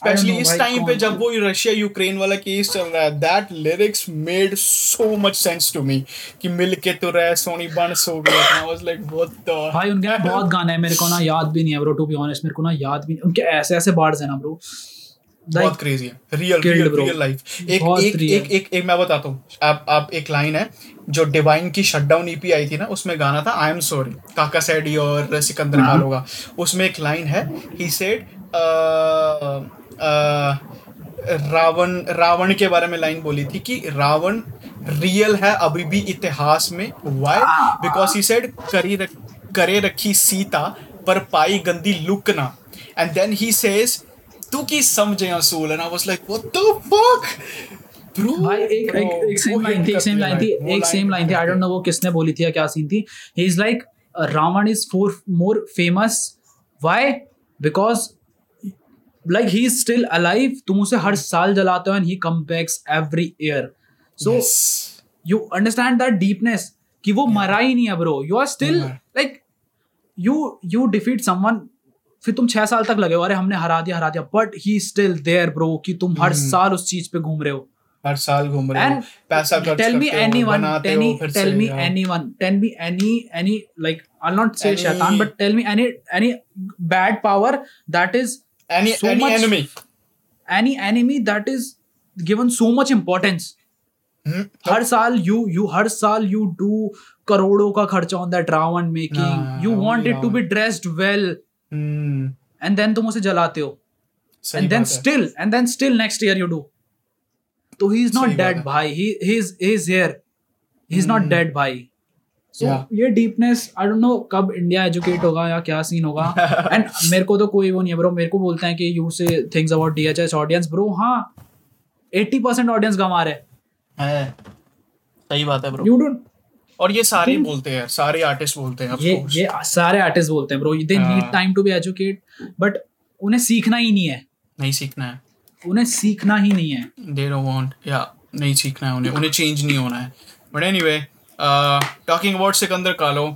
Especially 0.01 0.35
इस 0.41 0.53
टाइम 0.59 0.87
पे 0.87 0.95
जब 0.97 1.19
वो 1.19 1.31
रशिया 1.41 1.73
यूक्रेन 1.75 2.19
वाला 2.19 2.37
केस 2.37 2.71
चल 2.73 2.81
रहा 2.83 3.03
है 3.03 3.11
that 3.21 3.53
lyrics 3.53 4.09
made 4.09 4.55
so 4.55 5.17
much 5.17 5.37
sense 5.37 5.73
to 5.75 5.83
me 5.83 5.99
कि 6.43 6.49
मिल 6.51 6.75
के 6.75 6.93
तो 6.93 7.11
रह 7.11 7.35
सोनी 7.35 7.67
बन 7.69 7.93
सो 7.95 8.15
गया 8.21 8.45
I 8.55 8.67
was 8.67 8.83
like 8.83 9.01
what 9.13 9.29
the 9.49 9.59
भाई 9.75 9.91
उनके 9.91 10.17
बहुत 10.19 10.47
गाने 10.47 10.73
हैं 10.73 10.81
मेरे 10.81 10.95
को 10.95 11.09
ना 11.09 11.19
याद 11.21 11.47
भी 11.47 11.63
नहीं 11.63 11.73
है 11.73 11.81
ब्रो 11.81 11.93
टू 11.93 12.07
बी 12.07 12.15
ऑनेस्ट 12.21 12.45
मेरे 12.45 12.55
को 12.55 12.63
ना 12.63 12.73
याद 12.73 13.05
भी 13.05 13.13
नहीं 13.13 13.23
उनके 13.23 13.43
ऐसे 13.53 13.77
ऐसे 13.77 13.93
बार्ड्स 13.93 14.23
हैं 14.23 14.29
ना 14.29 14.37
ब्रो 14.37 14.59
बहुत 15.47 15.77
क्रेजी 15.79 16.07
है। 16.07 16.21
रियल 16.35 16.61
रियल 16.63 16.89
रियल 16.97 17.19
लाइफ 17.19 17.61
एक 17.61 17.83
एक 17.83 18.15
real. 18.15 18.23
एक 18.23 18.51
एक 18.53 18.69
एक 18.73 18.85
मैं 18.85 18.99
बताता 18.99 19.29
हूँ। 19.29 19.45
आप 19.63 19.87
आप 19.89 20.11
एक 20.15 20.31
लाइन 20.31 20.57
है 20.57 20.69
जो 21.11 21.25
डिवाइन 21.27 21.71
की 21.71 21.83
शटडाउन 21.83 22.29
ईपी 22.29 22.53
आई 22.53 22.69
थी 22.71 22.79
ना 22.79 22.85
उसमें 22.89 23.19
गाना 23.21 23.43
था 23.43 23.53
आई 23.63 23.71
एम 23.71 23.81
सॉरी 23.81 24.11
काका 24.37 24.61
सैडी 24.61 24.97
और 24.99 25.41
सिकंदर 25.41 25.79
हाँ। 25.79 25.89
कालोगा 25.89 26.25
उसमें 26.59 26.85
एक 26.87 27.01
लाइन 27.01 27.27
है 27.27 27.45
ही 27.79 27.91
सेड 27.91 28.27
रावण 31.53 31.91
रावण 32.11 32.53
के 32.55 32.69
बारे 32.69 32.87
में 32.87 32.99
लाइन 32.99 33.21
बोली 33.23 33.45
थी 33.45 33.59
कि 33.61 33.77
रावण 33.87 34.41
रियल 34.91 35.35
है 35.37 35.55
अभी 35.57 35.85
भी 35.85 35.99
इतिहास 36.09 36.71
में। 36.73 36.91
वाई 37.05 37.41
बिकॉज़ 37.83 38.15
ही 38.17 38.23
सेड 38.23 38.51
करी 38.71 38.97
रख, 38.97 39.09
करे 39.57 39.81
रखी 39.81 40.15
सीता 40.15 40.63
पर 41.07 41.19
पाई 41.33 41.59
गंदी 41.59 41.93
लुक 42.07 42.31
ना। 42.31 42.55
एंड 42.99 43.13
देन 43.13 43.33
ही 43.33 43.51
सेज 43.53 44.03
तू 44.53 44.63
की 44.65 44.83
समझे 44.83 45.29
असूल 45.31 45.73
and 45.73 45.81
I 45.81 45.89
was 45.91 46.07
like 46.07 46.31
what 46.31 46.47
the 46.57 46.81
fuck 46.87 47.27
bro 48.19 48.37
भाई 48.37 48.63
एक 48.63 48.95
एक 48.97 49.25
एक 49.31 49.39
सेम 49.41 49.61
लाइन 49.63 49.87
थी 49.87 49.93
एक 49.93 50.01
सेम 50.03 50.19
लाइन 50.19 50.39
थी 50.41 50.51
एक 50.77 50.85
सेम 50.87 51.11
लाइन 51.11 51.29
थी 51.31 51.35
आई 51.35 51.47
डोंट 51.47 51.59
नो 51.59 51.69
वो 51.69 51.81
किसने 51.83 52.11
बोली 52.11 52.33
थी 52.33 52.45
या 52.45 52.51
क्या 52.51 52.67
सीन 52.69 52.89
थी 52.89 53.05
he 53.39 53.45
is 53.45 53.61
like 53.61 53.83
Ravan 54.31 54.69
is 54.69 54.87
for 54.93 55.21
more 55.41 55.65
famous 55.77 56.19
why 56.81 57.13
because 57.61 58.09
like 59.25 59.49
he 59.49 59.65
is 59.67 59.81
still 59.81 60.05
alive 60.13 60.61
तुम 60.67 60.81
उसे 60.81 60.97
हर 60.99 61.17
साल 61.17 61.55
जलाते 61.55 61.91
हो 61.91 61.97
and 61.97 62.07
he 62.07 62.17
come 62.23 62.43
backs 62.45 62.83
every 62.91 63.33
year 63.43 63.71
so 64.19 64.41
you 65.25 65.39
understand 65.55 65.99
that 65.99 66.15
deepness 66.19 66.73
कि 67.05 67.13
वो 67.13 67.27
मरा 67.29 67.59
ही 67.59 67.75
नहीं 67.75 67.89
है 67.89 67.97
bro 67.97 68.23
you 68.25 68.37
are 68.37 68.47
still 68.47 68.79
like 68.79 69.41
you 70.19 70.37
you 70.65 70.87
defeat 70.89 71.21
someone 71.21 71.61
फिर 72.25 72.35
तुम 72.35 72.47
छह 72.47 72.65
साल 72.67 72.85
तक 72.85 72.97
लगे 72.99 73.15
हो। 73.15 73.23
अरे 73.23 73.35
हमने 73.35 73.57
हरा 73.57 73.81
दिया 73.81 73.97
हरा 73.97 74.09
दिया। 74.11 74.23
But 74.35 74.55
he 74.67 74.79
still 74.81 75.19
there 75.19 75.51
bro 75.51 75.77
कि 75.87 75.95
तुम 76.01 76.13
हर 76.13 76.33
हम्म। 76.33 76.49
साल 76.49 76.73
उस 76.75 76.89
चीज़ 76.89 77.09
पे 77.13 77.19
घूम 77.19 77.43
रहे 77.43 77.53
हो। 77.53 77.69
हर 78.05 78.17
साल 78.17 78.49
घूम 78.49 78.73
रहे 78.73 78.89
हो। 78.89 79.01
पैसा 79.31 79.59
खर्च 79.61 79.79
tell 79.79 79.97
me 79.97 80.09
anyone 80.09 80.65
any 80.87 81.13
tell 81.23 81.55
me 81.55 81.69
anyone 81.87 82.31
tell 82.41 82.57
me 82.57 82.75
any 82.81 83.29
any 83.35 83.61
like 83.81 84.03
I 84.25 84.35
not 84.37 84.57
say 84.57 84.77
शैतान 84.77 85.19
but 85.19 85.37
tell 85.39 85.57
me 85.57 85.65
any 85.69 85.87
any 86.15 86.33
bad 86.93 87.23
power 87.23 87.59
that 87.91 88.17
is 88.17 88.39
any 88.71 88.95
any 89.05 89.33
enemy 89.35 89.67
any 90.49 90.77
enemy 90.89 91.19
that 91.19 91.49
is 91.49 91.73
given 92.17 92.49
so 92.49 92.71
much 92.81 92.93
importance 92.93 93.55
हर 94.69 94.83
साल 94.85 95.15
you 95.21 95.45
you 95.49 95.67
हर 95.67 95.89
साल 95.89 96.25
you 96.25 96.45
do 96.59 96.89
करोड़ों 97.29 97.71
का 97.73 97.85
खर्चा 97.85 98.17
on 98.17 98.31
that 98.31 98.51
Ravan 98.51 98.91
making 98.91 99.65
you 99.65 99.75
want 99.77 100.07
it 100.07 100.21
to 100.23 100.31
be 100.31 100.43
dressed 100.49 100.87
well 100.87 101.37
hmm, 101.73 102.35
and 102.69 102.79
then 102.79 102.97
तुम 102.97 103.09
उसे 103.09 103.21
जलाते 103.21 103.61
हो। 103.61 103.79
सही 104.43 104.69
and 104.69 104.77
then 104.77 104.87
बात 104.87 105.07
है। 105.07 105.15
still 105.15 105.29
and 105.41 105.55
then 105.55 105.71
still 105.77 105.99
next 106.01 106.23
year 106.29 106.45
you 106.45 106.51
do 106.55 106.63
तो 107.81 107.89
है। 107.89 108.63
भाई। 108.63 108.95
He 108.95 109.29
he 109.29 109.41
is 109.41 109.49
he 109.63 109.71
is 109.79 109.89
here 109.95 110.13
he 110.93 111.03
is 111.03 111.09
not 111.11 111.21
Hmm. 111.21 111.33
dead 111.33 111.55
भाई। 111.55 111.87
So 112.55 112.67
Yeah. 112.67 112.83
ये 112.93 113.09
डीपनेस 113.09 113.73
आई 113.79 113.87
डोंट 113.87 113.99
नो 113.99 114.19
कब 114.33 114.53
इंडिया 114.57 114.85
एजुकेट 114.85 115.25
होगा 115.25 115.49
या 115.49 115.61
क्या 115.61 115.83
सीन 115.83 116.05
होगा। 116.05 116.35
एंड 116.73 116.85
मेरे 117.11 117.25
को 117.25 117.39
तो 117.39 117.47
कोई 117.47 117.71
वो 117.71 117.83
नहीं 117.83 117.93
है 117.93 117.99
ब्रो 117.99 118.11
मेरे 118.11 118.29
को 118.29 118.39
बोलते 118.39 118.67
हैं 118.67 118.77
कि 118.77 118.99
you 118.99 119.11
say 119.11 119.51
things 119.55 119.73
about 119.73 119.95
DHS 119.95 120.35
audience 120.35 120.71
bro 120.71 120.91
हाँ 120.91 121.35
80% 122.17 122.69
ऑडियंस 122.71 122.97
कमा 122.97 123.23
रहे। 123.23 123.35
है। 123.99 124.35
सही 125.21 125.45
बात 125.45 125.65
है 125.65 125.71
ब्रो 125.71 125.87
यू 125.87 125.97
डोंट 125.97 126.25
और 126.81 126.93
ये 126.93 127.03
सारे 127.05 127.37
बोलते 127.39 127.71
हैं 127.71 127.87
सारे 127.89 128.23
आर्टिस्ट 128.23 128.59
बोलते 128.59 128.85
हैं 128.85 128.97
ये 129.01 129.13
ये 129.31 129.49
सारे 129.67 130.01
आर्टिस्ट 130.01 130.31
बोलते 130.31 130.55
हैं 130.55 130.61
bro 130.61 130.75
they. 130.75 130.99
Need 130.99 131.31
time 131.33 131.53
to 131.55 131.63
be 131.63 131.71
educate 131.71 132.21
but 132.61 132.79
उन्हें 133.21 133.41
सीखना 133.41 133.77
ही 133.77 133.91
नहीं 133.93 134.07
है। 134.07 134.25
नहीं 134.59 134.73
सीखना 134.73 135.05
है। 135.05 135.21
उन्हें 135.63 135.85
सीखना 135.87 136.37
ही 136.37 136.53
नहीं 136.53 136.71
है। 136.71 136.85
दे 137.01 137.29
डोंट 137.31 137.47
वांट 137.47 137.75
या 137.87 138.07
नहीं 138.35 138.55
सीखना 138.55 138.89
है 138.89 138.95
उन्हें 138.97 139.13
उन्हें 139.13 139.31
चेंज 139.31 139.65
नहीं 139.65 139.77
होना 139.79 139.99
है। 139.99 140.13
But 140.55 140.63
anyway 140.63 140.99
talking 141.39 142.35
about 142.35 142.55
Sikandar 142.55 142.93
Kahlon 143.01 143.27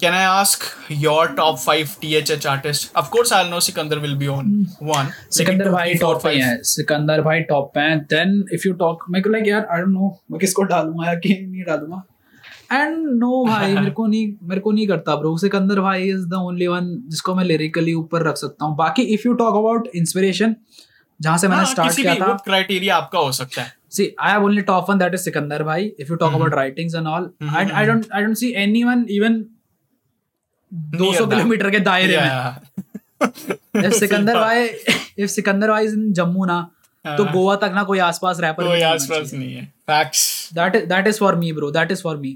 can 0.00 0.12
I 0.12 0.24
ask 0.24 0.64
your 0.92 1.28
top 1.34 1.58
five 1.58 1.88
THH 2.00 2.46
artist 2.46 2.96
of 2.96 3.08
course 3.10 3.32
I 3.32 3.48
know 3.50 3.60
Sikandar 3.60 3.98
will 3.98 4.14
be 4.16 4.26
on 4.28 4.66
one 4.82 5.10
Sikandar 5.32 5.70
भाई 5.70 5.94
टॉप 5.94 6.22
पे 6.24 6.34
है 6.34 6.56
सिकंदर 6.64 7.22
भाई 7.22 7.40
टॉप 7.50 7.70
पे 7.74 7.80
है. 7.80 7.98
देन 8.00 8.44
इफ़ 8.54 8.68
यू 8.68 8.72
टॉक 8.74 9.04
मैं 9.10 9.22
को 9.22 9.30
लाइक 9.30 9.46
यार 9.48 9.66
आई 9.70 9.80
don't 9.80 9.94
no 9.94 10.18
मैं 10.30 10.40
किसको 10.40 10.62
डालूँगा 10.64 11.10
या 11.10 11.14
कि 11.14 11.34
नहीं 11.42 11.64
डालूँगा। 11.64 12.02
एंड 12.72 12.96
नो 13.20 13.44
भाई 13.46 13.74
मेरे 13.74 13.90
को 13.90 14.06
नहीं 14.06 14.32
मेरे 14.42 14.60
को 14.60 14.72
नहीं 14.72 14.86
करता 14.86 15.16
ब्रो 15.16 15.36
सिकंदर 15.38 15.80
भाई 15.80 16.08
इज़ 16.10 16.26
द 16.28 16.34
ओनली 16.34 16.66
वन 16.66 17.02
जिसको 17.08 17.34
मैं 17.34 17.44
लिरिकली 17.44 17.94
ऊपर 17.94 18.22
रख 18.28 18.36
सकता 18.36 18.64
हूँ. 18.64 18.76
बाकी 18.76 19.02
if 19.02 19.22
you 19.26 19.32
talk 19.34 19.56
about 19.56 19.88
inspiration 19.96 20.56
जहाँ 21.20 21.38
से 21.38 21.48
मैंने 21.48 21.66
स्टार्ट 21.66 21.96
किया 21.96 22.14
था 22.14 22.32
क्राइटेरिया 22.44 22.96
आपका 22.96 23.18
हो 23.18 23.32
सकता 23.32 23.62
है। 23.62 23.74
See 23.96 24.06
i 24.20 24.30
have 24.30 24.44
only 24.46 24.62
top 24.68 24.88
one 24.90 24.98
that 25.00 25.14
is 25.16 25.22
sikandar 25.26 25.58
bhai 25.66 25.82
if 26.04 26.08
you 26.12 26.16
talk 26.22 26.34
about 26.38 26.54
writings 26.58 26.94
and 26.94 27.08
all 27.08 27.26
Mhm, 27.42 27.52
I, 27.58 27.62
I 27.82 27.84
don't 27.90 28.08
i 28.16 28.22
don't 28.24 28.38
see 28.40 28.48
anyone 28.62 29.04
even 29.18 29.36
200 30.96 31.28
kilometre 31.30 31.70
के 31.70 31.80
दायरे 31.80 32.16
में। 32.16 33.84
if 33.84 33.94
सिकंदर 33.98 34.34
भाई 34.40 34.68
if 35.20 35.30
सिकंदर 35.36 35.70
भाई 35.70 35.84
इज़ 35.84 35.94
इन 35.94 36.12
जम्मू 36.12 36.44
ना 36.44 36.58
तो 37.04 37.24
हाँ। 37.24 37.32
गोवा 37.32 37.54
तक 37.56 37.72
ना 37.74 37.82
कोई 37.84 37.98
आसपास 38.08 38.40
रैपर 38.40 38.64
कोई 38.64 38.82
आसपास 38.82 39.32
नहीं 39.34 39.54
है। 39.54 39.64
Facts 39.90 40.24
that 40.58 40.76
is 40.80 40.88
that 40.92 41.08
is 41.12 41.22
for 41.24 41.32
me 41.44 41.52
bro. 41.60 41.70
That 41.78 41.96
is 41.96 42.02
for 42.08 42.16
me. 42.26 42.34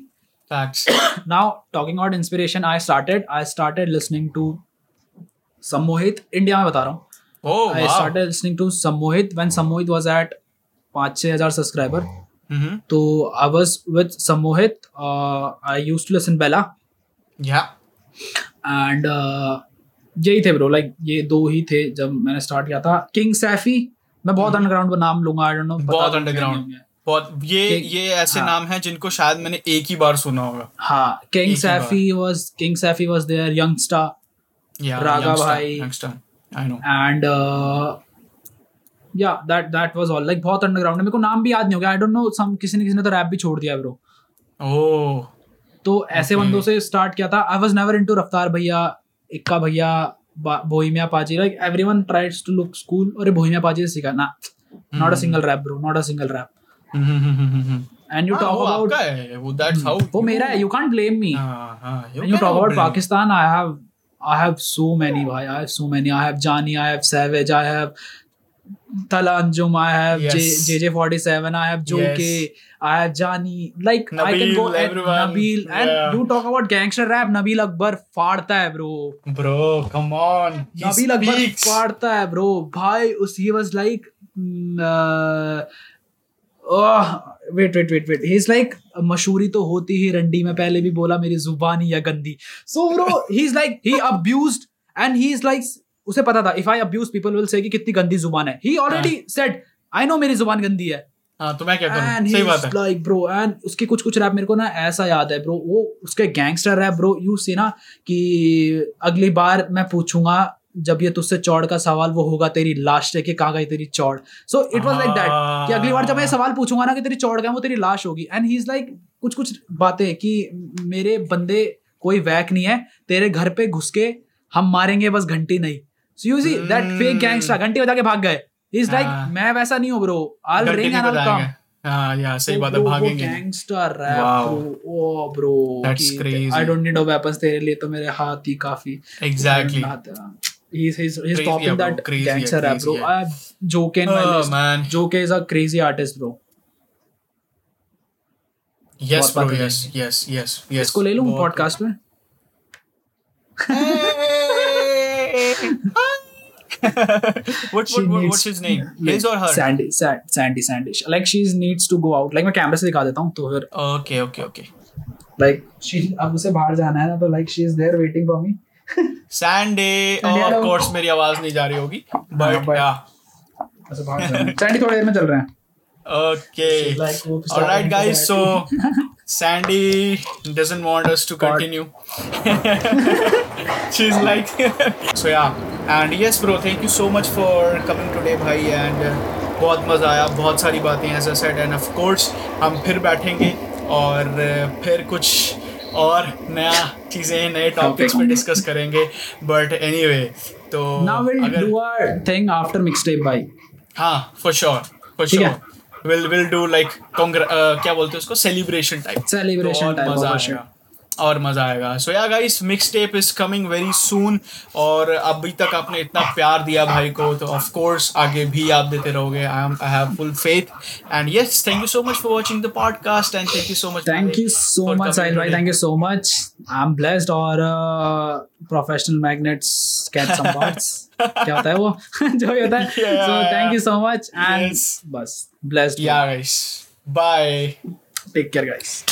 Facts 0.51 0.87
now 1.33 1.45
talking 1.77 2.01
about 2.01 2.17
inspiration 2.17 2.67
i 2.69 2.77
started 2.87 3.31
i 3.31 3.43
started 3.51 3.93
listening 3.97 4.29
to 4.37 4.47
sammohit 5.63 6.21
india 6.41 6.57
में 6.57 6.67
बता 6.67 6.83
रहा 6.85 6.93
हूँ 6.93 7.07
ओह 7.45 7.79
i 7.79 7.87
started 7.89 8.33
listening 8.33 8.57
to 8.59 8.69
sammohit 8.79 9.37
when 9.41 9.57
sammohit 9.59 9.95
was 9.97 10.11
at 10.17 10.39
पाँच 10.95 11.19
छः 11.19 11.33
हज़ार 11.35 11.51
subscriber 11.51 12.03
hmm 12.53 12.77
तो 12.91 13.01
I 13.43 13.51
was 13.51 13.79
with 13.91 14.11
sammohit 14.21 14.87
I 15.71 15.83
used 15.83 16.09
to 16.09 16.15
listen 16.15 16.39
Bella 16.39 16.65
yeah 17.39 17.61
and 18.67 19.07
यही 20.17 20.41
थे 20.47 20.53
ब्रो 20.53 20.69
लाइक 20.69 20.95
ये 21.05 21.23
दो 21.29 21.47
ही 21.49 21.63
थे 21.71 21.89
जब 21.95 22.13
मैंने 22.25 22.41
स्टार्ट 22.41 22.67
किया 22.67 22.81
था 22.81 22.99
किंग 23.15 23.35
सैफी 23.35 23.77
मैं 24.25 24.35
बहुत 24.37 24.55
अंडरग्राउंड 24.55 24.95
नाम 24.99 25.23
लूँगा 25.25 25.45
आई 25.47 25.55
डोंट 25.55 25.67
नो 25.67 25.79
बहुत 25.87 26.15
अंडरग्राउंड 26.15 26.75
बहुत 27.07 27.41
ये 27.45 27.69
ये 27.69 28.09
ऐसे 28.13 28.41
हाँ। 28.41 28.47
नाम 28.47 28.67
हैं 28.69 28.81
जिनको 28.81 29.11
शायद 29.11 29.39
मैंने 29.39 29.61
एक 29.69 29.87
ही 29.89 29.97
बार 29.97 30.17
सुना 30.17 30.43
होगा। 30.43 30.69
हाँ 30.81 31.21
king. 31.33 31.55
Saifi 31.57 32.11
was 32.13 32.49
king 32.59 32.77
Saifi 32.77 33.07
was 33.07 33.25
there 33.25 33.59
youngster 33.59 34.11
yeah 34.83 34.99
Raga 35.01 35.35
भाई। 35.37 35.81
I 36.53 36.67
know 36.69 36.77
and 36.77 37.25
yeah 39.15 39.33
that 39.47 39.67
that 39.69 39.97
was 39.97 40.11
all 40.11 40.27
like 40.27 40.43
बहुत 40.43 40.65
अंडरग्राउंड 40.65 40.99
है। 40.99 41.05
मेरे 41.05 41.13
को 41.13 41.19
नाम 41.19 41.43
भी 41.43 41.53
याद 41.53 41.65
नहीं 41.65 41.75
हो 41.75 41.81
गया। 41.81 41.91
आई 41.91 41.97
डोंट 41.97 42.13
नो 42.13 42.29
सम 42.37 42.55
किसी 42.57 42.79
ने 42.79 42.85
किसी 42.85 42.97
ने 42.97 43.03
तो 43.03 43.11
रैप 43.11 43.27
भी 43.27 43.37
छोड़ 43.37 43.59
दिया 43.61 43.77
ब्रो 43.77 43.99
ओह 44.61 45.27
तो 45.85 46.07
ऐसे 46.11 46.35
Okay. 46.35 46.45
बंदों 46.45 46.61
से 46.61 46.79
स्टार्ट 46.81 47.15
किया 47.15 47.29
था। 47.29 47.41
आई 47.43 47.59
वाज 47.59 47.75
नेवर 47.75 47.97
इनटू 47.97 48.15
रफ्तार 48.15 48.49
भैया 48.49 48.81
इक्का 49.31 49.59
भैया 49.59 49.91
बोहिमिया 50.39 51.07
पाजी 51.07 51.37
like 51.39 51.59
everyone 51.63 52.03
tries 52.05 52.45
to 52.47 52.53
look 52.53 52.77
school 52.77 53.13
और 53.19 53.31
बोहिमिया 53.31 53.61
पाजी 53.61 53.83
से 53.83 53.93
सीखा। 53.93 54.13
ना 54.13 54.33
not 54.95 55.13
a 55.13 55.17
single 55.17 55.43
rap 55.43 55.59
bro 55.59 55.79
not 55.81 55.97
a 55.97 56.01
single 56.03 56.29
rap 56.29 56.49
and 56.97 58.29
you 58.29 58.35
हाँ, 58.35 58.43
टॉक 58.43 58.61
अबाउट 58.61 58.93
आपका 58.93 59.05
है 59.05 59.37
वो 59.37 59.53
दैट्स 59.63 59.85
हाउ 59.85 59.99
वो 60.15 60.23
मेरा 60.31 60.47
है 60.47 60.61
यू 60.61 60.69
कांट 60.69 60.91
ब्लेम 60.91 61.19
मी 61.21 61.33
हाँ 61.33 61.79
हाँ 61.83 61.99
you 62.15 62.37
talk 62.39 62.57
about 62.57 62.77
Pakistan, 62.79 63.31
I 63.43 63.45
have 63.57 63.79
I 64.21 64.39
have 64.39 64.57
so 64.63 64.87
many. 65.03 65.21
Bhai. 65.27 65.43
I 65.51 65.53
have 65.61 65.71
so 65.75 65.87
many. 65.93 66.11
I 66.15 66.23
have 66.23 66.41
Jani. 66.47 66.73
I 66.81 66.89
have 66.89 67.05
Savage. 67.11 67.51
I 67.59 67.61
have 67.67 67.95
Tala 69.15 69.37
Anjum. 69.43 69.77
I 69.83 69.87
have 69.93 70.21
J, 70.25 70.33
Yes. 70.41 70.59
JJ47. 70.67 71.55
I 71.61 71.63
have 71.69 71.87
Joke. 71.93 72.19
Yes. 72.25 72.67
I 72.91 72.93
have 73.03 73.15
Jani. 73.21 73.73
Like 73.89 74.13
I 74.27 74.27
can 74.43 74.53
go 74.59 74.67
Nabil, 74.67 74.77
everyone. 74.83 75.17
Nabil. 75.23 75.65
And 75.79 76.19
you 76.19 76.27
talk 76.35 76.51
about 76.53 76.69
gangster 76.75 77.07
rap. 77.15 77.31
Nabil 77.39 77.65
Akbar 77.67 77.93
फाड़ता 78.19 78.61
है 78.61 78.73
bro. 78.75 78.91
Bro 79.41 79.65
come 79.95 80.13
on 80.21 80.65
Nabil 80.85 81.17
Akbar 81.19 81.39
फाड़ता 81.65 82.13
है 82.19 82.31
bro. 82.35 82.49
भाई 82.77 83.13
उस 83.29 83.39
he 83.45 83.51
was 83.61 83.73
like. 83.83 84.11
mm, 84.39 84.85
Uh, 84.89 85.65
wait 86.71 87.77
wait 87.77 87.93
wait 87.93 88.09
wait 88.09 88.25
he 88.25 88.35
is 88.35 88.47
like 88.49 88.75
मशहूरी 89.03 89.49
तो 89.49 89.65
होती 89.65 89.97
ही 89.97 90.11
रंडी 90.11 90.43
में 90.43 90.55
पहले 90.55 90.81
भी 90.81 90.91
बोला 90.91 91.19
मेरी 91.19 91.37
ज़ुबान 91.37 91.83
या 91.83 92.01
गंदी। 92.01 92.37
So 92.67 92.91
bro 92.91 93.27
he 93.33 93.45
is 93.45 93.55
like 93.55 93.81
he 93.87 93.99
abuse 93.99 94.59
and 94.97 95.17
he 95.17 95.33
is 95.33 95.43
like 95.45 95.63
उसे 96.07 96.23
पता 96.23 96.43
था 96.43 96.55
if 96.59 96.71
I 96.71 96.81
abuse 96.81 97.09
people 97.09 97.35
will 97.35 97.47
say 97.47 97.63
कि 97.63 97.69
कितनी 97.69 97.93
गंदी 97.93 98.17
ज़ुबान 98.17 98.49
है। 98.49 98.61
He. 98.65 98.77
Already 98.77 99.25
said 99.29 99.63
I 99.95 100.07
know 100.07 100.17
मेरी 100.19 100.35
ज़ुबान 100.35 100.61
गंदी 100.61 100.89
है। 100.89 101.11
अगली 109.03 109.31
बार 109.31 109.67
मैं 109.71 109.85
पूछूँगा 109.89 110.60
जब 110.81 111.03
ये 111.03 111.11
तुझसे 111.11 111.37
चौड़ 111.39 111.65
का 111.67 111.79
सवाल 111.79 112.11
वो 112.11 112.23
होगा 112.31 112.49
तेरी 112.49 112.75
लाश 112.79 113.15
है 113.17 113.23
कि 113.23 113.35
कहाँ 113.35 113.53
गई 113.53 113.65
तेरी 113.67 113.85
चौड़ 113.95 114.19
so 114.49 114.63
it 114.77 114.85
was 114.85 114.97
like 114.99 115.11
that 115.11 115.29
कि 115.67 115.73
अगली 115.73 115.93
बार 115.93 116.07
जब 116.07 116.17
मैं 116.17 116.27
सवाल 116.27 116.53
पूछूँगा 116.53 116.85
ना 116.85 116.95
कि 116.95 117.01
तेरी 117.01 117.15
चौड़ 117.17 117.41
है, 117.41 117.53
वो 117.53 117.61
तेरी 117.61 117.77
लाश 117.77 118.07
होगी 118.07 118.29
एंड 118.33 118.47
ही 118.47 118.57
इज़ 118.57 118.67
लाइक 118.69 118.97
कुछ 119.23 119.35
कुछ 119.35 119.55
बातें 119.81 120.15
कि 120.17 120.33
मेरे 120.87 121.17
बंदे 121.31 121.65
कोई 122.03 122.21
वैक 122.21 122.53
नहीं 122.53 122.65
है 122.65 122.79
तेरे 123.09 123.29
घर 123.31 123.49
पे 123.57 123.67
घुस 123.69 123.91
के 123.91 124.13
हम 124.53 124.71
मारेंगे 124.73 125.11
बस 125.11 125.25
घंटी 125.27 125.59
नहीं 125.59 125.79
so 126.19 126.29
you 126.29 126.41
see 126.41 126.55
that 126.59 126.85
fake. 126.99 127.19
Gangster 127.19 127.59
घंटी 127.59 127.81
बजा 127.81 127.95
के 127.95 128.03
भाग 128.03 128.21
गए 128.23 128.41
इज़ 128.73 128.93
लाइक 128.93 129.07
हाँ। 129.07 129.29
मैं 129.31 129.53
वैसा 129.53 129.79
नहीं 129.79 129.91
हूँ 129.91 130.01
ब्रो 130.01 130.19
आई 130.49 130.65
रिंग 130.67 130.95
बजाएँगे। 130.95 131.45
कम 131.45 131.49
हाँ 131.85 132.17
या 132.17 132.37
सही 132.39 132.57
बात 132.57 132.75
है 132.75 132.81
भागेंगे। 132.85 133.27
Gangster 133.27 133.97
rap 134.01 134.83
oh 134.87 135.29
bro 135.37 135.53
That's 135.87 136.11
crazy. 136.19 136.53
I 136.55 136.65
don't 136.65 136.83
need 136.83 136.99
a 136.99 137.03
weapons 137.03 137.37
तेरे 137.41 137.61
लिए 137.61 137.75
तो 137.75 137.89
मेरे 137.89 138.07
हाथ 138.19 138.49
ही 138.49 138.55
काफ़ी 138.67 139.01
Exactly. 139.31 139.85
He's 140.73 140.97
he's 140.97 141.17
he's 141.17 141.37
Crazy, 141.39 141.45
topping 141.45 141.77
bro. 141.77 141.77
that 141.77 142.05
Crazy, 142.05 142.25
gangster 142.25 142.61
rap 142.61 142.79
bro 142.81 142.93
crazy, 142.93 143.05
I 143.05 143.19
have 143.21 143.33
Joke 143.67 143.97
in 143.99 144.09
oh, 144.09 144.15
my 144.15 144.23
Oh 144.25 144.37
list 144.39 144.51
man. 144.51 144.85
Joke 144.85 145.15
is 145.15 145.31
a 145.31 145.45
crazy 145.45 145.81
artist 145.81 146.19
bro 146.19 146.39
Yes 148.99 149.33
bro. 149.33 149.51
Yes. 149.51 149.89
Yes. 149.95 150.29
Yes. 150.29 150.55
Yes. 150.69 150.81
इसको 150.87 151.03
ले 151.03 151.15
लूँ 151.15 151.27
podcast 151.37 151.83
में 151.83 151.95
what 157.73 157.91
what, 157.91 158.09
what 158.09 158.25
what's 158.25 158.45
his 158.45 158.61
name? 158.61 158.91
His 159.05 159.25
or 159.25 159.37
her? 159.39 159.49
Sandy 159.49 159.91
Sa- 159.91 160.21
Sandy 160.27 160.63
Sandy 160.63 160.93
like 161.09 161.27
she 161.27 161.43
needs 161.55 161.87
to 161.89 161.99
go 161.99 162.15
out 162.21 162.35
like 162.35 162.45
मैं 162.45 162.53
कैमरे 162.55 162.77
से 162.77 162.87
दिखा 162.87 163.05
देता 163.05 163.21
हूँ 163.21 163.33
तो 163.37 163.51
फिर 163.53 163.69
Okay. 163.87 164.21
Okay. 164.27 164.45
Okay. 164.51 164.67
like 165.43 165.63
she 165.89 166.01
अब 166.21 166.35
उसे 166.35 166.51
बाहर 166.53 166.75
जाना 166.77 167.01
है 167.01 167.09
ना 167.09 167.17
तो 167.17 167.29
like 167.37 167.49
she 167.57 167.67
is 167.71 167.77
there 167.77 167.99
waiting 168.03 168.27
for 168.31 168.41
me 168.43 168.55
course 170.63 170.91
मेरी 170.93 171.09
आवाज़ 171.09 171.41
नहीं 171.41 171.53
जा 171.53 171.67
रही 171.67 171.79
होगी 171.79 172.05
हाँ, 172.15 172.27
बट 172.33 172.77
या 172.77 173.07
थोड़ी 174.83 174.97
देर 174.97 175.05
में 175.05 175.13
चल 175.13 175.27
रहे 175.27 175.39
हैं। 175.39 175.47
Okay 176.07 176.95
alright 177.55 177.87
want 180.85 181.07
us 181.07 181.29
to 181.29 181.37
continue 181.37 181.85
she 183.93 184.07
is 184.07 184.21
like 184.21 184.47
so 185.17 185.29
yeah 185.29 185.45
and 185.91 186.23
yes 186.23 186.41
bro 186.41 186.59
thank 186.65 186.83
you 186.83 186.89
so 186.89 187.09
much 187.09 187.27
for 187.27 187.79
coming 187.79 188.15
today 188.15 188.37
भाई 188.37 188.59
एंड 188.59 189.05
बहुत 189.61 189.85
मज़ा 189.89 190.11
आया 190.11 190.27
बहुत 190.27 190.61
सारी 190.61 190.81
बातें 190.81 191.17
as 191.17 191.29
a 191.29 191.35
and 191.59 191.75
of 191.75 191.93
course 191.93 192.33
हम 192.63 192.79
फिर 192.79 192.99
बैठेंगे 192.99 193.55
और 193.91 194.25
uh, 194.25 194.85
फिर 194.85 195.03
कुछ 195.03 195.55
और 195.95 196.33
नया 196.51 196.87
चीज़ें 197.13 197.53
नए 197.53 197.71
टॉपिक्स 197.71 198.15
पे 198.17 198.27
डिस्कस 198.27 198.61
करेंगे। 198.67 199.05
बट 199.45 199.73
एनी 199.73 199.97
एनीवे 199.97 200.25
तो 200.73 201.01
नाउ 201.05 201.25
विल 201.25 201.45
अगर 201.45 201.65
our 201.65 202.19
thing 202.29 202.51
after 202.51 202.81
mix 202.81 203.05
tape 203.05 203.23
bye 203.25 203.47
हाँ 203.97 204.33
for 204.43 204.53
sure 204.53 204.81
for 205.17 205.27
sure 205.29 206.09
will 206.09 206.27
will 206.29 206.45
do 206.51 206.67
like 206.67 206.89
क्या 207.17 207.95
बोलते 207.95 208.13
हैं 208.13 208.19
उसको? 208.19 208.35
सेलिब्रेशन 208.35 209.01
टाइप 209.01 209.25
सेलिब्रेशन 209.31 209.95
टाइप 209.95 210.11
मज़ा 210.11 210.29
आएगा. 210.31 210.70
और 211.21 211.39
मज़ा 211.43 211.65
आएगा। 211.65 211.97
So 211.99 212.13
yeah 212.13 212.27
guys 212.27 212.63
mix 212.63 212.93
tape 212.93 213.17
is 213.17 213.33
coming 213.37 213.67
very 213.69 213.93
soon 213.95 214.39
और 214.77 215.11
अभी 215.11 215.51
तक 215.61 215.75
आपने 215.75 216.01
इतना 216.01 216.21
प्यार 216.35 216.63
दिया 216.63 216.85
भाई 216.85 217.11
को 217.11 217.35
तो 217.35 217.47
ऑफ़ 217.47 217.71
कोर्स 217.73 218.13
आगे 218.17 218.45
भी 218.47 218.69
आप 218.71 218.87
देते 218.87 219.11
रहोगे। 219.11 219.45
I 219.45 219.65
am 219.65 219.77
I 219.83 219.91
have 219.91 220.15
full 220.17 220.35
faith 220.35 220.73
and 221.13 221.29
yes 221.35 221.67
thank 221.67 221.81
you 221.81 221.87
so 221.87 222.03
much 222.03 222.17
for 222.17 222.33
watching 222.33 222.63
the 222.63 222.73
podcast 222.75 223.35
and 223.35 223.49
thank 223.49 223.69
you 223.71 223.77
so 223.77 223.91
much 223.91 224.09
thank 224.09 224.39
you 224.39 224.49
so 224.49 224.95
much 224.95 225.15
sign 225.17 225.37
भाई 225.37 225.51
thank 225.51 225.67
you 225.67 225.73
so 225.73 225.97
much 225.99 226.33
I 226.71 226.83
am 226.83 226.95
blessed 226.95 227.31
और 227.31 227.59
professional 228.69 229.19
magnets 229.19 230.11
cat 230.15 230.29
some 230.29 230.51
parts 230.53 230.89
क्या 231.21 231.55
होता 231.55 231.69
है 231.71 231.77
वो? 231.77 231.97
जो 232.23 232.47
भी 232.47 232.61
होता 232.61 232.79
है। 232.79 232.91
So 232.91 233.43
thank 233.53 233.73
you 233.75 233.81
so 233.81 233.99
much 234.07 234.31
and 234.37 234.73
बस 235.13 235.49
blessed 235.67 236.01
yeah 236.01 236.25
guys 236.27 236.59
bye 237.09 237.67
take 238.35 238.51
care 238.53 238.65
guys 238.65 239.05